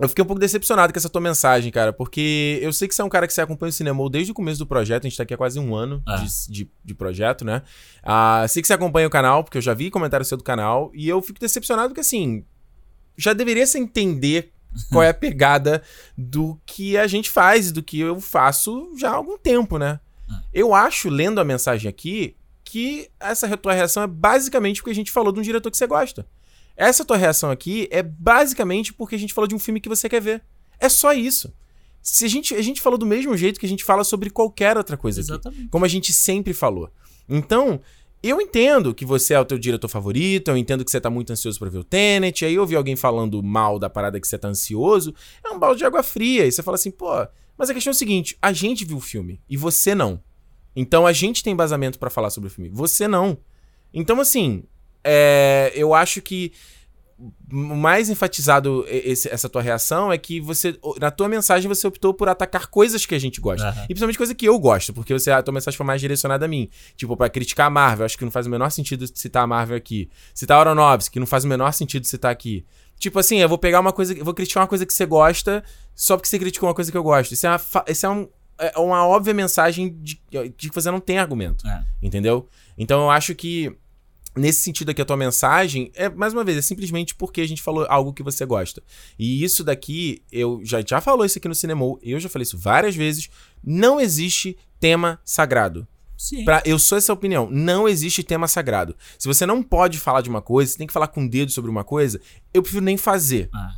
Eu 0.00 0.08
fiquei 0.08 0.22
um 0.24 0.26
pouco 0.26 0.40
decepcionado 0.40 0.92
com 0.92 0.98
essa 0.98 1.08
tua 1.08 1.20
mensagem, 1.20 1.70
cara, 1.70 1.92
porque 1.92 2.58
eu 2.62 2.72
sei 2.72 2.88
que 2.88 2.94
você 2.94 3.02
é 3.02 3.04
um 3.04 3.08
cara 3.10 3.26
que 3.26 3.32
você 3.34 3.40
acompanha 3.42 3.68
o 3.70 3.72
cinema 3.72 4.08
desde 4.10 4.32
o 4.32 4.34
começo 4.34 4.58
do 4.58 4.66
projeto, 4.66 5.06
a 5.06 5.08
gente 5.08 5.16
tá 5.16 5.22
aqui 5.22 5.34
há 5.34 5.36
quase 5.36 5.58
um 5.60 5.74
ano 5.74 6.02
É. 6.08 6.16
de, 6.16 6.50
de, 6.50 6.70
de 6.84 6.94
projeto, 6.94 7.44
né? 7.44 7.62
Ah, 8.02 8.44
sei 8.48 8.62
que 8.62 8.66
você 8.68 8.72
acompanha 8.74 9.06
o 9.06 9.10
canal, 9.10 9.44
porque 9.44 9.58
eu 9.58 9.62
já 9.62 9.74
vi 9.74 9.90
comentário 9.90 10.24
seu 10.24 10.38
do 10.38 10.44
canal, 10.44 10.90
e 10.94 11.08
eu 11.08 11.20
fico 11.20 11.38
decepcionado 11.38 11.88
porque, 11.90 12.00
assim, 12.00 12.44
já 13.16 13.32
deveria 13.34 13.66
se 13.66 13.78
entender 13.78 14.50
qual 14.90 15.02
é 15.02 15.10
a 15.10 15.14
pegada 15.14 15.82
do 16.16 16.58
que 16.64 16.96
a 16.96 17.06
gente 17.06 17.28
faz 17.30 17.70
do 17.70 17.82
que 17.82 18.00
eu 18.00 18.18
faço 18.20 18.90
já 18.98 19.10
há 19.10 19.14
algum 19.14 19.36
tempo, 19.36 19.78
né? 19.78 20.00
Eu 20.54 20.74
acho, 20.74 21.10
lendo 21.10 21.38
a 21.40 21.44
mensagem 21.44 21.88
aqui, 21.90 22.34
que 22.64 23.10
essa 23.20 23.54
tua 23.58 23.74
reação 23.74 24.02
é 24.02 24.06
basicamente 24.06 24.80
porque 24.80 24.92
a 24.92 24.94
gente 24.94 25.12
falou 25.12 25.30
de 25.30 25.38
um 25.38 25.42
diretor 25.42 25.70
que 25.70 25.76
você 25.76 25.86
gosta. 25.86 26.26
Essa 26.76 27.04
tua 27.04 27.16
reação 27.16 27.50
aqui 27.50 27.88
é 27.90 28.02
basicamente 28.02 28.92
porque 28.92 29.14
a 29.14 29.18
gente 29.18 29.34
falou 29.34 29.48
de 29.48 29.54
um 29.54 29.58
filme 29.58 29.80
que 29.80 29.88
você 29.88 30.08
quer 30.08 30.20
ver. 30.20 30.42
É 30.80 30.88
só 30.88 31.12
isso. 31.12 31.52
Se 32.02 32.24
a 32.24 32.28
gente, 32.28 32.54
a 32.54 32.62
gente 32.62 32.80
falou 32.80 32.98
do 32.98 33.06
mesmo 33.06 33.36
jeito 33.36 33.60
que 33.60 33.66
a 33.66 33.68
gente 33.68 33.84
fala 33.84 34.02
sobre 34.02 34.30
qualquer 34.30 34.76
outra 34.76 34.96
coisa 34.96 35.20
aqui. 35.20 35.30
Exatamente. 35.30 35.68
Como 35.68 35.84
a 35.84 35.88
gente 35.88 36.12
sempre 36.12 36.52
falou. 36.52 36.90
Então, 37.28 37.80
eu 38.22 38.40
entendo 38.40 38.94
que 38.94 39.04
você 39.04 39.34
é 39.34 39.40
o 39.40 39.44
teu 39.44 39.58
diretor 39.58 39.88
favorito, 39.88 40.48
eu 40.48 40.56
entendo 40.56 40.84
que 40.84 40.90
você 40.90 41.00
tá 41.00 41.10
muito 41.10 41.32
ansioso 41.32 41.58
pra 41.58 41.68
ver 41.68 41.78
o 41.78 41.84
Tenet, 41.84 42.44
aí 42.44 42.54
eu 42.54 42.62
ouvi 42.62 42.76
alguém 42.76 42.94
falando 42.94 43.42
mal 43.42 43.78
da 43.78 43.90
parada 43.90 44.20
que 44.20 44.28
você 44.28 44.38
tá 44.38 44.48
ansioso, 44.48 45.14
é 45.44 45.50
um 45.50 45.58
balde 45.58 45.78
de 45.78 45.84
água 45.84 46.02
fria, 46.02 46.46
e 46.46 46.52
você 46.52 46.62
fala 46.62 46.76
assim, 46.76 46.90
pô, 46.90 47.08
mas 47.58 47.68
a 47.68 47.74
questão 47.74 47.90
é 47.90 47.94
o 47.94 47.98
seguinte, 47.98 48.36
a 48.40 48.52
gente 48.52 48.84
viu 48.84 48.96
o 48.96 49.00
filme, 49.00 49.40
e 49.48 49.56
você 49.56 49.94
não. 49.94 50.22
Então 50.74 51.06
a 51.06 51.12
gente 51.12 51.42
tem 51.42 51.52
embasamento 51.52 51.98
pra 51.98 52.10
falar 52.10 52.30
sobre 52.30 52.48
o 52.48 52.50
filme, 52.50 52.70
você 52.70 53.08
não. 53.08 53.38
Então, 53.92 54.20
assim, 54.20 54.64
é, 55.04 55.72
eu 55.74 55.94
acho 55.94 56.20
que 56.22 56.52
o 57.52 57.76
mais 57.76 58.10
enfatizado 58.10 58.84
esse- 58.88 59.28
essa 59.28 59.48
tua 59.48 59.62
reação 59.62 60.10
é 60.10 60.18
que 60.18 60.40
você, 60.40 60.76
na 60.98 61.08
tua 61.10 61.28
mensagem, 61.28 61.68
você 61.68 61.86
optou 61.86 62.12
por 62.12 62.28
atacar 62.28 62.66
coisas 62.66 63.06
que 63.06 63.14
a 63.14 63.18
gente 63.18 63.40
gosta. 63.40 63.68
Aham. 63.68 63.84
E 63.84 63.86
principalmente 63.88 64.16
coisa 64.18 64.34
que 64.34 64.44
eu 64.46 64.58
gosto, 64.58 64.92
porque 64.92 65.12
você, 65.12 65.30
a 65.30 65.40
tua 65.42 65.54
mensagem 65.54 65.76
foi 65.76 65.86
mais 65.86 66.00
direcionada 66.00 66.46
a 66.46 66.48
mim. 66.48 66.68
Tipo, 66.96 67.16
pra 67.16 67.28
criticar 67.28 67.66
a 67.68 67.70
Marvel, 67.70 68.04
acho 68.06 68.18
que 68.18 68.24
não 68.24 68.30
faz 68.32 68.46
o 68.46 68.50
menor 68.50 68.70
sentido 68.70 69.06
citar 69.14 69.44
a 69.44 69.46
Marvel 69.46 69.76
aqui. 69.76 70.10
Citar 70.34 70.56
a 70.58 70.60
Aronofsky, 70.70 71.12
que 71.12 71.20
não 71.20 71.26
faz 71.26 71.44
o 71.44 71.48
menor 71.48 71.72
sentido 71.72 72.06
citar 72.06 72.32
aqui. 72.32 72.64
Tipo 72.98 73.18
assim, 73.20 73.38
eu 73.38 73.48
vou 73.48 73.58
pegar 73.58 73.78
uma 73.80 73.92
coisa, 73.92 74.14
vou 74.24 74.34
criticar 74.34 74.62
uma 74.62 74.68
coisa 74.68 74.84
que 74.86 74.92
você 74.94 75.06
gosta 75.06 75.62
só 75.94 76.16
porque 76.16 76.28
você 76.28 76.38
criticou 76.40 76.68
uma 76.68 76.74
coisa 76.74 76.90
que 76.90 76.96
eu 76.96 77.02
gosto. 77.04 77.32
Isso 77.32 77.46
é 77.46 77.50
uma, 77.50 77.60
isso 77.88 78.06
é 78.06 78.08
um- 78.08 78.28
é 78.58 78.78
uma 78.78 79.06
óbvia 79.06 79.34
mensagem 79.34 79.96
de, 80.00 80.20
de 80.56 80.68
que 80.68 80.74
você 80.74 80.90
não 80.90 81.00
tem 81.00 81.18
argumento. 81.18 81.66
É. 81.68 81.84
Entendeu? 82.02 82.48
Então 82.78 83.00
eu 83.02 83.10
acho 83.10 83.34
que 83.34 83.76
nesse 84.36 84.62
sentido 84.62 84.90
aqui 84.90 85.02
a 85.02 85.04
tua 85.04 85.16
mensagem 85.16 85.90
é 85.94 86.08
mais 86.08 86.32
uma 86.32 86.44
vez 86.44 86.58
é 86.58 86.62
simplesmente 86.62 87.14
porque 87.14 87.40
a 87.40 87.46
gente 87.46 87.62
falou 87.62 87.86
algo 87.88 88.12
que 88.12 88.22
você 88.22 88.44
gosta. 88.44 88.82
E 89.18 89.44
isso 89.44 89.62
daqui 89.62 90.22
eu 90.30 90.60
já 90.64 90.82
já 90.86 91.00
falou 91.00 91.24
isso 91.24 91.38
aqui 91.38 91.48
no 91.48 91.54
cinema, 91.54 91.84
eu 92.02 92.18
já 92.18 92.28
falei 92.28 92.44
isso 92.44 92.58
várias 92.58 92.96
vezes, 92.96 93.28
não 93.62 94.00
existe 94.00 94.56
tema 94.80 95.20
sagrado. 95.24 95.86
Sim. 96.22 96.44
Pra, 96.44 96.62
eu 96.64 96.78
sou 96.78 96.96
essa 96.96 97.12
opinião. 97.12 97.48
Não 97.50 97.88
existe 97.88 98.22
tema 98.22 98.46
sagrado. 98.46 98.94
Se 99.18 99.26
você 99.26 99.44
não 99.44 99.60
pode 99.60 99.98
falar 99.98 100.20
de 100.20 100.30
uma 100.30 100.40
coisa, 100.40 100.70
você 100.70 100.78
tem 100.78 100.86
que 100.86 100.92
falar 100.92 101.08
com 101.08 101.24
o 101.24 101.28
dedo 101.28 101.50
sobre 101.50 101.68
uma 101.68 101.82
coisa, 101.82 102.20
eu 102.54 102.62
prefiro 102.62 102.84
nem 102.84 102.96
fazer. 102.96 103.50
Ah. 103.52 103.74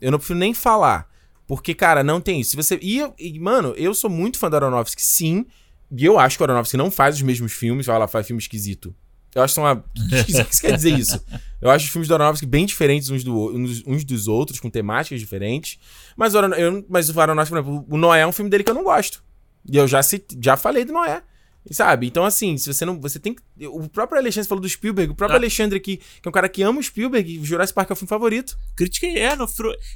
Eu 0.00 0.12
não 0.12 0.18
prefiro 0.18 0.38
nem 0.38 0.54
falar. 0.54 1.10
Porque, 1.48 1.74
cara, 1.74 2.04
não 2.04 2.20
tem 2.20 2.40
isso. 2.40 2.50
Se 2.50 2.56
você. 2.56 2.78
E, 2.80 3.00
e, 3.18 3.40
mano, 3.40 3.74
eu 3.76 3.92
sou 3.92 4.08
muito 4.08 4.38
fã 4.38 4.48
do 4.48 4.54
Aronofsky, 4.54 5.02
sim. 5.02 5.44
E 5.90 6.04
eu 6.04 6.16
acho 6.16 6.36
que 6.36 6.42
o 6.42 6.44
Aronofsky 6.44 6.76
não 6.76 6.92
faz 6.92 7.16
os 7.16 7.22
mesmos 7.22 7.52
filmes. 7.52 7.86
Vai 7.86 7.98
lá, 7.98 8.06
faz 8.06 8.24
filme 8.24 8.40
esquisito. 8.40 8.94
Eu 9.34 9.42
acho 9.42 9.52
que 9.52 9.54
são 9.56 9.64
uma. 9.64 9.74
O 9.96 10.24
que 10.24 10.32
isso 10.50 10.60
quer 10.60 10.74
dizer 10.76 10.98
isso? 10.98 11.24
Eu 11.60 11.70
acho 11.70 11.84
os 11.86 11.90
filmes 11.92 12.08
do 12.08 12.14
Aronofsky 12.14 12.46
bem 12.46 12.66
diferentes 12.66 13.10
uns, 13.10 13.22
do, 13.22 13.54
uns, 13.56 13.82
uns 13.86 14.04
dos 14.04 14.26
outros, 14.28 14.58
com 14.60 14.68
temáticas 14.70 15.20
diferentes. 15.20 15.78
Mas 16.16 16.34
eu, 16.34 16.42
mas 16.88 17.08
o 17.10 17.20
Aronofsky, 17.20 17.54
por 17.54 17.60
exemplo, 17.62 17.86
o 17.88 17.96
Noé 17.96 18.20
é 18.20 18.26
um 18.26 18.32
filme 18.32 18.50
dele 18.50 18.64
que 18.64 18.70
eu 18.70 18.74
não 18.74 18.84
gosto. 18.84 19.22
E 19.70 19.76
eu 19.76 19.86
já, 19.86 20.02
cit- 20.02 20.38
já 20.42 20.56
falei 20.56 20.84
do 20.84 20.92
Noé. 20.92 21.22
Sabe? 21.70 22.06
Então, 22.06 22.24
assim, 22.24 22.56
se 22.56 22.72
você 22.72 22.84
não. 22.84 22.98
Você 23.00 23.18
tem 23.18 23.34
que. 23.34 23.66
O 23.66 23.88
próprio 23.88 24.18
Alexandre 24.18 24.48
falou 24.48 24.62
do 24.62 24.68
Spielberg. 24.68 25.12
O 25.12 25.14
próprio 25.14 25.36
Ah. 25.36 25.40
Alexandre 25.40 25.76
aqui, 25.76 25.98
que 25.98 26.26
é 26.26 26.28
um 26.28 26.32
cara 26.32 26.48
que 26.48 26.62
ama 26.62 26.80
o 26.80 26.82
Spielberg, 26.82 27.38
o 27.38 27.44
Jurassic 27.44 27.74
Park 27.74 27.90
é 27.90 27.92
o 27.92 27.96
filme 27.96 28.08
favorito. 28.08 28.56
Critiquei, 28.74 29.18
é. 29.18 29.36
No, 29.36 29.46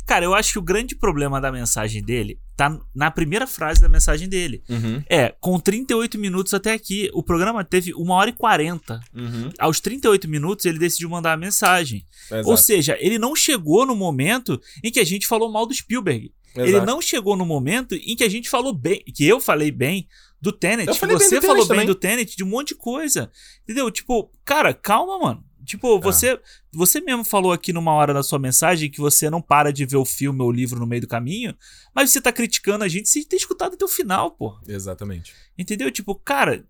Cara, 0.06 0.24
eu 0.24 0.34
acho 0.34 0.52
que 0.52 0.58
o 0.58 0.62
grande 0.62 0.94
problema 0.94 1.40
da 1.40 1.50
mensagem 1.50 2.02
dele 2.02 2.38
tá 2.54 2.78
na 2.94 3.10
primeira 3.10 3.46
frase 3.46 3.80
da 3.80 3.88
mensagem 3.88 4.28
dele. 4.28 4.62
Uhum. 4.68 5.02
É, 5.08 5.34
com 5.40 5.58
38 5.58 6.18
minutos 6.18 6.52
até 6.52 6.72
aqui, 6.72 7.10
o 7.14 7.22
programa 7.22 7.64
teve 7.64 7.94
1 7.94 8.10
hora 8.10 8.30
e 8.30 8.32
40. 8.34 9.00
Uhum. 9.14 9.50
Aos 9.58 9.80
38 9.80 10.28
minutos, 10.28 10.66
ele 10.66 10.78
decidiu 10.78 11.08
mandar 11.08 11.32
a 11.32 11.36
mensagem. 11.36 12.04
Exato. 12.30 12.48
Ou 12.48 12.56
seja, 12.56 12.96
ele 13.00 13.18
não 13.18 13.34
chegou 13.34 13.86
no 13.86 13.96
momento 13.96 14.60
em 14.82 14.92
que 14.92 15.00
a 15.00 15.04
gente 15.04 15.26
falou 15.26 15.50
mal 15.50 15.66
do 15.66 15.74
Spielberg. 15.74 16.30
Ele 16.54 16.68
Exato. 16.68 16.86
não 16.86 17.02
chegou 17.02 17.36
no 17.36 17.44
momento 17.44 17.96
em 17.96 18.14
que 18.14 18.22
a 18.22 18.28
gente 18.28 18.48
falou 18.48 18.72
bem, 18.72 19.02
que 19.12 19.26
eu 19.26 19.40
falei 19.40 19.72
bem 19.72 20.06
do 20.44 20.52
Tenet, 20.52 20.86
você 20.86 21.06
do 21.06 21.18
Tenet 21.18 21.40
falou 21.46 21.66
também. 21.66 21.78
bem 21.78 21.86
do 21.86 21.94
Tenet, 21.94 22.36
de 22.36 22.44
um 22.44 22.46
monte 22.46 22.68
de 22.68 22.74
coisa. 22.76 23.30
Entendeu? 23.62 23.90
Tipo, 23.90 24.30
cara, 24.44 24.74
calma, 24.74 25.18
mano. 25.18 25.44
Tipo, 25.64 25.98
você, 25.98 26.38
você 26.70 27.00
mesmo 27.00 27.24
falou 27.24 27.50
aqui 27.50 27.72
numa 27.72 27.92
hora 27.92 28.12
da 28.12 28.22
sua 28.22 28.38
mensagem 28.38 28.90
que 28.90 29.00
você 29.00 29.30
não 29.30 29.40
para 29.40 29.72
de 29.72 29.86
ver 29.86 29.96
o 29.96 30.04
filme 30.04 30.42
ou 30.42 30.48
o 30.48 30.52
livro 30.52 30.78
no 30.78 30.86
meio 30.86 31.00
do 31.00 31.08
caminho, 31.08 31.56
mas 31.94 32.10
você 32.10 32.20
tá 32.20 32.30
criticando 32.30 32.84
a 32.84 32.88
gente 32.88 33.08
sem 33.08 33.24
ter 33.24 33.36
escutado 33.36 33.72
até 33.72 33.84
o 33.84 33.88
final, 33.88 34.30
pô. 34.32 34.54
Exatamente. 34.68 35.32
Entendeu? 35.56 35.90
Tipo, 35.90 36.14
cara, 36.14 36.62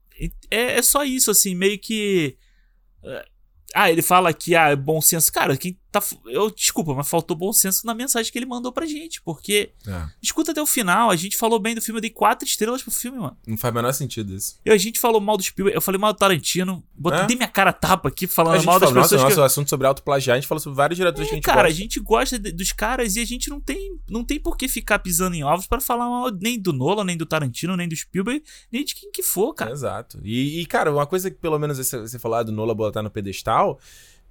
é, 0.48 0.78
é 0.78 0.82
só 0.82 1.02
isso, 1.02 1.28
assim, 1.30 1.56
meio 1.56 1.76
que. 1.76 2.36
é, 3.02 3.26
Ah, 3.74 3.90
ele 3.90 4.02
fala 4.02 4.32
que 4.32 4.54
ah, 4.54 4.68
é 4.68 4.76
bom 4.76 5.00
senso. 5.00 5.32
Cara, 5.32 5.56
quem 5.56 5.76
tá. 6.00 6.02
Eu, 6.26 6.50
desculpa, 6.50 6.92
mas 6.94 7.08
faltou 7.08 7.36
bom 7.36 7.52
senso 7.52 7.86
na 7.86 7.94
mensagem 7.94 8.30
que 8.32 8.38
ele 8.38 8.46
mandou 8.46 8.72
pra 8.72 8.86
gente. 8.86 9.22
Porque. 9.22 9.70
É. 9.86 10.06
Escuta 10.22 10.50
até 10.52 10.60
o 10.60 10.66
final. 10.66 11.10
A 11.10 11.16
gente 11.16 11.36
falou 11.36 11.58
bem 11.58 11.74
do 11.74 11.80
filme, 11.82 11.98
eu 11.98 12.02
dei 12.02 12.10
quatro 12.10 12.46
estrelas 12.46 12.82
pro 12.82 12.90
filme, 12.90 13.18
mano. 13.18 13.36
Não 13.46 13.56
faz 13.56 13.72
o 13.72 13.74
menor 13.76 13.92
sentido 13.92 14.34
isso. 14.34 14.58
E 14.64 14.70
a 14.70 14.76
gente 14.76 14.98
falou 14.98 15.20
mal 15.20 15.36
do 15.36 15.42
Spielberg, 15.42 15.76
eu 15.76 15.80
falei 15.82 16.00
mal 16.00 16.12
do 16.12 16.18
Tarantino. 16.18 16.82
Botei 16.94 17.20
É? 17.20 17.36
minha 17.36 17.48
cara 17.48 17.70
a 17.70 17.72
tapa 17.72 18.08
aqui 18.08 18.24
A 18.24 18.28
falando 18.28 18.64
mal 18.64 18.80
das 18.80 18.92
nossa, 18.92 19.08
pessoas. 19.10 19.22
nosso 19.22 19.36
que... 19.36 19.42
assunto 19.42 19.70
sobre 19.70 19.86
autoplagiar, 19.86 20.36
a 20.36 20.40
gente 20.40 20.48
falou 20.48 20.60
sobre 20.60 20.76
vários 20.76 20.96
diretores 20.96 21.28
que 21.28 21.34
a 21.34 21.36
É, 21.36 21.36
gente 21.36 21.44
cara, 21.44 21.60
a 21.60 21.64
gosta. 21.64 21.76
gente 21.76 22.00
gosta 22.00 22.38
de- 22.38 22.52
dos 22.52 22.72
caras 22.72 23.16
e 23.16 23.20
a 23.20 23.24
gente 23.24 23.48
não 23.50 23.60
tem, 23.60 23.98
não 24.08 24.24
tem 24.24 24.40
por 24.40 24.56
que 24.56 24.66
ficar 24.68 24.98
pisando 24.98 25.36
em 25.36 25.44
ovos 25.44 25.66
pra 25.66 25.80
falar 25.80 26.06
mal 26.08 26.30
nem 26.40 26.58
do 26.58 26.72
Nolan, 26.72 27.04
nem 27.04 27.16
do 27.16 27.26
Tarantino, 27.26 27.76
nem 27.76 27.88
do 27.88 27.94
Spielberg, 27.96 28.42
nem 28.72 28.84
de 28.84 28.94
quem 28.94 29.10
que 29.12 29.22
for, 29.22 29.54
cara. 29.54 29.70
Exato. 29.70 30.20
E, 30.24 30.60
e, 30.60 30.66
cara, 30.66 30.92
uma 30.92 31.06
coisa 31.06 31.30
que 31.30 31.36
pelo 31.38 31.58
menos 31.58 31.78
você, 31.78 31.98
você 32.00 32.18
falou 32.18 32.38
ah, 32.38 32.42
do 32.42 32.52
Nola 32.52 32.74
botar 32.74 33.02
no 33.02 33.10
pedestal, 33.10 33.78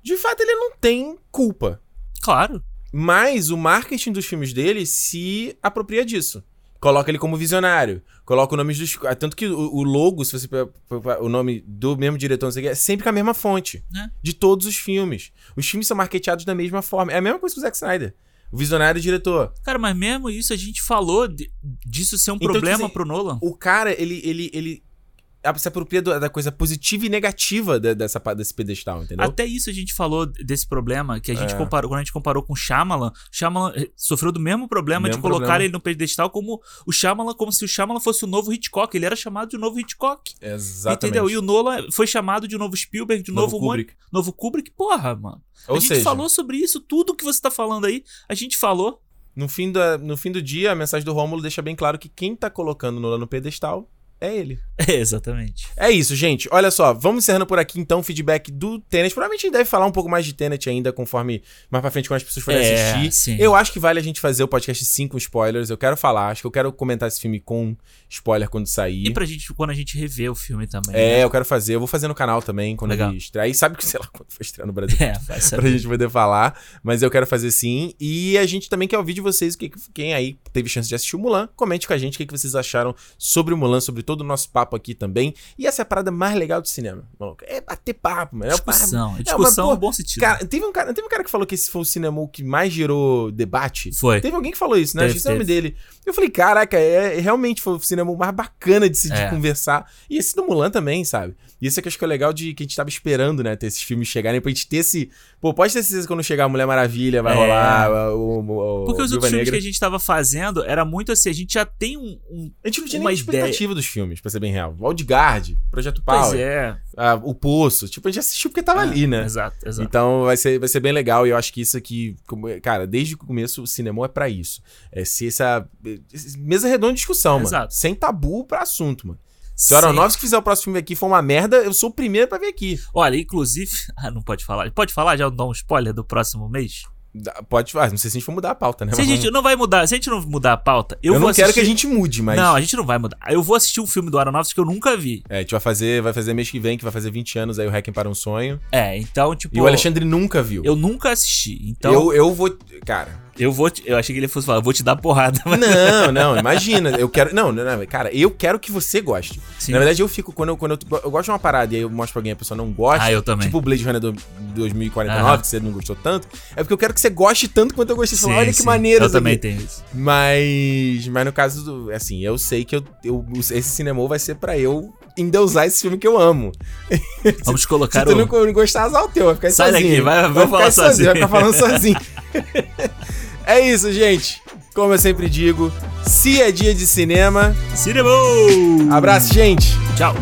de 0.03 0.17
fato 0.17 0.41
ele 0.41 0.53
não 0.55 0.75
tem 0.77 1.17
culpa. 1.31 1.81
Claro. 2.21 2.63
Mas 2.91 3.49
o 3.49 3.57
marketing 3.57 4.11
dos 4.11 4.25
filmes 4.25 4.53
dele 4.53 4.85
se 4.85 5.57
apropria 5.63 6.05
disso. 6.05 6.43
Coloca 6.79 7.09
ele 7.09 7.17
como 7.17 7.37
visionário. 7.37 8.03
Coloca 8.25 8.53
o 8.53 8.57
nome 8.57 8.73
dos. 8.73 8.99
Tanto 9.17 9.35
que 9.37 9.47
o, 9.47 9.73
o 9.73 9.83
logo, 9.83 10.23
se 10.25 10.33
você 10.37 10.47
o 11.21 11.29
nome 11.29 11.63
do 11.65 11.97
mesmo 11.97 12.17
diretor, 12.17 12.47
não 12.47 12.51
sei 12.51 12.61
o 12.61 12.65
que, 12.65 12.69
é 12.71 12.75
sempre 12.75 13.03
com 13.03 13.09
a 13.09 13.13
mesma 13.13 13.33
fonte. 13.33 13.83
É. 13.95 14.09
De 14.21 14.33
todos 14.33 14.67
os 14.67 14.75
filmes. 14.75 15.31
Os 15.55 15.67
filmes 15.67 15.87
são 15.87 15.95
marketeados 15.95 16.43
da 16.45 16.53
mesma 16.53 16.81
forma. 16.81 17.11
É 17.13 17.17
a 17.17 17.21
mesma 17.21 17.39
coisa 17.39 17.55
que 17.55 17.59
o 17.59 17.61
Zack 17.63 17.75
Snyder. 17.77 18.13
O 18.51 18.57
visionário 18.57 18.99
e 18.99 19.01
o 19.01 19.01
diretor. 19.01 19.53
Cara, 19.63 19.79
mas 19.79 19.95
mesmo 19.95 20.29
isso 20.29 20.53
a 20.53 20.55
gente 20.57 20.81
falou 20.83 21.27
de- 21.27 21.49
disso 21.85 22.17
ser 22.17 22.31
um 22.31 22.35
Então, 22.35 22.51
problema 22.51 22.77
quer 22.77 22.83
dizer, 22.83 22.93
pro 22.93 23.05
Nolan. 23.05 23.39
O 23.41 23.55
cara, 23.55 23.99
ele, 23.99 24.21
ele, 24.23 24.51
ele 24.53 24.83
se 25.57 25.67
apropria 25.67 26.01
da 26.01 26.29
coisa 26.29 26.51
positiva 26.51 27.05
e 27.05 27.09
negativa 27.09 27.79
dessa, 27.79 28.19
desse 28.35 28.53
pedestal, 28.53 29.03
entendeu? 29.03 29.25
Até 29.25 29.45
isso 29.45 29.69
a 29.69 29.73
gente 29.73 29.93
falou 29.93 30.25
desse 30.25 30.67
problema 30.67 31.19
que 31.19 31.31
a 31.31 31.35
gente 31.35 31.53
É. 31.53 31.57
comparou, 31.57 31.89
quando 31.89 31.99
a 31.99 32.03
gente 32.03 32.13
comparou 32.13 32.41
com 32.43 32.53
o 32.53 32.55
Shyamalan, 32.55 33.11
Shyamalan 33.31 33.73
eh, 33.75 33.89
sofreu 33.95 34.31
do 34.31 34.39
mesmo 34.39 34.67
problema 34.67 35.07
Mesmo 35.07 35.17
de 35.17 35.21
colocar 35.21 35.39
problema. 35.45 35.63
ele 35.65 35.73
no 35.73 35.79
pedestal 35.79 36.29
como 36.29 36.61
o 36.87 36.91
Shyamalan, 36.91 37.33
como 37.33 37.51
se 37.51 37.65
o 37.65 37.67
Shyamalan 37.67 37.99
fosse 37.99 38.23
o 38.23 38.27
novo 38.27 38.53
Hitchcock, 38.53 38.95
ele 38.95 39.05
era 39.05 39.15
chamado 39.15 39.49
de 39.49 39.57
novo 39.57 39.79
Hitchcock. 39.79 40.33
Exatamente. 40.41 41.05
Entendeu? 41.05 41.29
E 41.29 41.37
o 41.37 41.41
Nolan 41.41 41.91
foi 41.91 42.07
chamado 42.07 42.47
de 42.47 42.57
novo 42.57 42.75
Spielberg, 42.77 43.21
de 43.23 43.31
novo, 43.31 43.53
Novo 43.53 43.59
Kubrick. 43.59 43.91
Kubrick. 43.93 44.11
Novo 44.13 44.31
Kubrick, 44.33 44.71
porra, 44.71 45.15
mano. 45.15 45.41
Ou 45.67 45.75
a 45.75 45.79
gente 45.79 45.89
seja, 45.89 46.03
falou 46.03 46.29
sobre 46.29 46.57
isso, 46.57 46.79
tudo 46.79 47.15
que 47.15 47.23
você 47.23 47.41
tá 47.41 47.51
falando 47.51 47.85
aí, 47.85 48.03
a 48.29 48.33
gente 48.33 48.57
falou. 48.57 49.01
no, 49.35 49.47
fim 49.49 49.71
da, 49.71 49.97
no 49.97 50.15
fim 50.15 50.31
do 50.31 50.41
dia, 50.41 50.71
a 50.71 50.75
mensagem 50.75 51.05
do 51.05 51.11
Rômulo 51.13 51.41
deixa 51.41 51.61
bem 51.61 51.75
claro 51.75 51.97
que 51.99 52.07
quem 52.07 52.35
tá 52.35 52.49
colocando 52.49 52.97
o 52.97 52.99
Nolan 52.99 53.17
no 53.17 53.27
pedestal 53.27 53.89
é 54.21 54.35
ele. 54.37 54.59
É, 54.87 54.95
exatamente. 54.95 55.67
É 55.77 55.91
isso, 55.91 56.15
gente. 56.15 56.49
Olha 56.51 56.71
só, 56.71 56.93
vamos 56.93 57.23
encerrando 57.23 57.45
por 57.45 57.59
aqui 57.59 57.79
então 57.79 57.99
o 57.99 58.03
feedback 58.03 58.51
do 58.51 58.79
Tenet. 58.79 59.13
Provavelmente 59.13 59.41
a 59.41 59.47
gente 59.47 59.53
deve 59.53 59.65
falar 59.69 59.85
um 59.85 59.91
pouco 59.91 60.09
mais 60.09 60.25
de 60.25 60.33
Tenet 60.33 60.67
ainda, 60.67 60.91
conforme 60.91 61.43
mais 61.69 61.81
pra 61.81 61.91
frente 61.91 62.07
quando 62.09 62.17
as 62.17 62.23
pessoas 62.23 62.43
forem 62.43 62.59
É, 62.59 62.91
assistir. 62.91 63.11
sim. 63.11 63.37
Eu 63.39 63.53
acho 63.53 63.71
que 63.71 63.79
vale 63.79 63.99
a 63.99 64.03
gente 64.03 64.19
fazer 64.19 64.43
o 64.43 64.47
podcast 64.47 64.83
sim 64.85 65.07
com 65.07 65.15
spoilers. 65.17 65.69
Eu 65.69 65.77
quero 65.77 65.95
falar, 65.95 66.29
acho 66.29 66.41
que 66.41 66.47
eu 66.47 66.51
quero 66.51 66.73
comentar 66.73 67.07
esse 67.07 67.21
filme 67.21 67.39
com 67.39 67.77
spoiler 68.09 68.49
quando 68.49 68.65
sair. 68.65 69.05
E 69.07 69.13
pra 69.13 69.25
gente, 69.25 69.53
quando 69.53 69.69
a 69.69 69.73
gente 69.75 69.95
rever 69.97 70.31
o 70.31 70.35
filme 70.35 70.65
também. 70.65 70.95
É, 70.95 71.17
né? 71.17 71.23
eu 71.23 71.29
quero 71.29 71.45
fazer. 71.45 71.75
Eu 71.75 71.79
vou 71.79 71.87
fazer 71.87 72.07
no 72.07 72.15
canal 72.15 72.41
também, 72.41 72.75
quando 72.75 72.91
Legal. 72.91 73.09
ele 73.09 73.17
estrear. 73.19 73.47
E 73.47 73.53
sabe 73.53 73.77
que, 73.77 73.85
sei 73.85 73.99
lá, 73.99 74.07
quando 74.07 74.31
for 74.31 74.41
estrear 74.41 74.65
no 74.65 74.73
Brasil. 74.73 74.97
É, 75.03 75.13
vai 75.13 75.21
pra 75.37 75.39
saber. 75.41 75.71
gente 75.71 75.87
poder 75.87 76.09
falar. 76.09 76.59
Mas 76.81 77.03
eu 77.03 77.11
quero 77.11 77.27
fazer 77.27 77.51
sim. 77.51 77.93
E 77.99 78.37
a 78.39 78.45
gente 78.47 78.69
também 78.69 78.87
quer 78.87 78.97
ouvir 78.97 79.13
de 79.13 79.21
vocês, 79.21 79.55
que- 79.55 79.71
quem 79.93 80.13
aí 80.15 80.35
teve 80.51 80.67
chance 80.67 80.89
de 80.89 80.95
assistir 80.95 81.15
o 81.15 81.19
Mulan. 81.19 81.47
Comente 81.55 81.85
com 81.87 81.93
a 81.93 81.97
gente 81.97 82.15
o 82.15 82.17
que, 82.17 82.25
que 82.25 82.31
vocês 82.35 82.55
acharam 82.55 82.95
sobre 83.19 83.53
o 83.53 83.57
Mulan, 83.57 83.79
sobre 83.81 84.01
todo 84.01 84.21
o 84.21 84.23
nosso 84.23 84.49
papo 84.49 84.62
aqui 84.75 84.93
também. 84.95 85.33
E 85.57 85.67
essa 85.67 85.81
é 85.81 85.83
a 85.83 85.85
parada 85.85 86.11
mais 86.11 86.35
legal 86.35 86.61
do 86.61 86.67
cinema. 86.67 87.07
maluco. 87.19 87.43
É 87.47 87.61
bater 87.61 87.93
papo, 87.93 88.35
mano. 88.37 88.51
É 88.51 88.57
papo. 88.57 88.71
Discussão. 88.71 89.15
É, 89.19 89.23
discussão 89.23 89.65
mas, 89.67 89.75
no 89.75 89.79
bom 89.79 89.91
sentido. 89.93 90.21
Cara, 90.21 90.45
teve 90.45 90.65
um 90.65 90.71
cara, 90.71 90.93
teve 90.93 91.05
um 91.05 91.09
cara 91.09 91.23
que 91.23 91.29
falou 91.31 91.45
que 91.45 91.55
esse 91.55 91.69
foi 91.69 91.81
o 91.81 91.85
cinema 91.85 92.27
que 92.27 92.43
mais 92.43 92.71
gerou 92.71 93.31
debate. 93.31 93.91
Foi. 93.93 94.21
Teve 94.21 94.35
alguém 94.35 94.51
que 94.51 94.57
falou 94.57 94.77
isso, 94.77 94.95
né? 94.95 95.03
Teve, 95.03 95.11
Acho 95.11 95.13
que 95.15 95.19
esse 95.19 95.27
é 95.27 95.31
o 95.31 95.33
nome 95.33 95.45
dele. 95.45 95.75
Eu 96.05 96.13
falei, 96.13 96.29
caraca, 96.29 96.77
é, 96.77 97.19
realmente 97.19 97.61
foi 97.61 97.73
o 97.73 97.79
cinema 97.79 98.13
mais 98.15 98.33
bacana 98.33 98.89
de 98.89 98.97
se 98.97 99.07
de 99.09 99.15
É. 99.19 99.29
conversar. 99.29 99.89
E 100.09 100.17
esse 100.17 100.35
do 100.35 100.43
Mulan 100.45 100.69
também, 100.69 101.03
sabe? 101.05 101.35
E 101.61 101.67
isso 101.67 101.79
é 101.79 101.81
que 101.81 101.87
eu 101.87 101.89
acho 101.89 101.97
que 101.97 102.03
é 102.03 102.07
legal 102.07 102.33
de 102.33 102.53
que 102.53 102.63
a 102.63 102.65
gente 102.65 102.75
tava 102.75 102.89
esperando, 102.89 103.41
né? 103.41 103.55
Ter 103.55 103.67
esses 103.67 103.81
filmes 103.81 104.07
chegarem 104.07 104.41
pra 104.41 104.49
gente 104.51 104.67
ter 104.67 104.77
esse. 104.77 105.09
Pô, 105.39 105.53
pode 105.53 105.71
ter 105.73 105.81
certeza 105.81 106.01
que 106.01 106.13
quando 106.13 106.23
chegar 106.23 106.43
a 106.45 106.49
Mulher 106.49 106.65
Maravilha, 106.67 107.23
vai 107.23 107.33
É. 107.33 107.35
rolar 107.37 108.13
o. 108.13 108.39
o, 108.41 108.81
o 108.81 108.85
Porque 108.85 109.01
os 109.01 109.11
outros 109.13 109.29
filmes 109.29 109.45
Negra. 109.47 109.51
que 109.51 109.57
a 109.57 109.61
gente 109.65 109.79
tava 109.79 109.97
fazendo 109.97 110.63
era 110.65 110.83
muito 110.83 111.11
assim, 111.13 111.29
a 111.29 111.33
gente 111.33 111.53
já 111.53 111.65
tem 111.65 111.95
um. 111.97 112.19
um- 112.29 112.51
A 112.63 112.67
gente 112.67 112.81
não 112.81 112.87
tinha 112.87 112.99
uma 113.01 113.09
nem 113.09 113.17
expectativa 113.17 113.73
dos 113.73 113.85
filmes, 113.85 114.19
pra 114.19 114.29
ser 114.29 114.39
bem 114.41 114.51
real. 114.53 114.75
Wildguard, 114.79 115.55
Projeto 115.69 116.01
pois 116.05 116.21
Power, 116.21 116.39
é. 116.39 116.77
ah, 116.95 117.15
O 117.23 117.33
Poço. 117.35 117.87
Tipo, 117.89 118.07
a 118.07 118.11
gente 118.11 118.19
assistiu 118.19 118.49
porque 118.49 118.63
tava 118.63 118.81
ali, 118.81 119.05
né? 119.07 119.23
Exato, 119.25 119.57
exato. 119.67 119.87
Então 119.87 120.23
vai 120.23 120.37
ser, 120.37 120.59
vai 120.59 120.69
ser 120.69 120.79
bem 120.79 120.91
legal 120.91 121.25
e 121.27 121.31
eu 121.31 121.37
acho 121.37 121.51
que 121.51 121.61
isso 121.61 121.75
aqui, 121.77 122.15
como- 122.27 122.47
cara, 122.61 122.85
desde 122.87 123.15
o 123.15 123.17
começo 123.17 123.63
o 123.63 123.67
cinema 123.67 124.05
é 124.05 124.07
pra 124.07 124.29
isso. 124.29 124.61
É 124.91 125.03
ser 125.03 125.27
essa 125.27 125.67
mesa 126.37 126.67
redonda 126.67 126.93
de 126.93 126.97
discussão, 126.99 127.33
mano. 127.35 127.47
Exato. 127.47 127.73
Sem 127.73 127.93
tabu 127.95 128.45
pra 128.45 128.61
assunto, 128.61 129.07
mano. 129.07 129.19
Se 129.55 129.71
o 129.73 129.77
Aronofsky 129.77 130.21
fizer 130.21 130.37
o 130.37 130.41
próximo 130.41 130.63
filme 130.65 130.79
aqui 130.79 130.95
for 130.95 131.05
uma 131.05 131.21
merda, 131.21 131.57
eu 131.57 131.71
sou 131.73 131.89
o 131.89 131.93
primeiro 131.93 132.27
pra 132.27 132.39
ver 132.39 132.47
aqui. 132.47 132.79
Olha, 132.93 133.15
inclusive. 133.17 133.71
Ah, 133.95 134.09
não 134.09 134.21
pode 134.21 134.43
falar. 134.43 134.69
Pode 134.71 134.91
falar? 134.93 135.15
Já 135.15 135.29
dar 135.29 135.45
um 135.45 135.51
spoiler 135.51 135.93
do 135.93 136.03
próximo 136.03 136.49
mês? 136.49 136.83
Pode, 137.47 137.71
ah, 137.77 137.89
não 137.89 137.97
sei 137.97 138.09
se 138.09 138.17
a 138.17 138.19
gente 138.19 138.25
for 138.25 138.31
mudar 138.31 138.51
a 138.51 138.55
pauta, 138.55 138.85
né? 138.85 138.93
Se 138.93 139.01
a 139.01 139.05
gente 139.05 139.29
não 139.29 139.43
vai 139.43 139.55
mudar, 139.55 139.87
se 139.87 139.93
a 139.93 139.97
gente 139.97 140.09
não 140.09 140.21
mudar 140.21 140.53
a 140.53 140.57
pauta, 140.57 140.97
eu, 141.03 141.13
eu 141.13 141.19
vou 141.19 141.29
não 141.29 141.35
quero 141.35 141.49
assistir... 141.49 141.61
que 141.61 141.65
a 141.65 141.69
gente 141.69 141.85
mude, 141.85 142.23
mas. 142.23 142.35
Não, 142.35 142.55
a 142.55 142.61
gente 142.61 142.75
não 142.75 142.85
vai 142.85 142.97
mudar. 142.97 143.17
Eu 143.29 143.43
vou 143.43 143.55
assistir 143.55 143.79
um 143.79 143.85
filme 143.85 144.09
do 144.09 144.17
Aronofsky 144.17 144.55
que 144.55 144.59
eu 144.59 144.65
nunca 144.65 144.97
vi. 144.97 145.23
É, 145.29 145.37
a 145.37 145.41
gente 145.41 145.51
vai 145.51 145.59
fazer, 145.59 146.01
vai 146.01 146.11
fazer 146.11 146.33
mês 146.33 146.49
que 146.49 146.59
vem, 146.59 146.77
que 146.77 146.83
vai 146.83 146.91
fazer 146.91 147.11
20 147.11 147.37
anos 147.37 147.59
aí 147.59 147.67
o 147.67 147.69
Hacking 147.69 147.91
para 147.91 148.09
um 148.09 148.15
Sonho. 148.15 148.59
É, 148.71 148.97
então, 148.97 149.35
tipo. 149.35 149.55
E 149.55 149.61
o 149.61 149.67
Alexandre 149.67 150.03
nunca 150.03 150.41
viu. 150.41 150.63
Eu 150.65 150.75
nunca 150.75 151.11
assisti. 151.11 151.59
Então, 151.69 151.93
eu, 151.93 152.13
eu 152.13 152.33
vou. 152.33 152.57
Cara. 152.85 153.21
Eu 153.37 153.51
vou. 153.51 153.69
te- 153.69 153.83
Eu 153.85 153.97
achei 153.97 154.13
que 154.13 154.19
ele 154.19 154.27
fosse 154.27 154.45
falar, 154.45 154.59
eu 154.59 154.63
vou 154.63 154.73
te 154.73 154.83
dar 154.83 154.95
porrada. 154.95 155.39
Mas... 155.45 155.59
Não, 155.63 156.11
não, 156.11 156.37
imagina. 156.37 156.91
Eu 156.91 157.09
quero. 157.09 157.33
Não, 157.33 157.51
não, 157.51 157.63
não, 157.63 157.85
cara, 157.85 158.09
eu 158.15 158.29
quero 158.31 158.59
que 158.59 158.71
você 158.71 159.01
goste. 159.01 159.41
Sim. 159.59 159.71
Na 159.71 159.79
verdade, 159.79 160.01
eu 160.01 160.07
fico. 160.07 160.31
Quando, 160.31 160.49
eu, 160.49 160.57
quando 160.57 160.71
eu, 160.73 160.99
eu 161.03 161.11
gosto 161.11 161.25
de 161.25 161.31
uma 161.31 161.39
parada 161.39 161.73
e 161.73 161.77
aí 161.77 161.81
eu 161.83 161.89
mostro 161.89 162.13
pra 162.13 162.19
alguém 162.19 162.29
e 162.31 162.33
a 162.33 162.35
pessoa 162.35 162.57
não 162.57 162.71
gosta. 162.71 163.03
Ah, 163.05 163.11
eu 163.11 163.21
também. 163.21 163.47
Tipo 163.47 163.57
o 163.57 163.61
Blade 163.61 163.83
Runner 163.83 163.99
do 163.99 164.13
2049, 164.55 165.21
Aham. 165.27 165.37
que 165.39 165.47
você 165.47 165.59
não 165.59 165.71
gostou 165.71 165.95
tanto. 165.95 166.27
É 166.55 166.61
porque 166.63 166.73
eu 166.73 166.77
quero 166.77 166.93
que 166.93 167.01
você 167.01 167.09
goste 167.09 167.47
tanto 167.47 167.73
quanto 167.73 167.89
eu 167.89 167.95
gostei. 167.95 168.17
Você 168.17 168.23
fala, 168.23 168.33
Sim, 168.35 168.39
olha 168.41 168.51
que 168.51 168.57
sim. 168.59 168.65
maneiro 168.65 169.05
Eu 169.05 169.11
também 169.11 169.33
aqui." 169.33 169.41
tenho 169.41 169.61
isso. 169.61 169.83
Mas. 169.93 171.07
Mas 171.07 171.25
no 171.25 171.33
caso 171.33 171.63
do. 171.63 171.91
Assim, 171.91 172.23
eu 172.23 172.37
sei 172.37 172.63
que 172.65 172.75
eu, 172.75 172.83
eu, 173.03 173.25
esse 173.51 173.69
cinema 173.69 174.05
vai 174.07 174.19
ser 174.19 174.35
pra 174.35 174.57
eu 174.57 174.93
endeusar 175.17 175.65
esse 175.67 175.81
filme 175.81 175.97
que 175.97 176.07
eu 176.07 176.19
amo. 176.19 176.51
Vamos 177.45 177.61
Se 177.61 177.67
colocar 177.67 178.03
tu 178.05 178.11
o. 178.13 178.15
não, 178.15 178.25
não 178.25 178.53
gostar, 178.53 178.83
azar 178.85 179.03
o 179.03 179.09
teu, 179.09 179.25
vai 179.25 179.35
ficar 179.35 179.51
Sai 179.51 179.71
sozinho. 179.71 179.89
daqui, 179.89 180.01
vai- 180.01 180.21
vai 180.23 180.29
ficar 180.45 180.47
falar 180.47 180.65
aí 180.65 180.71
sozinho. 180.71 181.05
Vai 181.05 181.15
ficar 181.15 181.27
falando 181.27 181.53
sozinho. 181.53 181.99
é 183.45 183.59
isso, 183.59 183.91
gente. 183.91 184.41
Como 184.73 184.93
eu 184.93 184.97
sempre 184.97 185.29
digo, 185.29 185.71
se 186.05 186.41
é 186.41 186.51
dia 186.51 186.73
de 186.73 186.87
cinema. 186.87 187.55
Cinema! 187.75 188.09
Abraço, 188.91 189.33
gente. 189.33 189.77
Tchau. 189.95 190.15